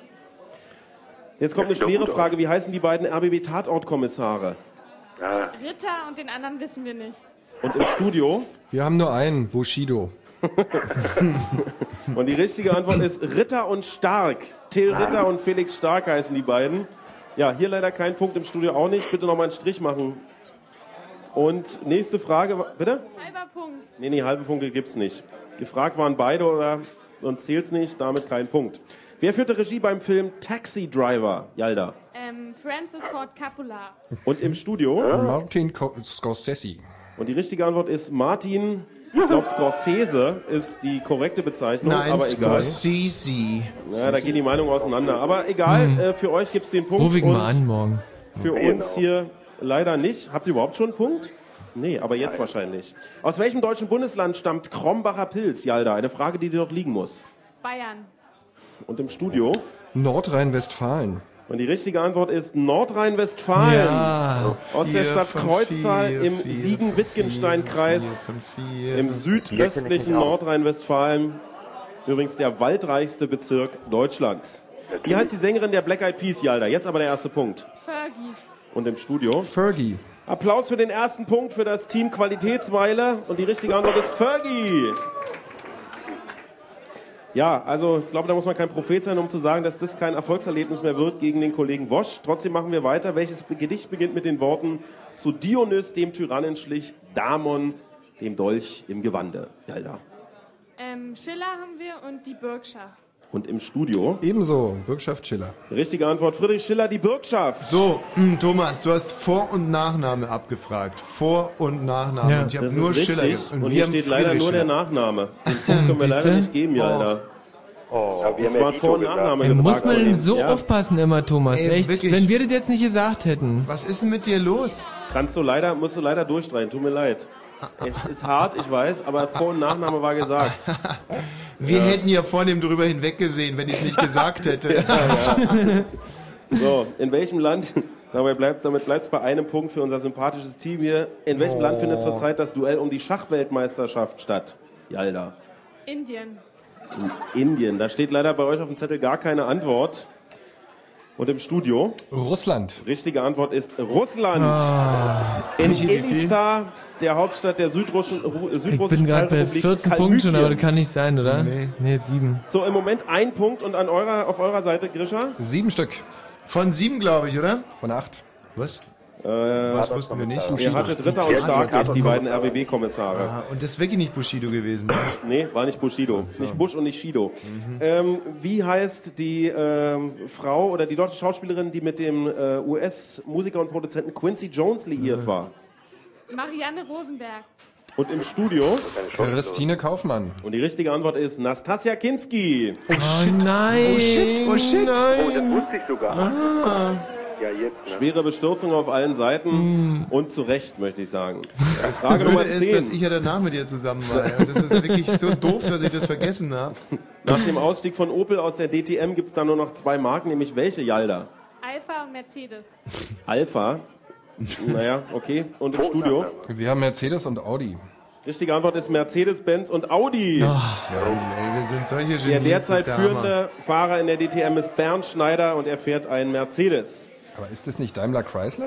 Jetzt 1.39 1.55
kommt 1.55 1.67
eine 1.67 1.77
schwere 1.77 2.07
Frage. 2.07 2.39
Wie 2.39 2.49
heißen 2.49 2.73
die 2.73 2.81
beiden 2.81 3.07
RBB-Tatortkommissare? 3.07 4.57
Ja, 5.21 5.51
Ritter 5.63 6.09
und 6.09 6.17
den 6.17 6.31
anderen 6.31 6.59
wissen 6.59 6.87
wir 6.87 6.95
nicht. 6.95 7.28
Und 7.63 7.75
im 7.75 7.87
Studio? 7.87 8.47
Wir 8.71 8.85
haben 8.85 8.97
nur 8.97 9.13
einen, 9.13 9.49
Bushido. 9.49 10.11
Und 12.15 12.27
die 12.27 12.35
richtige 12.35 12.77
Antwort 12.77 13.01
ist 13.01 13.23
Ritter 13.23 13.67
und 13.69 13.85
Stark. 13.85 14.39
Till 14.71 14.95
Ritter 14.95 15.27
und 15.27 15.41
Felix 15.41 15.77
Stark 15.77 16.07
heißen 16.07 16.35
die 16.35 16.43
beiden. 16.43 16.87
Ja, 17.37 17.53
hier 17.53 17.69
leider 17.69 17.91
kein 17.91 18.15
Punkt, 18.15 18.37
im 18.37 18.45
Studio 18.45 18.73
auch 18.73 18.89
nicht. 18.89 19.11
Bitte 19.11 19.27
nochmal 19.27 19.45
einen 19.45 19.53
Strich 19.53 19.81
machen. 19.81 20.21
Und 21.35 21.85
nächste 21.87 22.19
Frage, 22.19 22.65
bitte? 22.79 23.01
Halber 23.23 23.51
Punkt. 23.53 23.79
Nee, 23.99 24.11
nee, 24.11 24.23
halbe 24.23 24.45
Punkte 24.45 24.71
gibt's 24.71 24.97
nicht. 24.97 25.25
Gefragt 25.59 25.99
waren 25.99 26.17
beide 26.17 26.45
oder 26.45 26.81
sonst 27.21 27.47
zählt's 27.47 27.73
nicht, 27.73 28.01
damit 28.01 28.29
kein 28.29 28.47
Punkt. 28.47 28.81
Wer 29.21 29.35
führte 29.35 29.59
Regie 29.59 29.81
beim 29.81 30.01
Film 30.01 30.31
Taxi 30.41 30.89
Driver, 30.89 31.49
Yalda? 31.57 31.95
Ähm, 32.15 32.55
Francis 32.55 33.05
Ford 33.11 33.31
Coppola. 33.37 33.91
Und 34.25 34.41
im 34.41 34.55
Studio? 34.55 35.01
Martin 35.01 35.73
Co 35.73 35.95
Scorsese. 36.05 36.77
Und 37.19 37.27
die 37.29 37.33
richtige 37.33 37.67
Antwort 37.67 37.89
ist 37.89 38.13
Martin, 38.13 38.85
ich 39.13 39.27
glaube 39.27 39.47
Scorsese 39.47 40.43
ist 40.51 40.83
die 40.83 41.01
korrekte 41.01 41.43
Bezeichnung, 41.43 41.93
Nein, 41.93 42.13
aber 42.13 42.29
egal. 42.29 42.63
Scorsese. 42.63 43.63
Ja, 43.93 44.11
da 44.13 44.21
gehen 44.21 44.35
die 44.35 44.43
Meinungen 44.43 44.71
auseinander. 44.71 45.17
Aber 45.17 45.49
egal, 45.49 45.87
Hm. 45.87 45.99
äh, 46.01 46.13
für 46.13 46.31
euch 46.31 46.53
gibt's 46.53 46.71
den 46.71 46.87
Punkt. 46.87 47.03
Ruf 47.03 47.15
ich 47.17 47.25
mal 47.25 47.51
an 47.51 47.67
morgen. 47.67 47.99
Für 48.41 48.53
uns 48.53 48.95
hier 48.95 49.29
leider 49.61 49.97
nicht. 49.97 50.33
Habt 50.33 50.47
ihr 50.47 50.53
überhaupt 50.53 50.77
schon 50.77 50.89
einen 50.91 50.97
Punkt? 50.97 51.33
Nee, 51.75 51.99
aber 51.99 52.17
jetzt 52.17 52.39
wahrscheinlich. 52.39 52.95
Aus 53.23 53.39
welchem 53.39 53.61
deutschen 53.61 53.89
Bundesland 53.89 54.37
stammt 54.37 54.71
Krombacher 54.71 55.27
Pilz, 55.27 55.65
Yalda? 55.65 55.95
Eine 55.95 56.09
Frage, 56.09 56.39
die 56.39 56.51
dir 56.51 56.59
doch 56.61 56.71
liegen 56.71 56.91
muss. 56.93 57.23
Bayern. 57.63 58.05
Und 58.87 59.01
im 59.01 59.09
Studio? 59.09 59.53
Nordrhein-Westfalen. 59.95 61.21
Und 61.49 61.59
die 61.59 61.65
richtige 61.65 62.01
Antwort 62.03 62.31
ist 62.31 62.55
Nordrhein-Westfalen. 62.55 63.87
Ja. 63.87 64.57
Aus 64.75 64.93
der 64.93 65.05
Vier 65.05 65.13
Stadt 65.13 65.27
von 65.29 65.41
Kreuztal 65.41 66.09
vier, 66.09 66.23
im 66.23 66.35
Siegen-Wittgenstein-Kreis 66.39 68.21
im 68.97 69.11
südöstlichen. 69.11 70.13
Nordrhein-Westfalen. 70.13 71.41
Übrigens 72.07 72.37
der 72.37 72.61
waldreichste 72.61 73.27
Bezirk 73.27 73.71
Deutschlands. 73.91 74.63
Wie 75.05 75.17
heißt 75.17 75.33
die 75.33 75.37
Sängerin 75.37 75.73
der 75.73 75.83
Black 75.83 76.03
Eyed 76.03 76.19
Peas, 76.19 76.43
Yalda? 76.43 76.67
Jetzt 76.67 76.87
aber 76.87 76.99
der 76.99 77.09
erste 77.09 77.29
Punkt. 77.29 77.67
Fergie. 77.85 78.35
Und 78.75 78.87
im 78.87 78.97
Studio? 78.97 79.43
Fergie. 79.43 79.99
Applaus 80.27 80.69
für 80.69 80.77
den 80.77 80.91
ersten 80.91 81.25
Punkt 81.25 81.55
für 81.55 81.65
das 81.65 81.89
Team 81.89 82.11
Qualitätsweile. 82.11 83.23
Und 83.29 83.39
die 83.39 83.45
richtige 83.45 83.75
Antwort 83.75 83.97
ist 83.97 84.11
Fergie. 84.11 84.93
Ja, 87.35 87.63
also 87.63 87.99
ich 87.99 88.11
glaube, 88.11 88.27
da 88.27 88.35
muss 88.35 88.47
man 88.47 88.57
kein 88.57 88.69
Prophet 88.69 89.05
sein, 89.05 89.19
um 89.19 89.29
zu 89.29 89.39
sagen, 89.39 89.63
dass 89.63 89.77
das 89.77 89.99
kein 89.99 90.15
Erfolgserlebnis 90.15 90.83
mehr 90.83 90.97
wird 90.97 91.21
gegen 91.21 91.41
den 91.41 91.53
Kollegen 91.53 91.91
Wosch. 91.91 92.21
Trotzdem 92.23 92.53
machen 92.53 92.73
wir 92.73 92.83
weiter. 92.83 93.15
Welches 93.15 93.45
Gedicht 93.47 93.91
beginnt 93.91 94.15
mit 94.15 94.25
den 94.25 94.41
Worten 94.41 94.83
zu 95.17 95.33
Dionys, 95.33 95.93
dem 95.93 96.13
Tyrannen 96.13 96.57
schlich, 96.57 96.95
Damon, 97.15 97.75
dem 98.21 98.35
Dolch 98.35 98.85
im 98.89 99.03
Gewande? 99.03 99.51
Yalda. 99.67 99.99
Ähm, 100.79 101.15
Schiller 101.17 101.47
haben 101.47 101.79
wir 101.79 102.09
und 102.09 102.27
die 102.27 102.35
Bürgschaft. 102.35 103.08
Und 103.31 103.47
im 103.47 103.61
Studio? 103.61 104.19
Ebenso, 104.23 104.77
Bürgschaft 104.87 105.27
Schiller. 105.27 105.53
Richtige 105.71 106.07
Antwort, 106.07 106.35
Friedrich 106.35 106.65
Schiller, 106.65 106.89
die 106.89 106.97
Bürgschaft. 106.97 107.67
So, 107.67 108.01
hm, 108.15 108.39
Thomas, 108.39 108.83
du 108.85 108.91
hast 108.93 109.13
Vor- 109.13 109.49
und 109.53 109.71
Nachname 109.71 110.27
abgefragt. 110.31 110.99
Vor- 110.99 111.51
und 111.59 111.85
Nachname. 111.85 112.33
Ja, 112.33 112.41
und 112.43 112.49
ich 112.49 112.57
habe 112.57 112.67
das 112.69 112.75
nur 112.77 112.95
Schiller 112.95 113.25
richtig. 113.25 113.51
ge- 113.51 113.57
Und, 113.57 113.63
wir 113.65 113.69
hier 113.71 113.83
haben 113.85 113.91
steht 113.91 114.07
leider 114.07 114.31
Friedrich 114.31 114.43
nur 114.45 114.53
der 114.53 114.61
Schiller. 114.63 114.75
Nachname. 114.83 115.29
Den 115.47 115.57
Punkt 115.67 115.87
können 115.87 116.01
wir 116.01 116.07
leider 116.09 116.31
nicht 116.37 116.53
geben, 116.55 116.75
ja, 116.77 116.85
Alter. 116.89 117.21
Oh, 117.91 118.25
Es 118.39 118.59
war 118.59 118.73
Vor- 118.73 118.95
und 118.95 119.03
Nachname 119.03 119.45
Ey, 119.45 119.55
muss 119.55 119.65
gefragt 119.83 119.85
man 119.87 119.97
worden. 120.07 120.21
so 120.21 120.39
Ja. 120.39 120.49
aufpassen 120.49 120.99
immer, 120.99 121.25
Thomas. 121.25 121.59
Ey, 121.61 121.69
Echt, 121.71 121.89
wirklich. 121.91 122.13
wenn 122.13 122.29
wir 122.31 122.39
das 122.39 122.51
jetzt 122.51 122.69
nicht 122.71 122.83
gesagt 122.83 123.27
hätten. 123.27 123.65
Was 123.67 123.85
ist 123.85 124.01
denn 124.03 124.09
mit 124.11 124.25
dir 124.25 124.39
los? 124.39 124.89
Kannst 125.13 125.37
du 125.37 125.43
leider, 125.43 125.75
musst 125.75 125.97
du 125.99 126.01
leider 126.01 126.25
durchstreiten, 126.25 126.71
tut 126.71 126.81
mir 126.83 126.91
leid. 126.91 127.29
Es 127.85 128.05
ist 128.11 128.25
hart, 128.25 128.57
ich 128.57 128.71
weiß, 128.71 129.05
aber 129.07 129.27
Vor- 129.29 129.49
und 129.49 129.59
Nachname 129.59 130.01
war 130.01 130.15
gesagt. 130.15 130.65
Wir 131.59 131.79
Ja. 131.79 131.85
hätten 131.85 132.09
ja 132.09 132.23
vornehm 132.23 132.61
drüber 132.61 132.85
hinweggesehen, 132.85 133.57
wenn 133.57 133.69
ich 133.69 133.75
es 133.75 133.83
nicht 133.85 133.99
gesagt 133.99 134.47
hätte. 134.47 134.75
Ja, 134.75 134.81
ja. 134.83 135.85
So, 136.51 136.87
in 136.99 137.11
welchem 137.13 137.39
Land, 137.41 137.73
dabei 138.13 138.35
bleibt, 138.35 138.65
damit 138.65 138.85
bleibt 138.85 139.05
es 139.05 139.11
bei 139.11 139.21
einem 139.21 139.47
Punkt 139.47 139.73
für 139.73 139.83
unser 139.83 139.99
sympathisches 139.99 140.57
Team 140.57 140.81
hier, 140.81 141.09
in 141.25 141.39
welchem 141.41 141.59
Oh. 141.59 141.63
Land 141.63 141.79
findet 141.79 142.01
zurzeit 142.03 142.39
das 142.39 142.53
Duell 142.53 142.79
um 142.79 142.91
die 142.91 143.01
Schachweltmeisterschaft 143.01 144.21
statt? 144.21 144.55
Jalda. 144.89 145.35
Indien. 145.87 146.39
In 147.35 147.41
Indien. 147.43 147.79
Da 147.79 147.89
steht 147.89 148.11
leider 148.11 148.33
bei 148.35 148.45
euch 148.45 148.61
auf 148.61 148.69
dem 148.69 148.77
Zettel 148.77 148.99
gar 148.99 149.19
keine 149.19 149.45
Antwort. 149.45 150.07
Und 151.19 151.29
im 151.29 151.39
Studio? 151.41 151.95
Russland. 152.13 152.77
Richtige 152.87 153.23
Antwort 153.23 153.53
ist 153.53 153.73
Russland. 153.79 154.43
Ah. 154.45 155.43
In? 155.59 155.73
Elista, 155.73 156.67
der 157.01 157.17
Hauptstadt 157.17 157.59
der 157.59 157.69
südrussischen, 157.71 158.25
Ru- 158.25 158.51
Ich 158.53 158.63
bin 158.63 159.07
gerade 159.07 159.27
bei 159.27 159.37
Teilrepublik 159.37 159.63
14 159.63 159.93
Punkten 159.93 160.35
aber 160.37 160.51
das 160.51 160.59
kann 160.61 160.75
nicht 160.75 160.89
sein, 160.89 161.19
oder? 161.19 161.43
Nee. 161.43 161.69
Nee, 161.79 161.97
sieben. 161.99 162.41
So, 162.47 162.65
im 162.65 162.73
Moment 162.73 163.03
ein 163.09 163.33
Punkt 163.35 163.63
und 163.63 163.75
an 163.75 163.89
eurer, 163.89 164.27
auf 164.29 164.39
eurer 164.39 164.63
Seite, 164.63 164.89
Grisha? 164.89 165.29
Sieben 165.39 165.71
Stück. 165.71 165.91
Von 166.47 166.73
sieben, 166.73 166.99
glaube 167.01 167.29
ich, 167.29 167.39
oder? 167.39 167.61
Von 167.81 167.91
acht. 167.91 168.23
Was? 168.57 168.81
Äh, 169.23 169.27
Was 169.27 169.93
wussten 169.95 170.17
wir 170.17 170.27
nicht? 170.27 170.49
Ihr 170.59 170.73
hattet 170.73 171.05
Ritter 171.05 171.27
und 171.27 171.39
Stark 171.39 171.93
die 171.93 172.03
beiden 172.03 172.29
RBB-Kommissare. 172.29 173.19
Ah, 173.29 173.43
und 173.51 173.61
das 173.61 173.71
ist 173.71 173.81
wirklich 173.81 173.99
nicht 173.99 174.15
Bushido 174.15 174.49
gewesen. 174.49 174.89
Nee, 175.29 175.49
war 175.53 175.67
nicht 175.67 175.81
Bushido. 175.81 176.25
Nicht 176.39 176.57
Bush 176.57 176.77
und 176.77 176.85
nicht 176.85 177.01
Shido. 177.01 177.33
Ähm, 177.81 178.19
wie 178.41 178.63
heißt 178.63 179.19
die 179.19 179.49
ähm, 179.49 180.13
Frau 180.29 180.69
oder 180.71 180.87
die 180.87 180.95
deutsche 180.95 181.17
Schauspielerin, 181.17 181.73
die 181.73 181.81
mit 181.81 181.99
dem 181.99 182.29
äh, 182.29 182.59
US-Musiker 182.59 183.61
und 183.61 183.71
Produzenten 183.73 184.15
Quincy 184.15 184.47
Jones 184.47 184.87
liiert 184.87 185.27
war? 185.27 185.51
Marianne 186.35 186.85
Rosenberg. 186.87 187.45
Und 187.97 188.11
im 188.13 188.23
Studio? 188.23 188.79
Christine 189.17 189.77
Kaufmann. 189.77 190.31
Und 190.45 190.53
die 190.53 190.61
richtige 190.61 190.93
Antwort 190.93 191.17
ist 191.17 191.41
Nastasia 191.41 191.97
Kinski. 191.97 192.77
Oh, 192.89 192.95
nein. 193.45 193.95
Oh 193.97 193.99
shit, 193.99 194.43
oh 194.49 194.57
shit. 194.59 194.85
Nein. 194.85 195.21
Oh, 195.27 195.31
das 195.31 195.51
wusste 195.51 195.77
ich 195.79 195.83
sogar. 195.89 196.17
Ah. 196.17 196.93
Ja, 197.43 197.51
jetzt. 197.51 197.61
Ne? 197.87 197.97
Schwere 197.97 198.23
Bestürzung 198.23 198.73
auf 198.73 198.89
allen 198.89 199.15
Seiten 199.15 199.51
Hm. 199.51 200.07
und 200.11 200.31
zu 200.31 200.43
Recht, 200.43 200.79
möchte 200.79 201.03
ich 201.03 201.11
sagen. 201.11 201.43
Das 201.83 202.01
Frage 202.01 202.25
Nummer 202.25 202.45
Blöde 202.45 202.55
ist, 202.65 202.73
dass 202.73 202.87
10. 202.87 202.95
ich 202.97 203.01
ja 203.01 203.09
danach 203.11 203.41
mit 203.41 203.55
dir 203.55 203.67
zusammen 203.67 204.05
war. 204.13 204.23
Das 204.45 204.57
ist 204.63 204.83
wirklich 204.83 205.07
so 205.11 205.35
doof, 205.35 205.65
dass 205.67 205.83
ich 205.83 205.91
das 205.91 206.07
vergessen 206.07 206.55
habe. 206.55 206.75
Nach 207.25 207.41
dem 207.45 207.57
Ausstieg 207.59 207.97
von 207.97 208.11
Opel 208.11 208.39
aus 208.39 208.57
der 208.57 208.69
DTM 208.69 209.15
gibt 209.15 209.29
es 209.29 209.35
da 209.35 209.45
nur 209.45 209.57
noch 209.57 209.73
zwei 209.75 209.99
Marken, 209.99 210.29
nämlich 210.29 210.55
welche, 210.55 210.83
Yalda? 210.83 211.27
Alpha 211.63 212.05
und 212.05 212.13
Mercedes. 212.13 212.65
Alpha. 213.27 213.81
Naja, 214.67 215.03
okay. 215.13 215.47
Und 215.59 215.75
im 215.75 215.83
Studio? 215.83 216.27
Wir 216.47 216.71
haben 216.71 216.81
Mercedes 216.81 217.27
und 217.27 217.39
Audi. 217.39 217.77
Richtige 218.27 218.55
Antwort 218.55 218.77
ist 218.77 218.91
Mercedes-Benz 218.91 219.71
und 219.71 219.91
Audi. 219.91 220.43
Wahnsinn, 220.43 221.29
ey, 221.39 221.55
wir 221.55 221.65
sind 221.65 221.87
solche 221.87 222.09
Genies. 222.09 222.25
Der 222.25 222.41
derzeit 222.41 222.87
der 222.87 222.99
Hammer. 222.99 223.09
führende 223.09 223.51
Fahrer 223.61 224.01
in 224.01 224.07
der 224.07 224.17
DTM 224.19 224.57
ist 224.59 224.77
Bernd 224.77 225.07
Schneider 225.07 225.57
und 225.57 225.67
er 225.67 225.79
fährt 225.79 226.07
einen 226.07 226.31
Mercedes. 226.31 227.09
Aber 227.37 227.49
ist 227.49 227.67
das 227.67 227.79
nicht 227.79 227.97
Daimler 227.97 228.23
Chrysler? 228.23 228.67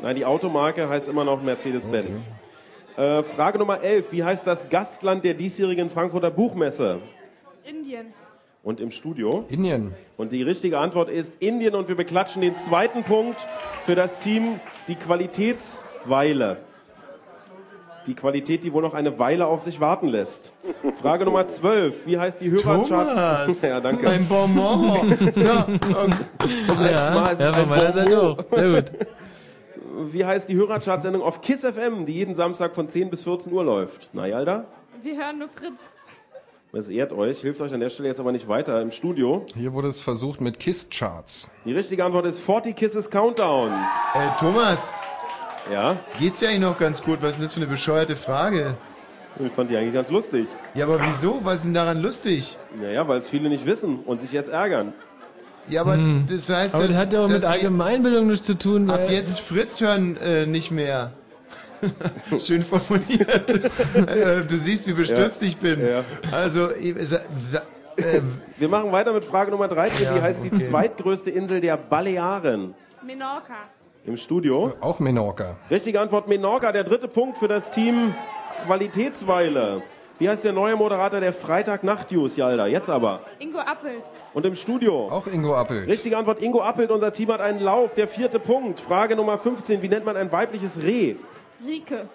Nein, 0.00 0.16
die 0.16 0.24
Automarke 0.24 0.88
heißt 0.88 1.08
immer 1.08 1.24
noch 1.24 1.42
Mercedes-Benz. 1.42 2.28
Äh, 2.96 3.22
Frage 3.24 3.58
Nummer 3.58 3.80
11. 3.82 4.12
Wie 4.12 4.24
heißt 4.24 4.46
das 4.46 4.68
Gastland 4.68 5.24
der 5.24 5.34
diesjährigen 5.34 5.90
Frankfurter 5.90 6.30
Buchmesse? 6.30 7.00
Indien. 7.64 8.14
Und 8.64 8.80
im 8.80 8.90
Studio? 8.90 9.44
Indien. 9.50 9.94
Und 10.16 10.32
die 10.32 10.42
richtige 10.42 10.78
Antwort 10.78 11.10
ist 11.10 11.34
Indien 11.40 11.74
und 11.74 11.86
wir 11.88 11.96
beklatschen 11.96 12.40
den 12.42 12.56
zweiten 12.56 13.04
Punkt 13.04 13.46
für 13.84 13.94
das 13.94 14.16
Team, 14.18 14.58
die 14.88 14.94
Qualitätsweile. 14.94 16.56
Die 18.06 18.14
Qualität, 18.14 18.64
die 18.64 18.72
wohl 18.72 18.82
noch 18.82 18.92
eine 18.94 19.18
Weile 19.18 19.46
auf 19.46 19.62
sich 19.62 19.80
warten 19.80 20.08
lässt. 20.08 20.52
Frage 21.00 21.24
Nummer 21.24 21.46
12. 21.46 22.06
Wie 22.06 22.18
heißt 22.18 22.40
die 22.40 22.50
Hörerchart? 22.50 22.86
Thomas, 23.46 23.62
Ja, 23.62 23.80
danke. 23.80 24.08
ein 24.08 24.26
Bonbon. 24.28 25.16
So, 25.32 25.50
okay. 25.50 26.64
Zum 26.66 26.82
letzten 26.82 27.14
Mal 27.14 27.32
ist 27.32 27.40
ja, 27.40 27.50
es 27.50 27.56
von 27.56 27.62
ein 27.64 27.68
meiner 27.68 27.92
Seite 27.92 28.10
Bonbon. 28.16 28.38
auch. 28.50 28.56
Sehr 28.56 28.68
gut. 28.82 28.92
Wie 30.12 30.24
heißt 30.24 30.48
die 30.48 30.54
Hörerchat-Sendung 30.56 31.22
auf 31.22 31.40
KISS 31.40 31.64
FM, 31.66 32.04
die 32.04 32.12
jeden 32.14 32.34
Samstag 32.34 32.74
von 32.74 32.88
10 32.88 33.08
bis 33.10 33.22
14 33.22 33.52
Uhr 33.52 33.64
läuft? 33.64 34.10
Na, 34.12 34.26
Jalda? 34.26 34.64
Wir 35.02 35.16
hören 35.16 35.38
nur 35.38 35.48
Fritz. 35.48 35.94
Das 36.74 36.88
ehrt 36.88 37.12
euch, 37.12 37.38
hilft 37.40 37.60
euch 37.60 37.72
an 37.72 37.78
der 37.78 37.88
Stelle 37.88 38.08
jetzt 38.08 38.18
aber 38.18 38.32
nicht 38.32 38.48
weiter. 38.48 38.82
Im 38.82 38.90
Studio. 38.90 39.46
Hier 39.54 39.72
wurde 39.74 39.86
es 39.86 40.00
versucht 40.00 40.40
mit 40.40 40.58
Kiss-Charts. 40.58 41.48
Die 41.64 41.72
richtige 41.72 42.04
Antwort 42.04 42.26
ist 42.26 42.40
40 42.40 42.74
Kisses 42.74 43.08
Countdown. 43.08 43.70
Äh, 43.70 44.40
Thomas, 44.40 44.92
Ja, 45.72 45.96
geht's 46.18 46.40
dir 46.40 46.48
eigentlich 46.48 46.60
noch 46.62 46.76
ganz 46.76 47.00
gut? 47.00 47.22
Was 47.22 47.30
ist 47.30 47.36
denn 47.36 47.44
das 47.44 47.54
für 47.54 47.60
eine 47.60 47.68
bescheuerte 47.70 48.16
Frage? 48.16 48.76
ich 49.38 49.52
fand 49.52 49.70
die 49.70 49.76
eigentlich 49.76 49.94
ganz 49.94 50.10
lustig. 50.10 50.48
Ja, 50.74 50.86
aber 50.86 51.00
wieso? 51.06 51.40
Was 51.44 51.56
ist 51.58 51.64
denn 51.66 51.74
daran 51.74 52.02
lustig? 52.02 52.56
Naja, 52.80 53.06
weil 53.06 53.20
es 53.20 53.28
viele 53.28 53.48
nicht 53.48 53.66
wissen 53.66 53.98
und 53.98 54.20
sich 54.20 54.32
jetzt 54.32 54.50
ärgern. 54.50 54.92
Ja, 55.68 55.82
aber 55.82 55.96
das 56.28 56.48
heißt 56.50 56.74
Hm. 56.74 56.80
Aber 56.80 56.88
das 56.88 56.96
hat 56.96 57.12
ja 57.12 57.24
auch 57.24 57.28
mit 57.28 57.44
Allgemeinbildung 57.44 58.26
nichts 58.26 58.46
zu 58.46 58.58
tun. 58.58 58.90
ab 58.90 59.08
jetzt 59.08 59.38
Fritz 59.38 59.80
hören 59.80 60.16
äh, 60.16 60.44
nicht 60.44 60.72
mehr. 60.72 61.12
Schön 62.38 62.62
formuliert. 62.62 63.50
äh, 63.94 64.44
du 64.46 64.56
siehst, 64.56 64.86
wie 64.86 64.92
bestürzt 64.92 65.42
Ja. 65.42 65.48
ich 65.48 65.56
bin. 65.56 65.80
Ja. 65.86 66.04
Also, 66.32 66.70
äh, 66.70 66.90
äh, 66.90 68.20
Wir 68.58 68.68
machen 68.68 68.90
weiter 68.92 69.12
mit 69.12 69.24
Frage 69.24 69.50
Nummer 69.50 69.68
13. 69.68 70.04
Ja, 70.06 70.16
Wie 70.16 70.20
heißt 70.20 70.42
die 70.44 70.48
okay. 70.52 70.64
zweitgrößte 70.68 71.30
Insel 71.30 71.60
der 71.60 71.76
Balearen? 71.76 72.74
Menorca. 73.04 73.54
Im 74.06 74.16
Studio. 74.16 74.74
Auch 74.80 74.98
Menorca. 75.00 75.56
Richtige 75.70 76.00
Antwort 76.00 76.28
Menorca, 76.28 76.72
der 76.72 76.84
dritte 76.84 77.08
Punkt 77.08 77.38
für 77.38 77.48
das 77.48 77.70
Team 77.70 78.14
Qualitätsweile. 78.66 79.82
Wie 80.18 80.28
heißt 80.28 80.44
der 80.44 80.52
neue 80.52 80.76
Moderator 80.76 81.18
der 81.20 81.32
Freitag-Nacht-News, 81.32 82.36
Jalda? 82.36 82.66
Jetzt 82.66 82.88
aber. 82.88 83.20
Ingo 83.40 83.58
Appelt. 83.58 84.04
Und 84.32 84.46
im 84.46 84.54
Studio. 84.54 85.08
Auch 85.10 85.26
Ingo 85.26 85.54
Appelt. 85.56 85.88
Richtige 85.88 86.16
Antwort 86.16 86.40
Ingo 86.40 86.62
Appelt. 86.62 86.90
Unser 86.92 87.12
Team 87.12 87.32
hat 87.32 87.40
einen 87.40 87.58
Lauf. 87.58 87.94
Der 87.96 88.06
vierte 88.06 88.38
Punkt. 88.38 88.78
Frage 88.80 89.16
Nummer 89.16 89.38
15. 89.38 89.82
Wie 89.82 89.88
nennt 89.88 90.04
man 90.04 90.16
ein 90.16 90.30
weibliches 90.30 90.80
Reh? 90.80 91.16
Rike. 91.66 92.08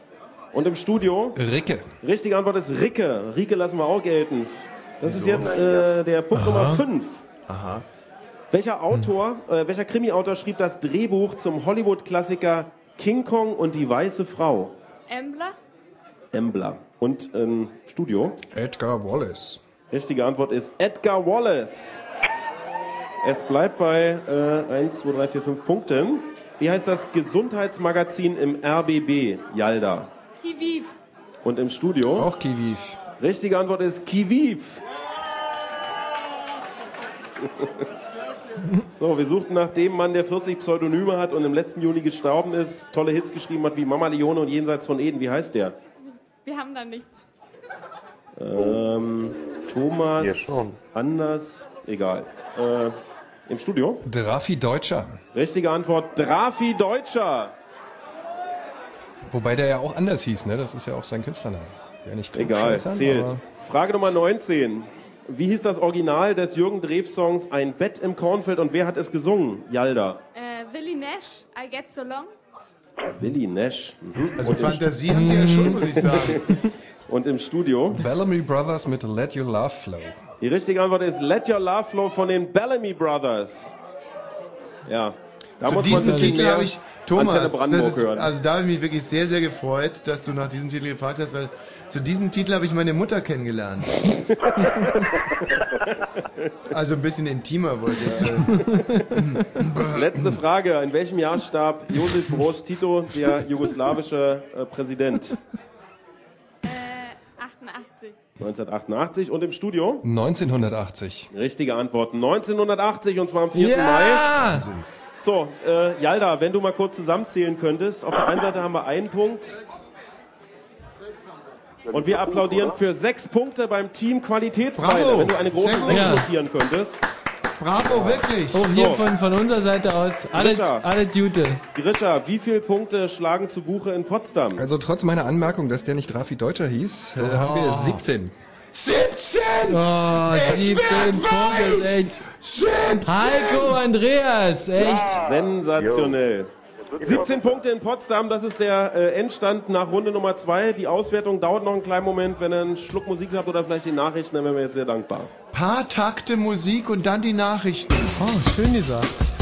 Und 0.54 0.68
im 0.68 0.76
Studio? 0.76 1.34
Ricke. 1.38 1.80
Richtige 2.06 2.38
Antwort 2.38 2.58
ist 2.58 2.72
Ricke. 2.72 3.34
Ricke 3.36 3.56
lassen 3.56 3.78
wir 3.78 3.86
auch 3.86 4.02
gelten. 4.02 4.48
Das 5.02 5.16
ist 5.16 5.26
jetzt 5.26 5.48
äh, 5.48 6.04
der 6.04 6.22
Punkt 6.24 6.46
Nummer 6.46 6.74
5. 6.76 7.04
aha. 7.48 7.82
Welcher 8.52 8.82
Autor, 8.82 9.38
äh, 9.48 9.68
welcher 9.68 9.86
Krimi-Autor 9.86 10.36
schrieb 10.36 10.58
das 10.58 10.80
Drehbuch 10.80 11.36
zum 11.36 11.66
Hollywood-Klassiker 11.66 12.66
King 12.98 13.24
Kong 13.24 13.56
und 13.56 13.76
die 13.76 13.88
weiße 13.88 14.26
Frau? 14.26 14.72
Embler. 15.08 15.52
Embler. 16.32 16.78
Und 17.00 17.34
im 17.36 17.70
Studio? 17.86 18.34
Edgar 18.56 19.04
Wallace. 19.06 19.62
Richtige 19.92 20.26
Antwort 20.26 20.52
ist 20.52 20.74
Edgar 20.80 21.26
Wallace. 21.26 22.02
Es 23.28 23.42
bleibt 23.44 23.78
bei 23.78 24.20
äh, 24.28 24.74
1, 24.74 25.00
2, 25.00 25.12
3, 25.12 25.28
4, 25.28 25.42
5 25.42 25.66
Punkten. 25.66 26.20
Wie 26.60 26.70
heißt 26.70 26.88
das 26.88 27.12
Gesundheitsmagazin 27.14 28.38
im 28.38 28.60
RBB, 28.64 29.40
Yalda? 29.56 30.08
Kiviv. 30.42 30.90
Und 31.46 31.58
im 31.58 31.70
Studio? 31.70 32.22
Auch 32.22 32.38
Kiviv. 32.38 32.98
Richtige 33.22 33.58
Antwort 33.58 33.82
ist 33.82 34.06
Kiviv. 34.06 34.82
So, 38.92 39.18
wir 39.18 39.26
suchten 39.26 39.54
nach 39.54 39.70
dem 39.70 39.94
Mann, 39.94 40.14
der 40.14 40.26
40 40.26 40.60
Pseudonyme 40.60 41.18
hat 41.18 41.32
und 41.32 41.46
im 41.46 41.54
letzten 41.54 41.82
Juni 41.82 42.02
gestorben 42.02 42.54
ist, 42.54 42.92
tolle 42.92 43.14
Hits 43.14 43.32
geschrieben 43.32 43.64
hat 43.64 43.78
wie 43.78 43.86
Mama 43.86 44.08
Leone 44.08 44.42
und 44.42 44.50
Jenseits 44.50 44.86
von 44.86 45.00
Eden. 45.00 45.22
Wie 45.22 45.30
heißt 45.30 45.56
der? 45.56 45.76
Wir 46.44 46.58
haben 46.58 46.76
da 46.76 46.84
nichts. 46.84 47.08
Ähm, 48.38 49.34
Thomas, 49.72 50.36
schon. 50.38 50.74
Anders, 50.94 51.70
egal. 51.88 52.26
Äh, 52.58 52.90
Im 53.50 53.58
Studio? 53.60 54.00
Drafi 54.10 54.56
Deutscher. 54.58 55.08
Richtige 55.36 55.72
Antwort, 55.72 56.18
Drafi 56.18 56.76
Deutscher. 56.78 57.52
Wobei 59.32 59.56
der 59.56 59.68
ja 59.68 59.78
auch 59.80 59.96
anders 59.96 60.22
hieß, 60.24 60.46
ne? 60.46 60.58
Das 60.58 60.76
ist 60.76 60.86
ja 60.88 60.96
auch 60.96 61.04
sein 61.04 61.24
Künstlername. 61.24 61.64
Ja, 62.08 62.16
nicht 62.16 62.36
Egal, 62.38 62.80
zählt. 62.80 63.28
aber- 63.28 63.38
Frage 63.70 63.94
Nummer 63.94 64.12
19. 64.12 64.84
Wie 65.28 65.46
hieß 65.46 65.62
das 65.62 65.78
Original 65.80 66.34
des 66.34 66.56
Jürgen 66.56 66.82
Drews-Songs 66.82 67.52
Ein 67.52 67.74
Bett 67.74 68.00
im 68.00 68.16
Kornfeld 68.16 68.58
und 68.60 68.74
wer 68.74 68.88
hat 68.88 68.98
es 68.98 69.12
gesungen? 69.12 69.64
Yalda. 69.72 70.20
Äh, 70.34 70.74
Willie 70.74 70.96
Nash. 70.96 71.46
I 71.56 71.70
get 71.70 71.92
so 71.92 72.02
long. 72.02 72.26
Willi 73.20 73.46
Nash. 73.46 73.96
Mhm. 74.02 74.32
Also 74.38 74.52
Und 74.52 74.60
Fantasie 74.60 75.14
haben 75.14 75.28
die 75.28 75.36
ja 75.36 75.48
schon, 75.48 75.74
muss 75.74 75.84
ich 75.84 75.96
sagen. 75.96 76.58
Und 77.10 77.26
im 77.26 77.40
Studio? 77.40 77.96
Bellamy 78.04 78.42
Brothers 78.42 78.88
mit 78.88 79.02
Let 79.04 79.36
Your 79.36 79.46
Love 79.46 79.72
Flow. 79.72 79.98
Die 80.42 80.48
richtige 80.48 80.82
Antwort 80.82 81.02
ist 81.02 81.20
Let 81.22 81.50
Your 81.50 81.60
Love 81.60 81.86
Flow 81.86 82.10
von 82.10 82.28
den 82.28 82.52
Bellamy 82.52 82.94
Brothers. 82.94 83.74
Ja. 84.88 85.14
Da 85.60 85.68
Zu 85.68 85.82
diesem 85.82 86.16
Titel 86.16 86.46
habe 86.46 86.64
ich, 86.64 86.80
Thomas, 87.06 87.54
ist, 87.54 87.60
also 88.06 88.44
da 88.44 88.52
habe 88.52 88.62
ich 88.62 88.68
mich 88.68 88.82
wirklich 88.82 89.04
sehr, 89.04 89.28
sehr 89.28 89.42
gefreut, 89.42 89.94
dass 90.06 90.26
du 90.26 90.32
nach 90.32 90.48
diesem 90.48 90.70
Titel 90.70 90.86
gefragt 90.86 91.20
hast, 91.20 91.34
weil 91.34 91.50
zu 91.88 92.00
diesem 92.00 92.32
Titel 92.32 92.54
habe 92.54 92.66
ich 92.66 92.74
meine 92.74 92.94
Mutter 92.94 93.20
kennengelernt. 93.20 93.84
also 96.74 96.94
ein 96.94 97.02
bisschen 97.02 97.26
intimer 97.26 97.82
wollte 97.82 97.98
ich. 98.06 98.22
Letzte 100.00 100.32
Frage. 100.32 100.80
In 100.82 100.94
welchem 100.94 101.18
Jahr 101.18 101.40
starb 101.40 101.86
Josef 101.90 102.30
Broz 102.30 102.64
Tito, 102.64 103.06
der 103.16 103.44
jugoslawische 103.48 104.44
äh, 104.56 104.66
Präsident? 104.66 105.36
88. 107.62 108.14
1988 108.40 109.32
und 109.32 109.44
im 109.44 109.52
Studio? 109.52 110.00
1980. 110.04 111.32
Richtige 111.36 111.76
Antwort. 111.76 112.14
1980 112.14 113.20
und 113.20 113.30
zwar 113.30 113.44
am 113.44 113.52
4. 113.52 113.68
Ja! 113.70 113.78
Mai. 113.78 114.74
So, 115.20 115.50
äh, 115.68 116.02
Jalda, 116.02 116.40
wenn 116.40 116.54
du 116.54 116.62
mal 116.62 116.72
kurz 116.72 116.96
zusammenzählen 116.96 117.60
könntest. 117.60 118.06
Auf 118.06 118.16
der 118.16 118.28
einen 118.28 118.40
Seite 118.40 118.64
haben 118.64 118.72
wir 118.72 118.86
einen 118.86 119.10
Punkt. 119.10 119.66
Und 121.92 122.06
wir 122.08 122.20
applaudieren 122.20 122.72
für 122.72 122.94
sechs 122.94 123.28
Punkte 123.28 123.68
beim 123.68 123.92
Team 123.92 124.22
Qualitätsweile. 124.22 125.04
Bravo. 125.04 125.20
Wenn 125.20 125.28
du 125.28 125.38
eine 125.38 125.52
große 125.52 125.68
Sehr 125.70 125.78
gut. 125.80 125.88
6 125.88 126.00
Ja. 126.00 126.10
notieren 126.12 126.50
könntest. 126.52 126.98
Bravo, 127.60 128.06
wirklich. 128.08 128.50
Oh, 128.54 128.66
hier 128.74 128.86
So. 128.86 128.92
von, 128.94 129.18
von 129.18 129.34
unserer 129.34 129.62
Seite 129.62 129.94
aus. 129.94 130.28
Alles, 130.32 130.58
Grisha. 130.58 130.80
alles 130.80 131.14
Gute. 131.14 131.44
Grisha, 131.76 132.22
wie 132.26 132.40
viele 132.40 132.62
Punkte 132.62 133.10
schlagen 133.10 133.50
zu 133.50 133.62
Buche 133.62 133.92
in 133.92 134.06
Potsdam? 134.06 134.58
Also 134.58 134.78
trotz 134.78 135.04
meiner 135.04 135.26
Anmerkung, 135.26 135.68
dass 135.68 135.84
der 135.84 135.96
nicht 135.96 136.14
Rafi 136.16 136.36
Deutscher 136.38 136.68
hieß, 136.68 137.18
äh, 137.18 137.38
haben 137.38 137.62
wir 137.64 137.70
17. 137.72 138.32
17! 138.72 139.42
Oh, 139.74 140.34
Es 140.54 140.60
17 140.64 140.78
wird 140.78 141.12
Punkte, 141.24 141.90
echt. 141.98 142.22
17! 142.40 143.08
Heiko 143.08 143.74
Andreas, 143.74 144.70
echt. 144.70 145.06
Sensationell. 145.30 146.46
17 147.00 147.42
Punkte 147.42 147.70
in 147.70 147.80
Potsdam, 147.80 148.30
das 148.30 148.44
ist 148.44 148.60
der 148.60 148.94
äh, 148.96 149.14
Endstand 149.14 149.70
nach 149.70 149.92
Runde 149.92 150.12
Nummer 150.12 150.36
2. 150.36 150.74
Die 150.74 150.88
Auswertung 150.88 151.40
dauert 151.40 151.64
noch 151.64 151.74
einen 151.74 151.84
kleinen 151.84 152.06
Moment. 152.06 152.40
Wenn 152.40 152.52
ihr 152.52 152.62
einen 152.62 152.78
Schluck 152.78 153.08
Musik 153.08 153.30
habt 153.34 153.48
oder 153.48 153.64
vielleicht 153.64 153.86
die 153.86 153.92
Nachrichten, 153.92 154.36
dann 154.36 154.46
wären 154.46 154.56
wir 154.56 154.64
jetzt 154.64 154.74
sehr 154.74 154.86
dankbar. 154.86 155.22
Paar 155.52 155.88
Takte 155.88 156.38
Musik 156.38 156.90
und 156.90 157.06
dann 157.06 157.22
die 157.22 157.34
Nachrichten. 157.34 157.94
Oh, 158.20 158.52
schön 158.56 158.74
gesagt. 158.74 159.39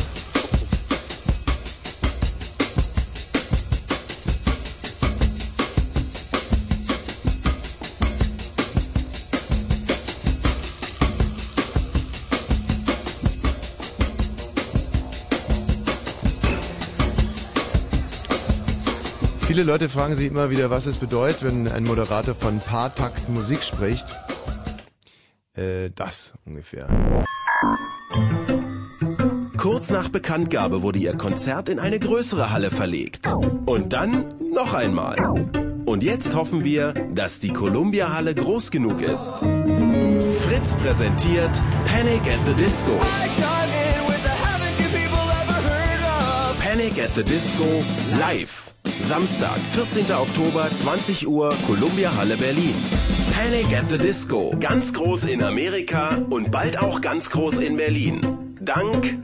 Viele 19.58 19.72
Leute 19.72 19.90
fragen 19.90 20.14
sich 20.14 20.28
immer 20.28 20.52
wieder, 20.52 20.70
was 20.70 20.86
es 20.86 20.98
bedeutet, 20.98 21.44
wenn 21.44 21.68
ein 21.68 21.84
Moderator 21.84 22.36
von 22.36 22.60
paar 22.60 22.94
Takt 22.94 23.28
Musik 23.28 23.64
spricht. 23.64 24.16
Äh, 25.56 25.90
das 25.96 26.36
ungefähr. 26.46 26.88
Kurz 29.58 29.90
nach 29.90 30.10
Bekanntgabe 30.10 30.84
wurde 30.84 31.00
ihr 31.00 31.18
Konzert 31.18 31.70
in 31.70 31.80
eine 31.80 31.98
größere 31.98 32.52
Halle 32.52 32.70
verlegt. 32.70 33.34
Und 33.66 33.94
dann 33.94 34.36
noch 34.54 34.76
einmal. 34.76 35.18
Und 35.88 36.04
jetzt 36.04 36.36
hoffen 36.36 36.64
wir, 36.64 36.94
dass 37.16 37.40
die 37.40 37.52
Columbia-Halle 37.52 38.36
groß 38.36 38.70
genug 38.70 39.02
ist. 39.02 39.40
Fritz 39.40 40.76
präsentiert 40.84 41.64
Panic 41.88 42.22
at 42.32 42.46
the 42.46 42.54
Disco. 42.54 43.00
Panic 46.78 47.00
at 47.00 47.16
the 47.16 47.24
Disco 47.24 47.66
live. 48.20 48.72
Samstag, 49.02 49.58
14. 49.72 50.12
Oktober, 50.12 50.70
20 50.70 51.28
Uhr, 51.28 51.50
Columbia 51.66 52.16
Halle 52.16 52.38
Berlin. 52.38 52.76
Panic 53.34 53.74
at 53.76 53.90
the 53.90 53.98
Disco. 53.98 54.56
Ganz 54.60 54.94
groß 54.94 55.24
in 55.24 55.42
Amerika 55.42 56.22
und 56.30 56.52
bald 56.52 56.78
auch 56.78 57.02
ganz 57.02 57.32
groß 57.32 57.62
in 57.62 57.78
Berlin. 57.78 58.56
Dank 58.62 59.18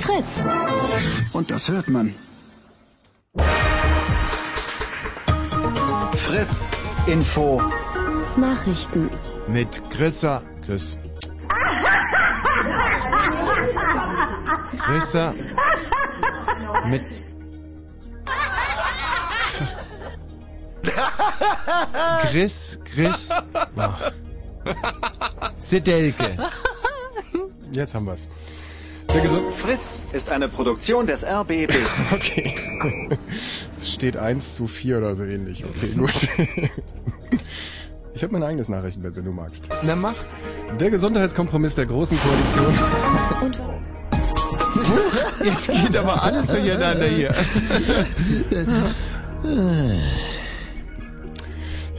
Fritz. 0.00 0.42
Und 1.34 1.50
das 1.50 1.68
hört 1.68 1.88
man. 1.88 2.14
Fritz 6.16 6.70
Info. 7.06 7.60
Nachrichten. 8.38 9.10
Mit 9.48 9.82
Chrissa. 9.90 10.40
Chris. 10.64 10.98
Chrissa. 14.78 15.34
Mit. 16.86 17.22
Chris. 22.30 22.78
Chris. 22.84 23.30
Oh. 23.76 24.72
Sedelke. 25.58 26.36
Jetzt 27.72 27.94
haben 27.94 28.06
wir's. 28.06 28.28
Fritz 29.56 30.02
ist 30.12 30.30
eine 30.30 30.48
Produktion 30.48 31.06
des 31.06 31.24
RBB. 31.24 31.72
Okay. 32.12 32.54
Es 33.76 33.92
steht 33.92 34.16
1 34.16 34.56
zu 34.56 34.66
4 34.66 34.98
oder 34.98 35.14
so 35.14 35.24
ähnlich. 35.24 35.64
Okay, 35.64 35.92
gut. 35.96 36.28
Ich 38.18 38.24
habe 38.24 38.32
mein 38.32 38.42
eigenes 38.42 38.68
Nachrichtenbett, 38.68 39.14
wenn 39.14 39.26
du 39.26 39.30
magst. 39.30 39.68
Na 39.82 39.94
mach. 39.94 40.16
Der 40.80 40.90
Gesundheitskompromiss 40.90 41.76
der 41.76 41.86
Großen 41.86 42.18
Koalition. 42.18 42.74
Jetzt 45.44 45.68
geht 45.68 45.96
aber 45.96 46.20
alles 46.20 46.48
durcheinander 46.48 47.06
hier. 47.06 47.32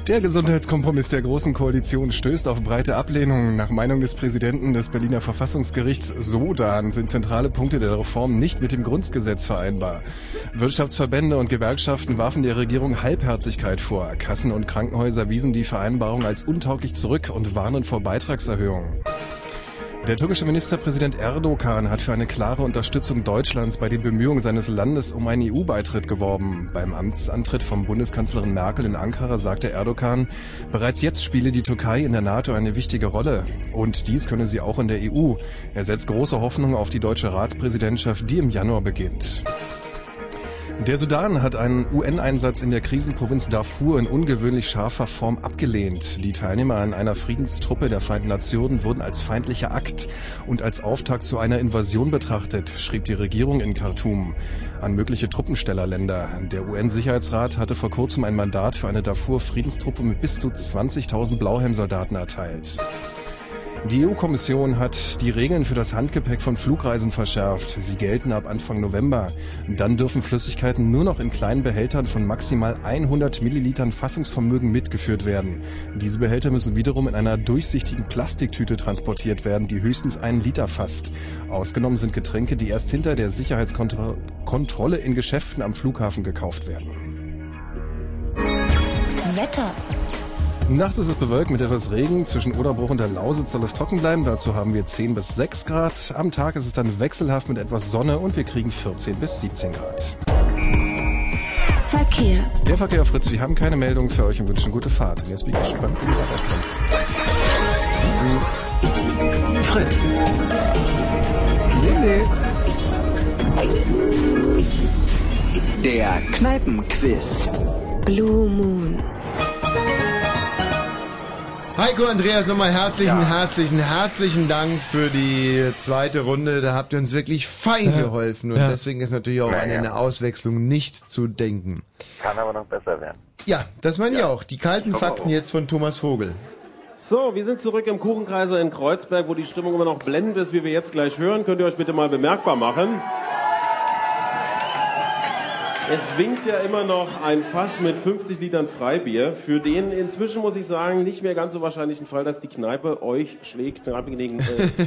Der 0.10 0.22
Gesundheitskompromiss 0.22 1.10
der 1.10 1.22
Großen 1.22 1.54
Koalition 1.54 2.12
stößt 2.12 2.48
auf 2.48 2.64
breite 2.64 2.96
Ablehnung. 2.96 3.56
Nach 3.56 3.70
Meinung 3.70 4.02
des 4.02 4.16
Präsidenten 4.16 4.74
des 4.74 4.90
Berliner 4.90 5.22
Verfassungsgerichts 5.22 6.08
Sodan 6.08 6.92
sind 6.92 7.12
zentrale 7.12 7.52
Punkte 7.52 7.78
der 7.78 8.00
Reform 8.00 8.40
nicht 8.40 8.60
mit 8.60 8.72
dem 8.72 8.84
Grundgesetz 8.84 9.46
vereinbar. 9.46 10.02
Wirtschaftsverbände 10.56 11.38
und 11.38 11.48
Gewerkschaften 11.48 12.18
warfen 12.18 12.42
der 12.42 12.58
Regierung 12.58 13.04
Halbherzigkeit 13.04 13.80
vor. 13.80 14.16
Kassen 14.18 14.52
und 14.52 14.68
Krankenhäuser 14.68 15.30
wiesen 15.30 15.54
die 15.54 15.64
Vereinbarung 15.64 16.26
als 16.26 16.42
untauglich 16.42 16.96
zurück 16.96 17.30
und 17.32 17.54
warnen 17.54 17.84
vor 17.84 18.02
Beitragserhöhungen. 18.02 19.04
Der 20.08 20.18
türkische 20.18 20.46
Ministerpräsident 20.46 21.20
Erdogan 21.20 21.90
hat 21.90 22.02
für 22.02 22.14
eine 22.14 22.26
klare 22.26 22.64
Unterstützung 22.64 23.24
Deutschlands 23.24 23.78
bei 23.78 23.90
den 23.90 24.02
Bemühungen 24.02 24.42
seines 24.42 24.68
Landes 24.68 25.12
um 25.12 25.28
einen 25.28 25.54
EU-Beitritt 25.54 26.08
geworben. 26.08 26.70
Beim 26.74 26.94
Amtsantritt 26.94 27.62
von 27.62 27.86
Bundeskanzlerin 27.86 28.54
Merkel 28.54 28.86
in 28.86 28.96
Ankara 28.96 29.38
sagte 29.38 29.72
Erdogan, 29.72 30.28
bereits 30.72 31.02
jetzt 31.02 31.24
spiele 31.24 31.52
die 31.52 31.64
Türkei 31.64 32.00
in 32.00 32.14
der 32.14 32.22
NATO 32.22 32.54
eine 32.54 32.76
wichtige 32.76 33.08
Rolle. 33.08 33.46
Und 33.72 34.08
dies 34.08 34.28
könne 34.28 34.48
sie 34.48 34.62
auch 34.62 34.80
in 34.80 34.88
der 34.88 35.00
EU. 35.02 35.36
Er 35.76 35.86
setzt 35.86 36.08
große 36.08 36.42
Hoffnung 36.42 36.76
auf 36.76 36.90
die 36.90 37.00
deutsche 37.00 37.32
Ratspräsidentschaft, 37.32 38.30
die 38.30 38.40
im 38.40 38.50
Januar 38.50 38.82
beginnt. 38.82 39.44
Der 40.88 40.98
Sudan 40.98 41.42
hat 41.42 41.58
einen 41.58 41.86
UN-Einsatz 41.94 42.62
in 42.62 42.72
der 42.72 42.80
Krisenprovinz 42.80 43.50
Darfur 43.50 44.00
in 44.00 44.08
ungewöhnlich 44.08 44.70
scharfer 44.70 45.08
Form 45.08 45.38
abgelehnt. 45.40 46.24
Die 46.24 46.32
Teilnehmer 46.32 46.78
an 46.78 46.94
einer 46.94 47.16
Friedenstruppe 47.16 47.90
der 47.90 48.00
Vereinten 48.00 48.30
Nationen 48.30 48.84
wurden 48.86 49.02
als 49.02 49.22
feindlicher 49.22 49.74
Akt 49.74 50.08
und 50.48 50.62
als 50.62 50.82
Auftakt 50.82 51.26
zu 51.26 51.38
einer 51.38 51.60
Invasion 51.60 52.12
betrachtet, 52.12 52.70
schrieb 52.78 53.04
die 53.06 53.14
Regierung 53.14 53.60
in 53.60 53.74
Khartoum 53.74 54.36
an 54.80 54.94
mögliche 54.94 55.30
Truppenstellerländer. 55.30 56.30
Der 56.50 56.66
UN-Sicherheitsrat 56.66 57.58
hatte 57.58 57.76
vor 57.76 57.92
kurzem 57.92 58.24
ein 58.24 58.38
Mandat 58.38 58.78
für 58.78 58.88
eine 58.88 59.04
Darfur-Friedenstruppe 59.04 60.02
mit 60.04 60.22
bis 60.22 60.40
zu 60.40 60.48
20.000 60.48 61.38
Blauhelmsoldaten 61.38 62.16
erteilt. 62.16 62.78
Die 63.88 64.06
EU-Kommission 64.06 64.78
hat 64.78 65.22
die 65.22 65.30
Regeln 65.30 65.64
für 65.66 65.74
das 65.74 65.94
Handgepäck 65.94 66.42
von 66.42 66.58
Flugreisen 66.58 67.12
verschärft. 67.12 67.78
Sie 67.80 67.96
gelten 67.96 68.34
ab 68.34 68.46
Anfang 68.46 68.82
November. 68.82 69.32
Dann 69.68 69.98
dürfen 69.98 70.22
Flüssigkeiten 70.22 70.92
nur 70.92 71.04
noch 71.04 71.20
in 71.20 71.32
kleinen 71.32 71.64
Behältern 71.64 72.06
von 72.06 72.26
maximal 72.26 72.78
100 72.84 73.42
Millilitern 73.42 73.92
Fassungsvermögen 73.92 74.72
mitgeführt 74.72 75.26
werden. 75.26 75.64
Diese 75.96 76.20
Behälter 76.20 76.52
müssen 76.52 76.76
wiederum 76.76 77.08
in 77.08 77.16
einer 77.16 77.38
durchsichtigen 77.38 78.08
Plastiktüte 78.08 78.78
transportiert 78.78 79.46
werden, 79.46 79.68
die 79.68 79.82
höchstens 79.82 80.18
einen 80.18 80.42
Liter 80.42 80.68
fasst. 80.68 81.12
Ausgenommen 81.50 81.98
sind 81.98 82.14
Getränke, 82.14 82.58
die 82.58 82.70
erst 82.70 82.92
hinter 82.92 83.16
der 83.16 83.32
Sicherheitskontrolle 83.32 84.98
in 84.98 85.16
Geschäften 85.16 85.64
am 85.64 85.74
Flughafen 85.74 86.24
gekauft 86.24 86.68
werden. 86.68 86.90
Wetter. 89.36 89.74
Nachts 90.70 91.00
ist 91.00 91.08
es 91.08 91.16
bewölkt 91.16 91.50
mit 91.50 91.62
etwas 91.62 91.90
Regen. 91.90 92.28
Zwischen 92.28 92.54
Oderbruch 92.54 92.92
und 92.92 93.00
der 93.00 93.08
Lausitz 93.08 93.54
soll 93.54 93.64
es 93.64 93.74
trocken 93.74 94.00
bleiben. 94.00 94.24
Dazu 94.24 94.54
haben 94.54 94.76
wir 94.76 94.86
10 94.86 95.16
bis 95.16 95.30
6 95.30 95.66
Grad. 95.66 96.14
Am 96.16 96.30
Tag 96.30 96.56
ist 96.56 96.68
es 96.68 96.74
dann 96.74 97.00
wechselhaft 97.00 97.50
mit 97.50 97.58
etwas 97.58 97.90
Sonne 97.90 98.20
und 98.20 98.36
wir 98.36 98.44
kriegen 98.44 98.70
14 98.70 99.16
bis 99.16 99.42
17 99.42 99.74
Grad. 99.74 100.18
Verkehr. 101.84 102.52
Der 102.68 102.78
Verkehr 102.78 103.02
auf 103.02 103.08
Fritz, 103.08 103.32
wir 103.32 103.42
haben 103.42 103.56
keine 103.56 103.78
Meldung 103.78 104.12
für 104.12 104.26
euch 104.26 104.40
und 104.40 104.48
wünschen 104.48 104.72
gute 104.72 104.92
Fahrt. 104.92 105.24
Und 105.24 105.30
jetzt 105.30 105.44
bin 105.44 105.56
ich 105.56 105.60
gespannt, 105.60 105.98
wie 106.02 106.12
das 106.12 106.20
rauskommt. 106.30 106.66
Fritz. 109.66 110.04
Nee, 111.82 111.98
nee. 112.00 112.22
Der 115.84 116.22
Kneipenquiz. 116.32 117.50
Blue 118.06 118.48
Moon. 118.48 119.02
Heiko 121.80 122.06
Andreas, 122.08 122.48
nochmal 122.48 122.72
herzlichen, 122.74 123.22
Ja. 123.22 123.40
herzlichen, 123.40 123.80
herzlichen 123.80 124.48
Dank 124.50 124.82
für 124.82 125.10
die 125.10 125.72
zweite 125.78 126.22
Runde. 126.22 126.60
Da 126.60 126.74
habt 126.74 126.92
ihr 126.92 127.00
uns 127.00 127.14
wirklich 127.14 127.48
fein 127.48 127.92
Ja. 127.96 128.02
geholfen 128.02 128.52
und 128.52 128.58
Ja. 128.58 128.68
deswegen 128.68 129.00
ist 129.00 129.12
natürlich 129.12 129.42
auch 129.42 129.52
Na 129.52 129.60
an 129.60 129.70
ja. 129.72 129.78
eine 129.78 129.96
Auswechslung 129.96 130.68
nicht 130.68 131.10
zu 131.10 131.28
denken. 131.28 131.84
Kann 132.22 132.38
aber 132.38 132.52
noch 132.52 132.66
besser 132.66 133.00
werden. 133.00 133.18
Ja, 133.46 133.64
das 133.80 133.98
meine 133.98 134.18
ich 134.18 134.24
auch. 134.24 134.44
Die 134.44 134.58
kalten 134.58 134.94
Fakten 134.94 135.30
jetzt 135.30 135.52
von 135.52 135.68
Thomas 135.70 135.98
Vogel. 136.00 136.34
So, 136.98 137.34
wir 137.34 137.46
sind 137.46 137.62
zurück 137.62 137.88
im 137.88 137.98
Kuchenkreiser 137.98 138.60
in 138.60 138.72
Kreuzberg, 138.72 139.30
wo 139.30 139.34
die 139.34 139.46
Stimmung 139.46 139.74
immer 139.74 139.86
noch 139.86 140.00
blendend 140.00 140.36
ist, 140.36 140.52
wie 140.52 140.66
wir 140.66 140.72
jetzt 140.72 140.92
gleich 140.92 141.18
hören. 141.18 141.46
Könnt 141.46 141.62
ihr 141.62 141.66
euch 141.66 141.78
bitte 141.78 141.94
mal 141.94 142.10
bemerkbar 142.10 142.58
machen? 142.58 143.02
Es 145.92 146.16
winkt 146.20 146.46
ja 146.46 146.58
immer 146.60 146.84
noch 146.84 147.08
ein 147.24 147.44
Fass 147.44 147.80
mit 147.80 147.96
50 147.96 148.40
Litern 148.40 148.68
Freibier. 148.68 149.34
Für 149.34 149.60
den 149.60 149.92
inzwischen, 149.92 150.42
muss 150.42 150.56
ich 150.56 150.68
sagen, 150.68 151.04
nicht 151.04 151.24
mehr 151.24 151.34
ganz 151.34 151.54
so 151.54 151.62
wahrscheinlichen 151.62 152.06
Fall, 152.06 152.24
dass 152.24 152.40
die 152.40 152.48
Kneipe 152.48 153.02
euch 153.02 153.38
schlägt. 153.42 153.86
Kneipe 153.86 154.12
gegen, 154.12 154.40
äh, 154.40 154.44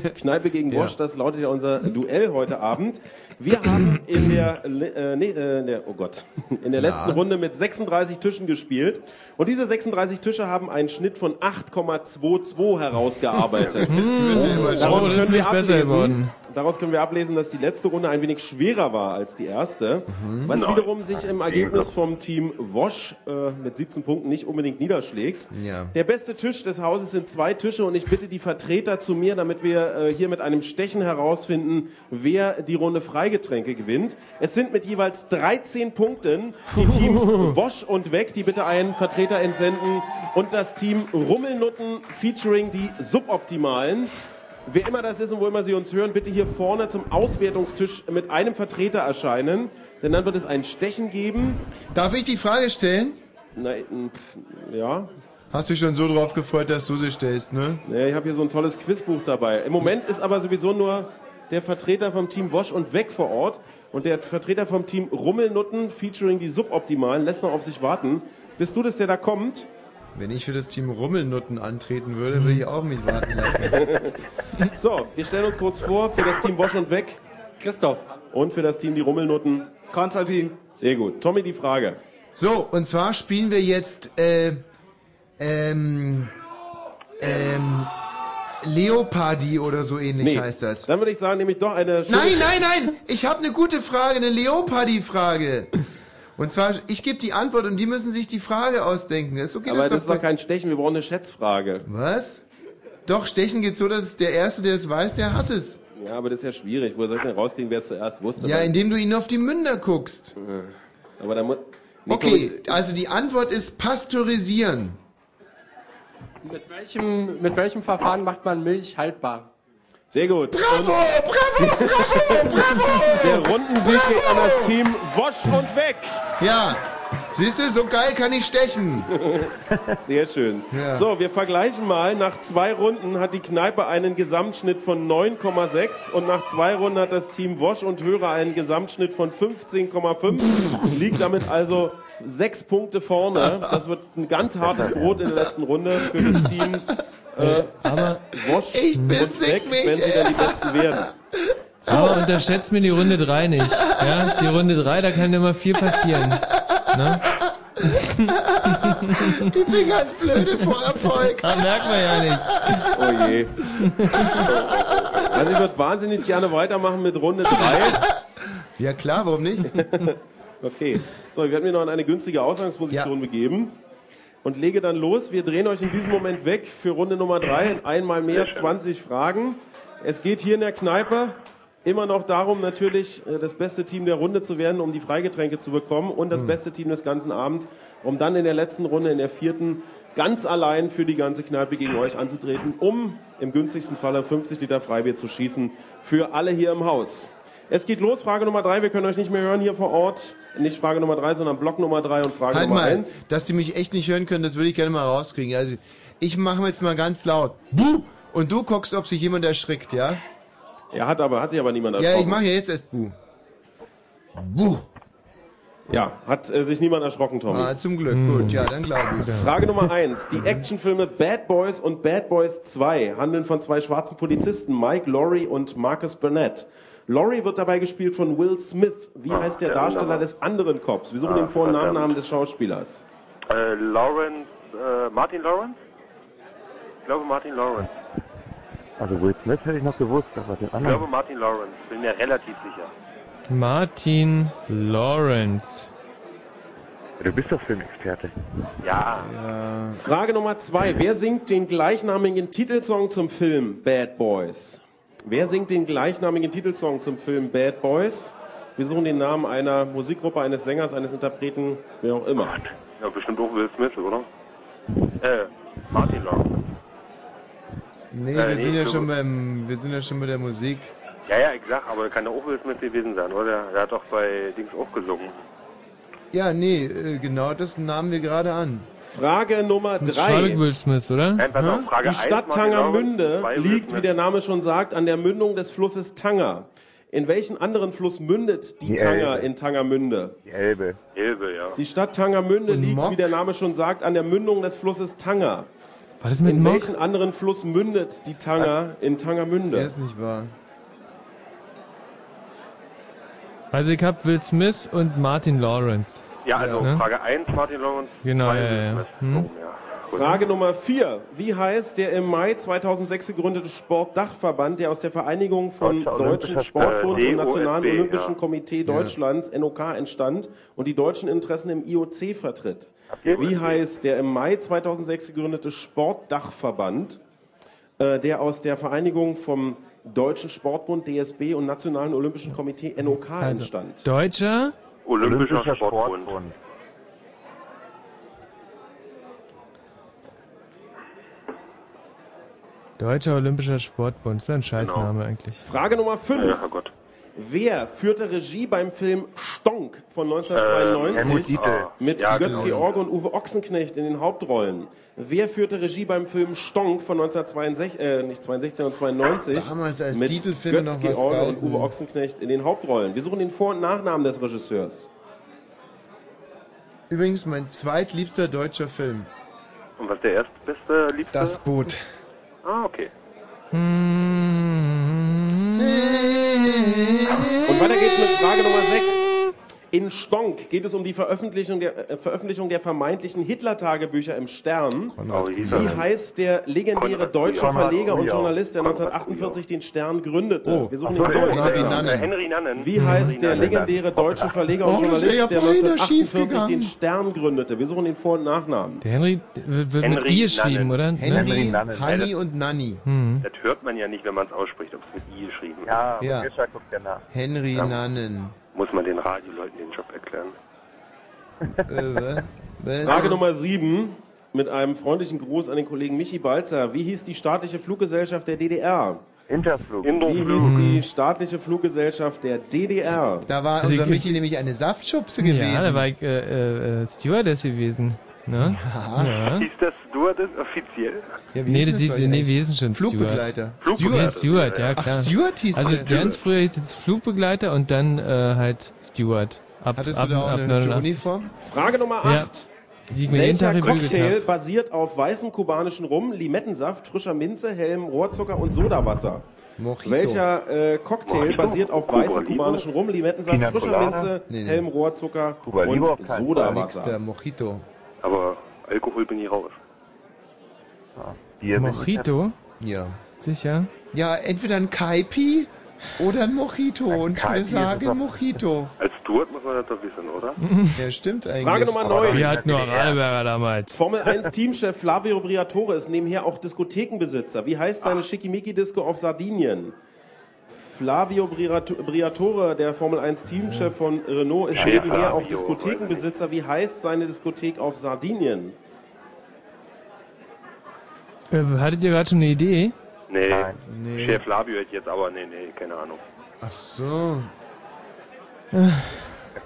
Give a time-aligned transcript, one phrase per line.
[0.20, 0.84] Kneipe gegen Ja.
[0.84, 3.00] Wosch, das lautet ja unser Duell heute Abend.
[3.40, 6.24] Wir haben in der, äh, nee, äh, in der oh Gott,
[6.64, 6.90] in der Ja.
[6.90, 9.00] letzten Runde mit 36 Tischen gespielt.
[9.36, 13.88] Und diese 36 Tische haben einen Schnitt von 8,22 herausgearbeitet.
[13.92, 14.40] Hm.
[14.42, 16.30] Ja immer Daraus Oh, das ist können wir nicht besser ablesen- geworden.
[16.54, 20.02] Daraus können wir ablesen, dass die letzte Runde ein wenig schwerer war als die erste,
[20.22, 20.48] Mhm.
[20.48, 20.70] was Nein.
[20.76, 25.46] wiederum sich im Ergebnis vom Team Wosch äh, mit 17 Punkten nicht unbedingt niederschlägt.
[25.64, 25.86] Ja.
[25.94, 29.34] Der beste Tisch des Hauses sind zwei Tische und ich bitte die Vertreter zu mir,
[29.34, 34.16] damit wir äh, hier mit einem Stechen herausfinden, wer die Runde Freigetränke gewinnt.
[34.40, 39.38] Es sind mit jeweils 13 Punkten die Teams Wosch und Weg, die bitte einen Vertreter
[39.38, 40.02] entsenden
[40.34, 44.06] und das Team Rummelnutten featuring die Suboptimalen.
[44.70, 48.04] Wer immer das ist und wo immer Sie uns hören, bitte hier vorne zum Auswertungstisch
[48.10, 49.70] mit einem Vertreter erscheinen,
[50.02, 51.58] denn dann wird es ein Stechen geben.
[51.94, 53.12] Darf ich die Frage stellen?
[53.56, 54.10] Nein,
[54.72, 55.08] ja.
[55.52, 57.78] Hast du dich schon so drauf gefreut, dass du sie stellst, ne?
[57.90, 59.62] Ja, ich habe hier so ein tolles Quizbuch dabei.
[59.62, 61.10] Im Moment ist aber sowieso nur
[61.50, 63.60] der Vertreter vom Team Wosch und Weg vor Ort
[63.90, 68.22] und der Vertreter vom Team Rummelnutten featuring die Suboptimalen lässt noch auf sich warten.
[68.58, 69.66] Bist du das, der da kommt?
[70.16, 73.62] Wenn ich für das Team Rummelnutten antreten würde, würde ich auch mich warten lassen.
[74.74, 77.16] So, wir stellen uns kurz vor für das Team Wosch und Weg.
[77.60, 77.98] Christoph.
[78.32, 79.66] Und für das Team die Rummelnutten.
[79.92, 80.50] Konstantin.
[80.72, 81.20] Sehr gut.
[81.22, 81.96] Tommy, die Frage.
[82.34, 84.52] So, und zwar spielen wir jetzt äh,
[85.40, 86.28] ähm,
[87.20, 87.86] ähm,
[88.64, 90.40] Leopardi oder so ähnlich Nee.
[90.40, 90.86] heißt das.
[90.86, 92.04] Dann würde ich sagen, nehme ich doch eine...
[92.08, 92.96] Nein, nein, nein!
[93.06, 95.66] Ich habe eine gute Frage, eine Leopardi-Frage.
[96.36, 99.36] Und zwar, ich gebe die Antwort und die müssen sich die Frage ausdenken.
[99.36, 101.82] Ist okay, Aber das doch ist doch kein Stechen, wir brauchen eine Schätzfrage.
[101.86, 102.44] Was?
[103.06, 105.82] Doch, Stechen geht so, dass es der Erste, der es weiß, der hat es.
[106.04, 106.94] Ja, aber das ist ja schwierig.
[106.96, 108.46] Woher soll ich denn rauskriegen, wer es zuerst wusste?
[108.48, 110.34] Ja, indem du ihn auf die Münder guckst.
[111.20, 111.58] Aber da muss...
[112.04, 114.90] Nee, Okay, also die Antwort ist pasteurisieren.
[116.42, 119.51] Mit welchem, mit welchem Verfahren macht man Milch haltbar?
[120.12, 120.50] Sehr gut.
[120.50, 120.92] Bravo,
[121.24, 122.84] bravo, bravo, bravo!
[123.24, 124.86] Der Rundensieg geht an das Team
[125.16, 125.96] Wosch und Weg.
[126.42, 126.76] Ja,
[127.30, 129.02] siehst du, so geil kann ich stechen.
[130.06, 130.66] Sehr schön.
[130.70, 130.96] Ja.
[130.96, 132.14] So, wir vergleichen mal.
[132.14, 137.10] Nach zwei Runden hat die Kneipe einen Gesamtschnitt von 9,6 und nach zwei Runden hat
[137.10, 140.42] das Team Wosch und Hörer einen Gesamtschnitt von 15,5.
[140.98, 141.90] Liegt damit also
[142.26, 143.66] sechs Punkte vorne.
[143.70, 146.82] Das wird ein ganz hartes Brot in der letzten Runde für das Team
[147.36, 148.18] äh, Aber,
[148.48, 151.06] Wosch Ich besieg Weg, mich, wenn sie dann die Besten werden.
[151.86, 153.70] aber unterschätzt mir die Runde 3 nicht.
[153.70, 156.30] Ja, die Runde 3, da kann immer viel passieren.
[156.96, 157.20] Ne?
[159.54, 161.40] Ich bin ganz blöde vor Erfolg.
[161.40, 162.38] Da merkt man ja nicht.
[162.98, 163.46] Oh je.
[165.32, 167.50] Also ich würde wahnsinnig gerne weitermachen mit Runde 3.
[168.78, 169.64] Ja klar, warum nicht?
[170.64, 171.00] Okay,
[171.32, 173.72] so, ich werde mir noch in eine günstige Ausgangsposition begeben
[174.42, 175.32] und lege dann los.
[175.32, 177.84] Wir drehen euch in diesem Moment weg für Runde Nummer 3.
[177.84, 179.54] Einmal mehr 20 Fragen.
[180.04, 181.30] Es geht hier in der Kneipe
[181.84, 185.58] immer noch darum, natürlich äh, das beste Team der Runde zu werden, um die Freigetränke
[185.58, 186.46] zu bekommen und das Hm.
[186.46, 187.68] beste Team des ganzen Abends,
[188.04, 189.82] um dann in der letzten Runde, in der vierten,
[190.14, 194.80] ganz allein für die ganze Kneipe gegen euch anzutreten, um im günstigsten Falle 50 Liter
[194.80, 195.70] Freibier zu schießen
[196.02, 197.28] für alle hier im Haus.
[197.70, 198.82] Es geht los, Frage Nummer 3.
[198.82, 200.34] Wir können euch nicht mehr hören hier vor Ort.
[200.58, 203.24] Nicht Frage Nummer 3, sondern Block Nummer 3 und Frage Halt Nummer mal, 1.
[203.28, 205.54] dass die mich echt nicht hören können, das würde ich gerne mal rauskriegen.
[205.54, 205.76] Also,
[206.20, 207.54] ich mache jetzt mal ganz laut.
[207.70, 208.02] Buh!
[208.32, 210.16] Und du guckst, ob sich jemand erschrickt, ja?
[210.92, 212.22] Er hat aber, hat sich aber niemand Ja, erschrocken.
[212.22, 213.10] ich mache ja jetzt erst Buh.
[214.54, 214.78] Buh!
[215.90, 217.58] Ja, hat äh, sich niemand erschrocken, Tommy.
[217.58, 218.14] Ah, zum Glück.
[218.14, 219.26] Gut, ja, dann glaube ich.
[219.26, 220.28] Frage Nummer 1.
[220.28, 225.46] Die Actionfilme Bad Boys und Bad Boys 2 handeln von zwei schwarzen Polizisten, Mike Laurie
[225.46, 226.66] und Marcus Burnett.
[227.08, 229.10] Laurie wird dabei gespielt von Will Smith.
[229.14, 231.12] Wie heißt der Darsteller des anderen Cops?
[231.12, 233.04] Wir suchen den Vor- und Nachnamen des Schauspielers.
[233.52, 235.76] Äh, Lawrence, äh, Martin Lawrence?
[237.00, 237.90] Ich glaube Martin Lawrence.
[239.00, 240.98] Also Will Smith hätte ich noch gewusst, aber den Ich anderen.
[240.98, 241.72] glaube Martin Lawrence.
[241.90, 242.86] Bin mir relativ sicher.
[243.48, 245.88] Martin Lawrence.
[247.24, 248.30] Du bist doch Filmexperte.
[248.84, 249.24] Ja.
[249.98, 250.94] Frage Nummer zwei.
[250.98, 254.80] Wer singt den gleichnamigen Titelsong zum Film Bad Boys?
[255.24, 258.32] Wer singt den gleichnamigen Titelsong zum Film Bad Boys?
[258.76, 262.56] Wir suchen den Namen einer Musikgruppe, eines Sängers, eines Interpreten, wer auch immer.
[263.00, 264.20] Ja, bestimmt auch Will Smith, oder?
[265.22, 265.44] Äh,
[265.90, 266.50] Martin Lawrence.
[268.10, 270.78] Nee, Äh, wir nee, sind ja schon beim, wir sind ja schon bei der Musik.
[271.28, 273.70] Ja, ja, ich sag, aber kann ja auch Will Smith gewesen sein, oder?
[273.72, 275.28] Der hat doch bei Dings auch gesungen.
[276.32, 278.80] Ja, nee, äh, genau das nahmen wir gerade an.
[279.18, 280.56] Frage Nummer Das drei.
[280.58, 281.32] Will Smith, oder?
[281.34, 284.60] Nein, pass auf, Frage Die Stadt 1, Martin Tangermünde Will liegt, wie der Name schon
[284.62, 286.66] sagt, an der Mündung des Flusses Tanger.
[287.10, 289.46] In welchen anderen Fluss mündet die, Die Tanger Elbe.
[289.46, 290.34] in Tangermünde?
[290.46, 290.94] Die Elbe.
[291.14, 291.68] Elbe, ja.
[291.76, 293.10] Die Stadt Tangermünde Und liegt, Mock?
[293.12, 295.64] wie der Name schon sagt, an der Mündung des Flusses Tanger.
[296.22, 296.72] Was ist mit In Mock?
[296.72, 299.76] welchen anderen Fluss mündet die Tanger in Der Tangermünde?
[299.78, 300.44] ist nicht wahr.
[303.72, 306.22] Also ich hab Will Smith und Martin Lawrence.
[306.44, 306.96] Ja, also Ne?
[306.96, 308.10] Frage 1, Martin Lawrence.
[308.24, 309.06] Genau, zwei ja, ja.
[309.20, 309.50] Hm.
[310.08, 311.20] Frage Nummer 4.
[311.38, 316.60] Wie heißt der im Mai 2006 gegründete Sportdachverband, der aus der Vereinigung von Deutscher Deutschen
[316.60, 318.38] Sportbund Äh, und Nationalen Olympischen ja.
[318.38, 322.88] Komitee Deutschlands, NOK, entstand und die deutschen Interessen im IOC vertritt?
[323.24, 327.20] Wie heißt der im Mai 2006 gegründete Sportdachverband,
[327.98, 333.60] äh, der aus der Vereinigung vom Deutschen Sportbund, DSB und Nationalen Olympischen Komitee NOK Also,
[333.62, 334.06] entstand?
[334.06, 334.72] Deutscher,
[335.06, 336.52] Olympischer, Sportbund.
[342.98, 344.36] Deutscher Olympischer Sportbund.
[344.40, 345.56] Das ist ein Scheißname eigentlich.
[345.56, 346.44] Frage Nummer 5.
[346.44, 346.92] Ja, Herrgott.
[347.36, 351.86] Wer führte Regie beim Film Stonk von Ähm, 1992 Helmut Dietl.
[351.98, 352.64] mit Ja, Götz genau.
[352.78, 354.86] George und Uwe Ochsenknecht in den Hauptrollen?
[355.16, 360.18] Wer führte Regie beim Film Stonk von 1962, äh, nicht 62, sondern 92 Damals, als
[360.18, 361.62] mit Titelfilme Götz noch was George und.
[361.62, 363.14] Uwe Ochsenknecht in den Hauptrollen?
[363.14, 365.10] Wir suchen den Vor- und Nachnamen des Regisseurs.
[367.10, 369.26] Übrigens mein zweitliebster deutscher Film.
[369.98, 371.38] Und was der erstbeste, liebste?
[371.38, 371.98] Das Boot.
[372.64, 373.10] Ah, okay.
[373.72, 373.82] Und
[379.94, 385.12] In Stonk geht es um die Veröffentlichung der, äh, Veröffentlichung der vermeintlichen Hitler-Tagebücher im Stern.
[385.18, 387.72] Oh, wie heißt der legendäre Konrad deutsche Kujau.
[387.72, 388.26] Verleger und.
[388.26, 390.70] Journalist, der Konrad 1948 den Stern gründete?
[390.70, 391.84] Oh, Wir suchen so, Vor- und Henry Nachnamen.
[391.84, 392.18] Äh, Nannen.
[392.20, 392.86] Henry Nannen.
[392.86, 396.68] Wie heißt der legendäre deutsche Verleger und Journalist, der beinahe 1948 schiefgegangen.
[396.68, 397.78] den Stern gründete?
[397.78, 399.00] Wir suchen den Vor- und Nachnamen.
[399.00, 401.12] Der Henry wird mit Henry I geschrieben, oder?
[401.12, 402.00] Henry, Nannen.
[402.00, 402.96] Hanni und Nanni.
[403.04, 403.40] Hm.
[403.42, 405.88] Das hört man ja nicht, wenn man es ausspricht, ob es mit I geschrieben wird.
[405.88, 406.42] Ja, Ja.
[406.72, 407.20] Guckt ja nach.
[407.30, 408.48] Henry Nannen.
[408.74, 410.48] Muss man den Radioleuten den Job erklären.
[412.86, 413.04] Äh?
[413.04, 414.08] Frage Nummer 7
[414.52, 416.92] mit einem freundlichen Gruß an den Kollegen Michi Balzer.
[416.92, 419.20] Wie hieß die staatliche Fluggesellschaft der DDR?
[419.48, 420.04] Interflug.
[420.04, 423.40] Wie hieß die staatliche Fluggesellschaft der DDR?
[423.46, 425.84] Da war Also unser ich- Michi nämlich eine Saftschubse Ja, gewesen.
[425.84, 428.14] da war ich äh, äh, Stewardess gewesen.
[428.46, 428.76] Ne?
[429.24, 429.58] Ja.
[429.58, 431.22] Hieß das Stewardess offiziell?
[431.54, 432.48] Ja, wie Nee, hieß das denn nee, wir eigentlich?
[432.48, 433.72] hießen schon Flugbegleiter.
[433.82, 433.98] Steward.
[433.98, 434.20] Steward.
[434.22, 435.22] Nee, Steward, ja Ach, klar.
[435.22, 436.04] Steward hieß Also der.
[436.04, 439.60] ganz früher hieß es Flugbegleiter und dann äh, halt Steward.
[439.84, 440.96] Ab, Hattest ab, du da auch ab eine 89.
[441.12, 441.50] Uniform?
[441.72, 442.42] Frage Nummer Ja.
[442.42, 442.68] 8.
[443.10, 447.74] Die ich mir jeden Tag Welcher Cocktail basiert auf weißem kubanischen Rum, Limettensaft, frischer Minze,
[447.74, 449.42] hellem Rohrzucker und Sodawasser?
[449.78, 450.10] Mojito.
[450.10, 451.56] Welcher äh, Cocktail Mojito?
[451.62, 453.98] basiert auf Cuba weißem kubanischen Rum, Limettensaft, frischer?
[453.98, 454.68] Minze, Nee, nee.
[454.68, 456.06] hellem Rohrzucker Cuba und
[456.38, 457.02] Sodawasser?
[457.04, 457.80] der Mojito.
[458.22, 458.56] Aber
[458.88, 459.70] Alkohol bin ich raus.
[461.60, 462.52] Bier ich Mojito?
[462.80, 463.06] Ja.
[463.40, 463.86] Sicher?
[464.14, 465.66] Ja, entweder ein Kaipi
[466.18, 467.04] oder ein Mojito.
[467.06, 468.88] Und ich würde sagen doch- Mojito.
[468.98, 470.54] Als Steward muss man das doch wissen, oder?
[471.04, 471.64] Ja, stimmt eigentlich.
[471.64, 472.36] Frage Nummer 9.
[472.36, 473.96] Wir hatten nur Radeberger damals.
[473.96, 477.66] Formel 1 Teamchef Flavio Briatore ist nebenher auch Diskothekenbesitzer.
[477.66, 479.92] Wie heißt seine Schickimicki-Disco auf Sardinien?
[481.06, 486.52] Flavio Briato- Briatore, der Formel 1 Teamchef von Renault, ist nebenher auch Diskothekenbesitzer.
[486.52, 488.72] Wie heißt seine Diskothek auf Sardinien?
[491.50, 492.92] Äh, hattet ihr gerade schon eine Idee?
[493.28, 493.48] Nee.
[493.48, 493.74] Nein.
[494.00, 494.26] Nee.
[494.26, 496.18] Chef Flavio hätte ich jetzt aber, nee, nee, keine Ahnung.
[496.60, 497.42] Ach so.
[498.72, 498.92] F1.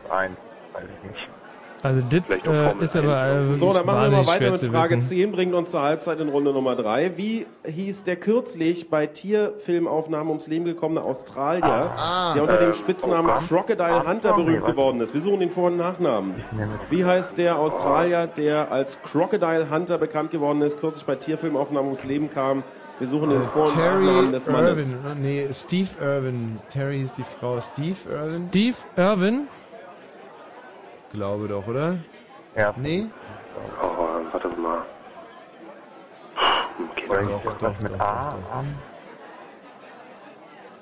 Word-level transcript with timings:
Weiß 0.09 0.85
ich 1.05 1.11
nicht. 1.11 1.29
Also 1.87 2.03
das 2.09 2.23
äh, 2.47 2.83
ist 2.85 2.97
aber 2.97 3.27
äh, 3.27 3.49
So, 3.51 3.73
dann 3.73 3.87
machen 3.87 4.11
wir 4.11 4.19
mal 4.19 4.27
weiter 4.27 4.51
mit 4.51 4.59
zu 4.61 4.71
Frage 4.71 4.97
wissen. 4.97 5.09
10, 5.09 5.33
bringt 5.33 5.55
uns 5.55 5.71
zur 5.71 5.83
Halbzeit 5.83 6.21
in 6.21 6.29
Runde 6.29 6.53
Nummer 6.53 6.77
3. 6.77 7.17
Wie 7.17 7.47
hieß 7.67 8.05
der 8.05 8.17
kürzlich 8.17 8.91
bei 8.91 9.07
Tierfilmaufnahmen 9.07 10.29
ums 10.29 10.47
Leben 10.47 10.65
gekommene 10.65 11.03
Australier, 11.03 11.93
Ah. 11.97 12.33
der 12.35 12.43
unter 12.43 12.57
dem 12.59 12.69
Ähm, 12.69 12.75
Spitznamen 12.75 13.31
oh. 13.31 13.41
Crocodile 13.47 14.07
Hunter 14.07 14.31
Ach, 14.33 14.37
berühmt 14.37 14.67
geworden 14.67 15.01
ist? 15.01 15.15
Wir 15.15 15.21
suchen 15.21 15.41
den 15.41 15.51
Vor- 15.51 15.69
und 15.69 15.77
Nachnamen. 15.77 16.35
Wie 16.91 17.05
heißt 17.05 17.39
der 17.39 17.59
Australier, 17.59 18.27
der 18.27 18.71
als 18.73 18.99
Crocodile 19.03 19.71
Hunter 19.71 19.99
bekannt 19.99 20.31
geworden 20.31 20.63
ist, 20.63 20.81
kürzlich 20.81 21.05
bei 21.05 21.17
Tierfilmaufnahmen 21.17 21.87
ums 21.91 22.05
Leben 22.05 22.31
kam? 22.31 22.63
Wir 22.99 23.09
suchen 23.09 23.29
den 23.29 23.43
Vor- 23.45 23.65
und 23.69 23.75
Terry 23.75 24.05
Nachnamen 24.07 24.33
des 24.33 24.49
Mannes. 24.49 24.93
Irwin. 24.93 25.01
oder? 25.05 25.15
Nee, 25.15 25.49
Steve 25.53 25.89
Irwin. 26.01 26.59
Terry 26.71 27.03
ist 27.03 27.19
die 27.19 27.25
Frau. 27.25 27.61
Steve 27.61 27.97
Irwin? 28.11 28.29
Steve 28.49 28.77
Irwin? 28.97 29.49
Glaube 31.13 31.49
doch, 31.49 31.67
oder? 31.67 31.99
Ja. 32.57 32.75
Nee? 32.77 33.07
Oh, 33.83 33.87
warte 34.33 34.49
mal. 34.49 34.83
Keine 36.97 37.09
Oder 37.09 37.19
Ahnung. 37.21 37.41
irgendwas 37.45 37.81
mit 37.83 38.01
A? 38.01 38.35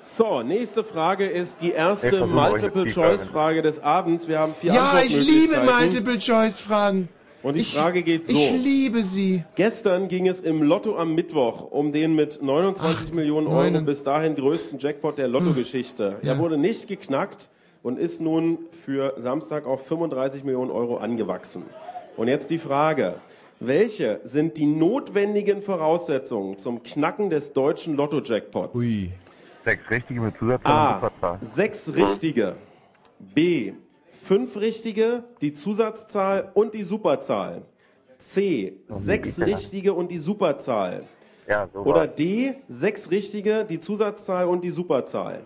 So, 0.03 0.43
nächste 0.43 0.83
Frage 0.83 1.25
ist 1.25 1.61
die 1.61 1.69
Ich 1.69 1.75
erste 1.75 2.25
Multiple-Choice-Frage 2.27 3.61
des 3.61 3.81
Abends. 3.81 4.27
Wir 4.27 4.39
haben 4.39 4.53
vier 4.53 4.73
Ja, 4.73 4.99
ich 5.03 5.17
liebe. 5.17 5.61
Multiple-Choice-Fragen. 5.61 7.09
Und 7.41 7.55
die 7.55 7.63
Frage 7.63 8.01
geht 8.03 8.25
so. 8.27 8.33
Ich 8.33 8.51
liebe 8.53 9.03
sie. 9.03 9.43
Gestern 9.55 10.07
ging 10.07 10.27
es 10.27 10.41
im 10.41 10.63
Lotto 10.63 10.97
am 10.97 11.13
Mittwoch 11.13 11.61
um 11.71 11.91
den 11.91 12.15
mit 12.15 12.41
29 12.41 13.13
Millionen 13.13 13.47
Euro 13.47 13.57
meine- 13.57 13.81
bis 13.83 14.03
dahin 14.03 14.35
größten 14.35 14.79
Jackpot 14.79 15.17
der 15.19 15.27
Lottogeschichte. 15.27 16.17
Ja. 16.23 16.33
Er 16.33 16.39
wurde 16.39 16.57
nicht 16.57 16.87
geknackt 16.87 17.49
und 17.85 17.99
ist 17.99 18.19
nun 18.19 18.57
für 18.71 19.13
Samstag 19.17 19.67
auf 19.67 19.85
35 19.85 20.43
Millionen 20.43 20.71
Euro 20.71 20.97
angewachsen. 20.97 21.61
Und 22.17 22.27
jetzt 22.27 22.49
die 22.49 22.57
Frage. 22.57 23.21
Welche 23.59 24.21
sind 24.23 24.57
die 24.57 24.65
notwendigen 24.65 25.61
Voraussetzungen 25.61 26.57
zum 26.57 26.81
Knacken 26.81 27.29
des 27.29 27.53
deutschen 27.53 27.95
Lotto-Jackpots? 27.95 28.75
Ui. 28.75 29.11
Sechs 29.63 29.87
richtige 29.91 30.19
mit 30.19 30.35
Zusatzzahl 30.35 31.11
und 31.21 31.23
A. 31.23 31.39
Sechs 31.41 31.95
richtige. 31.95 32.55
B. 33.19 33.73
Fünf 34.09 34.59
richtige, 34.59 35.23
die 35.41 35.53
Zusatzzahl 35.53 36.51
und 36.55 36.73
die 36.73 36.83
Superzahl. 36.83 37.61
C. 38.17 38.77
Sechs 38.89 39.37
ekelhaft. 39.37 39.61
richtige 39.61 39.93
und 39.93 40.09
die 40.09 40.17
Superzahl. 40.17 41.03
Ja, 41.47 41.69
Oder. 41.75 42.07
D. 42.07 42.55
Sechs 42.67 43.11
richtige, 43.11 43.63
die 43.63 43.79
Zusatzzahl 43.79 44.47
und 44.47 44.63
die 44.63 44.71
Superzahl. 44.71 45.45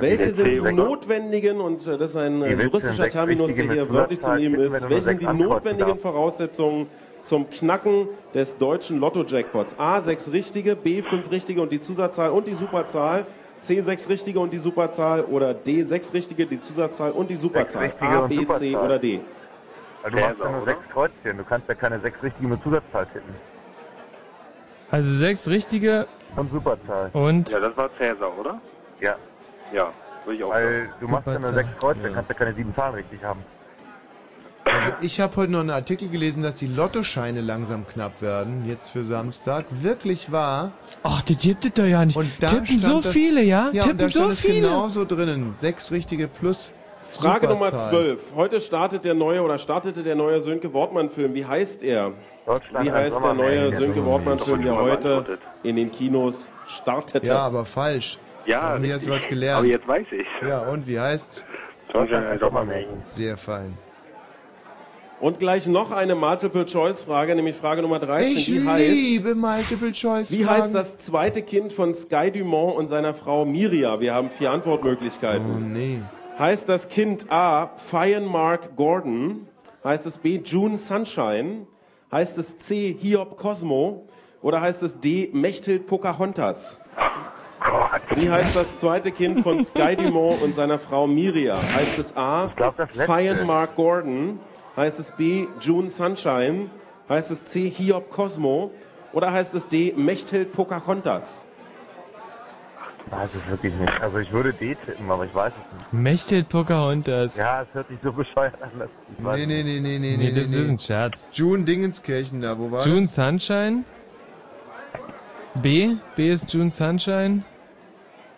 Welche 0.00 0.32
sind 0.32 0.54
die 0.54 0.60
notwendigen, 0.60 1.60
und 1.60 1.86
das 1.86 2.00
ist 2.10 2.16
ein 2.16 2.42
juristischer 2.42 3.08
Terminus, 3.08 3.54
der 3.54 3.70
hier 3.72 3.90
wörtlich 3.90 4.20
zu 4.20 4.32
nehmen 4.34 4.60
ist, 4.60 4.88
welche 4.88 5.02
sind 5.02 5.22
die 5.22 5.26
notwendigen? 5.26 5.98
Voraussetzungen 5.98 6.86
zum 7.22 7.48
Knacken 7.50 8.08
des 8.34 8.56
deutschen 8.58 9.00
Lotto-Jackpots? 9.00 9.76
A. 9.78 10.00
Sechs 10.00 10.30
richtige, 10.32 10.76
B. 10.76 11.02
Fünf 11.02 11.30
richtige 11.30 11.60
und 11.62 11.72
die 11.72 11.80
Zusatzzahl 11.80 12.30
und 12.30 12.46
die 12.46 12.54
Superzahl. 12.54 13.26
C. 13.60 13.80
Sechs 13.80 14.08
richtige 14.08 14.38
und 14.38 14.52
die 14.52 14.58
Superzahl. 14.58 15.24
Oder 15.24 15.52
D. 15.52 15.82
Sechs 15.82 16.12
richtige, 16.14 16.46
die 16.46 16.60
Zusatzzahl 16.60 17.10
und 17.10 17.28
die 17.28 17.36
Superzahl. 17.36 17.86
richtige 17.86 18.08
A, 18.10 18.18
und 18.20 18.28
B, 18.28 18.36
C 18.36 18.42
Superzahl. 18.70 18.84
oder 18.84 18.98
D. 18.98 19.20
Weil 20.02 20.10
du 20.12 20.18
machst 20.20 20.38
ja 20.38 20.50
nur 20.52 20.64
sechs 20.64 20.78
Kreuzchen. 20.92 21.38
Du 21.38 21.44
kannst 21.44 21.68
ja 21.68 21.74
keine 21.74 21.98
sechs 22.00 22.22
richtige 22.22 22.46
mit 22.48 22.62
Zusatzzahl 22.62 23.06
tippen. 23.06 23.34
Also 24.90 25.12
sechs 25.12 25.48
richtige 25.48 26.06
Und 26.36 26.50
Superzahl. 26.52 27.10
und 27.12 27.50
Ja, 27.50 27.58
das 27.60 27.76
war 27.76 27.90
Cäsar, 27.98 28.38
oder? 28.38 28.60
Ja. 29.00 29.16
Ja, 29.72 29.92
würde 30.24 30.36
ich 30.38 30.44
auch 30.44 30.50
Weil 30.50 30.86
sagen. 30.86 30.92
du 31.00 31.08
machst 31.08 31.26
ja 31.26 31.38
nur 31.38 31.50
sechs 31.50 31.68
Kreuzchen, 31.78 32.02
dann 32.02 32.14
kannst 32.14 32.30
ja 32.30 32.34
keine 32.34 32.54
sieben 32.54 32.74
Zahlen 32.74 32.94
richtig 32.94 33.22
haben. 33.22 33.44
Also 34.64 34.90
ich 35.00 35.18
habe 35.20 35.34
heute 35.36 35.52
noch 35.52 35.60
einen 35.60 35.70
Artikel 35.70 36.08
gelesen, 36.08 36.42
dass 36.42 36.56
die 36.56 36.66
Lottoscheine 36.66 37.40
langsam 37.40 37.86
knapp 37.86 38.20
werden, 38.20 38.66
jetzt 38.66 38.90
für 38.90 39.02
Samstag. 39.02 39.64
Wirklich 39.70 40.30
wahr. 40.30 40.72
Ach, 41.02 41.22
die 41.22 41.36
gibt 41.36 41.64
es 41.64 41.72
doch 41.72 41.84
ja 41.84 42.04
nicht. 42.04 42.16
Und 42.16 42.30
da 42.40 42.48
Tippen 42.48 42.78
so 42.78 43.00
das, 43.00 43.12
viele, 43.12 43.42
ja? 43.42 43.70
Ja, 43.72 43.82
Tippen 43.82 43.92
und 43.92 44.00
da 44.02 44.08
so 44.08 44.18
stand 44.20 44.32
es 44.34 44.40
viele. 44.42 44.60
genauso 44.60 45.04
drinnen. 45.06 45.54
Sechs 45.56 45.90
richtige 45.90 46.28
plus 46.28 46.74
Frage 47.10 47.48
Nummer 47.48 47.66
Superzahl. 47.66 47.90
12. 47.90 48.34
Heute 48.36 48.60
startet 48.60 49.04
der 49.06 49.14
neue 49.14 49.40
oder 49.42 49.56
startete 49.56 50.02
der 50.02 50.14
neue 50.14 50.40
Sönke 50.40 50.72
Wortmann-Film. 50.72 51.32
Wie 51.32 51.46
heißt 51.46 51.82
er? 51.82 52.12
Wie 52.80 52.92
heißt 52.92 53.22
der 53.22 53.34
neue 53.34 53.74
Sönke 53.74 54.04
Wortmann-Film, 54.04 54.62
der 54.62 54.76
heute 54.76 55.38
in 55.62 55.76
den 55.76 55.90
Kinos 55.90 56.50
startete? 56.66 57.26
Ja, 57.26 57.38
aber 57.38 57.64
falsch. 57.64 58.18
Ja, 58.48 58.74
Und 58.76 58.84
jetzt 58.84 59.02
richtig. 59.06 59.10
was 59.12 59.28
gelernt. 59.28 59.58
Aber 59.58 59.66
jetzt 59.66 59.86
weiß 59.86 60.06
ich. 60.10 60.48
Ja, 60.48 60.60
und 60.60 60.86
wie 60.86 60.98
heißt's? 60.98 61.44
Sehr 63.00 63.36
fein. 63.36 63.76
Und 65.20 65.38
gleich 65.40 65.66
noch 65.66 65.90
eine 65.90 66.14
Multiple-Choice-Frage, 66.14 67.34
nämlich 67.34 67.56
Frage 67.56 67.82
Nummer 67.82 67.98
13. 67.98 68.36
Ich 68.36 68.46
die 68.46 68.64
heißt, 68.66 68.88
liebe 68.88 69.34
Multiple 69.34 69.92
Choice. 69.92 70.32
wie 70.32 70.46
heißt 70.46 70.74
das 70.74 70.96
zweite 70.96 71.42
Kind 71.42 71.72
von 71.72 71.92
Sky 71.92 72.30
Dumont 72.30 72.76
und 72.76 72.86
seiner 72.88 73.14
Frau 73.14 73.44
Miria? 73.44 74.00
Wir 74.00 74.14
haben 74.14 74.30
vier 74.30 74.52
Antwortmöglichkeiten. 74.52 75.46
Oh 75.46 75.58
nee. 75.58 76.02
Heißt 76.38 76.68
das 76.68 76.88
Kind 76.88 77.30
A. 77.32 77.72
Fionn 77.76 78.24
Mark 78.26 78.76
Gordon? 78.76 79.48
Heißt 79.82 80.06
es 80.06 80.18
B. 80.18 80.40
June 80.44 80.78
Sunshine? 80.78 81.66
Heißt 82.12 82.38
es 82.38 82.56
C. 82.56 82.96
Hiob 82.98 83.36
Cosmo? 83.36 84.06
Oder 84.40 84.60
heißt 84.60 84.84
es 84.84 85.00
D. 85.00 85.30
Mechthild 85.32 85.86
Pocahontas? 85.88 86.80
Wie 88.14 88.30
heißt 88.30 88.56
das 88.56 88.78
zweite 88.78 89.10
Kind 89.12 89.42
von 89.42 89.62
Sky 89.64 89.96
Dumont 89.96 90.42
und 90.42 90.54
seiner 90.54 90.78
Frau 90.78 91.06
Miria? 91.06 91.54
Heißt 91.56 91.98
es 91.98 92.16
A. 92.16 92.50
glaub. 92.56 92.74
Fionn 92.92 93.46
Mark 93.46 93.74
Gordon? 93.76 94.40
Heißt 94.76 94.98
es 95.00 95.10
B. 95.12 95.46
June 95.60 95.90
Sunshine? 95.90 96.70
Heißt 97.08 97.30
es 97.30 97.44
C. 97.44 97.68
Hiob 97.70 98.10
Cosmo? 98.10 98.70
Oder 99.12 99.32
heißt 99.32 99.54
es 99.54 99.66
D. 99.68 99.92
Mechthild 99.96 100.52
Pocahontas? 100.52 101.46
Weiß 103.10 103.34
es 103.34 103.48
wirklich 103.48 103.72
nicht. 103.74 104.00
Also 104.02 104.18
ich 104.18 104.30
würde 104.32 104.52
D 104.52 104.74
tippen, 104.84 105.10
aber 105.10 105.24
ich 105.24 105.34
weiß 105.34 105.52
es 105.52 105.78
nicht. 105.78 105.92
Mechthild 105.92 106.48
Pocahontas. 106.50 107.36
Ja, 107.38 107.62
es 107.62 107.68
hört 107.72 107.88
sich 107.88 107.98
so 108.02 108.12
bescheuert 108.12 108.60
an. 108.62 108.70
dass 108.78 108.88
ich 109.18 109.24
weiß 109.24 109.36
Nee, 109.38 109.46
nee, 109.46 109.62
nee, 109.62 109.80
nee, 109.80 109.98
nee, 109.98 110.16
Nee, 110.16 110.30
nee. 110.30 110.32
das 110.32 110.50
nee. 110.50 110.58
ist 110.60 110.70
ein 110.70 110.78
Scherz. 110.78 111.26
June 111.32 111.64
Dingenskirchen 111.64 112.42
da, 112.42 112.58
wo 112.58 112.70
war 112.70 112.86
June 112.86 113.00
das? 113.02 113.14
Sunshine. 113.14 113.84
B. 115.54 115.96
B 116.16 116.30
ist 116.30 116.52
June 116.52 116.70
Sunshine. 116.70 117.44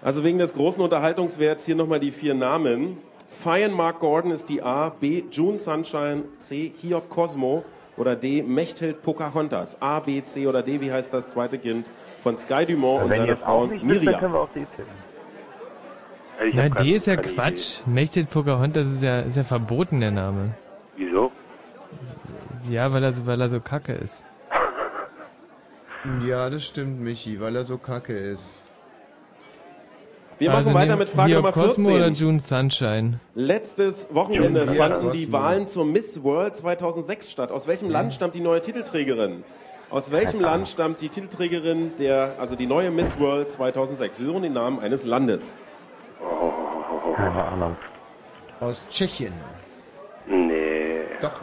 Also 0.03 0.25
wegen 0.25 0.39
des 0.39 0.55
großen 0.55 0.83
Unterhaltungswerts 0.83 1.67
hier 1.67 1.77
nochmal 1.77 2.01
die 2.01 2.11
vier 2.11 2.35
Namen. 2.35 2.99
Fionn 3.29 3.73
Mark 3.73 4.01
Gordon 4.01 4.31
ist 4.33 4.49
die 4.49 4.63
A, 4.63 4.89
B 4.89 5.25
June 5.31 5.59
Sunshine, 5.59 6.25
C 6.39 6.73
Hiob 6.81 7.09
Cosmo 7.11 7.65
oder 7.97 8.17
D 8.17 8.43
Mechthild 8.43 9.03
Pocahontas. 9.03 9.81
A, 9.81 10.01
B, 10.01 10.23
C 10.25 10.47
oder 10.47 10.63
D, 10.63 10.81
wie 10.81 10.91
heißt 10.91 11.13
das 11.13 11.29
zweite 11.29 11.59
Kind 11.59 11.91
von 12.23 12.37
Sky 12.37 12.65
Dumont 12.67 13.05
und 13.05 13.15
seiner 13.15 13.37
Frau 13.37 13.65
auch 13.65 13.67
nicht 13.67 13.87
wisst, 13.87 14.07
dann 14.07 14.19
können 14.19 14.33
Miriam? 14.33 14.33
wir 14.33 14.41
auch 14.41 14.49
D 14.49 14.67
tippen. 14.77 15.11
Na, 16.55 16.69
D 16.71 16.93
ist 16.95 17.07
ja 17.07 17.17
Quatsch. 17.17 17.83
Mechthild 17.87 18.31
Pocahontas 18.31 18.87
ist 18.87 19.03
ja, 19.03 19.21
ist 19.21 19.37
ja 19.37 19.43
verboten, 19.43 20.01
der 20.01 20.11
Name. 20.11 20.55
Idee. 20.97 21.07
Wieso? 21.11 21.33
Ja, 22.71 22.91
weil 22.93 23.05
er 23.05 23.13
so, 23.13 23.27
weil 23.27 23.41
er 23.41 23.49
so 23.51 23.61
kacke 23.61 23.93
ist. 23.93 24.25
Ja, 26.27 26.49
das 26.49 26.65
stimmt, 26.65 26.99
Michi, 27.03 27.39
weil 27.43 27.55
er 27.55 27.65
so 27.65 27.77
kacke 27.77 28.15
ist. 28.15 28.59
Wir 30.41 30.49
machen 30.49 30.69
also 30.69 30.75
weiter 30.75 30.87
nehmen 30.87 30.99
mit 31.01 31.11
Frage 31.11 31.35
Nummer 31.35 31.53
Cosmo 31.53 31.91
oder 31.91 32.07
14. 32.07 32.15
June 32.15 32.41
Sunshine? 32.41 33.21
Letztes 33.35 34.09
Wochenende 34.11 34.61
June 34.65 34.75
fanden 34.75 35.13
die 35.13 35.27
Cosmo. 35.27 35.33
Wahlen 35.39 35.67
zur 35.67 35.85
Miss 35.85 36.23
World 36.25 36.57
2006 36.57 37.31
statt. 37.31 37.53
Aus 37.53 37.67
welchem 37.67 37.91
Land 37.91 38.15
stammt 38.15 38.35
die 38.35 38.41
neue 38.41 38.63
Titelträgerin? 38.63 39.45
Aus 39.91 40.11
welchem 40.11 40.41
Land 40.41 40.69
stammt 40.69 41.03
die 41.03 41.11
Titelträgerin 41.11 41.93
der, 41.99 42.37
also 42.39 42.57
die 42.57 42.65
neue 42.65 42.91
Miss 42.91 43.21
World 43.21 43.53
2006? 43.53 44.19
Wir 44.19 44.27
suchen 44.27 44.43
den 44.43 44.55
Namen 44.55 44.81
eines 44.81 45.05
Landes. 45.05 45.59
Keine 47.17 47.45
Ahnung. 47.45 47.77
Aus 48.61 48.87
Tschechien. 48.89 49.35
Nee. 50.27 51.03
Doch. 51.21 51.39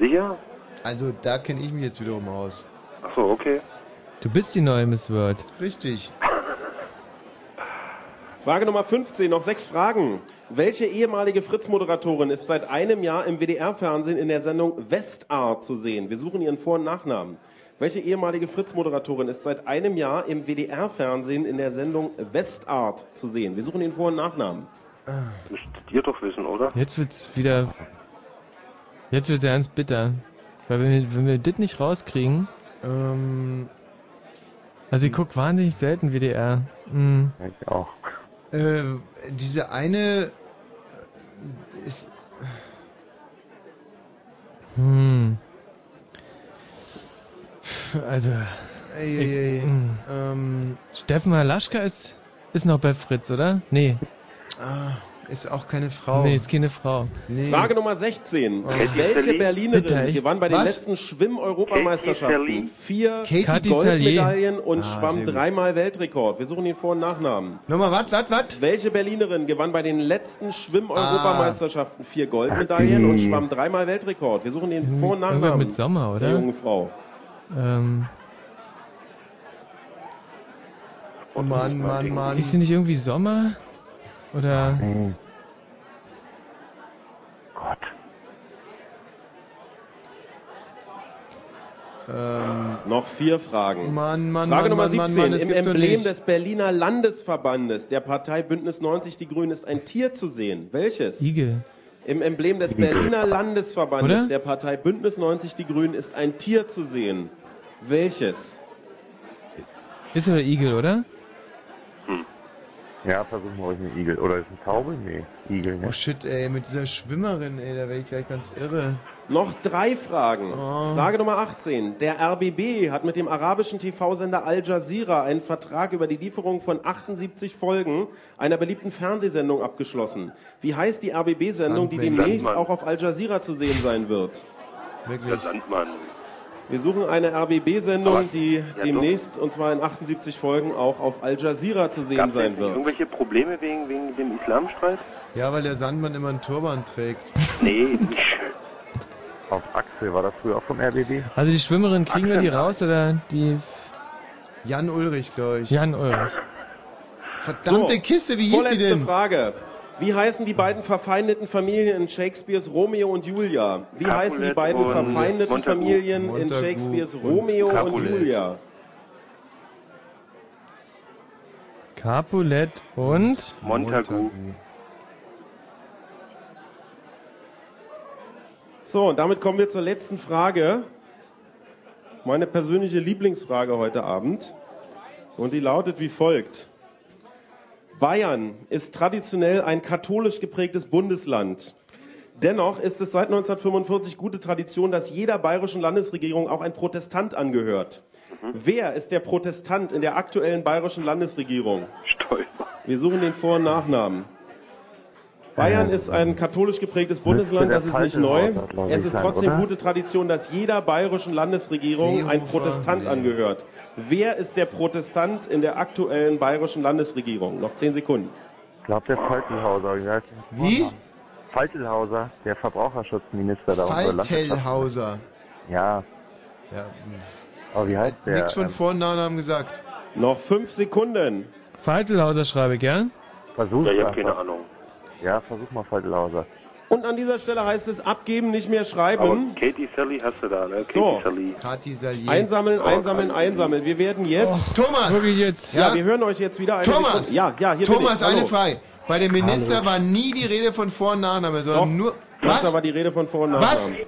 Sicher? 0.00 0.38
Also 0.82 1.12
da 1.20 1.36
kenne 1.36 1.60
ich 1.60 1.74
mich 1.74 1.84
jetzt 1.84 2.00
wiederum 2.00 2.26
aus. 2.28 2.66
Achso, 3.02 3.32
okay. 3.32 3.60
Du 4.20 4.30
bist 4.30 4.54
die 4.54 4.62
neue 4.62 4.86
Miss 4.86 5.10
World. 5.10 5.44
Richtig. 5.60 6.10
Frage 8.38 8.66
Nummer 8.66 8.84
15, 8.84 9.28
noch 9.30 9.42
sechs 9.42 9.66
Fragen. 9.66 10.20
Welche 10.48 10.86
ehemalige 10.86 11.42
Fritz-Moderatorin 11.42 12.30
ist 12.30 12.46
seit 12.46 12.68
einem 12.70 13.02
Jahr 13.02 13.26
im 13.26 13.40
WDR-Fernsehen 13.40 14.16
in 14.16 14.28
der 14.28 14.40
Sendung 14.40 14.90
Westart 14.90 15.64
zu 15.64 15.74
sehen? 15.74 16.08
Wir 16.08 16.16
suchen 16.16 16.40
ihren 16.40 16.56
Vor- 16.56 16.76
und 16.76 16.84
Nachnamen. 16.84 17.36
Welche 17.80 18.00
ehemalige 18.00 18.48
Fritz-Moderatorin 18.48 19.28
ist 19.28 19.42
seit 19.42 19.66
einem 19.66 19.96
Jahr 19.96 20.26
im 20.26 20.46
WDR-Fernsehen 20.46 21.44
in 21.46 21.58
der 21.58 21.70
Sendung 21.72 22.10
Westart 22.32 23.06
zu 23.12 23.26
sehen? 23.28 23.56
Wir 23.56 23.62
suchen 23.62 23.80
ihren 23.80 23.92
Vor- 23.92 24.08
und 24.08 24.16
Nachnamen. 24.16 24.66
Müsstet 25.50 25.92
ihr 25.92 26.02
doch 26.02 26.20
wissen, 26.22 26.46
oder? 26.46 26.70
Jetzt 26.74 26.98
wird's 26.98 27.30
wieder. 27.36 27.68
Jetzt 29.10 29.30
wird's 29.30 29.44
ganz 29.44 29.68
bitter. 29.68 30.12
Weil 30.68 30.82
wenn 30.82 30.92
wir, 30.92 31.14
wenn 31.16 31.26
wir 31.26 31.38
das 31.38 31.58
nicht 31.58 31.80
rauskriegen. 31.80 32.46
Ähm, 32.84 33.68
Also 34.90 35.06
ich 35.06 35.12
guck 35.12 35.36
wahnsinnig 35.36 35.74
selten 35.74 36.12
WDR. 36.12 36.62
Hm. 36.90 37.32
Ich 37.60 37.68
auch. 37.68 37.88
Äh, 38.52 38.82
diese 39.30 39.70
eine 39.70 40.30
äh, 41.84 41.86
ist. 41.86 42.10
Hm. 44.76 45.38
Also. 48.08 48.30
Ey, 48.96 49.18
ey, 49.18 49.58
ey. 49.58 49.60
Hm. 49.62 49.98
Ähm, 50.10 50.78
Steffen 50.94 51.32
Halaschka 51.34 51.78
ist, 51.78 52.16
ist 52.52 52.64
noch 52.64 52.80
bei 52.80 52.94
Fritz, 52.94 53.30
oder? 53.30 53.60
Nee. 53.70 53.96
ah, 54.60 54.96
ist 55.28 55.50
auch 55.50 55.66
keine 55.68 55.90
Frau. 55.90 56.22
Nee, 56.22 56.36
ist 56.36 56.50
keine 56.50 56.68
Frau. 56.68 57.06
Nee. 57.28 57.50
Frage 57.50 57.74
Nummer 57.74 57.94
16. 57.96 58.64
Katie 58.66 58.88
Welche? 58.96 59.34
Berlinerin 59.34 59.82
Bitte, 59.82 60.12
gewann 60.12 60.40
bei 60.40 60.48
den 60.48 60.56
Was? 60.58 60.64
letzten 60.64 60.96
Schwimm-Europameisterschaften 60.96 62.70
vier 62.76 63.22
Katie 63.44 63.68
Goldmedaillen 63.70 64.58
und 64.58 64.80
Ah, 64.80 64.82
schwamm 64.84 65.26
dreimal 65.26 65.74
Weltrekord? 65.74 66.38
Wir 66.38 66.46
suchen 66.46 66.64
den 66.64 66.74
Vor- 66.74 66.92
und 66.92 67.00
Nachnamen. 67.00 67.58
Nochmal, 67.68 67.90
wat, 67.90 68.10
wat, 68.10 68.30
wat? 68.30 68.56
Welche 68.60 68.90
Berlinerin 68.90 69.46
gewann 69.46 69.70
bei 69.72 69.82
den 69.82 69.98
letzten 70.00 70.46
Ah. 70.48 70.52
Schwimm-Europameisterschaften 70.52 72.04
vier 72.04 72.26
Goldmedaillen 72.26 73.10
und 73.10 73.18
schwamm 73.18 73.48
dreimal 73.48 73.86
Weltrekord? 73.86 74.44
Wir 74.44 74.52
suchen 74.52 74.70
den 74.70 74.98
Vor- 74.98 75.12
und 75.12 75.20
Nachnamen. 75.20 75.58
mit 75.58 75.72
Sommer, 75.72 76.18
Der 76.18 76.30
oder? 76.30 76.38
jungen 76.40 76.54
Frau. 76.54 76.90
Ähm, 77.56 78.06
Oh 81.34 81.42
Mann, 81.42 81.78
Mann, 81.78 82.08
Mann. 82.08 82.38
Ist 82.38 82.50
sie 82.50 82.58
nicht 82.58 82.70
irgendwie 82.70 82.96
Sommer? 82.96 83.52
Oder? 84.38 84.78
Nee. 84.80 85.12
Gott. 87.54 87.78
Ähm, 92.08 92.78
Noch 92.86 93.06
vier 93.06 93.38
Fragen. 93.38 93.92
Mann, 93.92 94.30
Mann, 94.30 94.48
Frage 94.48 94.70
Mann, 94.70 94.70
Nummer 94.70 94.82
Mann, 94.94 95.10
17. 95.10 95.16
Mann, 95.16 95.30
Mann, 95.30 95.32
das 95.32 95.42
Im 95.42 95.52
Emblem 95.52 95.90
nicht. 95.90 96.06
des 96.06 96.20
Berliner 96.22 96.72
Landesverbandes 96.72 97.88
der 97.88 98.00
Partei 98.00 98.42
Bündnis 98.42 98.80
90 98.80 99.16
Die 99.16 99.28
Grünen 99.28 99.50
ist 99.50 99.66
ein 99.66 99.84
Tier 99.84 100.12
zu 100.14 100.26
sehen. 100.28 100.68
Welches? 100.72 101.20
Igel. 101.20 101.62
Im 102.06 102.22
Emblem 102.22 102.58
des. 102.60 102.72
Berliner 102.74 103.26
Landesverbandes 103.26 104.20
Oder? 104.20 104.28
der 104.28 104.38
Partei 104.38 104.76
Bündnis 104.76 105.18
90 105.18 105.54
Die 105.56 105.66
Grünen 105.66 105.94
ist 105.94 106.14
ein 106.14 106.38
Tier 106.38 106.66
zu 106.68 106.82
sehen. 106.84 107.28
Welches? 107.82 108.60
Ist 110.14 110.28
aber 110.28 110.40
Igel, 110.40 110.72
oder? 110.74 111.04
Ja, 113.08 113.24
versuchen 113.24 113.56
wir 113.56 113.64
euch 113.64 113.78
einen 113.78 113.98
Igel. 113.98 114.18
Oder 114.18 114.36
ist 114.36 114.50
ein 114.50 114.58
Taube? 114.66 114.94
Nee, 114.94 115.24
Igel. 115.48 115.78
Ne? 115.78 115.86
Oh 115.88 115.92
shit, 115.92 116.26
ey, 116.26 116.50
mit 116.50 116.66
dieser 116.66 116.84
Schwimmerin, 116.84 117.58
ey, 117.58 117.74
da 117.74 117.88
werde 117.88 118.00
ich 118.00 118.06
gleich 118.06 118.28
ganz 118.28 118.52
irre. 118.60 118.96
Noch 119.30 119.54
drei 119.54 119.96
Fragen. 119.96 120.52
Oh. 120.52 120.94
Frage 120.94 121.16
Nummer 121.16 121.38
18. 121.38 121.96
Der 122.00 122.20
RBB 122.20 122.90
hat 122.90 123.04
mit 123.04 123.16
dem 123.16 123.26
arabischen 123.26 123.78
TV-Sender 123.78 124.44
Al 124.44 124.62
Jazeera 124.62 125.22
einen 125.22 125.40
Vertrag 125.40 125.94
über 125.94 126.06
die 126.06 126.18
Lieferung 126.18 126.60
von 126.60 126.80
78 126.84 127.56
Folgen 127.56 128.08
einer 128.36 128.58
beliebten 128.58 128.90
Fernsehsendung 128.90 129.62
abgeschlossen. 129.62 130.32
Wie 130.60 130.74
heißt 130.74 131.02
die 131.02 131.12
RBB-Sendung, 131.14 131.88
die 131.88 131.96
demnächst 131.96 132.44
Sandmann. 132.44 132.56
auch 132.56 132.68
auf 132.68 132.86
Al 132.86 133.00
Jazeera 133.00 133.40
zu 133.40 133.54
sehen 133.54 133.80
sein 133.82 134.10
wird? 134.10 134.44
Der 135.26 135.38
Sandmann. 135.38 135.88
Wir 136.70 136.78
suchen 136.80 137.08
eine 137.08 137.32
RBB-Sendung, 137.32 138.28
die 138.32 138.56
Ja, 138.56 138.62
demnächst, 138.84 139.38
und 139.38 139.50
zwar 139.52 139.72
in 139.72 139.80
78 139.82 140.36
Folgen, 140.38 140.74
auch 140.74 141.00
auf 141.00 141.22
Al 141.22 141.38
Jazeera 141.40 141.90
zu 141.90 142.02
sehen 142.02 142.30
sein 142.30 142.58
wird. 142.58 142.70
irgendwelche 142.72 143.06
Probleme 143.06 143.58
wegen, 143.60 143.88
wegen 143.88 144.14
dem 144.16 144.38
Islamstreit? 144.38 144.98
Ja, 145.34 145.50
weil 145.52 145.62
der 145.62 145.76
Sandmann 145.76 146.14
immer 146.14 146.28
einen 146.28 146.42
Turban 146.42 146.84
trägt. 146.84 147.32
Nee, 147.62 147.98
nicht. 147.98 148.36
Auf 149.50 149.62
Axel 149.72 150.12
war 150.12 150.22
das 150.22 150.32
früher 150.42 150.56
auch 150.58 150.62
vom 150.62 150.78
RBB? 150.78 151.22
Also 151.34 151.50
die 151.50 151.58
Schwimmerin, 151.58 152.04
kriegen 152.04 152.28
wir 152.28 152.36
die 152.36 152.48
raus 152.48 152.82
oder 152.82 153.18
die... 153.30 153.58
Jan 154.64 154.90
Ulrich, 154.90 155.34
glaube 155.34 155.60
ich. 155.60 155.70
Jan 155.70 155.94
Ulrich. 155.94 156.32
Verdammte 157.40 157.98
Kiste, 158.00 158.36
wie 158.36 158.42
hieß 158.42 158.50
sie 158.50 158.56
vorletzte 158.56 158.88
denn? 158.90 159.04
Frage. 159.04 159.54
Wie 160.00 160.14
heißen 160.14 160.46
die 160.46 160.54
beiden 160.54 160.82
verfeindeten 160.82 161.48
Familien 161.48 162.02
in 162.02 162.08
Shakespeares 162.08 162.72
Romeo 162.72 163.08
und 163.08 163.26
Julia? 163.26 163.86
Wie 163.92 164.04
Capulet 164.04 164.16
heißen 164.16 164.42
die 164.44 164.52
beiden 164.52 164.84
und 164.84 164.92
verfeindeten 164.92 165.54
Montagu. 165.54 165.80
Familien 165.80 166.22
in 166.22 166.30
Montagu 166.30 166.54
Shakespeares 166.54 167.14
und 167.16 167.24
Romeo 167.24 167.66
und 167.68 167.74
Capulet. 167.74 168.10
Julia? 168.10 168.58
Capulet 171.96 172.82
und... 172.94 173.56
Montagu. 173.60 174.30
So, 178.80 179.08
und 179.08 179.18
damit 179.18 179.40
kommen 179.40 179.58
wir 179.58 179.68
zur 179.68 179.82
letzten 179.82 180.16
Frage. 180.16 180.84
Meine 182.24 182.46
persönliche 182.46 183.00
Lieblingsfrage 183.00 183.76
heute 183.76 184.04
Abend. 184.04 184.54
Und 185.36 185.52
die 185.52 185.60
lautet 185.60 185.98
wie 185.98 186.08
folgt. 186.08 186.68
Bayern 187.98 188.54
ist 188.70 188.94
traditionell 188.94 189.62
ein 189.62 189.82
katholisch 189.82 190.38
geprägtes 190.38 190.86
Bundesland. 190.86 191.74
Dennoch 192.40 192.78
ist 192.78 193.00
es 193.00 193.10
seit 193.10 193.26
1945 193.26 194.16
gute 194.16 194.38
Tradition, 194.38 194.92
dass 194.92 195.10
jeder 195.10 195.38
bayerischen 195.38 195.80
Landesregierung 195.80 196.48
auch 196.48 196.60
ein 196.60 196.72
Protestant 196.72 197.34
angehört. 197.34 198.04
Wer 198.52 198.94
ist 198.94 199.10
der 199.10 199.18
Protestant 199.18 199.92
in 199.92 200.00
der 200.00 200.16
aktuellen 200.16 200.62
bayerischen 200.62 201.02
Landesregierung? 201.02 201.86
Stolper. 202.04 202.68
Wir 202.86 202.98
suchen 202.98 203.20
den 203.20 203.32
Vor- 203.32 203.56
und 203.56 203.64
Nachnamen. 203.64 204.24
Bayern 205.58 205.90
ist 205.90 206.08
ein 206.10 206.36
katholisch 206.36 206.80
geprägtes 206.80 207.20
Bundesland, 207.20 207.70
das 207.70 207.84
ist 207.84 207.98
nicht 207.98 208.16
neu. 208.16 208.52
Es 208.88 209.04
ist 209.04 209.16
trotzdem 209.18 209.56
gute 209.56 209.76
Tradition, 209.76 210.28
dass 210.28 210.50
jeder 210.52 210.80
bayerischen 210.80 211.34
Landesregierung 211.34 212.28
ein 212.28 212.44
Protestant 212.44 213.06
angehört. 213.06 213.64
Wer 213.96 214.36
ist 214.36 214.56
der 214.56 214.66
Protestant 214.66 215.46
in 215.46 215.60
der 215.60 215.76
aktuellen 215.76 216.38
bayerischen 216.38 216.82
Landesregierung? 216.82 217.60
Noch 217.60 217.74
zehn 217.74 217.92
Sekunden. 217.92 218.30
Ich 218.80 218.86
glaube, 218.86 219.06
der 219.08 219.16
Faltelhauser. 219.18 220.22
Wie? 220.52 220.86
Faltelhauser, 221.52 222.30
der 222.44 222.56
Verbraucherschutzminister 222.56 223.74
da. 223.74 223.86
Faltelhauser. 223.86 225.18
Ja, 225.70 226.02
Ja, 226.70 226.84
aber 227.74 227.88
wie 227.88 227.96
heißt 227.98 228.14
der? 228.26 228.34
nichts 228.36 228.52
von 228.52 228.64
Ähm, 228.64 228.68
Vor- 228.70 228.90
und 228.90 228.98
Nachnamen 228.98 229.36
gesagt. 229.36 229.82
Noch 230.14 230.38
fünf 230.38 230.70
Sekunden. 230.70 231.46
Faltelhauser 231.78 232.44
schreibe 232.44 232.74
ich, 232.74 232.80
gell? 232.80 233.06
Versuch 233.54 233.84
Ja, 233.86 233.92
ich 233.92 234.04
habe 234.04 234.14
keine 234.16 234.36
Ahnung. 234.36 234.60
Ja, 235.22 235.40
versuch 235.40 235.70
mal 235.72 235.84
Faltelhauser. 235.84 236.46
Und 236.90 237.04
an 237.04 237.16
dieser 237.16 237.38
Stelle 237.38 237.64
heißt 237.66 237.86
es 237.88 238.00
abgeben, 238.00 238.50
nicht 238.50 238.70
mehr 238.70 238.80
Aber 238.80 238.88
schreiben. 238.88 239.54
Katie 239.60 239.88
Sally 239.94 240.18
hast 240.24 240.36
du 240.40 240.48
da, 240.48 240.66
ne? 240.68 240.80
So. 240.82 241.20
Katie 241.22 241.22
Sally. 241.22 241.54
Kati 241.62 241.92
Salier. 241.92 242.30
Einsammeln, 242.30 242.80
einsammeln, 242.80 243.30
einsammeln. 243.30 243.84
Wir 243.84 243.98
werden 243.98 244.24
jetzt. 244.24 244.74
Thomas! 244.74 245.12
Wirklich 245.12 245.36
jetzt. 245.38 245.74
Ja, 245.74 245.92
wir 245.94 246.02
hören 246.04 246.22
euch 246.22 246.38
jetzt 246.38 246.58
wieder. 246.58 246.76
Eine 246.78 246.84
Thomas! 246.90 247.34
Ja, 247.34 247.54
ja, 247.58 247.74
hier 247.74 247.86
Thomas, 247.86 248.20
bin 248.20 248.28
ich. 248.28 248.32
eine 248.32 248.36
Hallo. 248.38 248.46
Frage. 248.46 248.76
Bei 249.06 249.18
dem 249.18 249.32
Minister 249.32 249.84
war 249.84 249.98
nie 249.98 250.32
die 250.32 250.44
Rede 250.46 250.72
von 250.72 250.88
Vor- 250.90 251.12
und 251.12 251.20
Nachname, 251.20 251.62
sondern 251.62 251.90
Doch. 251.90 251.96
nur. 252.04 252.14
Was? 252.42 252.72
war 252.72 252.80
die 252.80 252.90
Rede 252.90 253.12
von 253.12 253.26
Vor- 253.28 253.42
und 253.44 253.52
Was? 253.54 253.90
Nachnamen. 253.90 254.06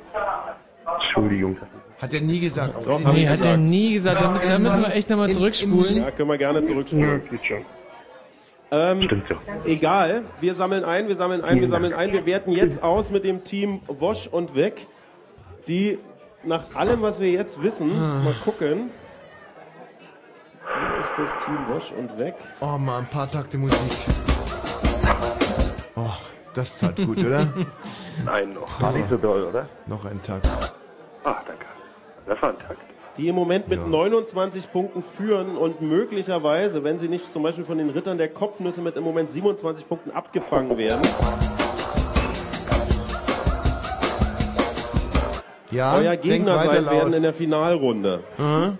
Entschuldigung. 0.94 1.56
Hat 2.00 2.14
er 2.14 2.20
nie 2.22 2.40
gesagt. 2.40 2.86
Doch, 2.86 2.98
Nee, 3.12 3.28
hat 3.28 3.44
er 3.44 3.58
nie 3.58 3.92
gesagt. 3.92 4.20
Da, 4.22 4.32
da 4.52 4.58
müssen 4.58 4.82
wir 4.82 4.94
echt 4.94 5.10
nochmal 5.10 5.28
zurückspulen. 5.28 5.96
Ja, 5.96 6.10
können 6.12 6.30
wir 6.30 6.38
gerne 6.38 6.62
zurückspulen. 6.62 7.22
geht 7.30 7.44
schon. 7.44 7.64
Ähm, 8.72 9.02
Stimmt 9.02 9.28
ja. 9.28 9.36
egal, 9.64 10.22
wir 10.40 10.54
sammeln 10.54 10.84
ein, 10.84 11.08
wir 11.08 11.16
sammeln 11.16 11.42
ein, 11.42 11.60
wir 11.60 11.66
sammeln 11.68 11.92
ein. 11.92 12.12
Wir 12.12 12.24
werten 12.26 12.52
jetzt 12.52 12.82
aus 12.82 13.10
mit 13.10 13.24
dem 13.24 13.42
Team 13.42 13.80
Wosch 13.88 14.28
und 14.28 14.54
Weg, 14.54 14.86
die 15.66 15.98
nach 16.44 16.74
allem, 16.74 17.02
was 17.02 17.20
wir 17.20 17.30
jetzt 17.30 17.60
wissen, 17.62 17.88
mal 17.88 18.34
gucken. 18.44 18.90
Wo 20.62 21.00
ist 21.00 21.12
das 21.18 21.44
Team 21.44 21.58
Wosch 21.68 21.90
und 21.92 22.16
Weg? 22.18 22.34
Oh 22.60 22.78
mal 22.78 23.00
ein 23.00 23.10
paar 23.10 23.28
Takte 23.28 23.58
Musik. 23.58 23.90
Oh, 25.96 26.10
das 26.54 26.78
tat 26.78 26.96
gut, 26.96 27.18
oder? 27.18 27.52
Nein, 28.24 28.54
noch. 28.54 28.80
War 28.80 28.92
nicht 28.92 29.08
so 29.10 29.16
doll, 29.16 29.44
oder? 29.44 29.68
Noch 29.86 30.04
ein 30.04 30.22
Takt. 30.22 30.48
Ach, 31.24 31.42
danke. 31.44 31.66
Das 32.26 32.40
war 32.40 32.50
ein 32.50 32.58
Takt. 32.58 32.89
Die 33.20 33.28
im 33.28 33.34
Moment 33.34 33.68
mit 33.68 33.78
Ja. 33.78 33.86
29 33.86 34.72
Punkten 34.72 35.02
führen 35.02 35.58
und 35.58 35.82
möglicherweise, 35.82 36.84
wenn 36.84 36.98
sie 36.98 37.06
nicht 37.06 37.30
zum 37.30 37.42
Beispiel 37.42 37.66
von 37.66 37.76
den 37.76 37.90
Rittern 37.90 38.16
der 38.16 38.28
Kopfnüsse 38.30 38.80
mit 38.80 38.96
im 38.96 39.04
Moment 39.04 39.30
27 39.30 39.86
Punkten 39.86 40.10
abgefangen 40.10 40.78
werden, 40.78 41.02
Ja, 45.70 45.96
euer 45.96 46.16
Gegner 46.16 46.58
sein 46.60 46.84
laut. 46.86 46.94
werden 46.94 47.12
in 47.12 47.22
der 47.22 47.34
Finalrunde. 47.34 48.24
Aha. 48.38 48.72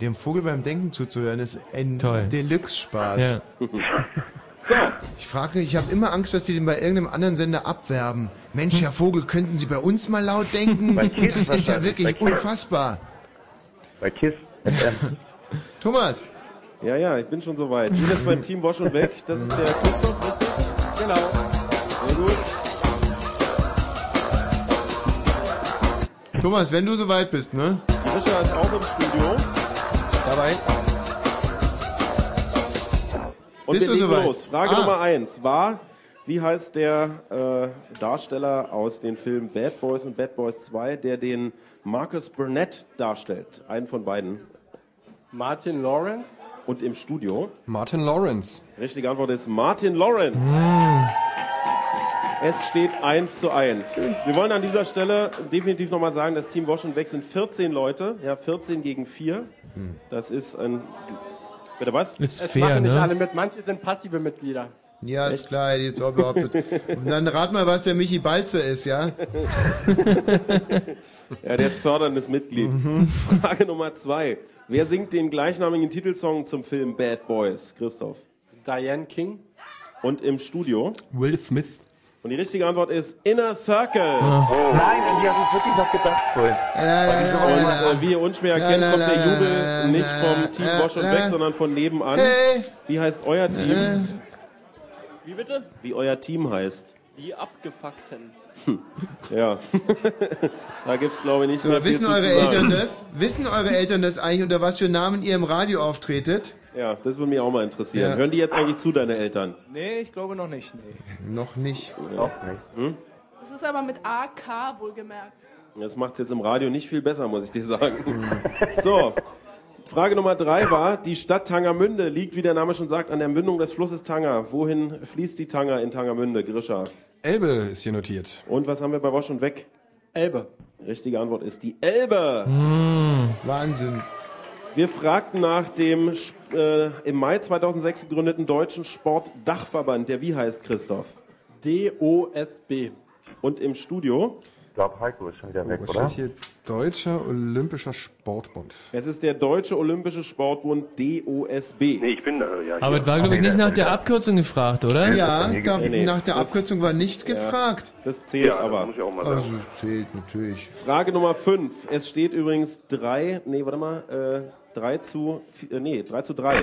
Dem 0.00 0.16
Vogel 0.16 0.42
beim 0.42 0.64
Denken 0.64 0.92
zuzuhören 0.92 1.38
ist 1.38 1.60
ein. 1.72 1.98
Deluxe-Spaß. 1.98 3.40
Ja. 3.60 3.66
So, 4.66 4.74
Ich 5.18 5.26
frage, 5.26 5.60
ich 5.60 5.76
habe 5.76 5.92
immer 5.92 6.10
Angst, 6.12 6.32
dass 6.32 6.44
die 6.44 6.54
den 6.54 6.64
bei 6.64 6.76
irgendeinem 6.76 7.08
anderen 7.08 7.36
Sender 7.36 7.66
abwerben. 7.66 8.30
Mensch, 8.54 8.80
Herr 8.80 8.92
Vogel, 8.92 9.24
könnten 9.24 9.58
Sie 9.58 9.66
bei 9.66 9.76
uns 9.76 10.08
mal 10.08 10.24
laut 10.24 10.46
denken? 10.54 10.94
Bei 10.94 11.08
Kiss 11.08 11.48
Das 11.48 11.56
ist 11.58 11.68
ja 11.68 11.82
wirklich 11.82 12.18
unfassbar. 12.20 12.98
Bei 14.00 14.08
KISS. 14.10 14.34
Thomas, 15.80 16.28
ja, 16.84 16.96
ja, 16.96 17.16
ich 17.16 17.26
bin 17.26 17.40
schon 17.40 17.56
soweit. 17.56 17.92
Wir 17.92 17.98
sind 17.98 18.10
jetzt 18.10 18.26
beim 18.26 18.42
Team 18.42 18.60
Wosch 18.62 18.78
und 18.80 18.92
Weg. 18.92 19.10
Das 19.26 19.40
ist 19.40 19.50
der 19.52 19.64
Christoph, 19.64 20.22
richtig? 20.22 20.48
Genau. 20.98 21.14
Sehr 22.06 22.16
gut. 22.16 22.36
Thomas, 26.42 26.70
wenn 26.72 26.84
du 26.84 26.94
soweit 26.94 27.30
bist, 27.30 27.54
ne? 27.54 27.80
Rischer 28.14 28.40
ist 28.42 28.52
auch 28.52 28.72
im 28.72 28.82
Studio. 28.82 29.36
Dabei. 30.28 30.83
Und 33.66 33.74
Bist 33.74 33.88
wir 33.88 33.94
legen 33.94 34.06
soweit? 34.08 34.24
los. 34.26 34.44
Frage 34.46 34.72
Ah. 34.76 34.80
Nummer 34.80 35.00
eins 35.00 35.42
war, 35.42 35.80
wie 36.26 36.40
heißt 36.40 36.74
der 36.74 37.72
äh, 37.94 37.98
Darsteller 37.98 38.72
aus 38.72 39.00
den 39.00 39.16
Filmen 39.16 39.48
Bad 39.50 39.80
Boys 39.80 40.04
und 40.04 40.16
Bad 40.16 40.36
Boys 40.36 40.62
2, 40.64 40.96
der 40.96 41.16
den 41.16 41.52
Marcus 41.82 42.30
Burnett 42.30 42.84
darstellt? 42.96 43.62
Einen 43.68 43.86
von 43.86 44.04
beiden. 44.04 44.40
Martin 45.32 45.82
Lawrence. 45.82 46.24
Und 46.66 46.80
im 46.82 46.94
Studio. 46.94 47.50
Martin 47.66 48.00
Lawrence. 48.00 48.62
Richtige 48.80 49.10
Antwort 49.10 49.28
ist 49.30 49.46
Martin 49.46 49.94
Lawrence. 49.96 50.48
Es 52.42 52.68
steht 52.68 52.90
1 53.02 53.40
zu 53.40 53.50
1. 53.50 54.00
Wir 54.24 54.34
wollen 54.34 54.50
an 54.52 54.62
dieser 54.62 54.84
Stelle 54.86 55.30
definitiv 55.52 55.90
nochmal 55.90 56.12
sagen, 56.14 56.34
das 56.34 56.48
Team 56.48 56.66
Wash 56.66 56.84
und 56.84 56.96
Weg 56.96 57.08
sind 57.08 57.22
14 57.24 57.70
Leute. 57.72 58.16
Ja, 58.24 58.36
14 58.36 58.82
gegen 58.82 59.04
4. 59.06 59.44
Das 60.10 60.30
ist 60.30 60.56
ein... 60.56 60.82
Bitte 61.84 61.92
was? 61.94 62.14
Ist 62.18 62.40
Es 62.40 62.50
fair, 62.50 62.62
machen 62.62 62.82
nicht 62.82 62.94
ne? 62.94 63.02
alle 63.02 63.14
mit. 63.14 63.34
Manche 63.34 63.62
sind 63.62 63.82
passive 63.82 64.18
Mitglieder. 64.18 64.68
Ja, 65.02 65.28
ist 65.28 65.48
klar, 65.48 65.72
hätte 65.72 65.82
ich 65.82 65.88
jetzt 65.88 66.00
auch 66.00 66.14
behauptet. 66.14 66.54
Und 66.88 67.06
dann 67.10 67.28
rat 67.28 67.52
mal, 67.52 67.66
was 67.66 67.84
der 67.84 67.94
Michi 67.94 68.18
Balzer 68.18 68.64
ist, 68.64 68.86
ja? 68.86 69.12
Ja, 71.42 71.56
der 71.56 71.68
ist 71.68 71.78
förderndes 71.78 72.28
Mitglied. 72.28 72.72
Mhm. 72.72 73.06
Frage 73.40 73.64
Nummer 73.66 73.94
zwei. 73.94 74.38
Wer 74.68 74.84
singt 74.84 75.12
den 75.12 75.30
gleichnamigen 75.30 75.88
Titelsong 75.88 76.44
zum 76.46 76.64
Film 76.64 76.96
Bad 76.96 77.26
Boys? 77.26 77.74
Christoph. 77.76 78.18
Diane 78.66 79.06
King. 79.06 79.40
Und 80.02 80.20
im 80.20 80.38
Studio? 80.38 80.92
Will 81.12 81.38
Smith. 81.38 81.80
Und 82.24 82.30
die 82.30 82.36
richtige 82.36 82.66
Antwort 82.66 82.90
ist 82.90 83.18
Inner 83.22 83.54
Circle. 83.54 84.00
Nein, 84.02 84.22
an 84.22 85.20
die 85.20 85.28
habe 85.28 85.40
ich 85.46 85.52
wirklich 85.52 85.76
noch 85.76 85.92
gedacht 85.92 86.22
vorhin. 86.32 86.54
Und 87.92 87.98
äh, 87.98 88.00
wie 88.00 88.12
ihr 88.12 88.20
unschwer 88.20 88.56
La, 88.56 88.66
kennt, 88.70 88.80
la, 88.80 88.90
kommt 88.92 89.08
der 89.08 89.26
Jubel 89.26 89.88
nicht 89.88 90.06
vom 90.06 90.52
Team 90.52 90.66
Wash 90.66 90.96
und. 90.96 91.02
Weg, 91.02 91.24
sondern 91.28 91.52
von 91.52 91.74
nebenan. 91.74 92.18
Hey. 92.18 92.64
Wie 92.88 92.98
heißt 92.98 93.26
euer 93.26 93.52
Team? 93.52 94.08
Wie 95.26 95.34
bitte? 95.34 95.64
Wie 95.82 95.92
euer 95.92 96.18
Team 96.18 96.50
heißt. 96.50 96.94
Die 97.18 97.34
Abgefuckten. 97.34 98.30
Ja. 99.28 99.58
da 100.86 100.96
gibt's 100.96 101.20
glaube 101.20 101.44
ich 101.44 101.50
nicht 101.50 101.62
So, 101.62 101.68
mehr 101.68 101.82
viel 101.82 101.90
wissen 101.90 102.04
zu 102.06 102.10
eure 102.10 102.22
sagen. 102.22 102.52
Eltern 102.54 102.70
das? 102.70 103.04
Wissen 103.12 103.46
eure 103.46 103.70
Eltern 103.70 104.00
das 104.00 104.18
eigentlich, 104.18 104.44
unter 104.44 104.62
was 104.62 104.78
für 104.78 104.88
Namen 104.88 105.22
ihr 105.22 105.34
im 105.34 105.44
Radio 105.44 105.82
auftretet? 105.82 106.54
Ja, 106.76 106.96
das 107.02 107.18
würde 107.18 107.30
mich 107.30 107.40
auch 107.40 107.50
mal 107.50 107.64
interessieren. 107.64 108.10
Ja. 108.10 108.16
Hören 108.16 108.30
die 108.30 108.38
jetzt 108.38 108.54
eigentlich 108.54 108.78
zu, 108.78 108.90
deine 108.90 109.16
Eltern? 109.16 109.54
Nee, 109.72 110.00
ich 110.00 110.12
glaube 110.12 110.34
noch 110.34 110.48
nicht. 110.48 110.72
Nee. 110.74 111.32
Noch 111.32 111.56
nicht. 111.56 111.94
Noch 112.14 112.30
nicht. 112.42 112.60
Hm? 112.74 112.96
Das 113.40 113.50
ist 113.50 113.64
aber 113.64 113.82
mit 113.82 113.96
AK 114.02 114.80
wohlgemerkt. 114.80 115.32
Das 115.80 115.96
macht's 115.96 116.18
jetzt 116.18 116.32
im 116.32 116.40
Radio 116.40 116.70
nicht 116.70 116.88
viel 116.88 117.02
besser, 117.02 117.28
muss 117.28 117.44
ich 117.44 117.50
dir 117.50 117.64
sagen. 117.64 118.28
So. 118.82 119.12
Frage 119.86 120.16
Nummer 120.16 120.34
drei 120.34 120.70
war, 120.70 120.96
die 120.96 121.14
Stadt 121.14 121.46
Tangermünde 121.46 122.08
liegt, 122.08 122.36
wie 122.36 122.42
der 122.42 122.54
Name 122.54 122.74
schon 122.74 122.88
sagt, 122.88 123.10
an 123.10 123.18
der 123.18 123.28
Mündung 123.28 123.58
des 123.58 123.72
Flusses 123.72 124.02
Tanger. 124.02 124.50
Wohin 124.50 125.04
fließt 125.04 125.38
die 125.38 125.46
Tanger 125.46 125.80
in 125.82 125.90
Tangermünde, 125.90 126.42
Grisha? 126.42 126.84
Elbe 127.22 127.46
ist 127.72 127.82
hier 127.82 127.92
notiert. 127.92 128.42
Und 128.48 128.66
was 128.66 128.80
haben 128.80 128.92
wir 128.92 128.98
bei 129.00 129.12
Wosch 129.12 129.30
und 129.30 129.40
Weg? 129.40 129.66
Elbe. 130.14 130.46
Richtige 130.86 131.20
Antwort 131.20 131.42
ist 131.42 131.62
die 131.62 131.76
Elbe. 131.80 132.46
Wahnsinn. 133.42 134.02
Wir 134.74 134.88
fragten 134.88 135.40
nach 135.40 135.68
dem 135.68 136.12
äh, 136.52 136.86
im 137.04 137.16
Mai 137.16 137.38
2006 137.38 138.08
gegründeten 138.08 138.44
Deutschen 138.46 138.84
Sportdachverband, 138.84 140.08
der 140.08 140.20
wie 140.20 140.34
heißt, 140.34 140.64
Christoph? 140.64 141.06
DOSB. 141.62 142.90
Und 143.40 143.60
im 143.60 143.74
Studio? 143.74 144.34
Ich 144.68 144.74
glaube, 144.74 144.98
Heiko 144.98 145.28
ist 145.28 145.36
schon 145.36 145.50
wieder 145.50 145.68
weg, 145.68 145.78
Was 145.82 145.90
oder? 145.90 146.08
steht 146.08 146.16
hier? 146.26 146.30
Deutscher 146.66 147.24
Olympischer 147.28 147.92
Sportbund. 147.92 148.74
Es 148.90 149.06
ist 149.06 149.22
der 149.22 149.34
Deutsche 149.34 149.78
Olympische 149.78 150.24
Sportbund 150.24 150.88
DOSB. 150.98 151.80
Nee, 152.00 152.06
ich 152.14 152.24
bin 152.24 152.40
da, 152.40 152.60
ja. 152.62 152.78
Aber 152.80 153.00
es 153.00 153.06
war, 153.06 153.20
glaube 153.20 153.36
ich, 153.36 153.42
nicht 153.42 153.56
nach 153.58 153.70
der 153.70 153.90
Abkürzung 153.92 154.34
gefragt, 154.36 154.84
oder? 154.84 155.14
Ja, 155.14 155.48
da, 155.62 155.78
nach 155.78 156.22
der 156.22 156.36
Abkürzung 156.36 156.82
war 156.82 156.92
nicht 156.92 157.28
Ja. 157.28 157.34
gefragt. 157.36 157.92
Das 158.04 158.24
zählt 158.24 158.46
Ja, 158.46 158.58
aber. 158.58 158.78
das 158.78 158.86
muss 158.88 158.96
ich 158.96 159.02
auch 159.02 159.14
mal 159.14 159.24
sagen. 159.24 159.36
Also 159.36 159.52
zählt 159.74 160.12
natürlich. 160.14 160.68
Frage 160.84 161.12
Nummer 161.12 161.34
5. 161.34 161.86
Es 161.92 162.08
steht 162.08 162.32
übrigens 162.32 162.80
3, 162.88 163.42
nee, 163.44 163.64
warte 163.64 163.78
mal, 163.78 164.02
äh, 164.50 164.63
3 164.74 164.98
zu, 164.98 165.40
vi- 165.60 165.72
äh, 165.74 165.80
nee, 165.80 166.02
3 166.02 166.22
zu 166.22 166.34
3, 166.34 166.62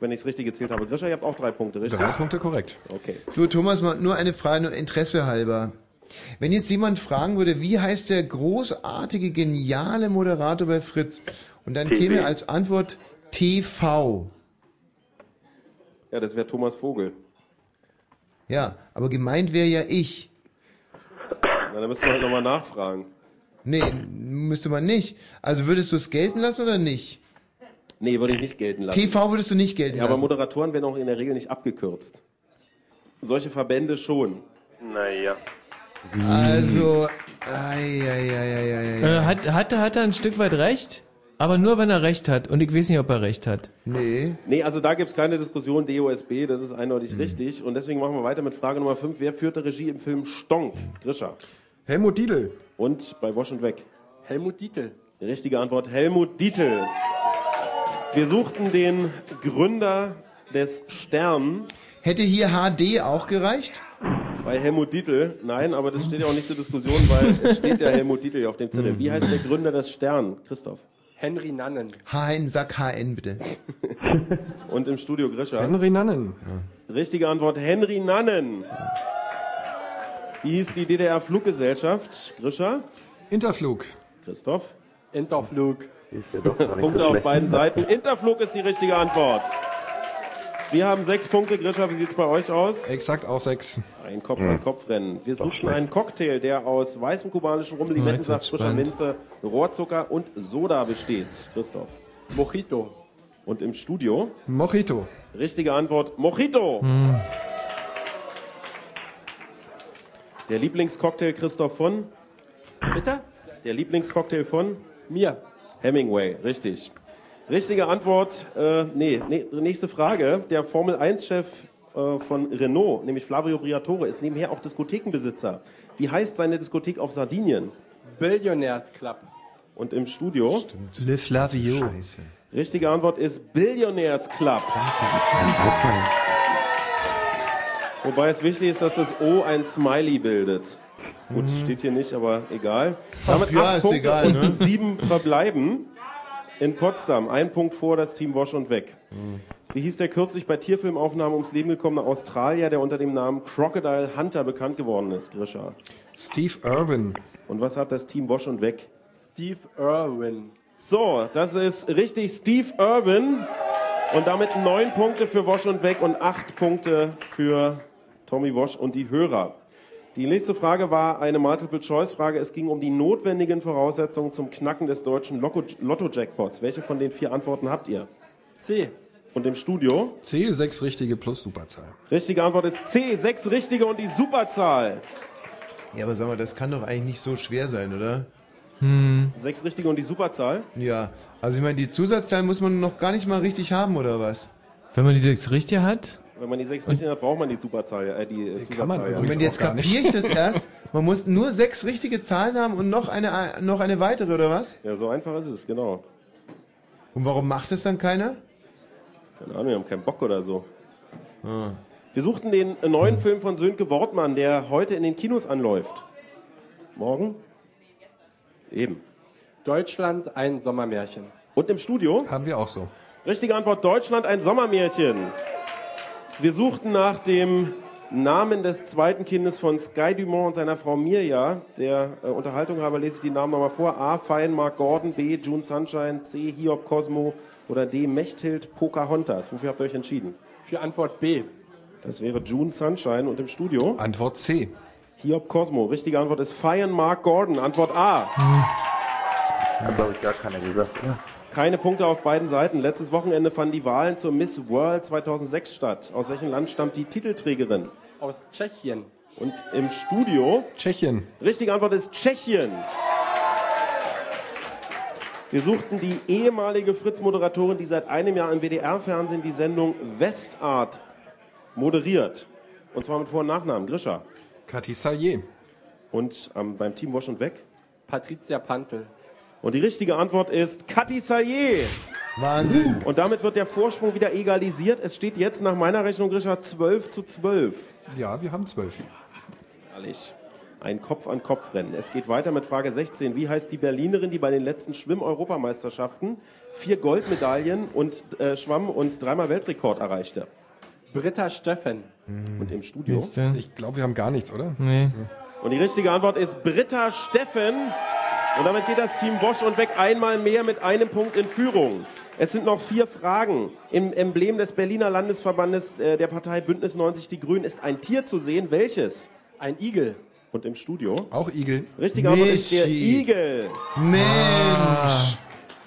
wenn 0.00 0.10
ich 0.10 0.20
es 0.20 0.26
richtig 0.26 0.46
gezählt 0.46 0.70
habe. 0.70 0.86
Grisha, 0.86 1.06
ihr 1.06 1.12
habt 1.12 1.22
auch 1.24 1.36
drei 1.36 1.50
Punkte, 1.50 1.80
richtig? 1.80 2.00
Drei 2.00 2.12
Punkte 2.12 2.38
korrekt. 2.38 2.78
Okay. 2.92 3.16
Du, 3.34 3.46
Thomas, 3.46 3.82
nur 3.82 4.14
eine 4.16 4.32
Frage, 4.32 4.62
nur 4.64 4.72
Interesse 4.72 5.26
halber. 5.26 5.72
Wenn 6.40 6.50
jetzt 6.52 6.68
jemand 6.70 6.98
fragen 6.98 7.36
würde, 7.38 7.60
wie 7.60 7.78
heißt 7.78 8.10
der 8.10 8.22
großartige, 8.24 9.30
geniale 9.30 10.08
Moderator 10.08 10.66
bei 10.66 10.80
Fritz? 10.80 11.22
Und 11.66 11.74
dann 11.74 11.88
TV. 11.88 12.00
käme 12.00 12.24
als 12.24 12.48
Antwort 12.48 12.98
TV. 13.30 14.26
Ja, 16.10 16.18
das 16.18 16.34
wäre 16.34 16.46
Thomas 16.46 16.74
Vogel. 16.74 17.12
Ja, 18.48 18.74
aber 18.94 19.08
gemeint 19.08 19.52
wäre 19.52 19.66
ja 19.68 19.82
ich. 19.86 20.30
Na, 21.72 21.78
dann 21.80 21.86
müssen 21.88 22.02
wir 22.02 22.12
halt 22.12 22.22
nochmal 22.22 22.42
nachfragen. 22.42 23.06
Nee, 23.62 23.84
müsste 24.10 24.68
man 24.70 24.84
nicht. 24.86 25.16
Also 25.42 25.66
würdest 25.66 25.92
du 25.92 25.96
es 25.96 26.10
gelten 26.10 26.40
lassen 26.40 26.62
oder 26.62 26.78
nicht? 26.78 27.20
Nee, 28.02 28.18
würde 28.18 28.34
ich 28.34 28.40
nicht 28.40 28.58
gelten 28.58 28.82
lassen. 28.84 28.98
TV 28.98 29.30
würdest 29.30 29.50
du 29.50 29.54
nicht 29.54 29.76
gelten 29.76 29.98
Ja, 29.98 30.04
aber 30.04 30.10
lassen. 30.12 30.22
Moderatoren 30.22 30.72
werden 30.72 30.84
auch 30.86 30.96
in 30.96 31.06
der 31.06 31.18
Regel 31.18 31.34
nicht 31.34 31.50
abgekürzt. 31.50 32.22
Solche 33.22 33.50
Verbände 33.50 33.96
schon. 33.98 34.38
Naja. 34.82 35.36
Also, 36.26 37.06
ei, 37.40 38.00
ei, 38.02 38.08
ei, 38.08 38.36
ei, 38.38 38.74
ei, 38.74 39.02
ei. 39.04 39.16
Äh, 39.18 39.20
hat, 39.24 39.52
hat, 39.52 39.72
er- 39.72 39.80
hat 39.82 39.96
er 39.96 40.02
ein 40.02 40.14
Stück 40.14 40.38
weit 40.38 40.54
recht? 40.54 41.02
Aber 41.36 41.56
nur, 41.58 41.76
wenn 41.78 41.88
er 41.90 42.02
recht 42.02 42.28
hat. 42.28 42.48
Und 42.48 42.62
ich 42.62 42.74
weiß 42.74 42.88
nicht, 42.88 42.98
ob 42.98 43.08
er 43.10 43.20
recht 43.22 43.46
hat. 43.46 43.70
Nee. 43.84 44.34
Nee, 44.46 44.62
also 44.62 44.80
da 44.80 44.94
gibt's 44.94 45.14
keine 45.14 45.38
Diskussion, 45.38 45.86
DOSB, 45.86 46.46
das 46.46 46.62
ist 46.62 46.72
eindeutig 46.72 47.18
richtig. 47.18 47.62
Und 47.62 47.74
deswegen 47.74 48.00
machen 48.00 48.14
wir 48.14 48.22
weiter 48.24 48.42
mit 48.42 48.54
Frage 48.54 48.78
Nummer 48.80 48.96
5. 48.96 49.16
Wer 49.20 49.32
führte 49.34 49.64
Regie 49.64 49.88
im 49.90 49.98
Film 49.98 50.24
Stonk? 50.24 50.74
Grisha. 51.02 51.34
Helmut 51.86 52.16
Dietl. 52.18 52.50
Und 52.78 53.16
bei 53.20 53.34
Wasch 53.36 53.52
und 53.52 53.60
Weg? 53.62 53.84
Helmut 54.24 54.58
Dietl. 54.60 54.92
Die 55.20 55.24
richtige 55.26 55.58
Antwort, 55.58 55.90
Helmut 55.90 56.38
Dietl. 56.40 56.80
Wir 58.12 58.26
suchten 58.26 58.72
den 58.72 59.12
Gründer 59.40 60.16
des 60.52 60.82
Stern. 60.88 61.64
Hätte 62.02 62.22
hier 62.22 62.48
HD 62.48 63.00
auch 63.00 63.28
gereicht? 63.28 63.82
Bei 64.44 64.58
Helmut 64.58 64.92
Dietl, 64.92 65.38
nein, 65.44 65.74
aber 65.74 65.92
das 65.92 66.06
steht 66.06 66.20
ja 66.20 66.26
auch 66.26 66.32
nicht 66.32 66.48
zur 66.48 66.56
Diskussion, 66.56 66.96
weil 67.08 67.36
es 67.42 67.58
steht 67.58 67.80
ja 67.80 67.88
Helmut 67.90 68.24
Dietl 68.24 68.38
hier 68.38 68.50
auf 68.50 68.56
dem 68.56 68.68
Zettel. 68.68 68.98
Wie 68.98 69.12
heißt 69.12 69.30
der 69.30 69.38
Gründer 69.38 69.70
des 69.70 69.90
Stern, 69.92 70.38
Christoph? 70.48 70.80
Henry 71.14 71.52
Nannen. 71.52 71.92
HN, 72.10 72.48
sag 72.48 72.76
HN 72.78 73.14
bitte. 73.14 73.38
Und 74.68 74.88
im 74.88 74.98
Studio 74.98 75.30
Grisha? 75.30 75.60
Henry 75.60 75.90
Nannen. 75.90 76.34
Richtige 76.88 77.28
Antwort, 77.28 77.58
Henry 77.58 78.00
Nannen. 78.00 78.64
Wie 80.42 80.50
hieß 80.52 80.72
die 80.72 80.86
DDR-Fluggesellschaft, 80.86 82.34
Grisha? 82.40 82.82
Interflug. 83.28 83.84
Christoph? 84.24 84.74
Interflug. 85.12 85.84
Punkte 86.80 87.06
auf 87.06 87.20
beiden 87.22 87.48
Seiten. 87.48 87.84
Interflug 87.84 88.40
ist 88.40 88.54
die 88.54 88.60
richtige 88.60 88.96
Antwort. 88.96 89.42
Wir 90.72 90.86
haben 90.86 91.02
sechs 91.02 91.26
Punkte. 91.26 91.58
Grisha, 91.58 91.90
wie 91.90 91.94
sieht's 91.94 92.14
bei 92.14 92.24
euch 92.24 92.50
aus? 92.50 92.84
Exakt 92.88 93.26
auch 93.26 93.40
sechs. 93.40 93.80
Ein 94.04 94.22
Kopf 94.22 94.40
an 94.40 94.60
Kopf 94.60 94.88
rennen. 94.88 95.20
Wir 95.24 95.34
suchten 95.34 95.68
einen 95.68 95.90
Cocktail, 95.90 96.38
der 96.38 96.66
aus 96.66 97.00
weißem 97.00 97.30
kubanischen 97.30 97.78
Rum, 97.78 97.90
Limettensaft, 97.90 98.48
frischer. 98.48 98.72
Minze, 98.72 99.16
Rohrzucker 99.42 100.10
und 100.10 100.30
Soda 100.36 100.84
besteht. 100.84 101.26
Christoph. 101.54 101.90
Mojito. 102.36 102.94
Und 103.46 103.62
im 103.62 103.72
Studio? 103.74 104.30
Mojito. 104.46 105.08
Richtige 105.36 105.72
Antwort, 105.72 106.18
Mojito. 106.18 106.84
Der 110.48 110.58
Lieblingscocktail 110.58 111.32
Christoph 111.32 111.76
von? 111.76 112.04
Bitte? 112.94 113.20
Der 113.64 113.74
Lieblingscocktail 113.74 114.44
von? 114.44 114.76
Mir. 115.08 115.42
Hemingway, 115.80 116.36
richtig. 116.44 116.92
Richtige 117.48 117.88
Antwort, 117.88 118.46
äh, 118.56 118.84
nee, 118.94 119.20
nee, 119.28 119.46
nächste 119.52 119.88
Frage. 119.88 120.44
Der 120.50 120.62
Formel 120.62 120.96
1-Chef 120.96 121.48
äh, 121.94 122.18
von 122.18 122.52
Renault, 122.52 123.04
nämlich 123.04 123.24
Flavio 123.24 123.58
Briatore, 123.58 124.06
ist 124.06 124.22
nebenher 124.22 124.52
auch 124.52 124.60
Diskothekenbesitzer. 124.60 125.62
Wie 125.96 126.08
heißt 126.08 126.36
seine 126.36 126.58
Diskothek 126.58 126.98
auf 126.98 127.10
Sardinien? 127.10 127.72
Billionaires 128.18 128.92
Club. 128.92 129.16
Und 129.74 129.92
im 129.92 130.06
Studio? 130.06 130.62
Le 130.98 131.18
Flavio. 131.18 131.78
Scheiße. 131.78 132.22
Richtige 132.52 132.90
Antwort 132.90 133.18
ist 133.18 133.52
Billionaires 133.52 134.28
Club. 134.28 134.62
Wobei 138.04 138.28
es 138.28 138.42
wichtig 138.42 138.70
ist, 138.70 138.82
dass 138.82 138.94
das 138.96 139.14
O 139.20 139.42
ein 139.42 139.64
Smiley 139.64 140.18
bildet. 140.18 140.78
Gut, 141.32 141.44
steht 141.62 141.80
hier 141.82 141.92
nicht, 141.92 142.12
aber 142.12 142.42
egal. 142.50 142.96
Damit 143.26 143.50
Mhm. 143.50 143.56
ja, 143.58 143.62
acht 143.64 143.76
ist 143.78 143.82
Punkte 143.82 143.98
egal, 144.00 144.26
und 144.26 144.32
ne? 144.40 144.52
sieben 144.52 144.98
verbleiben 145.00 145.86
in 146.58 146.76
Potsdam. 146.76 147.28
Ein 147.28 147.52
Punkt 147.52 147.74
vor 147.74 147.96
das 147.96 148.14
Team 148.14 148.34
Wash 148.34 148.54
und 148.54 148.68
Weg. 148.70 148.96
Mhm. 149.10 149.40
Wie 149.72 149.80
hieß 149.82 149.98
der 149.98 150.08
kürzlich 150.08 150.46
bei 150.46 150.56
Tierfilmaufnahmen 150.56 151.32
ums 151.34 151.52
Leben 151.52 151.68
gekommene 151.68 152.02
Australier, 152.02 152.70
der 152.70 152.80
unter 152.80 152.98
dem 152.98 153.12
Namen 153.12 153.44
Crocodile 153.44 154.10
Hunter 154.16 154.42
bekannt 154.42 154.76
geworden 154.76 155.12
ist, 155.12 155.30
Grisha? 155.32 155.74
Steve 156.16 156.54
Irwin. 156.64 157.14
Und 157.46 157.60
was 157.60 157.76
hat 157.76 157.92
das 157.92 158.06
Team 158.06 158.28
Wash 158.28 158.48
und 158.48 158.60
Weg? 158.60 158.88
Steve 159.32 159.58
Irwin. 159.78 160.50
So, 160.76 161.28
das 161.34 161.54
ist 161.54 161.88
richtig 161.88 162.32
Steve 162.32 162.72
Irwin. 162.78 163.46
Und 164.12 164.26
damit 164.26 164.48
neun 164.56 164.92
Punkte 164.92 165.28
für 165.28 165.46
Wosch 165.46 165.66
und 165.66 165.84
Weg 165.84 166.02
und 166.02 166.20
acht 166.20 166.56
Punkte 166.56 167.12
für 167.20 167.78
Tommy 168.26 168.52
Wosch 168.54 168.74
und 168.74 168.96
die 168.96 169.08
Hörer. 169.08 169.54
Die 170.16 170.26
nächste 170.26 170.54
Frage 170.56 170.90
war 170.90 171.20
eine 171.22 171.38
Multiple-Choice-Frage. 171.38 172.38
Es 172.40 172.52
ging 172.52 172.68
um 172.68 172.80
die 172.80 172.90
notwendigen 172.90 173.62
Voraussetzungen 173.62 174.32
zum 174.32 174.50
Knacken 174.50 174.86
des 174.88 175.02
deutschen 175.04 175.40
Lotto- 175.40 175.62
Lotto-Jackpots. 175.80 176.62
Welche 176.62 176.82
von 176.82 176.98
den 176.98 177.12
vier 177.12 177.32
Antworten 177.32 177.68
habt 177.68 177.86
ihr? 177.88 178.08
C. 178.56 178.90
Und 179.34 179.46
im 179.46 179.54
Studio? 179.54 180.18
C, 180.22 180.50
sechs 180.50 180.82
richtige 180.82 181.16
plus 181.16 181.44
Superzahl. 181.44 181.86
Richtige 182.10 182.42
Antwort 182.42 182.64
ist 182.64 182.88
C, 182.88 183.16
sechs 183.16 183.48
richtige 183.48 183.86
und 183.86 184.00
die 184.00 184.08
Superzahl. 184.08 185.00
Ja, 185.96 186.04
aber 186.04 186.16
sag 186.16 186.26
mal, 186.26 186.36
das 186.36 186.56
kann 186.56 186.72
doch 186.72 186.82
eigentlich 186.82 187.04
nicht 187.04 187.20
so 187.20 187.36
schwer 187.36 187.68
sein, 187.68 187.94
oder? 187.94 188.26
Sechs 189.36 189.62
richtige 189.62 189.88
und 189.90 189.96
die 189.96 190.02
Superzahl? 190.02 190.62
Ja, 190.74 191.10
also 191.42 191.58
ich 191.58 191.62
meine, 191.62 191.76
die 191.76 191.88
Zusatzzahl 191.90 192.42
muss 192.42 192.60
man 192.62 192.80
noch 192.80 192.96
gar 192.96 193.12
nicht 193.12 193.26
mal 193.28 193.40
richtig 193.40 193.72
haben, 193.72 193.96
oder 193.96 194.18
was? 194.18 194.50
Wenn 194.94 195.04
man 195.04 195.14
die 195.14 195.20
sechs 195.20 195.50
richtig 195.50 195.78
hat? 195.80 196.18
Wenn 196.40 196.48
man 196.48 196.58
die 196.58 196.64
sechs 196.64 196.88
richtig 196.88 197.06
hat, 197.06 197.20
braucht 197.20 197.38
man 197.38 197.50
die 197.50 197.58
Superzahl, 197.60 198.08
äh, 198.08 198.26
die 198.26 198.48
äh, 198.48 198.62
Zusatzzahl. 198.62 199.12
ja. 199.12 199.18
Moment, 199.20 199.42
jetzt 199.42 199.58
kapiere 199.58 200.04
ich 200.04 200.10
das 200.10 200.26
erst. 200.34 200.70
Man 200.90 201.04
muss 201.04 201.26
nur 201.26 201.52
sechs 201.52 201.84
richtige 201.84 202.22
Zahlen 202.22 202.56
haben 202.56 202.74
und 202.78 202.88
noch 202.88 203.10
eine, 203.10 203.30
noch 203.60 203.80
eine 203.80 204.00
weitere, 204.00 204.32
oder 204.32 204.48
was? 204.48 204.78
Ja, 204.82 204.96
so 204.96 205.10
einfach 205.10 205.38
ist 205.38 205.48
es, 205.48 205.66
genau. 205.66 206.02
Und 207.14 207.26
warum 207.26 207.46
macht 207.46 207.70
es 207.72 207.82
dann 207.82 207.98
keiner? 207.98 208.36
Keine 209.38 209.52
Ahnung, 209.54 209.66
wir 209.66 209.74
haben 209.74 209.86
keinen 209.86 210.02
Bock 210.02 210.22
oder 210.22 210.42
so. 210.42 210.64
Wir 211.42 212.22
suchten 212.22 212.50
den 212.50 212.76
neuen 212.86 213.18
Film 213.18 213.40
von 213.42 213.56
Sönke 213.56 213.90
Wortmann, 213.90 214.34
der 214.34 214.70
heute 214.70 214.94
in 214.94 215.02
den 215.02 215.16
Kinos 215.16 215.46
anläuft. 215.46 215.92
Morgen? 216.96 217.34
Eben. 218.72 219.02
Deutschland, 219.64 220.36
ein 220.36 220.60
Sommermärchen. 220.60 221.24
Und 221.54 221.68
im 221.68 221.76
Studio? 221.76 222.24
Haben 222.30 222.46
wir 222.46 222.56
auch 222.56 222.68
so. 222.68 222.88
Richtige 223.26 223.54
Antwort, 223.54 223.84
Deutschland, 223.84 224.24
ein 224.24 224.40
Sommermärchen. 224.40 225.32
Wir 226.42 226.54
suchten 226.54 226.90
nach 226.90 227.18
dem 227.18 227.74
Namen 228.10 228.62
des 228.62 228.86
zweiten 228.86 229.26
Kindes 229.26 229.58
von 229.58 229.78
Sky 229.78 230.14
Dumont 230.14 230.46
und 230.46 230.54
seiner 230.54 230.74
Frau 230.74 230.96
Mirja. 230.96 231.60
Der 231.76 232.16
äh, 232.22 232.28
Unterhaltung 232.28 232.80
halber 232.80 232.98
lese 232.98 233.16
ich 233.16 233.20
die 233.20 233.30
Namen 233.30 233.52
nochmal 233.52 233.68
vor. 233.68 233.98
A. 234.00 234.16
Fein, 234.16 234.54
Mark 234.54 234.78
Gordon, 234.78 235.12
B. 235.12 235.34
June 235.34 235.62
Sunshine, 235.62 236.22
C. 236.22 236.54
Hiob 236.56 236.86
Cosmo 236.86 237.34
oder 237.68 237.84
D. 237.84 238.06
Mechthild 238.06 238.74
Pocahontas. 238.74 239.52
Wofür 239.52 239.68
habt 239.68 239.80
ihr 239.80 239.84
euch 239.84 239.94
entschieden? 239.94 240.34
Für 240.64 240.80
Antwort 240.80 241.20
B. 241.20 241.44
Das 242.02 242.22
wäre 242.22 242.38
June 242.38 242.70
Sunshine 242.70 243.28
und 243.28 243.38
im 243.38 243.46
Studio? 243.46 243.96
Antwort 243.98 244.38
C. 244.38 244.70
Hiob 245.16 245.46
Cosmo. 245.46 245.84
Richtige 245.84 246.18
Antwort 246.18 246.40
ist 246.40 246.54
Feiern 246.54 246.90
Mark 246.90 247.22
Gordon. 247.22 247.58
Antwort 247.58 247.94
A. 247.94 248.26
Hat, 249.78 249.94
glaube 249.94 250.12
ich, 250.12 250.20
gar 250.22 250.32
keiner 250.32 250.58
gesagt, 250.58 251.04
oder? 251.04 251.18
Keine 251.52 251.78
Punkte 251.78 252.06
auf 252.06 252.22
beiden 252.22 252.48
Seiten. 252.48 252.78
Letztes 252.78 253.10
Wochenende 253.10 253.50
fanden 253.50 253.72
die 253.72 253.84
Wahlen 253.84 254.16
zur 254.16 254.30
Miss 254.30 254.68
World 254.68 255.04
2006 255.04 255.74
statt. 255.74 256.12
Aus 256.14 256.30
welchem 256.30 256.48
Land 256.48 256.70
stammt 256.70 256.96
die 256.96 257.04
Titelträgerin? 257.04 257.88
Aus 258.20 258.44
Tschechien. 258.52 259.04
Und 259.36 259.52
im 259.72 259.88
Studio? 259.88 260.62
Tschechien. 260.76 261.26
Richtige 261.40 261.72
Antwort 261.72 261.94
ist 261.94 262.12
Tschechien. 262.12 262.70
Wir 265.50 265.60
suchten 265.60 265.98
die 265.98 266.20
ehemalige 266.28 266.94
Fritz-Moderatorin, 266.94 267.76
die 267.76 267.84
seit 267.84 268.06
einem 268.06 268.36
Jahr 268.36 268.52
im 268.52 268.62
WDR-Fernsehen 268.62 269.42
die 269.42 269.50
Sendung 269.50 269.96
Westart 270.18 271.00
moderiert. 271.74 272.46
Und 272.94 273.04
zwar 273.04 273.18
mit 273.18 273.28
Vor- 273.28 273.40
und 273.40 273.48
Nachnamen. 273.48 273.88
Grisha. 273.88 274.22
Cathy 274.68 274.94
Sayer. 274.94 275.40
Und 276.12 276.52
ähm, 276.54 276.76
beim 276.76 276.94
Team 276.94 277.12
Wash 277.12 277.28
und 277.28 277.40
Weg? 277.40 277.54
Patricia 278.06 278.60
Pantel. 278.60 279.08
Und 279.62 279.74
die 279.74 279.80
richtige 279.80 280.16
Antwort 280.16 280.50
ist 280.50 280.88
Cathy 280.88 281.20
Sayer. 281.20 281.84
Wahnsinn. 282.36 283.02
Und 283.04 283.18
damit 283.18 283.42
wird 283.42 283.56
der 283.56 283.66
Vorsprung 283.66 284.14
wieder 284.14 284.32
egalisiert. 284.32 285.00
Es 285.02 285.16
steht 285.16 285.36
jetzt 285.36 285.60
nach 285.60 285.74
meiner 285.74 286.02
Rechnung, 286.04 286.30
Grisha, 286.30 286.60
12 286.60 287.10
zu 287.10 287.22
12. 287.22 287.74
Ja, 288.16 288.40
wir 288.40 288.52
haben 288.52 288.66
zwölf. 288.66 288.96
Herrlich. 289.92 290.34
Ein 290.80 291.02
Kopf-an-Kopf-Rennen. 291.02 291.92
Es 291.92 292.10
geht 292.10 292.26
weiter 292.26 292.52
mit 292.52 292.64
Frage 292.64 292.90
16. 292.90 293.36
Wie 293.36 293.50
heißt 293.50 293.70
die 293.70 293.76
Berlinerin, 293.76 294.30
die 294.30 294.38
bei 294.38 294.50
den 294.50 294.62
letzten 294.62 294.94
Schwimm-Europameisterschaften 294.94 296.38
vier 296.72 296.96
Goldmedaillen 296.96 297.88
und 297.92 298.24
äh, 298.40 298.56
Schwamm 298.56 298.88
und 298.88 299.22
dreimal 299.22 299.50
Weltrekord 299.50 299.98
erreichte? 299.98 300.46
Britta 301.12 301.50
Steffen. 301.50 302.04
Und 302.26 302.70
im 302.70 302.80
Studio? 302.80 303.22
Ich 303.54 303.74
glaube, 303.74 303.96
wir 303.96 304.04
haben 304.04 304.14
gar 304.14 304.30
nichts, 304.30 304.52
oder? 304.52 304.74
Nee. 304.78 305.10
Und 305.62 305.72
die 305.72 305.78
richtige 305.78 306.12
Antwort 306.12 306.38
ist 306.38 306.62
Britta 306.62 307.12
Steffen. 307.12 307.74
Und 308.58 308.64
damit 308.64 308.86
geht 308.86 308.98
das 308.98 309.16
Team 309.18 309.38
Bosch 309.38 309.62
und 309.62 309.78
Weg 309.78 309.90
einmal 309.96 310.38
mehr 310.38 310.64
mit 310.64 310.82
einem 310.82 311.08
Punkt 311.08 311.36
in 311.36 311.46
Führung. 311.46 312.04
Es 312.38 312.52
sind 312.52 312.64
noch 312.64 312.80
vier 312.80 313.06
Fragen. 313.06 313.70
Im 313.90 314.12
Emblem 314.12 314.58
des 314.58 314.72
Berliner 314.72 315.08
Landesverbandes 315.08 316.00
äh, 316.00 316.16
der 316.16 316.26
Partei 316.26 316.60
Bündnis 316.60 316.94
90 316.94 317.28
Die 317.28 317.38
Grünen 317.38 317.64
ist 317.64 317.82
ein 317.82 318.00
Tier 318.00 318.24
zu 318.24 318.38
sehen. 318.38 318.70
Welches? 318.70 319.28
Ein 319.58 319.76
Igel. 319.80 320.16
Und 320.52 320.64
im 320.64 320.74
Studio? 320.74 321.16
Auch 321.30 321.48
Igel. 321.48 321.84
Richtige 321.98 322.28
Antwort 322.28 322.48
ist 322.48 322.72
der. 322.72 322.88
Igel. 322.88 323.70
Mensch. 323.96 325.36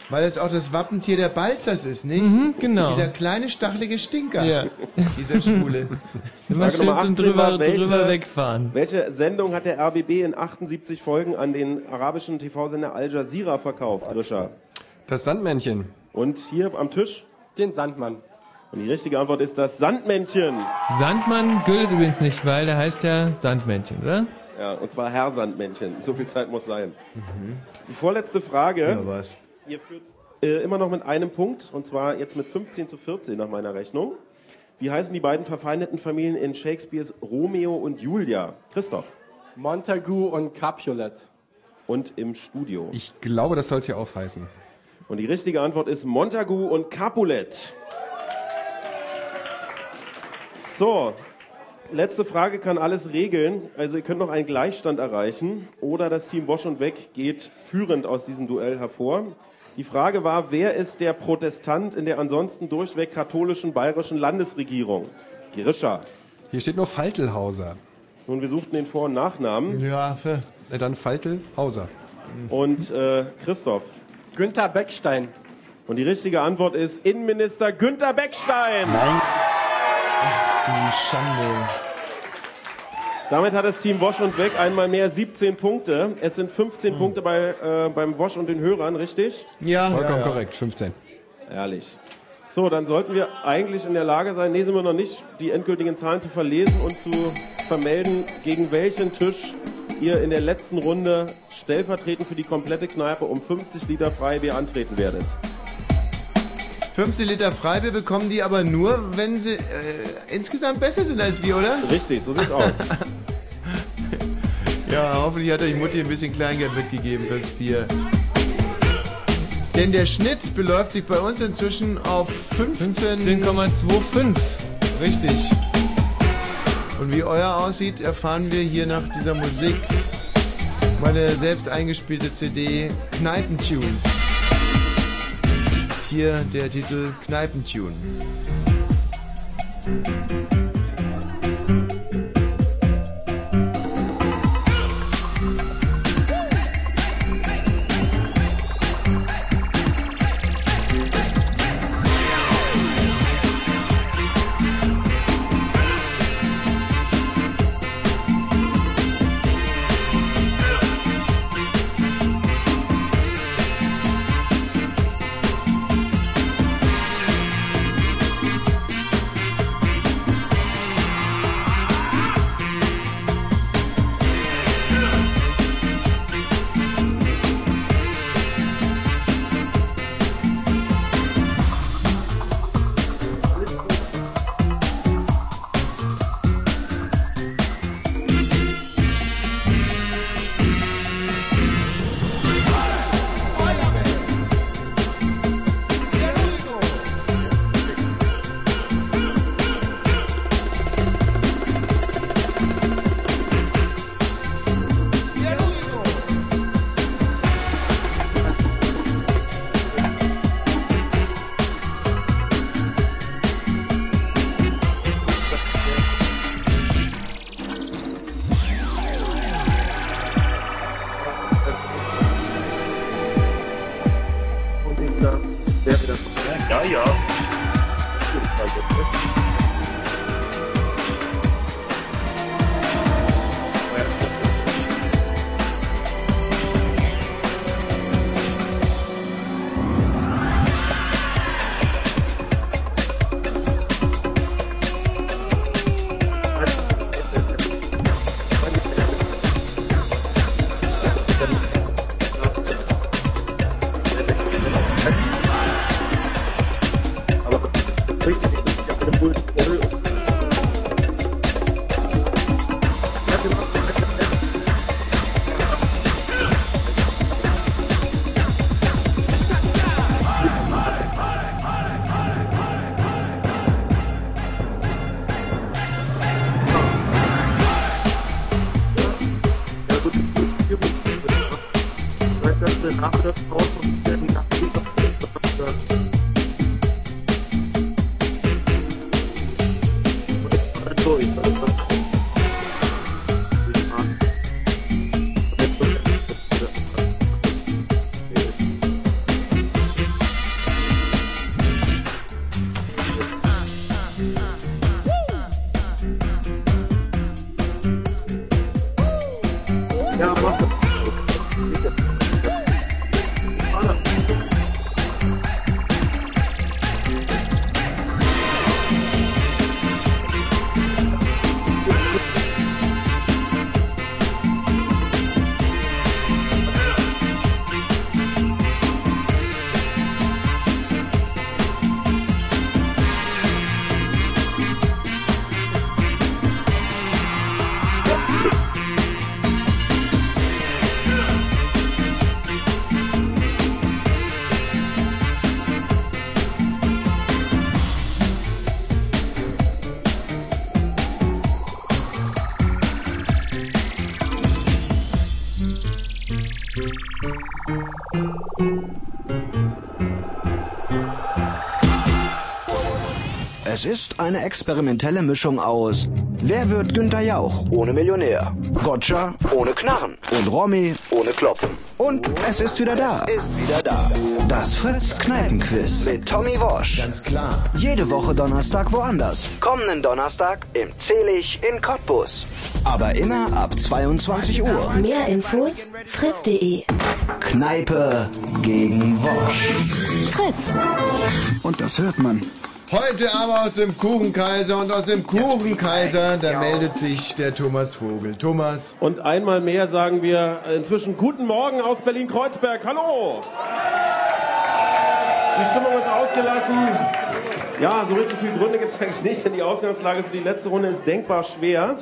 Weil 0.09 0.25
es 0.25 0.38
auch 0.38 0.49
das 0.49 0.73
Wappentier 0.73 1.17
der 1.17 1.30
Balzers 1.30 1.85
ist, 1.85 2.03
nicht? 2.05 2.23
Mhm, 2.23 2.55
genau. 2.59 2.88
Dieser 2.89 3.07
kleine, 3.07 3.49
stachelige 3.49 3.97
Stinker. 3.97 4.43
Ja. 4.43 4.65
Dieser 5.17 5.41
Schwule. 5.41 5.88
Immer 6.49 6.69
schön 6.71 6.81
zum 6.81 6.89
18 6.89 7.15
drüber, 7.15 7.57
welche- 7.59 7.77
drüber 7.77 8.07
wegfahren. 8.09 8.69
Welche 8.73 9.11
Sendung 9.11 9.53
hat 9.53 9.65
der 9.65 9.80
RBB 9.80 10.21
in 10.23 10.38
78 10.38 11.01
Folgen 11.01 11.35
an 11.35 11.53
den 11.53 11.88
arabischen 11.89 12.38
TV-Sender 12.38 12.93
Al 12.93 13.11
Jazeera 13.11 13.57
verkauft, 13.57 14.05
Grisha? 14.11 14.49
Das 15.07 15.23
Sandmännchen. 15.23 15.85
Und 16.11 16.39
hier 16.49 16.73
am 16.75 16.91
Tisch? 16.91 17.25
Den 17.57 17.73
Sandmann. 17.73 18.17
Und 18.71 18.80
die 18.84 18.89
richtige 18.91 19.19
Antwort 19.19 19.41
ist 19.41 19.57
das 19.57 19.77
Sandmännchen. 19.77 20.55
Sandmann 20.99 21.63
gilt 21.65 21.91
übrigens 21.91 22.19
nicht, 22.19 22.45
weil 22.45 22.65
der 22.65 22.77
heißt 22.77 23.03
ja 23.03 23.27
Sandmännchen, 23.27 23.97
oder? 24.01 24.25
Ja, 24.59 24.73
und 24.73 24.91
zwar 24.91 25.09
Herr 25.09 25.31
Sandmännchen. 25.31 25.95
So 26.01 26.13
viel 26.13 26.27
Zeit 26.27 26.49
muss 26.49 26.65
sein. 26.65 26.93
Die 27.88 27.93
vorletzte 27.93 28.41
Frage. 28.41 28.89
Ja, 28.89 29.05
was? 29.07 29.39
Ihr 29.68 29.80
führt 29.80 30.02
äh, 30.41 30.61
immer 30.61 30.77
noch 30.77 30.90
mit 30.90 31.03
einem 31.03 31.30
Punkt, 31.30 31.69
und 31.72 31.85
zwar 31.85 32.18
jetzt 32.18 32.35
mit 32.35 32.48
15 32.48 32.88
zu 32.88 32.98
14 32.98 33.38
nach 33.38 33.48
meiner 33.48 33.73
Rechnung. 33.73 34.14
Wie 34.80 34.91
heißen 34.91 35.14
die 35.14 35.22
beiden 35.22 35.45
verfeindeten 35.45 35.98
Familien 35.98 36.35
in 36.35 36.53
Shakespeares 36.53 37.14
Romeo 37.22 37.76
und 37.76 38.02
Julia? 38.02 38.56
Christoph. 38.73 39.15
Montagu 39.56 40.26
und 40.26 40.53
Capulet. 40.53 41.14
Und 41.88 42.14
im 42.18 42.34
Studio. 42.34 42.90
Ich 42.94 43.14
glaube, 43.22 43.56
das 43.56 43.68
soll 43.68 43.80
es 43.80 43.85
hier 43.85 43.98
auch 43.98 44.14
heißen. 44.14 44.48
Und 45.07 45.18
die 45.18 45.26
richtige 45.26 45.61
Antwort 45.61 45.88
ist 45.88 46.06
Montagu 46.06 46.68
und 46.68 46.90
Capulet. 46.90 47.73
So, 50.68 51.14
letzte 51.91 52.26
Frage 52.26 52.60
kann 52.60 52.77
alles 52.77 53.14
regeln. 53.14 53.69
Also 53.77 53.98
ihr 53.98 54.03
könnt 54.03 54.19
noch 54.19 54.30
einen 54.30 54.45
Gleichstand 54.45 54.99
erreichen 54.99 55.68
oder 55.80 56.10
das 56.10 56.27
Team 56.27 56.48
Wosch 56.48 56.65
und 56.65 56.80
Weg 56.80 57.14
geht 57.14 57.52
führend 57.57 58.06
aus 58.06 58.26
diesem 58.26 58.48
Duell 58.48 58.77
hervor. 58.77 59.35
Die 59.75 59.83
Frage 59.83 60.23
war, 60.23 60.51
wer 60.51 60.75
ist 60.75 60.99
der 60.99 61.13
Protestant 61.13 61.95
in 61.95 62.05
der 62.05 62.19
ansonsten 62.19 62.69
durchweg 62.69 63.11
katholischen 63.11 63.73
bayerischen 63.73 64.19
Landesregierung? 64.19 65.09
Grisha. 65.55 66.01
Hier 66.51 66.61
steht 66.61 66.77
nur 66.77 66.85
Faltelhauser. 66.85 67.75
Nun, 68.27 68.39
wir 68.39 68.47
suchten 68.47 68.75
den 68.75 68.85
Vor- 68.85 69.05
und 69.05 69.13
Nachnamen. 69.13 69.83
Ja, 69.83 70.15
dann 70.69 70.95
Faltelhauser. 70.95 71.87
Und 72.49 72.91
äh, 72.91 73.25
Christoph. 73.43 73.83
Günther 74.35 74.69
Beckstein. 74.69 75.27
Und 75.87 75.95
die 75.95 76.03
richtige 76.03 76.41
Antwort 76.41 76.75
ist 76.75 77.05
Innenminister 77.05 77.71
Günther 77.71 78.13
Beckstein. 78.13 78.87
Nein. 78.91 79.21
die 80.67 80.91
Schande. 80.91 81.93
Damit 83.29 83.53
hat 83.53 83.65
das 83.65 83.79
Team 83.79 83.99
Wosch 84.01 84.19
und 84.19 84.37
Weg 84.37 84.59
einmal 84.59 84.87
mehr 84.87 85.09
17 85.09 85.55
Punkte. 85.55 86.15
Es 86.21 86.35
sind 86.35 86.51
15 86.51 86.97
Punkte 86.97 87.21
bei, 87.21 87.55
äh, 87.63 87.89
beim 87.89 88.17
Wosch 88.17 88.37
und 88.37 88.47
den 88.47 88.59
Hörern, 88.59 88.95
richtig? 88.95 89.45
Ja, 89.59 89.89
Vollkommen 89.89 90.19
ja, 90.19 90.25
ja. 90.25 90.27
korrekt, 90.27 90.55
15. 90.55 90.93
Ehrlich. 91.49 91.97
So, 92.43 92.69
dann 92.69 92.85
sollten 92.85 93.15
wir 93.15 93.29
eigentlich 93.45 93.85
in 93.85 93.93
der 93.93 94.03
Lage 94.03 94.33
sein, 94.33 94.51
nee, 94.51 94.63
sind 94.63 94.75
wir 94.75 94.83
noch 94.83 94.93
nicht, 94.93 95.23
die 95.39 95.51
endgültigen 95.51 95.95
Zahlen 95.95 96.21
zu 96.21 96.29
verlesen 96.29 96.79
und 96.81 96.99
zu 96.99 97.11
vermelden, 97.67 98.25
gegen 98.43 98.71
welchen 98.71 99.11
Tisch 99.11 99.53
ihr 100.01 100.21
in 100.21 100.29
der 100.29 100.41
letzten 100.41 100.79
Runde 100.79 101.27
stellvertretend 101.49 102.27
für 102.27 102.35
die 102.35 102.43
komplette 102.43 102.87
Kneipe 102.87 103.25
um 103.25 103.41
50 103.41 103.87
Liter 103.87 104.11
Freibier 104.11 104.55
antreten 104.55 104.97
werdet. 104.97 105.23
15 106.94 107.28
Liter 107.28 107.52
Freibier 107.52 107.91
bekommen 107.91 108.30
die 108.30 108.44
aber 108.44 108.64
nur, 108.64 109.18
wenn 109.18 109.41
sie 109.41 109.53
äh, 109.53 109.60
insgesamt 110.28 110.80
besser 110.80 111.03
sind 111.03 111.20
als 111.20 111.41
wir, 111.41 111.57
oder? 111.57 111.78
Richtig, 111.90 112.22
so 112.24 112.34
sieht's 112.34 112.52
aus. 112.52 112.74
Ja, 114.91 115.15
hoffentlich 115.15 115.52
hat 115.52 115.64
euch 115.64 115.76
Mutti 115.76 116.02
ein 116.02 116.07
bisschen 116.07 116.32
Kleingeld 116.32 116.76
mitgegeben 116.76 117.26
fürs 117.26 117.48
Bier. 117.57 117.88
Denn 119.76 119.91
der 119.91 120.06
Schnitt 120.06 120.53
beläuft 120.53 120.91
sich 120.91 121.03
bei 121.03 121.18
uns 121.18 121.41
inzwischen 121.41 121.98
auf 121.98 122.30
15... 122.56 123.18
10,25. 123.18 124.36
Richtig. 125.02 125.49
Und 127.02 127.11
wie 127.11 127.24
euer 127.24 127.56
aussieht, 127.56 128.02
erfahren 128.02 128.52
wir 128.52 128.61
hier 128.61 128.86
nach 128.86 129.02
dieser 129.15 129.34
Musik. 129.34 129.78
Meine 131.02 131.36
selbst 131.38 131.68
eingespielte 131.68 132.32
CD 132.32 132.91
Kneipentunes. 133.18 134.03
Hier 136.14 136.45
der 136.53 136.69
Titel 136.69 137.11
Kneipentune. 137.26 137.95
Es 363.84 363.89
ist 363.89 364.18
eine 364.22 364.41
experimentelle 364.45 365.22
Mischung 365.22 365.60
aus 365.60 366.07
Wer 366.39 366.69
wird 366.69 366.93
Günter 366.93 367.19
Jauch 367.19 367.65
ohne 367.69 367.91
Millionär? 367.91 368.55
Gotcha 368.81 369.35
ohne 369.51 369.72
Knarren 369.72 370.18
und 370.31 370.47
Romy 370.47 370.93
ohne 371.10 371.31
Klopfen. 371.31 371.72
Und 371.97 372.30
es 372.47 372.61
ist 372.61 372.80
wieder 372.80 372.95
da. 372.95 373.26
Es 373.27 373.43
ist 373.43 373.57
wieder 373.57 373.81
da. 373.81 374.10
Das 374.47 374.73
Fritz 374.73 375.18
Kneipenquiz 375.18 376.05
mit 376.05 376.26
Tommy 376.26 376.57
Wosch. 376.61 376.99
Ganz 376.99 377.22
klar. 377.22 377.61
Jede 377.76 378.10
Woche 378.10 378.34
Donnerstag 378.34 378.89
woanders. 378.93 379.47
Kommenden 379.60 380.01
Donnerstag 380.01 380.65
im 380.73 380.97
Zelig 380.97 381.60
in 381.69 381.81
Cottbus. 381.81 382.47
Aber 382.85 383.14
immer 383.15 383.51
ab 383.51 383.77
22 383.77 384.61
Uhr. 384.61 384.93
Mehr 385.01 385.27
Infos 385.27 385.91
fritz.de. 386.05 386.84
Kneipe 387.41 388.30
gegen 388.61 389.22
Wosch. 389.22 389.73
Fritz. 390.31 390.73
Und 391.64 391.81
das 391.81 391.99
hört 391.99 392.18
man. 392.18 392.41
Heute 392.94 393.26
aber 393.34 393.65
aus 393.65 393.74
dem 393.74 393.98
Kuchenkaiser 393.98 394.78
und 394.78 394.91
aus 394.91 395.06
dem 395.06 395.26
Kuchenkaiser, 395.26 396.38
da 396.38 396.60
meldet 396.60 396.95
sich 396.95 397.34
der 397.34 397.52
Thomas 397.56 397.95
Vogel. 397.95 398.36
Thomas. 398.36 398.95
Und 398.99 399.20
einmal 399.20 399.61
mehr 399.61 399.88
sagen 399.88 400.22
wir 400.22 400.60
inzwischen 400.76 401.18
Guten 401.18 401.48
Morgen 401.48 401.82
aus 401.82 402.02
Berlin-Kreuzberg. 402.02 402.86
Hallo! 402.86 403.41
Die 405.57 405.65
Stimmung 405.72 405.98
ist 405.98 406.07
ausgelassen. 406.07 406.88
Ja, 407.82 408.06
so 408.07 408.14
richtig 408.14 408.38
viele 408.38 408.60
Gründe 408.60 408.78
gibt 408.78 408.91
es 408.91 409.02
eigentlich 409.02 409.24
nicht, 409.24 409.44
denn 409.44 409.53
die 409.53 409.64
Ausgangslage 409.64 410.24
für 410.24 410.38
die 410.38 410.44
letzte 410.44 410.70
Runde 410.70 410.90
ist 410.90 411.03
denkbar 411.07 411.44
schwer. 411.44 411.98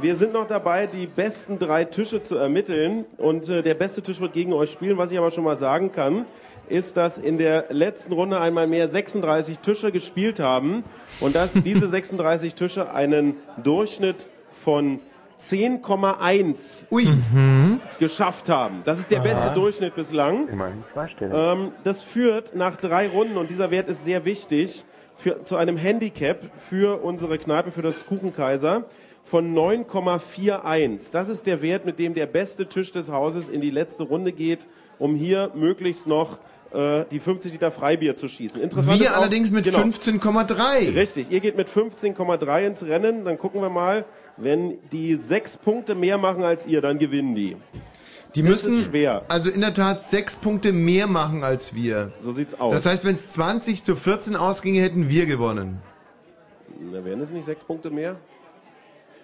Wir 0.00 0.16
sind 0.16 0.32
noch 0.32 0.48
dabei, 0.48 0.86
die 0.86 1.06
besten 1.06 1.58
drei 1.58 1.84
Tische 1.84 2.22
zu 2.22 2.36
ermitteln. 2.36 3.04
Und 3.18 3.46
äh, 3.50 3.62
der 3.62 3.74
beste 3.74 4.00
Tisch 4.00 4.20
wird 4.20 4.32
gegen 4.32 4.54
euch 4.54 4.70
spielen. 4.70 4.96
Was 4.96 5.12
ich 5.12 5.18
aber 5.18 5.32
schon 5.32 5.44
mal 5.44 5.58
sagen 5.58 5.90
kann, 5.90 6.24
ist, 6.70 6.96
dass 6.96 7.18
in 7.18 7.38
der 7.38 7.66
letzten 7.70 8.12
Runde 8.12 8.40
einmal 8.40 8.66
mehr 8.66 8.88
36 8.88 9.58
Tische 9.58 9.92
gespielt 9.92 10.40
haben 10.40 10.84
und 11.20 11.34
dass 11.34 11.52
diese 11.52 11.88
36 11.90 12.54
Tische 12.54 12.92
einen 12.92 13.36
Durchschnitt 13.62 14.28
von 14.50 15.00
10,1 15.40 16.84
geschafft 17.98 18.48
haben. 18.48 18.82
Das 18.84 18.98
ist 18.98 19.10
der 19.10 19.20
Aha. 19.20 19.28
beste 19.28 19.54
Durchschnitt 19.54 19.94
bislang. 19.94 20.48
Ähm, 21.32 21.72
das 21.84 22.02
führt 22.02 22.54
nach 22.54 22.76
drei 22.76 23.08
Runden, 23.08 23.36
und 23.36 23.48
dieser 23.48 23.70
Wert 23.70 23.88
ist 23.88 24.04
sehr 24.04 24.24
wichtig, 24.24 24.84
für, 25.16 25.44
zu 25.44 25.56
einem 25.56 25.76
Handicap 25.76 26.50
für 26.56 27.02
unsere 27.02 27.38
Kneipe, 27.38 27.72
für 27.72 27.82
das 27.82 28.06
Kuchenkaiser 28.06 28.84
von 29.22 29.54
9,41. 29.54 31.12
Das 31.12 31.28
ist 31.28 31.46
der 31.46 31.62
Wert, 31.62 31.84
mit 31.84 31.98
dem 31.98 32.14
der 32.14 32.26
beste 32.26 32.66
Tisch 32.66 32.92
des 32.92 33.10
Hauses 33.10 33.48
in 33.48 33.60
die 33.60 33.70
letzte 33.70 34.04
Runde 34.04 34.32
geht, 34.32 34.66
um 34.98 35.14
hier 35.14 35.50
möglichst 35.54 36.06
noch 36.06 36.38
die 36.72 37.18
50 37.18 37.52
Liter 37.52 37.72
Freibier 37.72 38.14
zu 38.14 38.28
schießen. 38.28 38.60
Interessant 38.62 39.00
Wir 39.00 39.10
auch- 39.12 39.16
allerdings 39.18 39.50
mit 39.50 39.64
genau. 39.64 39.78
15,3. 39.78 40.94
Richtig, 40.94 41.30
ihr 41.30 41.40
geht 41.40 41.56
mit 41.56 41.68
15,3 41.68 42.64
ins 42.66 42.84
Rennen, 42.84 43.24
dann 43.24 43.38
gucken 43.38 43.60
wir 43.60 43.70
mal, 43.70 44.04
wenn 44.36 44.78
die 44.92 45.16
sechs 45.16 45.56
Punkte 45.56 45.94
mehr 45.96 46.16
machen 46.16 46.44
als 46.44 46.66
ihr, 46.66 46.80
dann 46.80 46.98
gewinnen 46.98 47.34
die. 47.34 47.56
Die 48.36 48.42
Das 48.42 48.48
müssen 48.64 48.84
schwer. 48.84 49.24
also 49.26 49.50
in 49.50 49.60
der 49.60 49.74
Tat 49.74 50.00
sechs 50.00 50.36
Punkte 50.36 50.72
mehr 50.72 51.08
machen 51.08 51.42
als 51.42 51.74
wir. 51.74 52.12
So 52.20 52.30
sieht's 52.30 52.54
aus. 52.60 52.72
Das 52.72 52.86
heißt, 52.86 53.04
wenn 53.04 53.16
es 53.16 53.32
20 53.32 53.82
zu 53.82 53.96
14 53.96 54.36
ausginge, 54.36 54.80
hätten 54.80 55.08
wir 55.08 55.26
gewonnen. 55.26 55.82
Na, 56.92 57.04
wären 57.04 57.20
es 57.20 57.30
nicht 57.30 57.44
sechs 57.46 57.64
Punkte 57.64 57.90
mehr? 57.90 58.16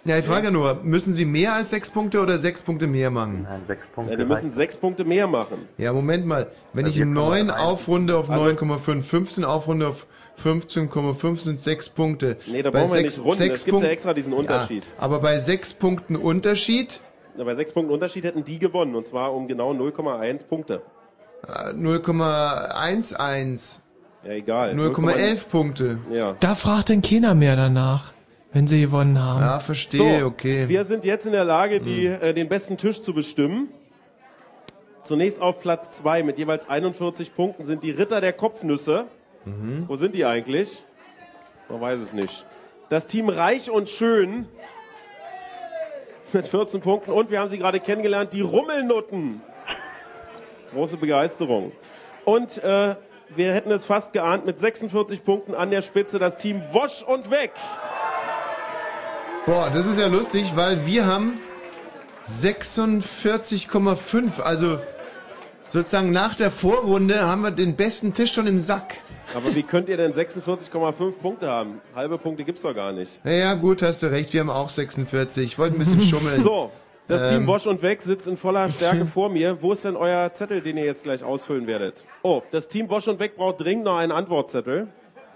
Ja, 0.07 0.19
ich 0.19 0.25
frage 0.25 0.47
ja 0.47 0.51
nur, 0.51 0.81
müssen 0.83 1.13
sie 1.13 1.25
mehr 1.25 1.55
als 1.55 1.71
sechs 1.71 1.91
Punkte 1.91 2.21
oder 2.21 2.39
sechs 2.39 2.63
Punkte 2.63 2.87
mehr 2.87 3.11
machen? 3.11 3.47
Nein, 3.49 3.63
sechs 3.67 3.87
Punkte. 3.95 4.13
Ja, 4.13 4.19
die 4.19 4.25
müssen 4.25 4.51
sechs 4.53 4.77
Punkte 4.77 5.05
mehr 5.05 5.27
machen. 5.27 5.67
Ja, 5.79 5.93
Moment 5.93 6.27
mal. 6.27 6.47
Wenn 6.73 6.85
Also 6.85 6.95
ich 6.95 6.99
wir 6.99 7.05
kommen 7.07 7.15
9 7.15 7.51
rein. 7.51 7.61
aufrunde 7.61 8.17
auf 8.17 8.31
Also- 8.31 8.45
9,5, 8.45 9.03
15 9.03 9.45
aufrunde 9.45 9.89
auf 9.89 10.07
15,5 10.43 11.41
sind 11.41 11.61
sechs 11.61 11.89
Punkte. 11.89 12.37
Nee, 12.47 12.63
da 12.63 12.71
Bei 12.71 12.81
brauchen 12.81 12.93
wir 12.93 13.01
sechs- 13.01 13.17
nicht 13.17 13.25
runden, 13.25 13.39
sechs 13.39 13.61
es 13.61 13.65
gibt 13.65 13.83
ja 13.83 13.89
extra 13.89 14.13
diesen 14.15 14.33
Unterschied. 14.35 14.85
Ja, 14.85 14.91
aber 14.99 15.21
bei 15.21 15.39
sechs 15.39 15.73
Punkten 15.73 16.15
Unterschied, 16.17 17.01
Na, 17.39 17.45
bei 17.45 17.55
sechs 17.55 17.73
Punkten 17.73 17.93
Unterschied 17.93 18.25
hätten 18.25 18.45
die 18.45 18.59
gewonnen, 18.59 18.95
und 18.95 19.07
zwar 19.07 19.35
um 19.35 19.47
genau 19.49 19.73
0,1 19.73 20.45
Punkte. 20.45 20.83
äh, 21.49 21.73
0,11, 21.75 23.81
Ja, 24.25 24.33
egal. 24.33 24.75
0,11 24.75 25.49
Punkte. 25.49 25.99
Ja. 26.13 26.35
Da 26.41 26.55
fragt 26.55 26.89
denn 26.89 27.03
keiner 27.03 27.35
mehr 27.35 27.57
danach, 27.57 28.13
wenn 28.57 28.67
sie 28.67 28.81
gewonnen 28.81 29.23
haben. 29.23 29.41
Ja, 29.43 29.61
verstehe, 29.61 30.21
So, 30.21 30.27
okay. 30.27 30.67
Wir 30.67 30.87
sind 30.87 31.05
jetzt 31.05 31.27
in 31.27 31.33
der 31.33 31.45
Lage, 31.45 31.79
die, 31.79 32.07
äh, 32.07 32.33
den 32.33 32.49
besten 32.49 32.79
Tisch 32.79 33.03
zu 33.03 33.13
bestimmen. 33.13 33.69
Zunächst 35.03 35.43
auf 35.43 35.61
Platz 35.61 35.91
2 35.91 36.23
mit 36.23 36.39
jeweils 36.39 36.67
41 36.67 37.35
Punkten 37.35 37.67
sind 37.67 37.85
die 37.85 37.91
Ritter 37.91 38.23
der 38.23 38.33
Kopfnüsse. 38.33 39.05
Mhm. 39.45 39.85
Wo 39.89 39.97
sind 39.97 40.15
die 40.15 40.25
eigentlich? 40.25 40.87
Man 41.69 41.83
weiß 41.83 42.01
es 42.01 42.15
nicht. 42.15 42.47
Das 42.89 43.07
Team 43.07 43.29
Reich 43.29 43.71
und 43.71 43.91
Schön 43.91 44.47
mit 46.33 46.47
14 46.47 46.81
Punkten. 46.81 47.11
Und 47.11 47.31
wir 47.31 47.41
haben 47.41 47.51
sie 47.51 47.59
gerade 47.59 47.79
kennengelernt, 47.79 48.33
die 48.33 48.41
Rummelnutten. 48.41 49.43
Große 50.73 50.97
Begeisterung. 50.97 51.73
Und 52.25 52.57
äh, 52.65 52.97
wir 53.29 53.53
hätten 53.53 53.71
es 53.71 53.85
fast 53.85 54.15
geahnt, 54.15 54.47
mit 54.47 54.59
46 54.59 55.25
Punkten 55.25 55.55
an 55.55 55.71
der 55.71 55.83
Spitze 55.83 56.19
das 56.19 56.39
Team 56.39 56.63
Wosch 56.73 57.03
und 57.03 57.31
Weg. 57.31 57.53
Boah, 59.47 59.71
das 59.73 59.87
ist 59.87 59.99
ja 59.99 60.09
lustig, 60.09 60.53
weil 60.57 60.85
wir 60.87 61.07
haben 61.07 61.35
46,5. 62.27 64.41
Also 64.41 64.79
sozusagen 65.69 66.11
nach 66.11 66.35
der 66.35 66.51
Vorrunde 66.51 67.21
haben 67.29 67.43
wir 67.43 67.53
den 67.53 67.77
besten 67.77 68.13
Tisch 68.13 68.33
schon 68.33 68.49
im 68.49 68.59
Sack. 68.59 68.99
Aber 69.35 69.55
wie 69.55 69.63
könnt 69.63 69.89
ihr 69.89 69.97
denn 69.97 70.13
46,5 70.13 71.13
Punkte 71.21 71.49
haben? 71.49 71.81
Halbe 71.95 72.19
Punkte 72.19 72.43
gibt's 72.45 72.63
doch 72.63 72.75
gar 72.75 72.93
nicht. 72.93 73.25
Naja, 73.25 73.55
gut, 73.55 73.83
hast 73.83 74.03
du 74.03 74.09
recht, 74.09 74.33
wir 74.33 74.41
haben 74.41 74.51
auch 74.51 74.69
46. 74.69 75.45
Ich 75.45 75.57
wollte 75.59 75.77
ein 75.77 75.79
bisschen 75.79 76.01
schummeln. 76.11 76.43
So, 76.43 76.71
das 77.09 77.23
Ähm. 77.23 77.29
Team 77.39 77.47
Bosch 77.47 77.67
und 77.67 77.83
Weg 77.83 78.03
sitzt 78.03 78.27
in 78.29 78.37
voller 78.37 78.69
Stärke 78.71 79.05
vor 79.07 79.29
mir. 79.29 79.61
Wo 79.63 79.73
ist 79.73 79.85
denn 79.85 79.97
euer 79.97 80.33
Zettel, 80.33 80.61
den 80.61 80.77
ihr 80.77 80.85
jetzt 80.85 81.03
gleich 81.05 81.23
ausfüllen 81.25 81.67
werdet? 81.69 82.05
Oh, 82.23 82.43
das 82.53 82.67
Team 82.69 82.87
Bosch 82.89 83.07
und 83.09 83.19
Weg 83.21 83.37
braucht 83.37 83.61
dringend 83.61 83.85
noch 83.85 83.97
einen 83.97 84.13
Antwortzettel. 84.13 84.89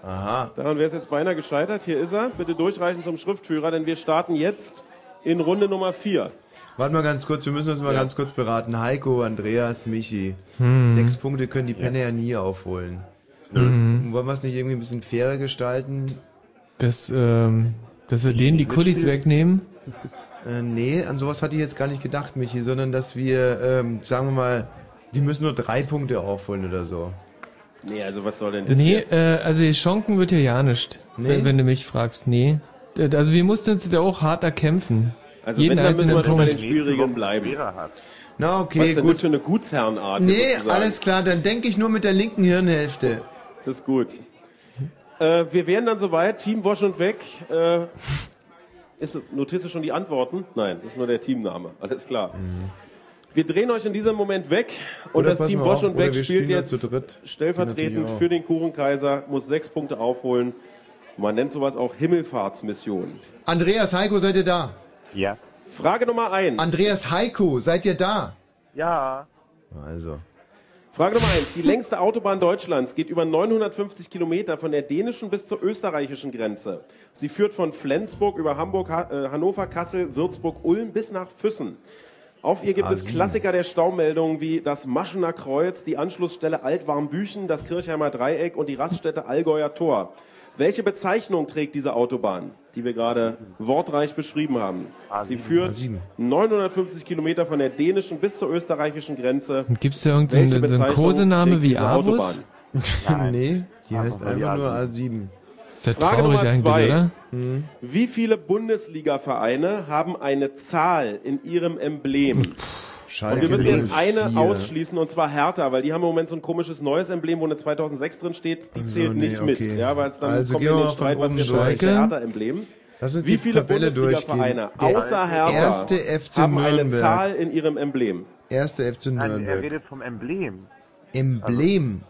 Aha. 0.03 0.51
Daran 0.55 0.77
wäre 0.77 0.87
es 0.87 0.93
jetzt 0.93 1.09
beinahe 1.09 1.35
gescheitert. 1.35 1.83
Hier 1.83 1.99
ist 1.99 2.11
er. 2.13 2.29
Bitte 2.29 2.55
durchreichen 2.55 3.03
zum 3.03 3.17
Schriftführer, 3.17 3.71
denn 3.71 3.85
wir 3.85 3.95
starten 3.95 4.35
jetzt 4.35 4.83
in 5.23 5.39
Runde 5.39 5.67
Nummer 5.67 5.93
4. 5.93 6.31
Warte 6.77 6.93
mal 6.93 7.03
ganz 7.03 7.27
kurz, 7.27 7.45
wir 7.45 7.53
müssen 7.53 7.69
uns 7.69 7.83
mal 7.83 7.93
Ja. 7.93 7.99
ganz 7.99 8.15
kurz 8.15 8.31
beraten. 8.31 8.79
Heiko, 8.79 9.21
Andreas, 9.21 9.85
Michi. 9.85 10.35
Hm. 10.57 10.89
Sechs 10.89 11.17
Punkte 11.17 11.47
können 11.47 11.67
die 11.67 11.73
Penner 11.73 11.99
ja. 11.99 12.11
nie 12.11 12.35
aufholen. 12.35 13.01
Mhm. 13.51 14.13
Wollen 14.13 14.25
wir 14.25 14.33
es 14.33 14.43
nicht 14.43 14.55
irgendwie 14.55 14.75
ein 14.77 14.79
bisschen 14.79 15.01
fairer 15.01 15.37
gestalten? 15.37 16.17
Das, 16.77 17.11
ähm, 17.13 17.73
dass 18.07 18.23
wir 18.23 18.33
denen 18.33 18.57
die 18.57 18.65
Kulis 18.65 19.05
wegnehmen. 19.05 19.61
Äh, 20.47 20.61
nee, 20.61 21.03
an 21.03 21.17
sowas 21.19 21.43
hatte 21.43 21.55
ich 21.55 21.61
jetzt 21.61 21.77
gar 21.77 21.87
nicht 21.87 22.01
gedacht, 22.01 22.35
Michi, 22.37 22.61
sondern 22.61 22.91
dass 22.93 23.15
wir, 23.15 23.59
ähm, 23.61 23.99
sagen 24.01 24.27
wir 24.27 24.31
mal, 24.31 24.67
Die 25.13 25.19
müssen 25.19 25.43
nur 25.43 25.53
drei 25.53 25.83
Punkte 25.83 26.21
aufholen 26.21 26.65
oder 26.65 26.85
so. 26.85 27.11
Nee, 27.83 28.03
also 28.03 28.23
was 28.23 28.37
soll 28.37 28.51
denn 28.51 28.65
das 28.67 28.77
Nee, 28.77 28.93
jetzt? 28.95 29.11
äh, 29.13 29.39
also 29.43 29.61
die 29.61 29.73
Schonken 29.73 30.17
wird 30.19 30.29
hier 30.29 30.41
ja 30.41 30.61
nicht, 30.63 30.99
Nee? 31.17 31.29
wenn, 31.29 31.45
wenn 31.45 31.57
du 31.57 31.63
mich 31.63 31.85
fragst. 31.85 32.27
Nee. 32.27 32.59
Also 32.97 33.31
wir 33.31 33.43
mussten 33.43 33.71
uns 33.71 33.89
da 33.89 33.99
auch 34.01 34.21
hart 34.21 34.43
erkämpfen. 34.43 35.13
Also 35.43 35.61
Jeden 35.61 35.77
wenn, 35.77 35.83
dann 35.85 35.95
müssen 35.95 36.09
wir 36.09 36.23
schon 36.23 36.37
bei 36.37 36.45
den. 36.45 36.59
Spielregeln 36.59 37.13
bleiben. 37.13 37.55
Na 38.37 38.55
Was 38.59 38.61
okay, 38.65 38.87
ist 38.89 38.97
denn 38.97 39.03
gut. 39.03 39.13
das 39.15 39.21
für 39.21 39.27
eine 39.27 39.39
Gutsherrenart? 39.39 40.21
Nee, 40.21 40.31
sozusagen? 40.33 40.69
alles 40.69 40.99
klar, 40.99 41.23
dann 41.23 41.41
denke 41.41 41.67
ich 41.67 41.77
nur 41.77 41.89
mit 41.89 42.03
der 42.03 42.13
linken 42.13 42.43
Hirnhälfte. 42.43 43.21
Das 43.65 43.77
ist 43.77 43.85
gut. 43.85 44.15
Äh, 45.19 45.45
wir 45.51 45.67
wären 45.67 45.85
dann 45.85 45.97
soweit. 45.97 46.39
Team 46.39 46.63
Wasch 46.63 46.81
und 46.83 46.99
Weg. 46.99 47.17
Äh, 47.49 47.81
ist, 48.99 49.17
notierst 49.33 49.65
du 49.65 49.69
schon 49.69 49.81
die 49.81 49.91
Antworten? 49.91 50.45
Nein, 50.55 50.77
das 50.83 50.91
ist 50.93 50.97
nur 50.97 51.07
der 51.07 51.19
Teamname. 51.21 51.71
Alles 51.79 52.05
klar. 52.05 52.33
Wir 53.33 53.45
drehen 53.45 53.71
euch 53.71 53.85
in 53.85 53.93
diesem 53.93 54.15
Moment 54.15 54.49
weg 54.49 54.73
und 55.13 55.21
Oder 55.21 55.35
das 55.35 55.47
Team 55.47 55.61
Wasch 55.61 55.79
auf, 55.79 55.83
und 55.91 55.97
Weg 55.97 56.13
spielt 56.15 56.49
jetzt 56.49 56.77
zu 56.77 56.87
dritt. 56.89 57.19
stellvertretend 57.23 58.09
für 58.17 58.27
den 58.27 58.45
Kuchenkaiser, 58.45 59.23
muss 59.29 59.47
sechs 59.47 59.69
Punkte 59.69 59.99
aufholen. 59.99 60.53
Man 61.17 61.35
nennt 61.35 61.51
sowas 61.53 61.77
auch 61.77 61.93
Himmelfahrtsmission. 61.95 63.19
Andreas 63.45 63.93
Heiko, 63.93 64.19
seid 64.19 64.35
ihr 64.35 64.43
da? 64.43 64.73
Ja. 65.13 65.37
Frage 65.67 66.05
Nummer 66.05 66.31
eins. 66.33 66.59
Andreas 66.59 67.09
Heiko, 67.11 67.59
seid 67.59 67.85
ihr 67.85 67.93
da? 67.95 68.35
Ja. 68.73 69.27
Also. 69.85 70.19
Frage 70.91 71.15
Nummer 71.15 71.27
eins. 71.33 71.53
Die 71.53 71.61
längste 71.61 72.01
Autobahn 72.01 72.41
Deutschlands 72.41 72.95
geht 72.95 73.09
über 73.09 73.23
950 73.23 74.09
Kilometer 74.09 74.57
von 74.57 74.71
der 74.73 74.81
dänischen 74.81 75.29
bis 75.29 75.47
zur 75.47 75.63
österreichischen 75.63 76.33
Grenze. 76.33 76.83
Sie 77.13 77.29
führt 77.29 77.53
von 77.53 77.71
Flensburg 77.71 78.37
über 78.37 78.57
Hamburg, 78.57 78.89
Ha- 78.89 79.09
äh, 79.09 79.29
Hannover, 79.29 79.67
Kassel, 79.67 80.15
Würzburg, 80.17 80.57
Ulm 80.63 80.91
bis 80.91 81.11
nach 81.13 81.29
Füssen. 81.29 81.77
Auf 82.41 82.63
ihr 82.63 82.73
gibt 82.73 82.89
es 82.89 83.05
A7. 83.05 83.11
Klassiker 83.11 83.51
der 83.51 83.63
Staumeldungen 83.63 84.41
wie 84.41 84.61
das 84.61 84.87
Maschener 84.87 85.31
Kreuz, 85.31 85.83
die 85.83 85.97
Anschlussstelle 85.97 86.63
Altwarmbüchen, 86.63 87.47
das 87.47 87.65
Kirchheimer 87.65 88.09
Dreieck 88.09 88.57
und 88.57 88.67
die 88.67 88.75
Raststätte 88.75 89.27
Allgäuer 89.27 89.73
Tor. 89.75 90.13
Welche 90.57 90.83
Bezeichnung 90.83 91.47
trägt 91.47 91.75
diese 91.75 91.93
Autobahn, 91.93 92.51
die 92.75 92.83
wir 92.83 92.93
gerade 92.93 93.37
wortreich 93.59 94.15
beschrieben 94.15 94.57
haben? 94.57 94.87
Sie 95.23 95.37
führt 95.37 95.75
950 96.17 97.05
Kilometer 97.05 97.45
von 97.45 97.59
der 97.59 97.69
dänischen 97.69 98.17
bis 98.17 98.37
zur 98.37 98.49
österreichischen 98.49 99.15
Grenze. 99.15 99.65
Gibt 99.79 99.95
es 99.95 100.01
da 100.01 100.11
irgendeinen 100.11 100.73
so 100.73 100.83
Kosename 100.85 101.61
wie 101.61 101.77
Avus? 101.77 102.41
Autobahn? 103.07 103.31
nee, 103.31 103.63
die 103.89 103.97
heißt 103.97 104.23
einfach 104.23 104.57
nur 104.57 104.71
A7. 104.71 105.27
A7. 105.81 105.89
Ist 105.91 106.01
ja 106.01 106.07
Frage 106.07 106.21
traurig 106.21 106.37
Nummer 106.37 106.41
eigentlich, 106.49 106.61
zwei. 106.61 106.85
oder? 106.85 107.11
Wie 107.81 108.07
viele 108.07 108.37
Bundesliga-Vereine 108.37 109.87
haben 109.87 110.15
eine 110.15 110.55
Zahl 110.55 111.19
in 111.23 111.43
ihrem 111.43 111.77
Emblem? 111.79 112.41
Schalke 113.07 113.35
und 113.35 113.41
wir 113.41 113.49
müssen 113.49 113.65
jetzt 113.67 113.87
04. 113.93 113.97
eine 113.97 114.39
ausschließen, 114.39 114.97
und 114.97 115.11
zwar 115.11 115.29
Hertha, 115.29 115.69
weil 115.71 115.81
die 115.81 115.91
haben 115.91 116.01
im 116.01 116.07
Moment 116.07 116.29
so 116.29 116.35
ein 116.35 116.41
komisches 116.41 116.81
neues 116.81 117.09
Emblem, 117.09 117.41
wo 117.41 117.45
eine 117.45 117.57
2006 117.57 118.19
drin 118.19 118.33
steht. 118.33 118.75
Die 118.75 118.81
So, 118.81 118.87
zählt 118.87 119.15
nee, 119.15 119.25
nicht 119.25 119.41
mit, 119.41 119.57
okay. 119.57 119.75
ja, 119.75 119.95
weil 119.97 120.07
es 120.09 120.19
dann 120.19 120.31
Also 120.31 120.53
kommt 120.53 120.65
in 120.65 120.77
den 120.77 120.89
Streit, 120.89 121.19
was 121.19 121.35
jetzt 121.35 121.49
das 121.51 121.81
Hertha-Emblem. 121.81 122.61
Lass 123.01 123.15
uns 123.15 123.25
Wie 123.25 123.31
die 123.31 123.37
viele 123.39 123.55
Tabelle 123.65 123.91
Bundesliga-Vereine 123.91 124.71
außer 124.77 125.27
Hertha 125.27 125.51
Erste 125.51 125.95
FC 125.95 126.37
haben 126.37 126.57
eine 126.59 126.75
Nürnberg. 126.77 127.01
Zahl 127.01 127.35
in 127.35 127.51
ihrem 127.51 127.75
Emblem? 127.77 128.25
Erste 128.49 128.83
FC 128.83 129.07
Nein, 129.07 129.17
er 129.17 129.27
Nürnberg. 129.37 129.61
redet 129.63 129.83
vom 129.83 130.01
Emblem. 130.01 130.67
Emblem. 131.11 132.01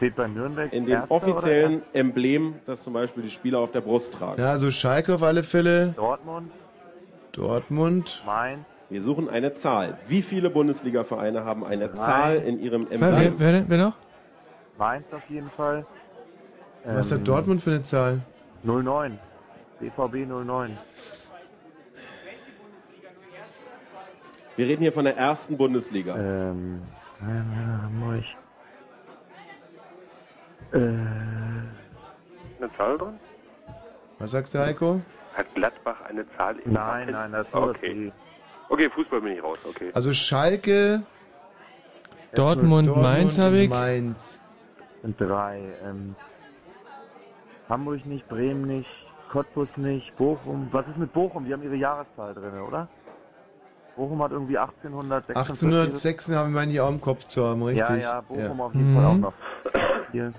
Steht 0.00 0.16
bei 0.16 0.28
Nürnberg 0.28 0.72
In 0.72 0.86
dem 0.86 1.02
oder 1.02 1.10
offiziellen 1.10 1.82
Emblem, 1.92 2.54
das 2.64 2.82
zum 2.82 2.94
Beispiel 2.94 3.22
die 3.22 3.28
Spieler 3.30 3.58
auf 3.58 3.70
der 3.70 3.82
Brust 3.82 4.14
tragen. 4.14 4.36
Na, 4.38 4.48
also 4.48 4.70
Schalke 4.70 5.14
auf 5.14 5.22
alle 5.22 5.42
Fälle. 5.42 5.92
Dortmund, 5.94 6.50
Dortmund. 7.32 8.22
Mainz. 8.24 8.64
Wir 8.88 9.02
suchen 9.02 9.28
eine 9.28 9.52
Zahl. 9.52 9.98
Wie 10.08 10.22
viele 10.22 10.48
Bundesliga-Vereine 10.48 11.44
haben 11.44 11.66
eine 11.66 11.88
Drei. 11.88 11.94
Zahl 11.96 12.36
in 12.36 12.58
ihrem 12.60 12.86
Emblem? 12.90 13.34
wer, 13.38 13.52
wer, 13.52 13.64
wer 13.68 13.78
noch? 13.78 13.96
Mainz 14.78 15.04
auf 15.12 15.20
jeden 15.28 15.50
Fall. 15.50 15.84
Was 16.82 17.12
Ähm, 17.12 17.18
hat 17.18 17.28
Dortmund 17.28 17.60
für 17.60 17.70
eine 17.70 17.82
Zahl? 17.82 18.20
09. 18.62 19.18
BVB 19.80 20.26
09. 20.26 20.78
Wir 24.56 24.66
reden 24.66 24.80
hier 24.80 24.92
von 24.94 25.04
der 25.04 25.18
ersten 25.18 25.58
Bundesliga. 25.58 26.16
Ähm, 26.16 26.80
äh, 27.20 27.82
Hamburg. 27.82 28.24
Äh, 30.72 30.78
Eine 30.78 32.70
Zahl 32.76 32.98
drin? 32.98 33.18
Was 34.18 34.30
sagst 34.32 34.54
du, 34.54 34.58
Heiko? 34.58 35.00
Hat 35.34 35.46
Gladbach 35.54 36.00
eine 36.08 36.24
Zahl 36.36 36.56
im 36.58 36.72
nein, 36.72 37.08
Wappen? 37.08 37.12
nein, 37.12 37.32
das 37.32 37.46
ist 37.46 37.54
Okay. 37.54 38.12
Okay, 38.68 38.90
Fußball 38.90 39.20
bin 39.20 39.32
ich 39.32 39.42
raus, 39.42 39.58
okay. 39.68 39.90
Also 39.94 40.12
Schalke. 40.12 41.02
Dortmund, 42.34 42.86
Dortmund 42.86 43.02
Mainz 43.02 43.38
habe 43.38 43.58
ich. 43.58 43.70
Mainz. 43.70 44.40
Sind 45.02 45.20
drei. 45.20 45.60
Ähm, 45.82 46.14
Hamburg 47.68 48.04
nicht, 48.06 48.28
Bremen 48.28 48.62
nicht, 48.66 48.88
Cottbus 49.32 49.68
nicht, 49.76 50.14
Bochum. 50.16 50.68
Was 50.70 50.86
ist 50.86 50.96
mit 50.98 51.12
Bochum? 51.12 51.44
Die 51.46 51.52
haben 51.52 51.62
ihre 51.62 51.74
Jahreszahl 51.76 52.34
drin, 52.34 52.60
oder? 52.60 52.88
Bochum 53.96 54.22
hat 54.22 54.30
irgendwie 54.30 54.56
1846. 54.58 55.36
1806 55.36 56.30
haben 56.36 56.52
wir 56.54 56.60
eigentlich 56.60 56.80
auch 56.80 56.90
im 56.90 57.00
Kopf 57.00 57.24
zu 57.26 57.44
haben, 57.44 57.62
richtig? 57.64 57.88
Ja, 57.88 57.96
ja, 57.96 58.20
Bochum 58.20 58.58
Ja. 58.58 58.64
auf 58.64 58.74
jeden 58.74 58.94
Fall 58.94 59.04
auch 59.04 59.14
Mhm. 59.14 59.20
noch. 59.20 59.34
Hier. 60.12 60.32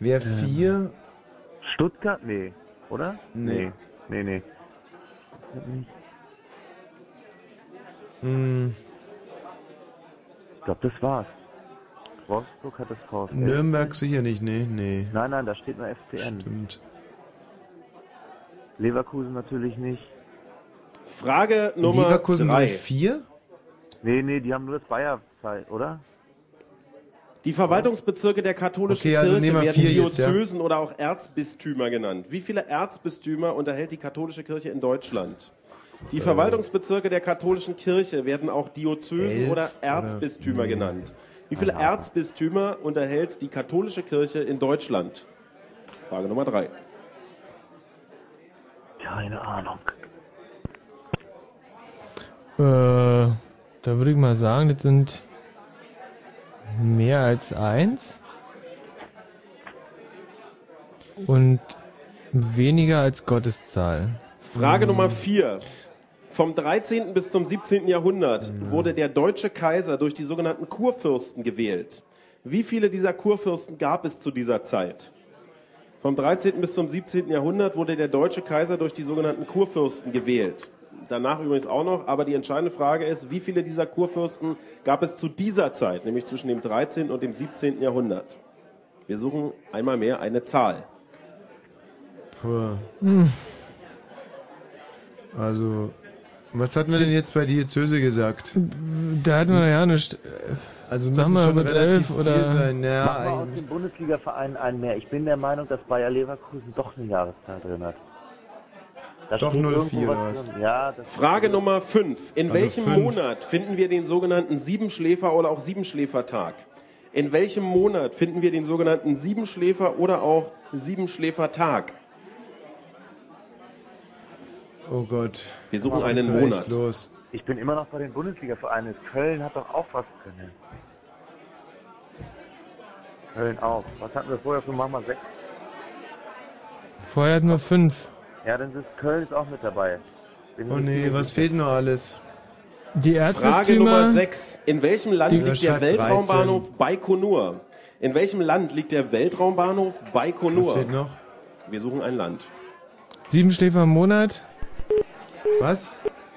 Wer 0.00 0.20
vier? 0.20 0.90
Stuttgart? 1.74 2.22
Nee, 2.24 2.52
oder? 2.90 3.18
Nee. 3.32 3.72
Nee, 4.08 4.22
nee. 4.22 4.42
nee. 5.66 5.86
Hm, 8.20 8.74
Ich 10.58 10.64
glaube, 10.64 10.88
das 10.90 11.02
war's. 11.02 11.26
Wolfsburg 12.26 12.78
hat 12.78 12.90
das 12.90 12.98
VfL. 13.10 13.34
Nürnberg 13.34 13.94
sicher 13.94 14.22
nicht, 14.22 14.42
nee, 14.42 14.66
nee. 14.68 15.06
Nein, 15.12 15.30
nein, 15.30 15.44
da 15.44 15.54
steht 15.54 15.76
nur 15.76 15.88
FCN. 15.88 16.40
Stimmt. 16.40 16.80
Leverkusen 18.78 19.34
natürlich 19.34 19.76
nicht. 19.76 20.02
Frage 21.06 21.74
Nummer 21.76 22.04
Leverkusen 22.04 22.48
drei. 22.48 22.66
04? 22.68 23.20
Nee, 24.02 24.22
nee, 24.22 24.40
die 24.40 24.52
haben 24.54 24.64
nur 24.64 24.78
das 24.78 24.88
Bayer-Zeit, 24.88 25.70
oder? 25.70 26.00
Die 27.44 27.52
Verwaltungsbezirke 27.52 28.42
der 28.42 28.54
katholischen 28.54 29.06
Okay, 29.08 29.16
also 29.18 29.36
Kirche 29.38 29.52
werden 29.54 29.72
vier 29.74 29.90
jetzt, 29.90 30.18
ja. 30.18 30.26
Diözesen 30.28 30.60
oder 30.62 30.78
auch 30.78 30.98
Erzbistümer 30.98 31.90
genannt. 31.90 32.26
Wie 32.30 32.40
viele 32.40 32.66
Erzbistümer 32.66 33.54
unterhält 33.54 33.92
die 33.92 33.98
katholische 33.98 34.42
Kirche 34.42 34.70
in 34.70 34.80
Deutschland? 34.80 35.52
Die 36.10 36.20
Verwaltungsbezirke 36.20 37.10
der 37.10 37.20
katholischen 37.20 37.76
Kirche 37.76 38.24
werden 38.24 38.48
auch 38.48 38.68
Diözesen 38.68 39.42
Elf 39.42 39.50
oder 39.52 39.70
oder- 39.80 39.86
Erzbistümer 39.86 40.62
nee. 40.64 40.70
genannt. 40.70 41.12
Wie 41.50 41.56
viele 41.56 41.72
Erzbistümer 41.72 42.78
unterhält 42.82 43.42
die 43.42 43.48
katholische 43.48 44.02
Kirche 44.02 44.40
in 44.40 44.58
Deutschland? 44.58 45.26
Frage 46.08 46.28
Nummer 46.28 46.44
drei. 46.44 46.70
Keine 49.02 49.40
Ahnung. 49.40 49.78
Äh, 52.58 52.62
da 52.62 53.32
würde 53.84 54.10
ich 54.10 54.16
mal 54.16 54.34
sagen, 54.36 54.70
das 54.70 54.82
sind 54.82 55.22
mehr 56.82 57.20
als 57.20 57.52
eins. 57.52 58.20
Und 61.26 61.60
weniger 62.32 62.98
als 62.98 63.24
Gotteszahl. 63.24 64.08
Frage 64.40 64.86
Nummer 64.86 65.10
vier. 65.10 65.60
Vom 66.30 66.54
13. 66.56 67.14
bis 67.14 67.30
zum 67.30 67.46
17. 67.46 67.86
Jahrhundert 67.86 68.50
wurde 68.70 68.92
der 68.92 69.08
deutsche 69.08 69.50
Kaiser 69.50 69.96
durch 69.96 70.14
die 70.14 70.24
sogenannten 70.24 70.68
Kurfürsten 70.68 71.44
gewählt. 71.44 72.02
Wie 72.42 72.64
viele 72.64 72.90
dieser 72.90 73.12
Kurfürsten 73.12 73.78
gab 73.78 74.04
es 74.04 74.18
zu 74.18 74.32
dieser 74.32 74.60
Zeit? 74.60 75.12
Vom 76.02 76.16
13. 76.16 76.60
bis 76.60 76.74
zum 76.74 76.88
17. 76.88 77.28
Jahrhundert 77.28 77.76
wurde 77.76 77.94
der 77.96 78.08
deutsche 78.08 78.42
Kaiser 78.42 78.76
durch 78.76 78.92
die 78.92 79.04
sogenannten 79.04 79.46
Kurfürsten 79.46 80.12
gewählt. 80.12 80.68
Danach 81.08 81.40
übrigens 81.40 81.66
auch 81.66 81.84
noch, 81.84 82.06
aber 82.08 82.24
die 82.24 82.34
entscheidende 82.34 82.70
Frage 82.70 83.04
ist, 83.04 83.30
wie 83.30 83.40
viele 83.40 83.62
dieser 83.62 83.86
Kurfürsten 83.86 84.56
gab 84.84 85.02
es 85.02 85.16
zu 85.16 85.28
dieser 85.28 85.72
Zeit, 85.72 86.04
nämlich 86.04 86.24
zwischen 86.24 86.48
dem 86.48 86.60
13. 86.62 87.10
und 87.10 87.22
dem 87.22 87.32
17. 87.32 87.80
Jahrhundert? 87.82 88.38
Wir 89.06 89.18
suchen 89.18 89.52
einmal 89.72 89.96
mehr 89.96 90.20
eine 90.20 90.44
Zahl. 90.44 90.84
Puh. 92.40 92.76
Hm. 93.00 93.28
Also, 95.36 95.90
was 96.52 96.76
hatten 96.76 96.92
wir 96.92 96.98
denn 96.98 97.12
jetzt 97.12 97.34
bei 97.34 97.44
Diözese 97.44 98.00
gesagt? 98.00 98.56
Da 99.24 99.40
hatten 99.40 99.52
wir 99.52 99.66
ja 99.68 99.84
nicht. 99.84 100.18
Also 100.88 101.10
Sag 101.10 101.16
müssen 101.16 101.32
mal, 101.34 101.42
schon 101.44 101.54
mit 101.56 101.66
relativ 101.66 101.94
elf 101.96 102.06
viel 102.06 102.20
oder- 102.20 102.44
sein. 102.44 102.82
Ja, 102.84 103.04
Mach 103.04 103.24
mal 103.24 103.42
aus 103.42 103.48
den 103.60 103.66
Bundesliga-Vereinen 103.66 104.56
einen 104.56 104.80
mehr. 104.80 104.96
Ich 104.96 105.08
bin 105.08 105.24
der 105.24 105.36
Meinung, 105.36 105.66
dass 105.68 105.80
Bayer 105.88 106.10
Leverkusen 106.10 106.72
doch 106.76 106.96
eine 106.96 107.06
Jahreszahl 107.06 107.60
drin 107.60 107.82
hat. 107.82 107.96
Da 109.34 109.38
Doch 109.38 109.50
steht 109.50 109.62
04 109.62 109.72
irgendwo 109.72 110.12
oder 110.12 110.30
was? 110.30 110.48
Ja, 110.60 110.92
das 110.92 111.10
Frage 111.12 111.48
Nummer 111.48 111.80
5. 111.80 112.20
In 112.36 112.50
Also 112.52 112.60
welchem 112.62 112.84
fünf. 112.84 112.96
Monat 112.98 113.42
finden 113.42 113.76
wir 113.76 113.88
den 113.88 114.06
sogenannten 114.06 114.58
Siebenschläfer 114.58 115.34
oder 115.34 115.50
auch 115.50 115.58
Siebenschläfertag? 115.58 116.54
In 117.12 117.32
welchem 117.32 117.64
Monat 117.64 118.14
finden 118.14 118.42
wir 118.42 118.52
den 118.52 118.64
sogenannten 118.64 119.16
Siebenschläfer 119.16 119.98
oder 119.98 120.22
auch 120.22 120.52
Siebenschläfertag? 120.72 121.94
Oh 124.88 125.02
Gott. 125.02 125.46
Wir 125.72 125.80
suchen 125.80 125.96
Jetzt 125.96 126.04
einen 126.28 126.40
Monat. 126.40 126.68
Los. 126.68 127.12
Ich 127.32 127.42
bin 127.42 127.58
immer 127.58 127.74
noch 127.74 127.86
bei 127.86 127.98
den 127.98 128.12
Bundesliga-Vereinen. 128.12 128.94
Köln 129.10 129.42
hat 129.42 129.56
doch 129.56 129.68
auch 129.74 129.86
was 129.90 130.04
drin. 130.22 130.48
Köln 133.34 133.58
auch. 133.58 133.82
Was 133.98 134.14
hatten 134.14 134.30
wir 134.30 134.38
vorher 134.38 134.62
für 134.62 134.70
Mama 134.72 135.00
6? 135.04 135.18
Vorher 137.12 137.34
hatten 137.34 137.48
wir 137.48 137.58
fünf. 137.58 138.10
Ja, 138.46 138.58
dann 138.58 138.70
ist 138.70 138.84
Köln 138.98 139.22
ist 139.22 139.32
auch 139.32 139.48
mit 139.48 139.62
dabei. 139.62 139.98
Bin 140.56 140.70
Oh 140.70 140.76
nee, 140.76 141.08
was 141.10 141.32
fehlt 141.32 141.52
noch 141.52 141.66
alles? 141.68 142.16
Die 142.94 143.16
Frage 143.16 143.76
Nummer 143.76 144.10
6. 144.10 144.60
In 144.66 144.82
welchem 144.82 145.12
Land 145.12 145.32
Die- 145.32 145.38
liegt 145.40 145.64
der 145.64 145.80
Weltraumbahnhof 145.80 146.72
Baikonur? 146.72 147.60
In 148.00 148.14
welchem 148.14 148.40
Land 148.40 148.72
liegt 148.74 148.92
der 148.92 149.10
Weltraumbahnhof 149.10 150.00
Baikonur? 150.12 150.64
Was 150.64 150.72
fehlt 150.74 150.90
noch? 150.90 151.08
Wir 151.70 151.80
suchen 151.80 152.02
ein 152.02 152.16
Land. 152.16 152.46
Siebenschläfer 153.26 153.82
im 153.84 153.88
Monat. 153.88 154.44
Was? 155.60 155.92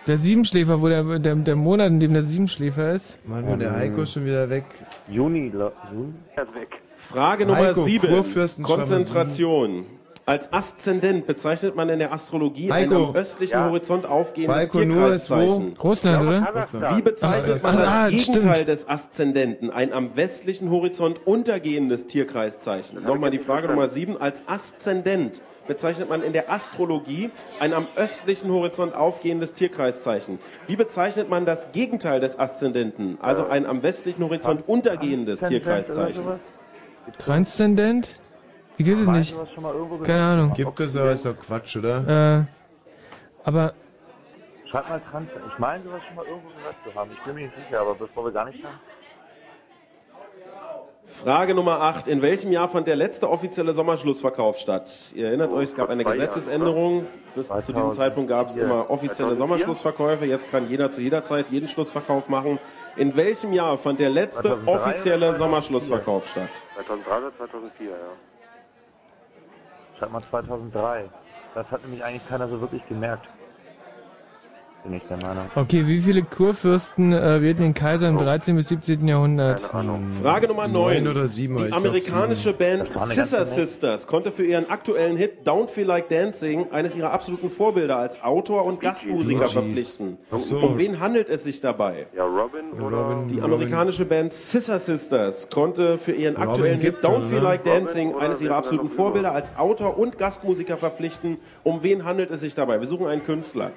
Der 0.08 0.18
Siebenschläfer, 0.18 0.82
wo 0.82 0.88
der, 0.88 1.20
der, 1.20 1.36
der 1.36 1.56
Monat, 1.58 1.88
in 1.90 2.00
dem 2.00 2.14
der 2.14 2.24
Siebenschläfer 2.24 2.94
ist. 2.94 3.20
Mann, 3.28 3.46
wo 3.46 3.56
der 3.58 3.74
Heiko 3.76 4.04
ist 4.04 4.14
schon 4.14 4.26
wieder 4.26 4.50
weg. 4.50 4.64
Juni, 5.10 5.52
Juni? 5.92 6.14
Er 6.36 6.44
ist 6.44 6.56
weg. 6.56 6.82
Frage 6.96 7.46
Nummer 7.46 7.60
Heiko, 7.68 7.84
7. 7.84 8.08
Kurfürstenschreiber 8.08 8.80
Konzentration. 8.84 9.86
Als 10.28 10.52
Aszendent 10.52 11.26
bezeichnet 11.26 11.78
man 11.78 11.88
in 11.88 12.00
der 12.00 12.12
Astrologie 12.12 12.70
ein 12.70 12.90
Heiko. 12.92 13.06
am 13.12 13.16
östlichen 13.16 13.54
Ja. 13.60 13.70
Horizont 13.70 14.06
aufgehendes 14.06 14.74
wo? 14.74 14.80
Tierkreiszeichen. 14.80 15.78
Russland, 15.82 16.22
oder? 16.22 16.98
Wie 16.98 17.02
bezeichnet 17.02 17.64
man 17.64 17.78
das 17.78 17.88
Ah, 17.88 18.10
Gegenteil 18.10 18.52
stimmt. 18.56 18.68
des 18.68 18.90
Aszendenten? 18.90 19.72
Ein 19.72 19.94
am 19.94 20.18
westlichen 20.18 20.70
Horizont 20.70 21.22
untergehendes 21.26 22.08
Tierkreiszeichen. 22.08 23.02
Nochmal 23.06 23.32
die 23.32 23.40
Frage 23.40 23.70
Nummer 23.70 23.88
7. 23.88 24.18
Als 24.20 24.44
Aszendent 24.48 25.42
bezeichnet 25.66 26.10
man 26.10 26.22
in 26.22 26.34
der 26.34 26.52
Astrologie 26.52 27.30
ein 27.62 27.72
am 27.72 27.88
östlichen 27.96 28.52
Horizont 28.52 28.96
aufgehendes 28.96 29.54
Tierkreiszeichen. 29.54 30.40
Wie 30.68 30.76
bezeichnet 30.76 31.30
man 31.30 31.46
das 31.46 31.72
Gegenteil 31.72 32.20
des 32.20 32.38
Aszendenten? 32.38 33.18
Also 33.22 33.48
ein 33.48 33.66
am 33.66 33.82
westlichen 33.82 34.22
Horizont 34.26 34.68
untergehendes 34.68 35.40
Tierkreiszeichen. 35.40 36.24
Transzendent? 37.18 38.20
Ich 38.78 38.88
weiß 38.88 39.00
es 39.00 39.08
nicht. 39.08 39.30
sowas 39.32 39.50
schon 39.54 39.64
mal 39.64 39.74
irgendwo 39.74 39.98
Keine 39.98 40.24
Ahnung. 40.24 40.54
Gibt 40.54 40.80
es 40.80 40.96
aber 40.96 41.12
ist 41.12 41.26
doch 41.26 41.38
Quatsch, 41.38 41.78
oder? 41.78 42.40
Äh, 42.40 42.46
aber 43.44 43.74
Schreib 44.70 44.90
mal 44.90 45.02
Trans. 45.10 45.30
Ich 45.48 45.60
meine, 45.60 45.84
sowas 45.84 46.02
schon 46.06 46.16
mal 46.16 46.26
irgendwo 46.26 46.50
gehört 46.50 46.76
zu 46.86 46.94
haben. 46.94 47.12
Ich 47.14 47.24
bin 47.24 47.36
mir 47.36 47.42
nicht 47.46 47.56
sicher, 47.56 47.80
aber 47.82 47.96
bevor 47.96 48.26
wir 48.26 48.32
gar 48.32 48.46
nicht 48.46 48.64
haben. 48.64 48.80
Frage 51.06 51.56
Nummer 51.56 51.82
8. 51.82 52.10
In 52.10 52.22
welchem 52.22 52.52
Jahr 52.52 52.68
fand 52.68 52.86
der 52.86 52.98
letzte 52.98 53.30
offizielle 53.30 53.72
Sommerschlussverkauf 53.72 54.58
statt? 54.58 55.14
Ihr 55.16 55.28
erinnert 55.28 55.54
euch, 55.54 55.70
es 55.70 55.76
gab 55.76 55.90
eine 55.90 56.04
Gesetzesänderung. 56.04 57.08
Bis 57.34 57.48
zu 57.48 57.56
diesem 57.56 57.76
2004. 57.76 57.92
Zeitpunkt 57.92 58.30
gab 58.30 58.50
es 58.50 58.58
immer 58.58 58.90
offizielle 58.90 59.36
2004? 59.36 59.38
Sommerschlussverkäufe. 59.38 60.26
Jetzt 60.26 60.52
kann 60.52 60.70
jeder 60.70 60.92
zu 60.92 61.02
jeder 61.02 61.24
Zeit 61.24 61.50
jeden 61.50 61.70
Schlussverkauf 61.70 62.28
machen. 62.28 62.60
In 62.98 63.16
welchem 63.16 63.54
Jahr 63.54 63.78
fand 63.78 64.02
der 64.02 64.10
letzte 64.10 64.42
2003 64.44 64.72
oder 64.72 64.82
offizielle 64.82 65.20
2004? 65.20 65.38
Sommerschlussverkauf 65.38 66.28
statt? 66.28 66.50
2003 66.76 67.18
oder 67.18 67.38
2004, 67.38 67.88
ja. 67.88 67.96
Schreib 69.98 70.12
mal 70.12 70.24
2003. 70.30 71.14
Das 71.54 71.68
hat 71.72 71.84
nämlich 71.84 72.04
eigentlich 72.04 72.26
keiner 72.26 72.50
so 72.50 72.62
wirklich 72.62 72.86
gemerkt. 72.88 73.28
Bin 74.84 74.94
ich 74.94 75.04
der 75.10 75.18
Meinung. 75.18 75.46
okay, 75.56 75.86
wie 75.86 76.00
viele 76.00 76.24
Kurfürsten 76.24 77.12
äh, 77.12 77.42
wählten 77.42 77.62
den 77.62 77.74
Kaiser 77.74 78.08
im 78.08 78.18
13. 78.18 78.56
bis 78.56 78.70
17. 78.70 79.06
Jahrhundert? 79.08 79.60
Frage 80.22 80.48
Nummer 80.48 80.68
9. 80.70 80.72
Neun 81.04 81.08
oder 81.10 81.28
sieben, 81.28 81.56
aber 81.56 81.64
Die 81.64 81.68
ich 81.68 81.72
glaub 81.76 81.86
amerikanische 81.86 82.54
Band 82.54 82.92
Scissor. 83.10 83.44
Sisters 83.44 84.08
konnte 84.08 84.32
für 84.32 84.46
ihren 84.46 84.70
aktuellen 84.70 85.18
Hit 85.18 85.40
Don't 85.46 85.68
Feel 85.68 85.86
Like 85.88 86.08
Dancing 86.08 86.72
eines 86.72 86.96
ihrer 86.96 87.12
absoluten 87.12 87.50
Vorbilder 87.50 87.98
als 87.98 88.24
Autor 88.24 88.64
und 88.64 88.80
Gastmusiker 88.80 89.42
Gees. 89.42 89.52
verpflichten. 89.54 90.18
Ach 90.32 90.40
so. 90.40 90.60
Um 90.60 90.78
wen 90.78 91.00
handelt 91.02 91.28
es 91.30 91.44
sich 91.44 91.60
dabei? 91.60 92.08
Ja, 92.16 92.24
Robin 92.24 92.72
oder... 92.82 92.98
Robin, 92.98 93.28
Die 93.28 93.36
Robin. 93.36 93.44
amerikanische 93.44 94.06
Band 94.06 94.32
Scissor 94.32 94.80
Sisters 94.80 95.50
konnte 95.50 95.98
für 95.98 96.14
ihren 96.14 96.38
aktuellen 96.38 96.80
Hit 96.80 96.98
Don't 97.04 97.24
Feel 97.24 97.40
ne? 97.40 97.44
Like 97.44 97.64
Dancing 97.66 98.16
eines 98.16 98.42
ihrer 98.42 98.56
absoluten? 98.56 98.88
Vorbilder 98.88 99.34
als 99.34 99.52
Autor 99.58 99.98
und 99.98 100.18
Gastmusiker 100.18 100.78
verpflichten. 100.78 101.38
Um 101.64 101.84
wen 101.84 102.06
handelt 102.06 102.32
es 102.32 102.40
sich 102.40 102.56
dabei? 102.56 102.80
Wir 102.80 102.88
suchen 102.88 103.08
einen 103.08 103.24
Künstler. 103.24 103.72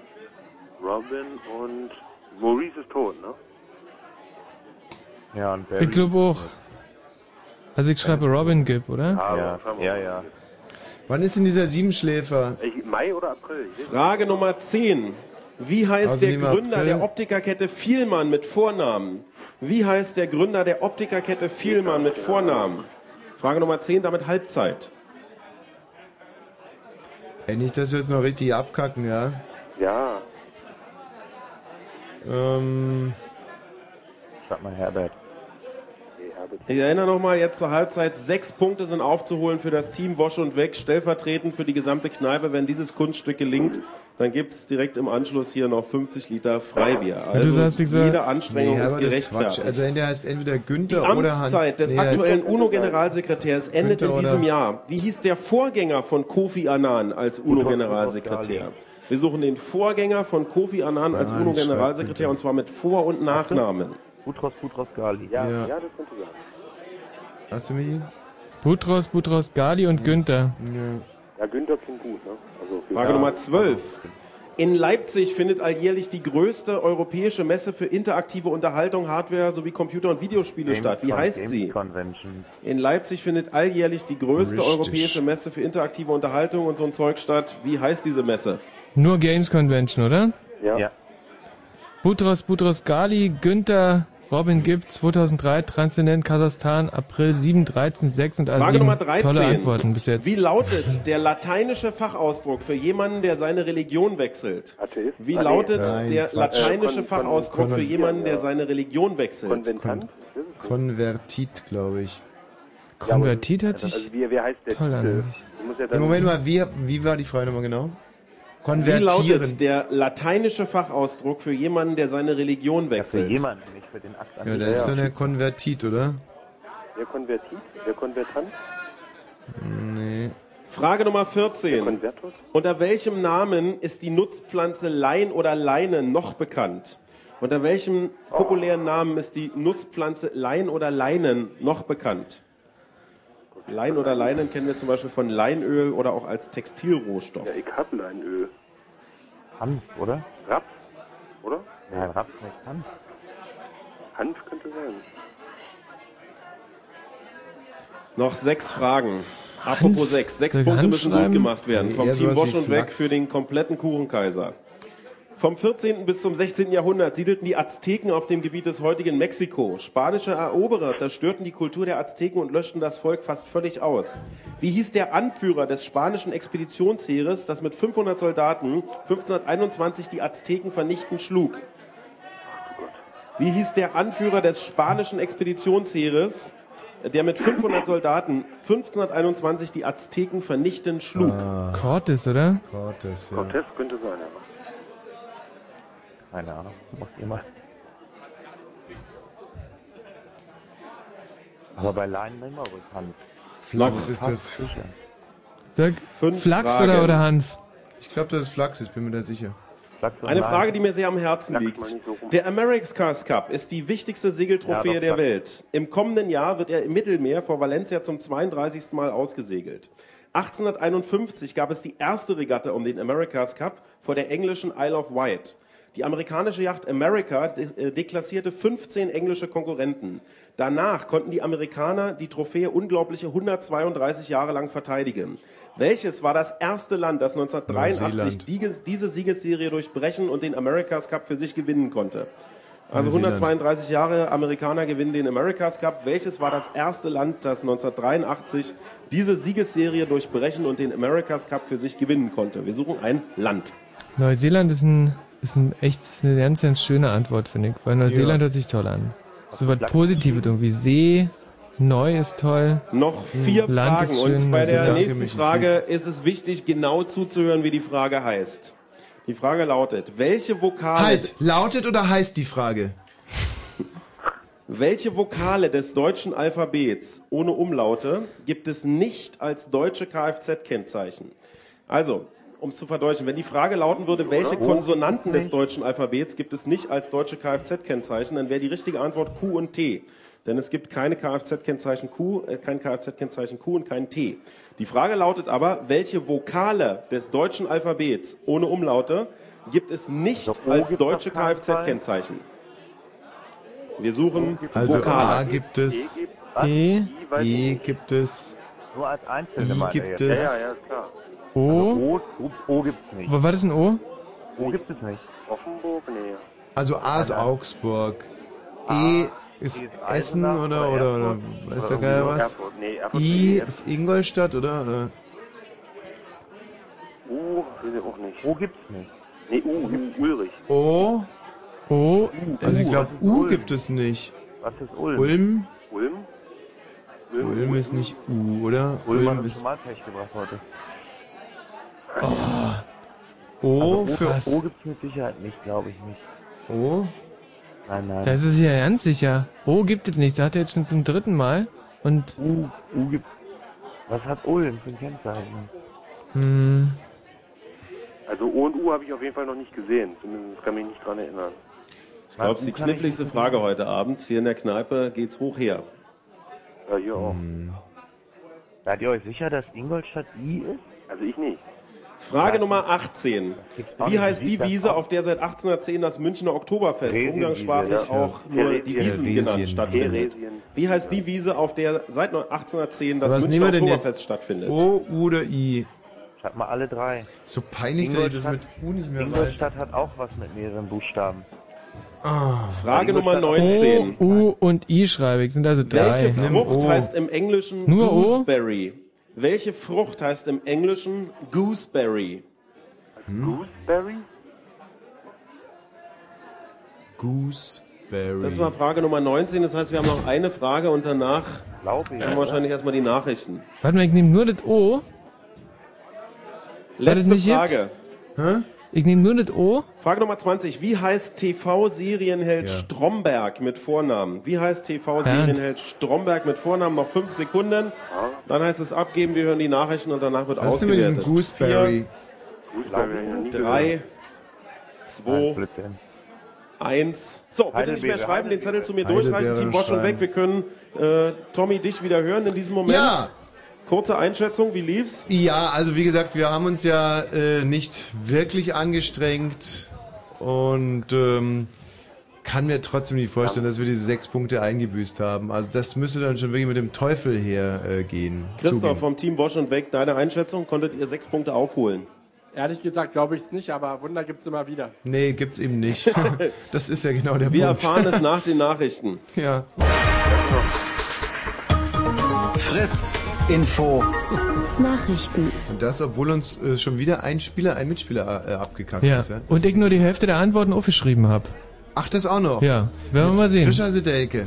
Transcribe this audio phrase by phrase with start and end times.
[0.90, 1.26] Robin
[1.62, 1.90] und...
[2.40, 3.34] Maurice ist tot, ne?
[5.34, 5.84] Ja, und Barry.
[5.84, 6.40] Ich glaube auch.
[7.76, 9.16] Also ich schreibe Robin Gibb, oder?
[9.22, 10.02] Ah, Ja, ja, mal.
[10.02, 10.24] ja.
[11.08, 12.56] Wann ist denn dieser Siebenschläfer?
[12.62, 13.68] Ich, Mai oder April?
[13.90, 15.14] Frage Nummer 10.
[15.58, 16.86] Wie heißt Also der Gründer April.
[16.86, 19.24] der Optikerkette Vielmann mit Vornamen?
[19.60, 22.84] Wie heißt der Gründer der Optikerkette Vielmann mit Vornamen?
[23.36, 24.90] Frage Nummer 10, damit Halbzeit.
[27.46, 29.32] Ey, nicht, dass wir jetzt noch richtig abkacken, ja?
[29.78, 30.20] Ja,
[32.28, 33.12] Ähm,
[34.48, 35.12] Schreib mal Herbert.
[36.66, 40.56] Ich erinnere nochmal, jetzt zur Halbzeit, sechs Punkte sind aufzuholen für das Team Wosch und
[40.56, 42.52] Weg, stellvertretend für die gesamte Kneipe.
[42.52, 43.80] Wenn dieses Kunststück gelingt,
[44.18, 47.26] dann gibt es direkt im Anschluss hier noch 50 Liter Freibier.
[47.28, 49.64] Also du sagst, ich soll- jede Anstrengung nee, ist das gerechtfertigt.
[49.64, 51.54] Also entweder heißt entweder Die Günther oder Hans.
[51.54, 54.82] Amtszeit des Nee, heißt- aktuellen UNO-Generalsekretärs endet in Günther diesem oder- Jahr.
[54.88, 58.72] Wie hieß der Vorgänger von Kofi Annan als UNO-Generalsekretär?
[59.10, 63.22] Wir suchen den Vorgänger von Kofi Annan als Nein, UNO-Generalsekretär und zwar mit Vor- und
[63.22, 63.90] Nachnamen.
[64.24, 65.28] Butros, Butros, Gali.
[65.32, 65.66] Ja, Ja.
[65.66, 65.74] ja.
[65.80, 66.28] das könnte sein.
[67.50, 68.00] Hast du mich?
[68.62, 70.52] Butros, Butros Gali und Günther.
[70.72, 71.40] Ja.
[71.40, 72.32] Ja, Günther klingt gut, ne?
[72.62, 73.98] Also, Frage ja, Nummer 12.
[74.56, 80.20] In Leipzig findet alljährlich die größte europäische Messe für interaktive Unterhaltung, Hardware sowie Computer- und
[80.20, 81.02] Videospiele statt.
[81.02, 81.60] Wie heißt sie?
[81.62, 82.44] Games Convention.
[82.62, 84.72] In Leipzig findet alljährlich die größte Richtig.
[84.74, 87.56] europäische Messe für interaktive Unterhaltung und so ein Zeug statt.
[87.64, 88.60] Wie heißt diese Messe?
[88.94, 90.32] Nur Games Convention, oder?
[90.62, 90.78] Ja.
[90.78, 90.90] Ja.
[92.02, 98.64] Butros, Butros Gali, Günther, Robin Gibb, 2003, Transzendent Kasachstan, April 7, 13, 6 und Frage
[98.76, 98.78] A7.
[98.78, 99.22] Nummer 13.
[99.22, 100.24] Tolle Antworten bis jetzt.
[100.24, 104.76] Wie lautet der lateinische Fachausdruck für jemanden, der seine Religion wechselt?
[104.78, 105.14] Atheist?
[105.18, 106.34] Wie lautet Nein, der Quatsch.
[106.34, 109.50] lateinische Äh, Fachausdruck kon- für jemanden, der seine Religion wechselt?
[109.52, 110.06] Konventant?
[110.58, 112.20] Konvertit, glaube ich.
[112.98, 115.02] Konvertit hat Also, sich wie, wie heißt der toll ja
[115.86, 117.90] dann, Moment mal, wie, wie war die Frage nochmal genau?
[118.64, 119.58] Wie lautet Konvertieren.
[119.58, 123.30] der lateinische Fachausdruck für jemanden, der seine Religion Ja, für wechselt?
[123.30, 126.14] jemanden, nicht für den Akt an Ja, das ist dann der Konvertit, oder?
[126.98, 127.58] der Konvertit?
[127.86, 128.48] Der Konvertant?
[129.62, 130.30] Nee.
[130.64, 131.84] Frage Nummer Der 14.
[131.84, 132.32] Konvertus?
[132.52, 136.98] Unter welchem Namen ist die Nutzpflanze Lein oder Leine noch bekannt?
[137.40, 142.42] Unter welchem populären Namen ist die Nutzpflanze Lein oder Leinen noch bekannt?
[143.66, 147.46] Lein oder Leinen kennen wir zum Beispiel von Leinöl oder auch als Textilrohstoff.
[147.46, 148.48] Ja, ich hab Leinöl.
[149.58, 150.24] Hanf, oder?
[150.48, 150.66] Raps?
[151.42, 151.60] Oder?
[151.90, 152.66] Nein, Raps nicht.
[152.66, 152.84] Hanf.
[154.16, 154.94] Hanf könnte sein.
[158.16, 159.24] Noch sechs Fragen.
[159.64, 160.38] Apropos sechs.
[160.38, 161.88] Sechs Punkte müssen gut gemacht werden.
[161.88, 164.54] Nee, Vom Team Bosch und Weg für den kompletten Kuchenkaiser.
[165.40, 166.04] Vom 14.
[166.04, 166.70] bis zum 16.
[166.70, 169.78] Jahrhundert siedelten die Azteken auf dem Gebiet des heutigen Mexiko.
[169.78, 174.20] Spanische Eroberer zerstörten die Kultur der Azteken und löschten das Volk fast völlig aus.
[174.60, 181.22] Wie hieß der Anführer des spanischen Expeditionsheeres, das mit 500 Soldaten 1521 die Azteken vernichtend
[181.22, 181.58] schlug?
[183.38, 186.52] Wie hieß der Anführer des spanischen Expeditionsheeres,
[187.14, 191.32] der mit 500 Soldaten 1521 die Azteken vernichtend schlug?
[191.80, 192.60] Cortes, oder?
[192.70, 194.39] Cortes, Cortez könnte sein, ja.
[196.30, 197.42] Keine Ahnung, macht ihr mal.
[201.76, 203.14] Aber bei Leinen immer bekannt.
[203.62, 204.48] Flachs ist das.
[204.56, 204.84] sicher.
[205.72, 206.90] Sag, Fünf Flachs Fragen.
[206.92, 207.58] oder, oder Hanf?
[208.00, 209.54] Ich glaube, das ist Flachs, ich bin mir da sicher.
[210.22, 211.96] Eine Frage, die mir sehr am Herzen liegt.
[212.32, 215.16] Der America's Cup ist die wichtigste Segeltrophäe Ja, doch, der.
[215.18, 215.64] Welt.
[215.72, 218.92] Im kommenden Jahr wird er im Mittelmeer vor Valencia zum 32.
[218.92, 219.90] Mal ausgesegelt.
[220.32, 225.14] 1851 gab es die erste Regatta um den America's Cup vor der englischen Isle of
[225.14, 225.54] Wight.
[225.96, 230.20] Die amerikanische Yacht America äh, deklassierte 15 englische Konkurrenten.
[230.56, 235.38] Danach konnten die Amerikaner die Trophäe unglaubliche 132 Jahre lang verteidigen.
[235.76, 238.48] Welches war das erste Land, das 1983 Neuseeland.
[238.48, 242.26] die, diese Siegesserie durchbrechen und den America's Cup für sich gewinnen konnte?
[242.92, 243.42] Also Neuseeland.
[243.42, 246.04] 132 Jahre Amerikaner gewinnen den America's Cup.
[246.06, 248.74] Welches war das erste Land, das 1983
[249.12, 252.66] diese Siegesserie durchbrechen und den America's Cup für sich gewinnen konnte?
[252.66, 253.72] Wir suchen ein Land.
[254.16, 257.74] Neuseeland ist ein, ist ein echt, ist eine ganz, ganz schöne Antwort, finde ich.
[257.84, 259.14] Weil Neuseeland hört sich toll an.
[259.50, 260.70] So was Positives irgendwie.
[260.70, 261.28] See,
[261.78, 262.80] neu ist toll.
[262.92, 265.18] Noch vier Land Fragen schön, und bei der Neuseeland.
[265.18, 268.74] nächsten Frage ist es wichtig, genau zuzuhören, wie die Frage heißt.
[269.26, 271.06] Die Frage lautet, welche Vokale...
[271.06, 272.92] Halt, lautet oder heißt die Frage?
[274.66, 281.32] Welche Vokale des deutschen Alphabets ohne Umlaute gibt es nicht als deutsche Kfz-Kennzeichen?
[281.88, 282.28] Also,
[282.60, 286.52] um es zu verdeutlichen, wenn die Frage lauten würde, welche Konsonanten des deutschen Alphabets gibt
[286.52, 290.04] es nicht als deutsche Kfz-Kennzeichen, dann wäre die richtige Antwort Q und T.
[290.46, 294.38] Denn es gibt keine Kfz-Kennzeichen Q, äh, kein Kfz-Kennzeichen Q und kein T.
[294.78, 299.26] Die Frage lautet aber, welche Vokale des deutschen Alphabets ohne Umlaute
[299.70, 301.30] gibt es nicht Also als deutsche.
[301.30, 302.40] Kfz-Kennzeichen?
[303.98, 305.28] Wir suchen Also Vokale.
[305.28, 306.24] A gibt es,
[306.64, 307.02] E,
[307.42, 308.56] E gibt es,
[308.96, 310.38] Nur als Einzelne I gibt es.
[310.42, 311.10] Ja, ja, klar.
[311.54, 311.60] O.
[311.60, 313.30] O, O, o gibt's nicht.
[313.32, 313.98] Wa- War das ein O?
[314.58, 315.20] O gibt es nicht.
[315.48, 316.02] Offenburg?
[316.08, 316.34] Nee.
[316.74, 318.24] also A ist Augsburg,
[318.88, 319.24] E
[319.60, 321.38] ist ist Essen oder, oder oder, oder,
[321.76, 322.56] weiß der Geil was?
[322.78, 323.20] Nee, Erfurt.
[323.20, 324.82] I ist Ingolstadt, oder?
[324.82, 325.10] oder?
[327.28, 328.44] U, weiß ich auch nicht.
[328.44, 329.10] O gibt's nicht.
[329.50, 330.50] Nee, U, U Ulrich.
[330.68, 331.24] O,
[331.88, 332.30] O.
[332.62, 333.48] also ich glaube was ist U Ulm?
[333.50, 334.32] gibt es nicht.
[334.62, 335.18] Was ist Ulm?
[335.18, 335.66] Ulm?
[335.90, 336.14] Ulm?
[337.32, 338.98] Ulm ist nicht U, oder?
[339.06, 340.60] Ulm hat Ulm uns ist gebracht heute.
[343.62, 346.20] O Also für O, o gibt's mit Sicherheit nicht, glaube ich nicht.
[346.68, 347.06] O.
[347.88, 348.24] Nein, nein.
[348.24, 349.46] Da ist es ja ganz sicher.
[349.66, 350.36] O gibt es nicht.
[350.36, 351.66] Sagt er jetzt schon zum dritten Mal.
[352.02, 353.24] Und, U, U gibt.
[354.08, 355.68] Was hat Ulm für ein Kennzeichen?
[356.32, 356.90] hm,
[358.28, 360.16] Also O und U habe ich auf jeden Fall noch nicht gesehen.
[360.20, 361.52] Zumindest kann mich nicht dran erinnern.
[362.30, 364.20] Ich glaube, es ist die kniffligste Frage heute Abend.
[364.20, 365.82] Hier in der Kneipe geht's hoch her.
[366.90, 367.34] Ja, hier auch.
[368.84, 370.80] Seid ihr euch sicher, dass Ingolstadt I ist?
[371.10, 371.58] Also ich nicht.
[372.20, 373.54] Frage Nummer 18.
[373.98, 378.14] auch Wie heißt die Wiese, auf der seit 1810 das Münchner Oktoberfest, umgangssprachlich ja.
[378.14, 380.32] auch nur die Wiesen genannt, stattfindet?
[380.32, 380.52] Theresien.
[380.74, 384.22] Wie heißt die Wiese, auf der seit 1810 das Was Münchner Oktoberfest jetzt?
[384.22, 384.68] stattfindet?
[384.70, 385.86] O, U oder I?
[386.40, 387.20] Schreibt mal alle drei.
[387.44, 389.28] So peinlich, dass ich das mit Ingolstadt- U nicht mehr weiß.
[389.28, 391.44] Ingolstadt hat auch was mit mehreren Buchstaben.
[392.22, 394.16] Ah, Frage Nummer O, 19.
[394.20, 395.54] U und I schreibe ich.
[395.54, 396.22] Sind also drei.
[396.24, 396.88] Welche Frucht O.
[396.88, 398.22] heißt im Englischen Nur O?
[398.22, 398.92] Gooseberry?
[399.40, 402.42] Welche Frucht heißt im Englischen Gooseberry?
[403.26, 404.16] Gooseberry?
[407.16, 408.42] Gooseberry.
[408.42, 409.62] Das war Frage Nummer 19.
[409.62, 411.46] Das heißt, wir haben noch eine Frage und danach
[411.86, 413.62] haben wir wahrscheinlich erstmal die Nachrichten.
[413.80, 415.00] Warte mal, ich nehme nur das O.
[416.98, 417.90] das Letzte nicht gibt?
[418.90, 418.98] Frage.
[418.98, 419.84] Ich nehme nur das O.
[420.00, 420.80] Frage Nummer 20.
[420.82, 422.76] Wie heißt TV-Serienheld Ja.
[422.78, 424.44] Stromberg mit Vornamen?
[424.44, 426.96] Wie heißt TV-Serienheld Stromberg mit Vornamen?
[426.96, 427.92] Noch fünf Sekunden.
[428.48, 430.98] Dann heißt es abgeben, wir hören die Nachrichten und danach wird Was ist denn mit
[430.98, 431.34] diesem ausgewertet.
[431.34, 432.06] Gooseberry?
[433.52, 434.00] Vier, drei,
[435.04, 435.54] zwei,
[436.78, 437.42] eins.
[437.50, 439.54] So, bitte nicht mehr schreiben, den Zettel zu mir durchreichen.
[439.54, 440.02] Team Bosch und schreiben.
[440.04, 440.20] weg.
[440.20, 440.64] Wir können
[440.98, 442.94] äh, Tommy dich wieder hören in diesem Moment.
[442.98, 443.28] Ja.
[443.90, 445.26] Kurze Einschätzung, wie lief's?
[445.28, 449.90] Ja, also wie gesagt, wir haben uns ja äh, nicht wirklich angestrengt
[450.38, 451.66] und ähm,
[452.44, 455.50] kann mir trotzdem nicht vorstellen, dass wir diese sechs Punkte eingebüßt haben.
[455.50, 457.98] Also das müsste dann schon wirklich mit dem Teufel hergehen.
[458.00, 458.44] Äh, gehen.
[458.60, 458.96] Christoph Zugehen.
[458.96, 460.68] vom Team Bosch und weg, deine Einschätzung?
[460.68, 462.06] Konntet ihr sechs Punkte aufholen?
[462.54, 464.92] Ehrlich gesagt glaube ich es nicht, aber Wunder gibt es immer wieder.
[465.02, 466.12] Nee, gibt's eben nicht.
[466.70, 467.82] Das ist ja genau der Wir Punkt.
[467.82, 469.18] erfahren es nach den Nachrichten.
[469.34, 469.64] Ja.
[472.56, 473.12] Fritz
[473.50, 474.04] Info.
[474.78, 475.50] Nachrichten.
[475.68, 479.18] Und das, obwohl uns äh, schon wieder ein Spieler, ein Mitspieler äh, abgekackt Ja.
[479.18, 479.30] ist.
[479.30, 479.40] Ja?
[479.48, 481.44] Und ich nur die Hälfte der Antworten aufgeschrieben habe.
[481.96, 482.62] Ach, das auch noch?
[482.62, 483.64] Ja, werden wir mal sehen.
[483.64, 484.46] Krischer Sedelke.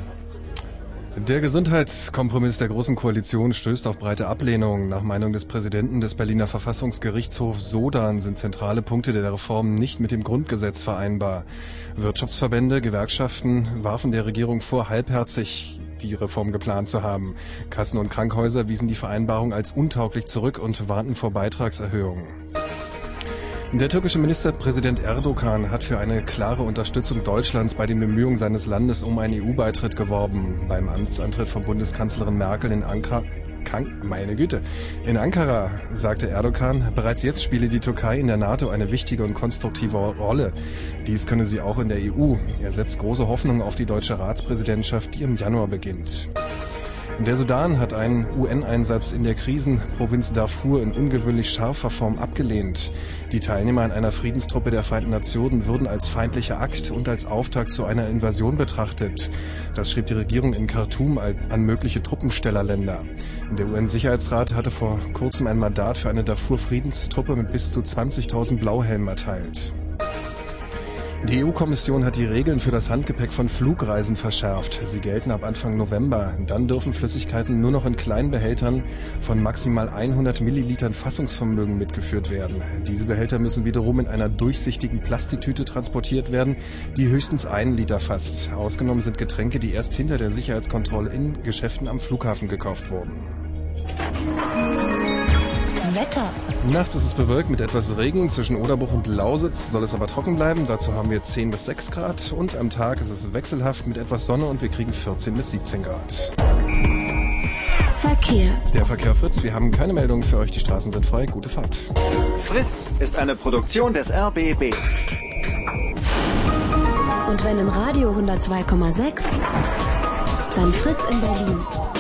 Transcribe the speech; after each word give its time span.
Der 1.27 1.41
Gesundheitskompromiss 1.41 2.57
der 2.57 2.69
Großen 2.69 2.95
Koalition 2.95 3.53
stößt 3.53 3.85
auf 3.85 3.99
breite 3.99 4.27
Ablehnung. 4.27 4.87
Nach 4.89 5.03
Meinung 5.03 5.33
des 5.33 5.45
Präsidenten 5.45 5.99
des 6.01 6.15
Berliner 6.15 6.47
Verfassungsgerichtshofs 6.47 7.69
Sodan 7.69 8.21
sind 8.21 8.39
zentrale 8.39 8.81
Punkte 8.81 9.13
der 9.13 9.31
Reform 9.33 9.75
nicht 9.75 9.99
mit 9.99 10.11
dem 10.11 10.23
Grundgesetz 10.23 10.81
vereinbar. 10.81 11.43
Wirtschaftsverbände, 11.97 12.81
Gewerkschaften 12.81 13.67
warfen 13.83 14.11
der 14.11 14.25
Regierung 14.25 14.61
vor, 14.61 14.89
halbherzig 14.89 15.79
die 16.09 16.15
Reform 16.15 16.51
geplant 16.51 16.89
zu 16.89 17.03
haben. 17.03 17.35
Kassen 17.69 17.97
und 17.97 18.09
Krankhäuser 18.09 18.67
wiesen 18.67 18.87
die 18.87 18.95
Vereinbarung 18.95 19.53
als 19.53 19.71
untauglich 19.71 20.25
zurück 20.25 20.59
und 20.59 20.89
warnten 20.89 21.15
vor 21.15 21.31
Beitragserhöhungen. 21.31 22.27
Der 23.73 23.89
türkische 23.89 24.19
Ministerpräsident 24.19 25.01
Erdogan 25.01 25.71
hat 25.71 25.83
für 25.83 25.97
eine 25.97 26.21
klare 26.21 26.61
Unterstützung 26.61 27.23
Deutschlands 27.23 27.73
bei 27.73 27.87
den 27.87 27.99
Bemühungen 27.99 28.37
seines 28.37 28.67
Landes 28.67 29.01
um 29.01 29.17
einen 29.17 29.41
EU-Beitritt 29.41 29.95
geworben. 29.95 30.65
Beim 30.67 30.89
Amtsantritt 30.89 31.47
von 31.47 31.63
Bundeskanzlerin 31.63 32.37
Merkel 32.37 32.71
in 32.71 32.83
Ankara 32.83 33.23
Kank, 33.63 34.03
meine 34.03 34.35
Güte. 34.35 34.61
In 35.05 35.17
Ankara 35.17 35.71
sagte 35.93 36.29
Erdogan, 36.29 36.91
bereits 36.95 37.23
jetzt 37.23 37.43
spiele 37.43 37.69
die 37.69 37.79
Türkei 37.79 38.19
in 38.19 38.27
der 38.27 38.37
NATO 38.37 38.69
eine 38.69 38.91
wichtige 38.91 39.23
und 39.23 39.33
konstruktive 39.33 39.97
Rolle. 39.97 40.53
Dies 41.07 41.25
könne 41.25 41.45
sie 41.45 41.61
auch 41.61 41.79
in 41.79 41.89
der 41.89 41.97
EU. 41.97 42.35
Er 42.61 42.71
setzt 42.71 42.99
große 42.99 43.27
Hoffnung 43.27 43.61
auf 43.61 43.75
die 43.75 43.85
deutsche 43.85 44.19
Ratspräsidentschaft, 44.19 45.15
die 45.15 45.23
im 45.23 45.37
Januar 45.37 45.67
beginnt. 45.67 46.29
Der 47.19 47.35
Sudan 47.37 47.79
hat 47.79 47.93
einen 47.93 48.25
UN-Einsatz 48.37 49.13
in 49.13 49.23
der 49.23 49.35
Krisenprovinz 49.35 50.33
Darfur 50.33 50.81
in 50.81 50.91
ungewöhnlich 50.91 51.51
scharfer 51.51 51.89
Form 51.89 52.17
abgelehnt. 52.17 52.91
Die 53.31 53.39
Teilnehmer 53.39 53.83
an 53.83 53.91
einer 53.91 54.11
Friedenstruppe 54.11 54.71
der 54.71 54.83
Vereinten 54.83 55.11
Nationen 55.11 55.65
würden 55.65 55.87
als 55.87 56.09
feindlicher 56.09 56.59
Akt 56.59 56.91
und 56.91 57.07
als 57.07 57.25
Auftakt 57.25 57.71
zu 57.71 57.85
einer 57.85 58.09
Invasion 58.09 58.57
betrachtet. 58.57 59.29
Das 59.75 59.91
schrieb 59.91 60.07
die 60.07 60.15
Regierung 60.15 60.53
in 60.53 60.67
Khartoum 60.67 61.17
an 61.17 61.61
mögliche 61.61 62.01
Truppenstellerländer. 62.01 63.05
Der 63.57 63.67
UN-Sicherheitsrat 63.67 64.53
hatte 64.53 64.71
vor 64.71 64.99
kurzem 65.13 65.47
ein 65.47 65.59
Mandat 65.59 65.99
für 65.99 66.09
eine 66.09 66.23
Darfur-Friedenstruppe 66.23 67.35
mit 67.35 67.51
bis 67.51 67.71
zu 67.71 67.81
20.000 67.81 68.57
Blauhelmen 68.57 69.07
erteilt. 69.07 69.71
Die 71.29 71.41
EU-Kommission 71.41 72.03
hat 72.03 72.17
die 72.17 72.25
Regeln 72.25 72.59
für 72.59 72.71
das 72.71 72.89
Handgepäck 72.89 73.31
von 73.31 73.47
Flugreisen 73.47 74.17
verschärft. 74.17 74.81
Sie 74.83 74.99
gelten 74.99 75.31
ab 75.31 75.45
Anfang 75.45 75.77
November. 75.77 76.33
Dann 76.47 76.67
dürfen 76.67 76.93
Flüssigkeiten 76.93 77.61
nur 77.61 77.71
noch 77.71 77.85
in 77.85 77.95
kleinen 77.95 78.29
Behältern 78.29 78.83
von 79.21 79.41
maximal 79.41 79.87
100 79.87 80.41
Millilitern 80.41 80.93
Fassungsvermögen 80.93 81.77
mitgeführt 81.77 82.29
werden. 82.29 82.61
Diese 82.87 83.05
Behälter 83.05 83.39
müssen 83.39 83.63
wiederum 83.63 84.01
in 84.01 84.07
einer 84.07 84.27
durchsichtigen 84.27 84.99
Plastiktüte 84.99 85.63
transportiert 85.63 86.31
werden, 86.31 86.57
die 86.97 87.07
höchstens 87.07 87.45
einen 87.45 87.77
Liter 87.77 88.01
fasst. 88.01 88.51
Ausgenommen 88.51 89.01
sind 89.01 89.17
Getränke, 89.17 89.59
die 89.59 89.71
erst 89.71 89.95
hinter 89.95 90.17
der 90.17 90.31
Sicherheitskontrolle 90.31 91.09
in 91.09 91.41
Geschäften 91.43 91.87
am 91.87 92.01
Flughafen 92.01 92.49
gekauft 92.49 92.91
wurden. 92.91 93.11
Wetter. 96.13 96.29
Nachts 96.71 96.95
ist 96.95 97.05
es 97.05 97.13
bewölkt 97.13 97.49
mit 97.49 97.61
etwas 97.61 97.97
Regen. 97.97 98.29
Zwischen 98.29 98.55
Oderbruch 98.55 98.93
und 98.93 99.07
Lausitz 99.07 99.71
soll 99.71 99.83
es 99.83 99.93
aber 99.93 100.07
trocken 100.07 100.35
bleiben. 100.35 100.65
Dazu 100.67 100.93
haben 100.93 101.09
wir 101.09 101.23
10 101.23 101.51
bis 101.51 101.65
6 101.65 101.91
Grad. 101.91 102.31
Und 102.31 102.55
am 102.55 102.69
Tag 102.69 103.01
ist 103.01 103.09
es 103.09 103.33
wechselhaft 103.33 103.87
mit 103.87 103.97
etwas 103.97 104.25
Sonne 104.25 104.45
und 104.45 104.61
wir 104.61 104.69
kriegen 104.69 104.93
14 104.93 105.33
bis 105.33 105.51
17 105.51 105.83
Grad. 105.83 106.31
Verkehr. 107.95 108.61
Der 108.73 108.85
Verkehr 108.85 109.15
Fritz, 109.15 109.43
wir 109.43 109.53
haben 109.53 109.71
keine 109.71 109.93
Meldungen 109.93 110.23
für 110.23 110.37
euch. 110.37 110.51
Die 110.51 110.59
Straßen 110.59 110.91
sind 110.91 111.05
frei. 111.05 111.25
Gute 111.25 111.49
Fahrt. 111.49 111.77
Fritz 112.45 112.89
ist 112.99 113.17
eine 113.17 113.35
Produktion 113.35 113.93
des 113.93 114.11
RBB. 114.11 114.73
Und 117.29 117.43
wenn 117.43 117.57
im 117.57 117.69
Radio 117.69 118.11
102,6, 118.11 119.39
dann 120.55 120.73
Fritz 120.73 121.05
in 121.09 121.21
Berlin. 121.21 121.92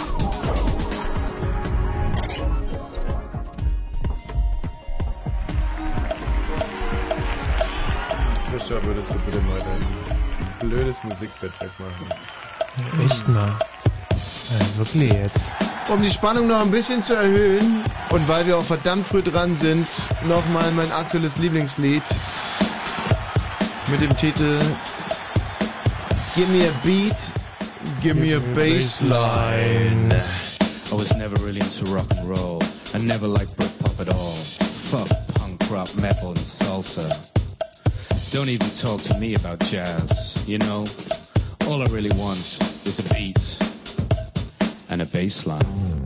Krischer, 8.63 8.81
würdest 8.85 9.13
du 9.13 9.19
bitte 9.19 9.41
mal 9.41 9.59
dein 9.59 10.69
blödes 10.69 11.03
Musikbett 11.03 11.51
wegmachen? 11.59 12.07
Echt 13.03 13.27
mal. 13.27 13.59
Ja, 14.51 14.77
wirklich 14.77 15.11
jetzt. 15.11 15.51
Um 15.89 16.01
die 16.01 16.09
Spannung 16.09 16.47
noch 16.47 16.61
ein 16.61 16.71
bisschen 16.71 17.03
zu 17.03 17.13
erhöhen 17.13 17.83
und 18.09 18.25
weil 18.29 18.47
wir 18.47 18.57
auch 18.57 18.63
verdammt 18.63 19.05
früh 19.05 19.21
dran 19.21 19.57
sind, 19.57 19.89
nochmal 20.29 20.71
mein 20.71 20.89
aktuelles 20.93 21.35
Lieblingslied 21.39 22.03
mit 23.91 24.01
dem 24.01 24.15
Titel 24.15 24.61
Give 26.33 26.47
me 26.47 26.65
a 26.65 26.71
beat, 26.85 27.33
give 28.01 28.15
me 28.15 28.33
a 28.33 28.39
bassline. 28.55 30.09
I 30.89 30.95
was 30.95 31.13
never 31.17 31.35
really 31.45 31.59
into 31.59 31.83
rock 31.93 32.07
and 32.17 32.29
roll. 32.29 32.61
I 32.95 32.99
never 32.99 33.27
liked 33.27 33.57
Britpop 33.57 33.99
at 33.99 34.07
all. 34.07 34.35
Fuck 34.35 35.09
punk, 35.33 35.69
rock, 35.69 35.89
metal, 35.97 36.29
and 36.29 36.37
salsa. 36.37 37.42
Don't 38.33 38.49
even 38.49 38.71
talk 38.71 38.99
to 39.01 39.19
me 39.19 39.35
about 39.35 39.59
jazz. 39.59 40.49
You 40.49 40.57
know, 40.57 40.85
all 41.67 41.83
I 41.83 41.85
really 41.91 42.09
want 42.17 42.39
is 42.39 42.97
a 42.97 43.03
beat 43.13 43.59
and 44.89 45.03
a 45.03 45.05
bass 45.05 45.45
line. 45.45 46.03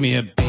Give 0.00 0.02
me 0.02 0.16
a 0.16 0.39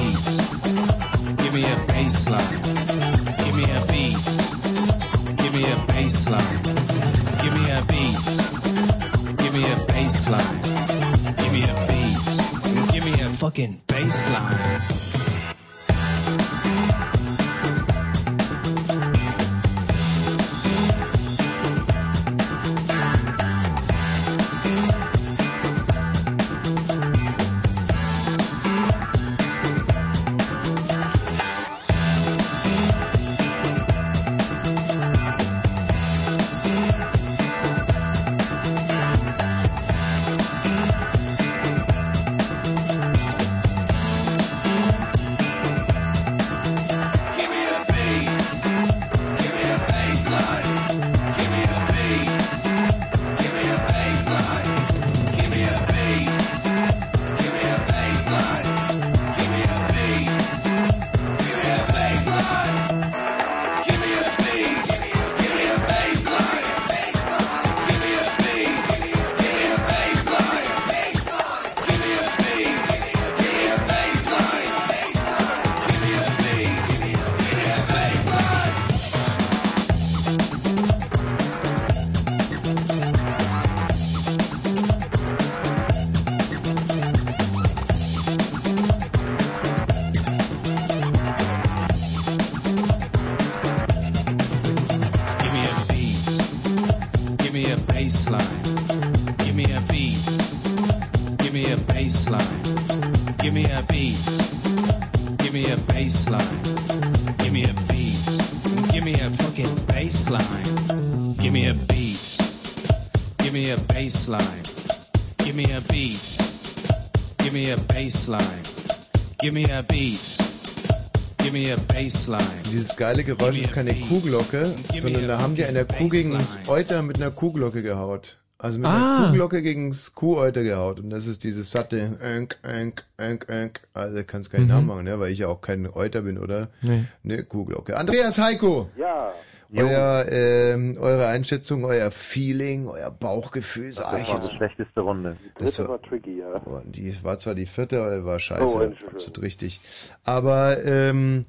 geile 123.11 123.23
Geräusch 123.25 123.59
ist 123.59 123.73
keine 123.73 123.93
Kuhglocke, 123.93 124.63
sondern 124.99 125.27
da 125.27 125.39
haben 125.41 125.55
die 125.55 125.65
eine 125.65 125.85
Kuh 125.85 126.07
gegen 126.07 126.31
das 126.33 126.59
Euter 126.69 127.01
mit 127.01 127.21
einer 127.21 127.31
Kuhglocke 127.31 127.81
gehaut. 127.81 128.37
Also 128.57 128.77
mit 128.79 128.87
Ah. 128.87 129.17
einer 129.17 129.27
Kuhglocke 129.27 129.61
gegen 129.61 129.89
das 129.89 130.13
Kuheuter 130.15 130.63
gehaut. 130.63 130.99
Und 130.99 131.09
das 131.09 131.27
ist 131.27 131.43
dieses 131.43 131.71
satte 131.71 132.17
Önk, 132.23 132.57
Önk, 132.63 133.03
Önk, 133.19 133.47
Önk. 133.49 133.81
Also 133.93 134.21
kannst 134.25 134.51
keinen 134.51 134.63
Mhm. 134.63 134.67
Namen 134.69 134.87
machen, 134.87 135.03
ne? 135.05 135.19
weil 135.19 135.31
ich 135.31 135.39
ja 135.39 135.47
auch 135.47 135.59
kein 135.61 135.87
Euter 135.91 136.21
bin, 136.21 136.37
oder? 136.37 136.69
Nee. 136.83 137.03
Ne, 137.23 137.43
Kuhglocke. 137.43 137.97
Andreas 137.97 138.37
Heiko! 138.37 138.89
Ja. 138.97 139.33
Euer, 139.73 140.25
ähm, 140.29 140.97
eure 140.99 141.27
Einschätzung, 141.27 141.85
euer 141.85 142.11
Feeling, 142.11 142.87
euer 142.87 143.09
Bauchgefühl, 143.09 143.93
sag 143.93 144.19
ich 144.21 144.27
war 144.27 144.35
jetzt. 144.35 144.51
die 144.51 144.55
schlechteste 144.57 144.99
Runde. 144.99 145.37
Das 145.57 145.75
Dritte 145.75 145.87
war- 145.89 145.95
war 146.01 146.01
tricky, 146.09 146.39
ja. 146.39 146.61
Oh, 146.65 146.81
Die 146.85 147.15
war 147.23 147.37
zwar 147.37 147.55
die 147.55 147.65
vierte, 147.65 148.01
aber 148.01 148.25
war 148.25 148.37
scheiße, 148.39 148.63
Oh, 148.65 148.91
absolut 149.13 149.41
richtig. 149.41 149.79
Aber 150.25 150.83
ähm, 150.83 151.43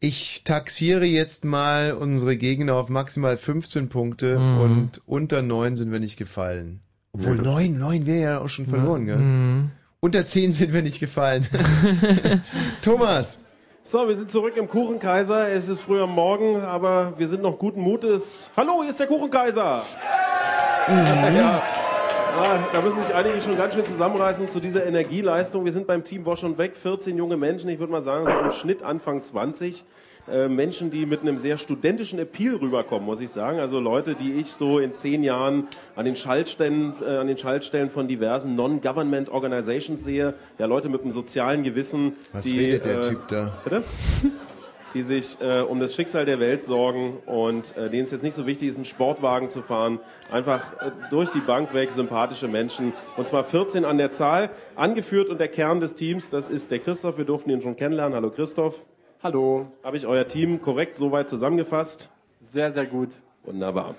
ich 0.00 0.44
taxiere 0.44 1.04
jetzt 1.04 1.44
mal 1.44 1.92
unsere 1.92 2.36
Gegner 2.36 2.74
auf 2.74 2.88
maximal 2.88 3.36
15 3.36 3.88
Punkte 3.88 4.38
Mhm. 4.38 4.60
und 4.60 5.02
unter 5.06 5.42
9 5.42 5.76
sind 5.76 5.90
wir 5.92 5.98
nicht 6.00 6.16
gefallen. 6.16 6.80
Obwohl 7.12 7.36
Ja. 7.36 7.42
9, 7.42 7.78
9 7.78 8.06
wäre 8.06 8.20
ja 8.20 8.38
auch 8.40 8.48
schon 8.48 8.66
verloren, 8.66 9.06
gell? 9.06 9.16
Mhm. 9.16 9.70
Unter 10.00 10.24
10 10.24 10.52
sind 10.52 10.72
wir 10.72 10.82
nicht 10.82 11.00
gefallen. 11.00 11.46
Thomas! 12.82 13.40
So, 13.82 14.06
wir 14.06 14.16
sind 14.16 14.30
zurück 14.30 14.56
im 14.56 14.68
Kuchenkaiser. 14.68 15.48
Es 15.48 15.66
ist 15.68 15.80
früh 15.80 16.00
am 16.02 16.10
Morgen, 16.14 16.60
aber 16.60 17.14
wir 17.16 17.26
sind 17.26 17.42
noch 17.42 17.58
guten 17.58 17.80
Mutes. 17.80 18.50
Hallo, 18.56 18.82
hier 18.82 18.90
ist 18.90 19.00
der 19.00 19.06
Kuchenkaiser. 19.06 19.82
Ja. 20.88 21.62
Ah, 22.40 22.68
da 22.72 22.80
müssen 22.80 23.02
sich 23.02 23.12
einige 23.12 23.40
schon 23.40 23.56
ganz 23.56 23.74
schön 23.74 23.84
zusammenreißen 23.84 24.46
zu 24.46 24.60
dieser 24.60 24.86
Energieleistung. 24.86 25.64
Wir 25.64 25.72
sind 25.72 25.88
beim 25.88 26.04
Team 26.04 26.24
Wosch 26.24 26.44
und 26.44 26.56
Weg, 26.56 26.76
14 26.76 27.16
junge 27.16 27.36
Menschen, 27.36 27.68
ich 27.68 27.80
würde 27.80 27.90
mal 27.90 28.00
sagen, 28.00 28.26
so 28.28 28.32
im 28.32 28.52
Schnitt 28.52 28.84
Anfang 28.84 29.20
20. 29.22 29.84
Äh, 30.30 30.48
Menschen, 30.48 30.92
die 30.92 31.04
mit 31.04 31.22
einem 31.22 31.38
sehr 31.38 31.56
studentischen 31.56 32.20
Appeal 32.20 32.54
rüberkommen, 32.54 33.04
muss 33.04 33.18
ich 33.20 33.30
sagen. 33.30 33.58
Also 33.58 33.80
Leute, 33.80 34.14
die 34.14 34.34
ich 34.34 34.52
so 34.52 34.78
in 34.78 34.92
zehn 34.92 35.24
Jahren 35.24 35.66
an 35.96 36.04
den 36.04 36.14
Schaltstellen, 36.14 36.92
äh, 37.04 37.16
an 37.16 37.26
den 37.26 37.38
Schaltstellen 37.38 37.90
von 37.90 38.06
diversen 38.06 38.54
Non-Government 38.54 39.30
Organizations 39.30 40.04
sehe. 40.04 40.34
Ja, 40.58 40.66
Leute 40.66 40.88
mit 40.88 41.02
einem 41.02 41.12
sozialen 41.12 41.64
Gewissen. 41.64 42.12
Was 42.32 42.44
die, 42.44 42.56
redet 42.60 42.84
der 42.84 42.98
äh, 42.98 43.08
Typ 43.08 43.26
da? 43.26 43.58
Bitte? 43.64 43.82
Die 44.94 45.02
sich 45.02 45.40
äh, 45.40 45.60
um 45.60 45.80
das 45.80 45.94
Schicksal 45.94 46.24
der 46.24 46.40
Welt 46.40 46.64
sorgen 46.64 47.18
und 47.26 47.76
äh, 47.76 47.90
denen 47.90 48.04
es 48.04 48.10
jetzt 48.10 48.22
nicht 48.22 48.34
so 48.34 48.46
wichtig 48.46 48.68
ist, 48.68 48.76
einen 48.76 48.84
Sportwagen 48.84 49.50
zu 49.50 49.62
fahren. 49.62 50.00
Einfach 50.30 50.72
äh, 50.80 50.90
durch 51.10 51.30
die 51.30 51.40
Bank 51.40 51.74
weg 51.74 51.92
sympathische 51.92 52.48
Menschen. 52.48 52.92
Und 53.16 53.26
zwar 53.26 53.44
14 53.44 53.84
an 53.84 53.98
der 53.98 54.10
Zahl. 54.12 54.50
Angeführt 54.76 55.28
und 55.28 55.40
der 55.40 55.48
Kern 55.48 55.80
des 55.80 55.94
Teams, 55.94 56.30
das 56.30 56.48
ist 56.48 56.70
der 56.70 56.78
Christoph. 56.78 57.18
Wir 57.18 57.24
durften 57.24 57.50
ihn 57.50 57.62
schon 57.62 57.76
kennenlernen. 57.76 58.14
Hallo 58.14 58.30
Christoph. 58.30 58.84
Hallo. 59.22 59.66
Habe 59.82 59.96
ich 59.96 60.06
euer 60.06 60.26
Team 60.26 60.62
korrekt 60.62 60.96
soweit 60.96 61.28
zusammengefasst? 61.28 62.08
Sehr, 62.40 62.72
sehr 62.72 62.86
gut. 62.86 63.10
Wunderbar. 63.42 63.94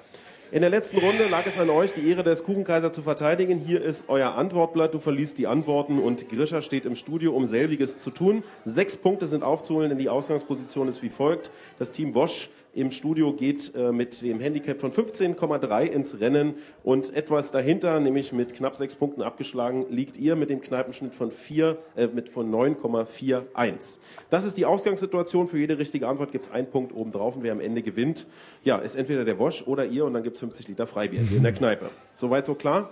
In 0.51 0.61
der 0.61 0.71
letzten 0.71 0.97
Runde 0.97 1.27
lag 1.29 1.45
es 1.45 1.59
an 1.59 1.69
euch, 1.69 1.93
die 1.93 2.09
Ehre 2.09 2.23
des 2.23 2.43
Kuchenkaiser 2.43 2.91
zu 2.91 3.03
verteidigen. 3.03 3.59
Hier 3.59 3.83
ist 3.83 4.05
euer 4.09 4.33
Antwortblatt. 4.33 4.95
Du 4.95 4.97
verliest 4.97 5.37
die 5.37 5.45
Antworten 5.45 5.99
und 5.99 6.27
Grischer 6.27 6.63
steht 6.63 6.85
im 6.85 6.95
Studio, 6.95 7.33
um 7.33 7.45
selbiges 7.45 7.99
zu 7.99 8.09
tun. 8.09 8.43
Sechs 8.65 8.97
Punkte 8.97 9.27
sind 9.27 9.43
aufzuholen, 9.43 9.89
denn 9.89 9.99
die 9.99 10.09
Ausgangsposition 10.09 10.87
ist 10.87 11.03
wie 11.03 11.09
folgt. 11.09 11.51
Das 11.77 11.91
Team 11.91 12.15
Wosch 12.15 12.49
im 12.73 12.91
Studio 12.91 13.33
geht 13.33 13.73
äh, 13.75 13.91
mit 13.91 14.21
dem 14.21 14.39
Handicap 14.39 14.79
von 14.79 14.91
15,3 14.91 15.85
ins 15.85 16.19
Rennen 16.19 16.55
und 16.83 17.13
etwas 17.15 17.51
dahinter, 17.51 17.99
nämlich 17.99 18.31
mit 18.31 18.53
knapp 18.53 18.75
sechs 18.75 18.95
Punkten 18.95 19.23
abgeschlagen, 19.23 19.87
liegt 19.89 20.17
ihr 20.17 20.35
mit 20.35 20.49
dem 20.49 20.61
Kneipenschnitt 20.61 21.15
von, 21.15 21.31
vier, 21.31 21.79
äh, 21.95 22.07
mit 22.07 22.29
von 22.29 22.51
9,41. 22.51 23.97
Das 24.29 24.45
ist 24.45 24.57
die 24.57 24.65
Ausgangssituation. 24.65 25.47
Für 25.47 25.57
jede 25.57 25.79
richtige 25.79 26.07
Antwort 26.07 26.31
gibt 26.31 26.45
es 26.45 26.51
einen 26.51 26.69
Punkt 26.69 26.93
obendrauf 26.93 27.35
und 27.35 27.43
wer 27.43 27.53
am 27.53 27.59
Ende 27.59 27.81
gewinnt, 27.81 28.27
ja, 28.63 28.77
ist 28.77 28.95
entweder 28.95 29.25
der 29.25 29.39
Wosch 29.39 29.63
oder 29.65 29.85
ihr 29.85 30.05
und 30.05 30.13
dann 30.13 30.23
gibt 30.23 30.35
es 30.35 30.41
50 30.41 30.67
Liter 30.67 30.85
Freibier 30.85 31.21
hier 31.21 31.37
in 31.37 31.43
der 31.43 31.53
Kneipe. 31.53 31.89
Soweit 32.17 32.45
so 32.45 32.53
klar? 32.53 32.91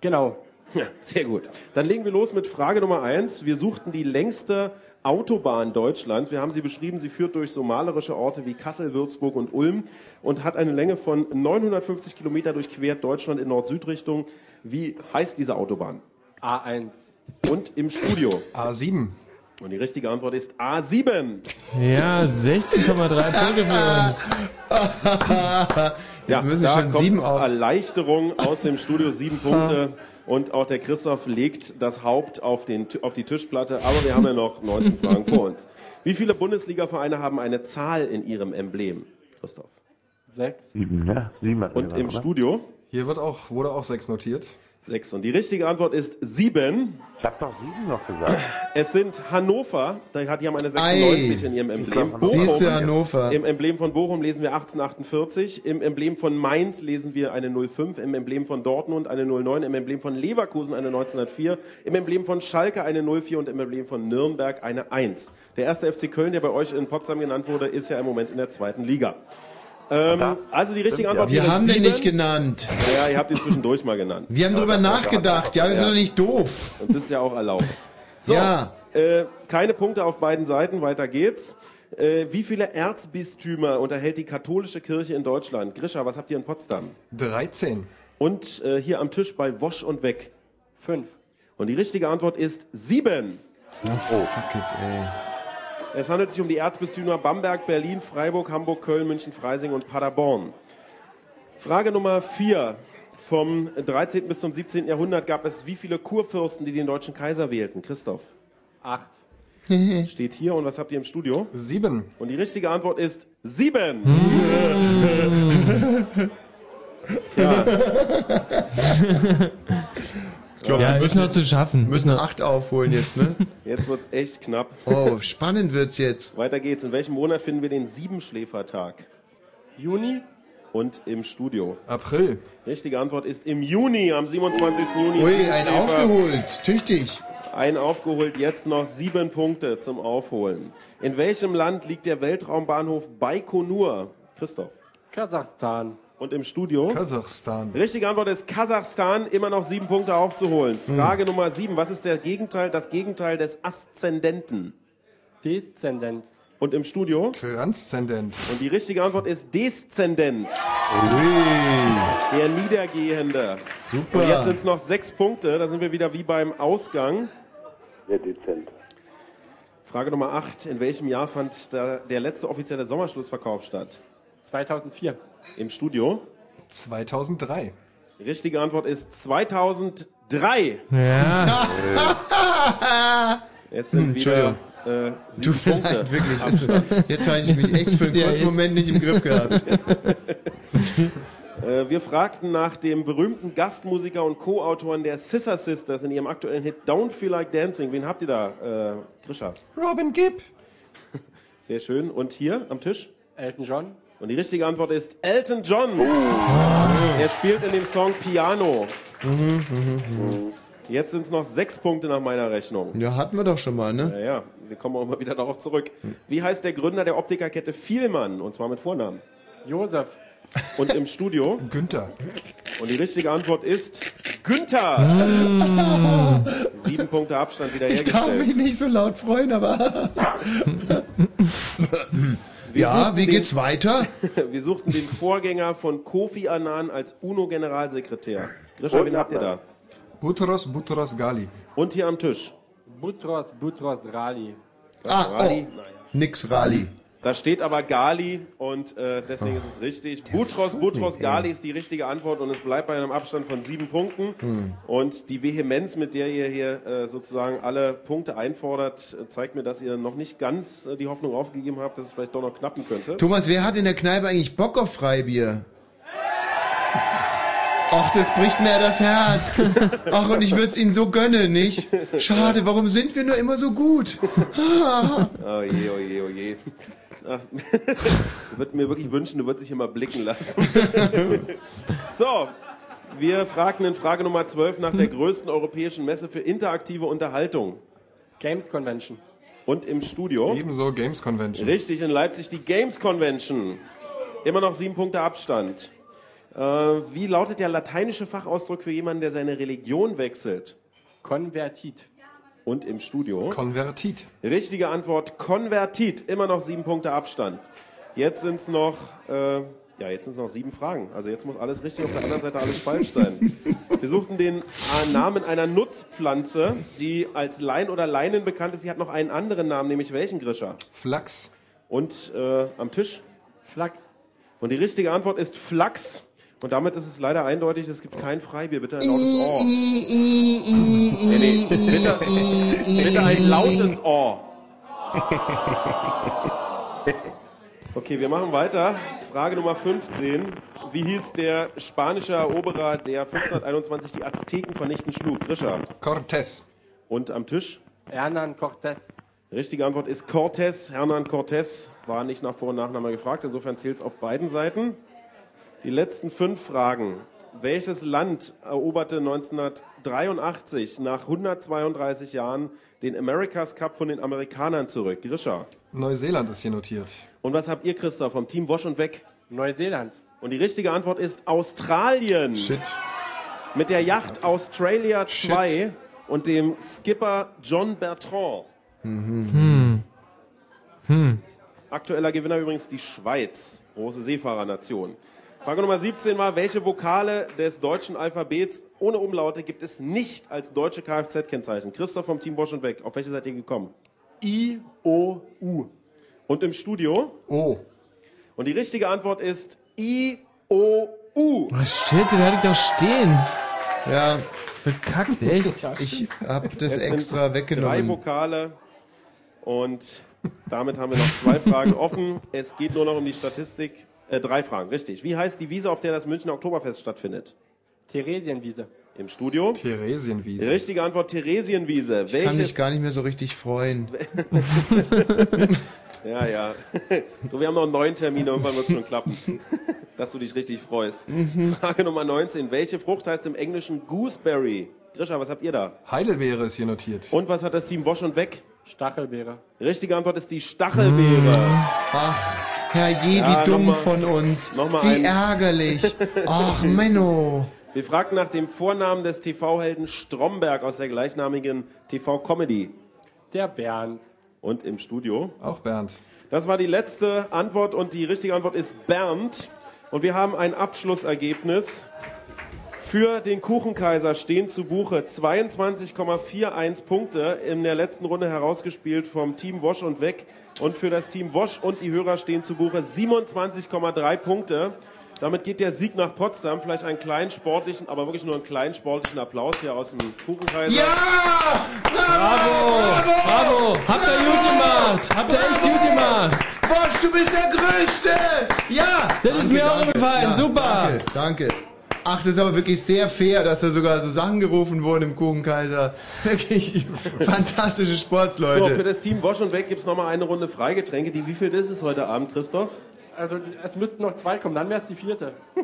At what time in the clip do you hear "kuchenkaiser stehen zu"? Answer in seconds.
463.60-464.82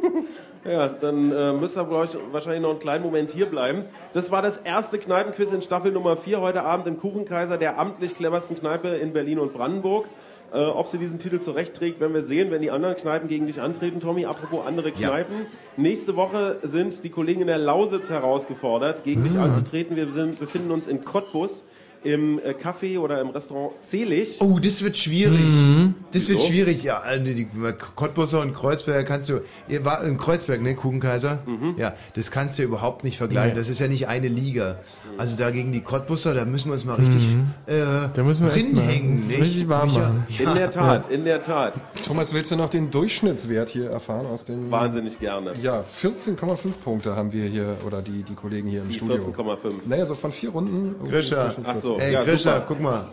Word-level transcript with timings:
Ja, 0.64 0.86
dann 0.86 1.32
äh, 1.32 1.52
müsst 1.54 1.76
ihr 1.76 1.90
wahrscheinlich 1.90 2.62
noch 2.62 2.70
einen 2.70 2.78
kleinen 2.78 3.02
Moment 3.02 3.32
hier 3.32 3.46
bleiben. 3.46 3.84
Das 4.12 4.30
war 4.30 4.42
das 4.42 4.58
erste 4.58 4.96
Kneipenquiz 4.96 5.50
in 5.50 5.60
Staffel 5.60 5.90
Nummer 5.90 6.16
4 6.16 6.40
heute 6.40 6.62
Abend 6.62 6.86
im 6.86 7.00
Kuchenkaiser, 7.00 7.58
der 7.58 7.80
amtlich 7.80 8.16
cleversten 8.16 8.54
Kneipe 8.56 8.86
in 8.90 9.12
Berlin 9.12 9.40
und 9.40 9.52
Brandenburg. 9.52 10.06
Äh, 10.52 10.58
ob 10.66 10.86
sie 10.88 10.98
diesen 10.98 11.18
Titel 11.18 11.40
zurechtträgt, 11.40 11.98
werden 11.98 12.12
wir 12.12 12.20
sehen, 12.22 12.50
wenn 12.50 12.60
die 12.60 12.70
anderen 12.70 12.94
Kneipen 12.96 13.26
gegen 13.28 13.46
dich 13.46 13.60
antreten. 13.60 14.00
Tommy, 14.00 14.26
apropos 14.26 14.66
andere 14.66 14.90
Ja. 14.90 15.08
Kneipen. 15.08 15.46
Nächste 15.78 16.14
Woche 16.16 16.58
sind 16.62 17.02
die 17.04 17.08
Kollegen 17.08 17.40
in 17.40 17.46
der 17.46 17.56
Lausitz 17.58 18.10
herausgefordert, 18.10 19.02
gegen 19.04 19.24
dich 19.24 19.32
Mhm. 19.34 19.40
anzutreten. 19.40 19.96
Wir 19.96 20.12
sind, 20.12 20.38
befinden 20.38 20.70
uns 20.70 20.88
in 20.88 21.02
Cottbus 21.04 21.64
im 22.04 22.38
äh, 22.38 22.52
Café 22.52 22.98
oder 22.98 23.20
im 23.20 23.30
Restaurant 23.30 23.72
Zelig. 23.80 24.38
Oh, 24.40 24.58
das 24.58 24.82
wird 24.82 24.96
schwierig. 24.96 25.38
Mhm. 25.40 25.94
Das 26.12 26.28
wird 26.28 26.38
Wieso? 26.38 26.48
schwierig, 26.48 26.82
ja. 26.82 26.98
Also 26.98 27.32
die 27.32 27.46
Cottbusser 27.94 28.40
und 28.40 28.54
Kreuzberg 28.54 29.06
kannst 29.06 29.28
du, 29.28 29.40
ihr 29.68 29.84
war 29.84 30.04
in 30.04 30.16
Kreuzberg, 30.16 30.60
ne, 30.62 30.74
Kuchenkaiser? 30.74 31.40
Ja, 31.76 31.94
das 32.14 32.30
kannst 32.30 32.58
du 32.58 32.64
überhaupt 32.64 33.04
nicht 33.04 33.18
vergleichen. 33.18 33.52
Nee. 33.54 33.58
Das 33.58 33.68
ist 33.68 33.78
ja 33.80 33.88
nicht 33.88 34.08
eine 34.08 34.28
Liga. 34.28 34.76
Also 35.18 35.36
da 35.36 35.50
gegen 35.50 35.72
die 35.72 35.80
Cottbusser, 35.80 36.34
da 36.34 36.44
müssen 36.44 36.68
wir 36.68 36.74
uns 36.74 36.84
mal 36.84 36.94
richtig 36.94 37.36
äh, 37.66 37.82
Da 38.14 38.22
müssen 38.22 38.46
wir 38.46 38.52
uns 38.52 39.26
nicht? 39.26 39.40
richtig 39.40 39.68
warm 39.68 39.92
machen. 39.92 40.26
In 40.38 40.54
der 40.54 40.70
Tat, 40.70 41.10
in 41.10 41.24
der 41.24 41.42
Tat. 41.42 41.80
Thomas, 42.06 42.34
willst 42.34 42.50
du 42.50 42.56
noch 42.56 42.70
den 42.70 42.90
Durchschnittswert 42.90 43.68
hier 43.68 43.90
erfahren 43.90 44.26
aus 44.26 44.44
dem... 44.44 44.70
Wahnsinnig 44.70 45.18
gerne. 45.20 45.54
Ja, 45.62 45.82
14,5 45.82 46.72
Punkte 46.82 47.16
haben 47.16 47.32
wir 47.32 47.44
hier, 47.46 47.76
oder 47.86 48.02
die, 48.02 48.22
die 48.22 48.34
Kollegen 48.34 48.68
hier 48.68 48.82
im 48.82 48.88
Die 48.88 48.94
Studio. 48.94 49.16
14,5. 49.16 49.56
Naja, 49.86 50.06
so 50.06 50.14
von 50.14 50.32
vier 50.32 50.50
Runden. 50.50 50.94
zwischen 51.08 51.36
Ach 51.64 51.76
so. 51.76 51.91
Ey, 52.00 52.12
Ja, 52.12 52.22
Grisha, 52.22 52.54
super. 52.54 52.64
guck 52.68 52.80
mal. 52.80 53.08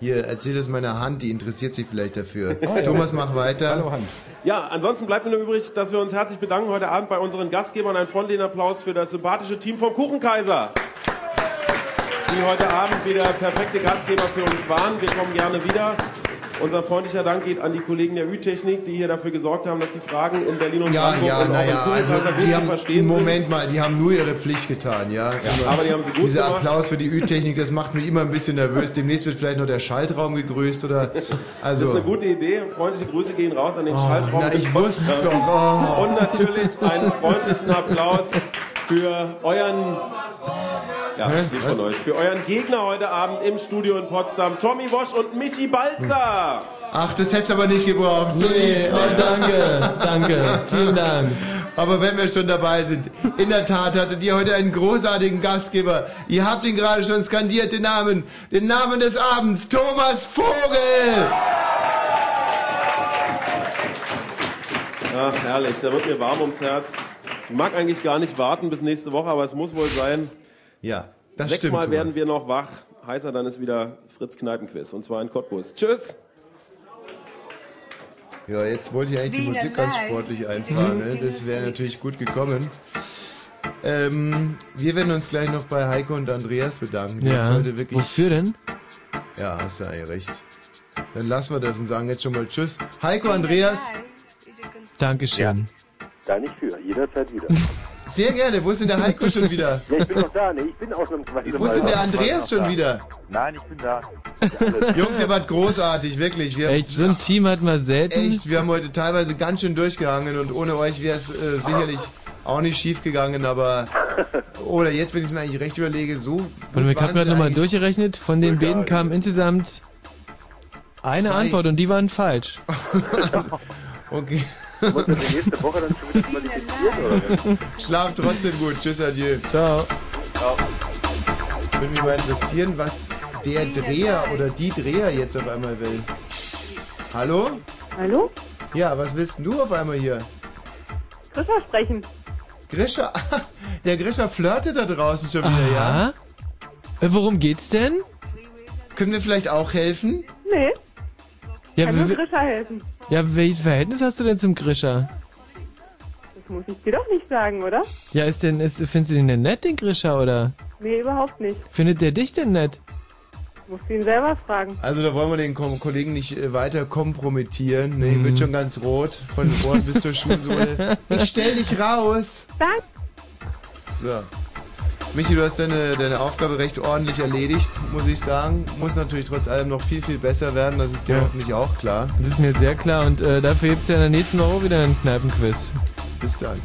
Hier, 0.00 0.24
erzähl 0.24 0.54
das 0.54 0.68
meiner 0.68 1.00
Hand, 1.00 1.22
die 1.22 1.30
interessiert 1.30 1.74
sich 1.74 1.86
vielleicht 1.88 2.16
dafür. 2.16 2.56
Ah, 2.62 2.76
ja. 2.78 2.82
Thomas, 2.82 3.12
mach 3.12 3.34
weiter. 3.34 3.70
Hallo 3.70 3.90
Hand. 3.92 4.04
Ja, 4.42 4.66
ansonsten 4.68 5.06
bleibt 5.06 5.24
mir 5.24 5.30
nur 5.32 5.40
übrig, 5.40 5.72
dass 5.74 5.92
wir 5.92 5.98
uns 5.98 6.12
herzlich 6.12 6.38
bedanken 6.38 6.68
heute 6.68 6.88
Abend 6.88 7.08
bei 7.08 7.18
unseren 7.18 7.50
Gastgebern. 7.50 7.96
Einen 7.96 8.08
freundlichen 8.08 8.42
Applaus 8.44 8.82
für 8.82 8.92
das 8.92 9.12
sympathische 9.12 9.58
Team 9.58 9.78
vom 9.78 9.94
Kuchenkaiser, 9.94 10.70
die 12.30 12.44
heute 12.44 12.70
Abend 12.70 12.96
wieder 13.06 13.22
perfekte 13.24 13.78
Gastgeber 13.80 14.24
für 14.34 14.42
uns 14.42 14.68
waren. 14.68 15.00
Wir 15.00 15.08
kommen 15.08 15.32
gerne 15.32 15.64
wieder. 15.64 15.94
Unser 16.60 16.82
freundlicher 16.82 17.22
Dank 17.22 17.44
geht 17.44 17.60
an 17.60 17.72
die 17.72 17.80
Kollegen 17.80 18.14
der 18.14 18.26
Ü-Technik, 18.26 18.84
die 18.84 18.94
hier 18.94 19.08
dafür 19.08 19.30
gesorgt 19.30 19.66
haben, 19.66 19.80
dass 19.80 19.90
die 19.92 20.00
Fragen 20.00 20.46
in 20.48 20.56
Berlin 20.56 20.82
und 20.84 20.92
Ja, 20.92 21.10
Brandenburg 21.10 21.28
ja, 21.28 21.38
und 21.40 21.48
auch 21.48 21.52
naja, 21.52 21.84
im 21.86 21.92
also 21.92 22.14
gut 22.14 22.22
die 22.38 22.44
zu 22.50 22.56
haben, 22.56 22.66
verstehen 22.66 23.06
Moment 23.06 23.50
mal, 23.50 23.66
die 23.68 23.80
haben 23.80 23.98
nur 24.00 24.12
ihre 24.12 24.34
Pflicht 24.34 24.68
getan, 24.68 25.10
ja. 25.10 25.30
Immer 25.30 25.70
aber 25.72 25.82
die 25.82 25.92
haben 25.92 26.04
sie 26.04 26.10
gut 26.12 26.22
Dieser 26.22 26.44
gemacht. 26.44 26.64
Applaus 26.64 26.88
für 26.88 26.96
die 26.96 27.08
Ü-Technik, 27.08 27.56
das 27.56 27.70
macht 27.70 27.94
mich 27.94 28.06
immer 28.06 28.20
ein 28.22 28.30
bisschen 28.30 28.56
nervös. 28.56 28.92
Demnächst 28.92 29.26
wird 29.26 29.36
vielleicht 29.36 29.58
noch 29.58 29.66
der 29.66 29.78
Schaltraum 29.80 30.36
gegrüßt 30.36 30.84
oder, 30.84 31.10
sind. 31.12 31.38
also. 31.60 31.84
Das 31.86 31.94
ist 31.94 31.96
eine 32.00 32.04
gute 32.04 32.26
Idee. 32.26 32.62
Freundliche 32.74 33.06
Grüße 33.10 33.32
gehen 33.34 33.52
raus 33.52 33.76
an 33.76 33.86
den 33.86 33.94
Oh, 33.94 33.98
Schaltraum. 33.98 34.40
na, 34.42 34.54
ich 34.54 34.72
wusste 34.72 35.12
es 35.12 35.22
doch, 35.22 35.32
oh. 35.34 36.02
Und 36.04 36.14
natürlich 36.20 36.70
einen 36.80 37.12
freundlichen 37.12 37.70
Applaus 37.70 38.30
für 38.86 39.36
euren 39.42 39.96
ja, 41.18 41.28
Hä? 41.28 41.44
von 41.74 41.80
euch. 41.86 41.96
Für 41.96 42.14
euren 42.16 42.44
Gegner 42.46 42.82
heute 42.82 43.08
Abend 43.08 43.42
im 43.44 43.58
Studio 43.58 43.98
in 43.98 44.08
Potsdam, 44.08 44.58
Tommy 44.58 44.90
Wosch 44.90 45.12
und 45.12 45.34
Michi 45.36 45.66
Balzer. 45.66 46.62
Ach, 46.92 47.12
das 47.14 47.32
hätte 47.32 47.44
es 47.44 47.50
aber 47.50 47.66
nicht 47.66 47.86
gebraucht. 47.86 48.32
So 48.32 48.46
Nee, 48.46 48.84
lieb. 48.84 48.92
oh, 48.92 48.98
danke, 49.20 49.92
danke, 50.02 50.60
vielen 50.70 50.94
Dank. 50.94 51.32
Aber 51.76 52.00
wenn 52.00 52.16
wir 52.16 52.28
schon 52.28 52.46
dabei 52.46 52.84
sind, 52.84 53.10
in 53.36 53.48
der 53.48 53.66
Tat 53.66 53.98
hattet 53.98 54.22
ihr 54.22 54.36
heute 54.36 54.54
einen 54.54 54.70
großartigen 54.70 55.40
Gastgeber. 55.40 56.06
Ihr 56.28 56.48
habt 56.48 56.64
ihn 56.64 56.76
gerade 56.76 57.02
schon 57.02 57.24
skandiert, 57.24 57.72
den 57.72 57.82
Namen, 57.82 58.22
den 58.52 58.68
Namen 58.68 59.00
des 59.00 59.16
Abends, 59.16 59.68
Thomas 59.68 60.24
Vogel. 60.26 61.26
Ach, 65.16 65.34
herrlich, 65.44 65.76
da 65.80 65.92
wird 65.92 66.06
mir 66.06 66.18
warm 66.20 66.40
ums 66.40 66.60
Herz. 66.60 66.92
Ich 67.48 67.56
mag 67.56 67.74
eigentlich 67.74 68.02
gar 68.02 68.18
nicht 68.20 68.36
warten 68.38 68.70
bis 68.70 68.80
nächste 68.82 69.10
Woche, 69.12 69.28
aber 69.28 69.42
es 69.44 69.54
muss 69.54 69.74
wohl 69.74 69.88
sein. 69.88 70.30
Ja, 70.84 71.08
das 71.36 71.46
stimmt. 71.48 71.62
Sechsmal 71.62 71.90
werden 71.90 72.14
wir 72.14 72.26
noch 72.26 72.46
wach. 72.46 72.68
Heißer 73.06 73.32
dann 73.32 73.46
ist 73.46 73.58
wieder 73.58 73.96
Fritz 74.18 74.36
Kneipenquiz 74.36 74.92
und 74.92 75.02
zwar 75.02 75.22
in 75.22 75.30
Cottbus. 75.30 75.74
Tschüss. 75.74 76.16
Ja, 78.46 78.66
jetzt 78.66 78.92
wollte 78.92 79.14
ich 79.14 79.18
eigentlich 79.18 79.40
die 79.40 79.48
Musik 79.48 79.74
ganz 79.74 79.96
sportlich 79.96 80.46
einfahren. 80.46 80.98
Ne? 80.98 81.16
Das 81.22 81.46
wäre 81.46 81.64
natürlich 81.64 82.00
gut 82.00 82.18
gekommen. 82.18 82.68
Ähm, 83.82 84.58
wir 84.74 84.94
werden 84.94 85.10
uns 85.12 85.30
gleich 85.30 85.50
noch 85.50 85.64
bei 85.64 85.88
Heiko 85.88 86.16
und 86.16 86.30
Andreas 86.30 86.76
bedanken. 86.78 87.20
die 87.20 87.28
Ja. 87.28 87.50
heute 87.50 87.78
wirklich, 87.78 88.00
Wofür 88.00 88.28
denn? 88.28 88.54
Ja, 89.38 89.56
hast 89.58 89.80
du 89.80 89.84
eigentlich 89.84 90.08
recht. 90.08 90.30
Dann 91.14 91.26
lassen 91.28 91.54
wir 91.54 91.60
das 91.60 91.78
und 91.78 91.86
sagen 91.86 92.10
jetzt 92.10 92.22
schon 92.22 92.32
mal 92.34 92.46
Tschüss. 92.46 92.76
Heiko, 93.02 93.30
Andreas. 93.30 93.86
Dankeschön. 94.98 95.66
Da 96.26 96.38
nicht 96.38 96.54
für, 96.56 96.78
jederzeit 96.80 97.32
wieder. 97.32 97.48
Sehr 98.06 98.32
gerne. 98.32 98.64
Wo 98.64 98.70
ist 98.70 98.80
denn 98.80 98.88
der 98.88 99.02
Heiko 99.02 99.28
schon 99.28 99.50
wieder? 99.50 99.80
Ja, 99.90 99.98
ich 99.98 100.06
bin 100.06 100.20
noch 100.20 100.28
da, 100.28 100.52
ne? 100.52 100.62
Ich 100.62 100.74
bin 100.74 100.92
ausnahmsweise 100.92 101.58
Wo 101.58 101.64
ist 101.66 101.76
denn 101.76 101.86
der 101.86 102.00
Andreas 102.00 102.50
schon 102.50 102.68
wieder? 102.68 103.00
Nein, 103.28 103.54
ich 103.54 103.62
bin 103.62 103.78
da. 103.78 104.00
Jungs, 104.96 105.20
ihr 105.20 105.28
wart 105.28 105.48
großartig, 105.48 106.18
wirklich. 106.18 106.56
Wir, 106.56 106.70
Echt, 106.70 106.90
so 106.90 107.04
ein 107.04 107.18
Team 107.18 107.46
hat 107.46 107.62
man 107.62 107.80
selten. 107.80 108.18
Echt, 108.18 108.48
wir 108.48 108.58
haben 108.58 108.68
heute 108.68 108.92
teilweise 108.92 109.34
ganz 109.34 109.60
schön 109.60 109.74
durchgehangen 109.74 110.38
und 110.38 110.52
ohne 110.52 110.76
euch 110.76 111.02
wäre 111.02 111.16
es 111.16 111.30
äh, 111.30 111.58
sicherlich 111.58 112.00
auch 112.44 112.60
nicht 112.60 112.78
schief 112.78 113.02
gegangen, 113.02 113.46
aber 113.46 113.86
oder 114.66 114.90
jetzt, 114.90 115.14
wenn 115.14 115.22
ich 115.22 115.28
es 115.28 115.32
mir 115.32 115.40
eigentlich 115.40 115.60
recht 115.60 115.78
überlege, 115.78 116.16
so. 116.16 116.40
Warte 116.72 116.90
ich 116.90 116.96
waren 116.96 117.04
habe 117.04 117.12
gerade 117.14 117.30
nochmal 117.30 117.50
durchgerechnet. 117.50 118.16
Von 118.16 118.40
den 118.40 118.58
beiden 118.58 118.84
kamen 118.84 119.12
insgesamt 119.12 119.82
eine 121.02 121.28
Zwei. 121.30 121.34
Antwort 121.34 121.66
und 121.66 121.76
die 121.76 121.88
waren 121.88 122.08
falsch. 122.08 122.60
Okay. 124.10 124.44
Das 124.92 125.04
die 125.06 125.34
nächste 125.36 125.62
Woche 125.62 125.80
dann 125.80 125.96
schon 125.98 126.14
wieder 126.14 126.28
qualifizieren, 126.28 127.56
oder? 127.56 127.58
Schlaf 127.78 128.14
trotzdem 128.14 128.58
gut. 128.58 128.80
Tschüss, 128.80 129.00
adieu. 129.00 129.38
Ciao. 129.46 129.86
Würde 131.72 131.88
mich 131.88 132.02
mal 132.02 132.14
interessieren, 132.16 132.74
was 132.76 133.08
der 133.44 133.66
Dreher 133.66 134.24
oder 134.32 134.50
die 134.50 134.70
Dreher 134.70 135.10
jetzt 135.10 135.36
auf 135.36 135.48
einmal 135.48 135.78
will. 135.80 136.00
Hallo? 137.12 137.60
Hallo? 137.96 138.30
Ja, 138.74 138.96
was 138.98 139.16
willst 139.16 139.38
denn 139.38 139.44
du 139.44 139.62
auf 139.62 139.72
einmal 139.72 139.96
hier? 139.96 140.20
Grisha 141.32 141.60
sprechen. 141.60 142.02
Grisha, 142.70 143.12
der 143.84 143.96
Grisha 143.96 144.28
flirtet 144.28 144.76
da 144.76 144.84
draußen 144.84 145.28
schon 145.28 145.42
wieder, 145.42 145.72
ja? 145.74 146.08
Äh, 147.00 147.08
worum 147.10 147.38
geht's 147.38 147.68
denn? 147.68 148.00
Können 148.96 149.12
wir 149.12 149.20
vielleicht 149.20 149.48
auch 149.48 149.74
helfen? 149.74 150.24
Nee, 150.50 150.72
Ja, 151.76 151.86
kann 151.86 151.96
nur 151.96 152.06
Grisha 152.16 152.38
helfen. 152.40 152.82
ja, 153.10 153.22
welches 153.36 153.60
Verhältnis 153.60 154.00
hast 154.00 154.20
du 154.20 154.24
denn 154.24 154.38
zum 154.38 154.54
Grisha? 154.54 155.08
Das 156.36 156.48
muss 156.48 156.64
ich 156.66 156.80
dir 156.84 156.92
doch 156.92 157.08
nicht 157.10 157.26
sagen, 157.28 157.62
oder? 157.62 157.82
Ja, 158.12 158.24
ist 158.24 158.42
denn, 158.42 158.60
ist, 158.60 158.76
findest 158.86 159.10
du 159.12 159.14
den 159.16 159.28
denn 159.28 159.42
nett, 159.42 159.64
den 159.64 159.76
Grisha, 159.76 160.20
oder? 160.20 160.52
Nee, 160.80 161.00
überhaupt 161.00 161.40
nicht. 161.40 161.56
Findet 161.70 162.00
der 162.00 162.12
dich 162.12 162.32
denn 162.32 162.52
nett? 162.52 162.80
Musst 163.66 163.84
du 163.88 163.94
ihn 163.94 164.02
selber 164.02 164.36
fragen. 164.36 164.76
Also 164.82 165.02
da 165.02 165.14
wollen 165.14 165.30
wir 165.30 165.38
den 165.38 165.54
Kom 165.54 165.80
Kollegen 165.80 166.12
nicht 166.12 166.36
äh, 166.36 166.52
weiter 166.52 166.84
kompromittieren. 166.84 167.98
Nee, 167.98 168.10
Mhm. 168.16 168.24
wird 168.24 168.38
schon 168.38 168.52
ganz 168.52 168.78
rot, 168.82 169.14
von 169.34 169.50
den 169.50 169.64
Ohren 169.64 169.82
bis 169.84 170.02
zur 170.02 170.12
Schuhsohle. 170.14 170.98
Ich 171.08 171.24
stell 171.24 171.54
dich 171.54 171.80
raus. 171.80 172.46
Danke. 172.58 172.82
So. 173.90 174.20
Michi, 175.14 175.34
du 175.36 175.42
hast 175.44 175.58
deine, 175.60 175.96
deine 175.96 176.18
Aufgabe 176.18 176.58
recht 176.58 176.78
ordentlich 176.80 177.20
erledigt, 177.20 177.68
muss 177.92 178.06
ich 178.08 178.18
sagen. 178.18 178.64
Muss 178.80 178.96
natürlich 178.96 179.26
trotz 179.26 179.46
allem 179.46 179.68
noch 179.68 179.80
viel, 179.80 180.02
viel 180.02 180.18
besser 180.18 180.54
werden, 180.56 180.78
das 180.78 180.92
ist 180.92 181.06
dir 181.06 181.16
Ja. 181.16 181.22
hoffentlich 181.22 181.54
auch 181.54 181.78
klar. 181.78 182.08
Das 182.18 182.28
ist 182.28 182.38
mir 182.40 182.52
sehr 182.58 182.74
klar 182.74 183.06
und 183.06 183.20
äh, 183.20 183.40
dafür 183.40 183.70
gibt's 183.70 183.86
ja 183.88 183.94
in 183.94 184.00
der 184.00 184.10
nächsten 184.10 184.38
Woche 184.40 184.64
wieder 184.64 184.82
einen 184.82 185.00
Kneipenquiz. 185.02 185.72
Bis 186.20 186.38
dann. 186.38 186.60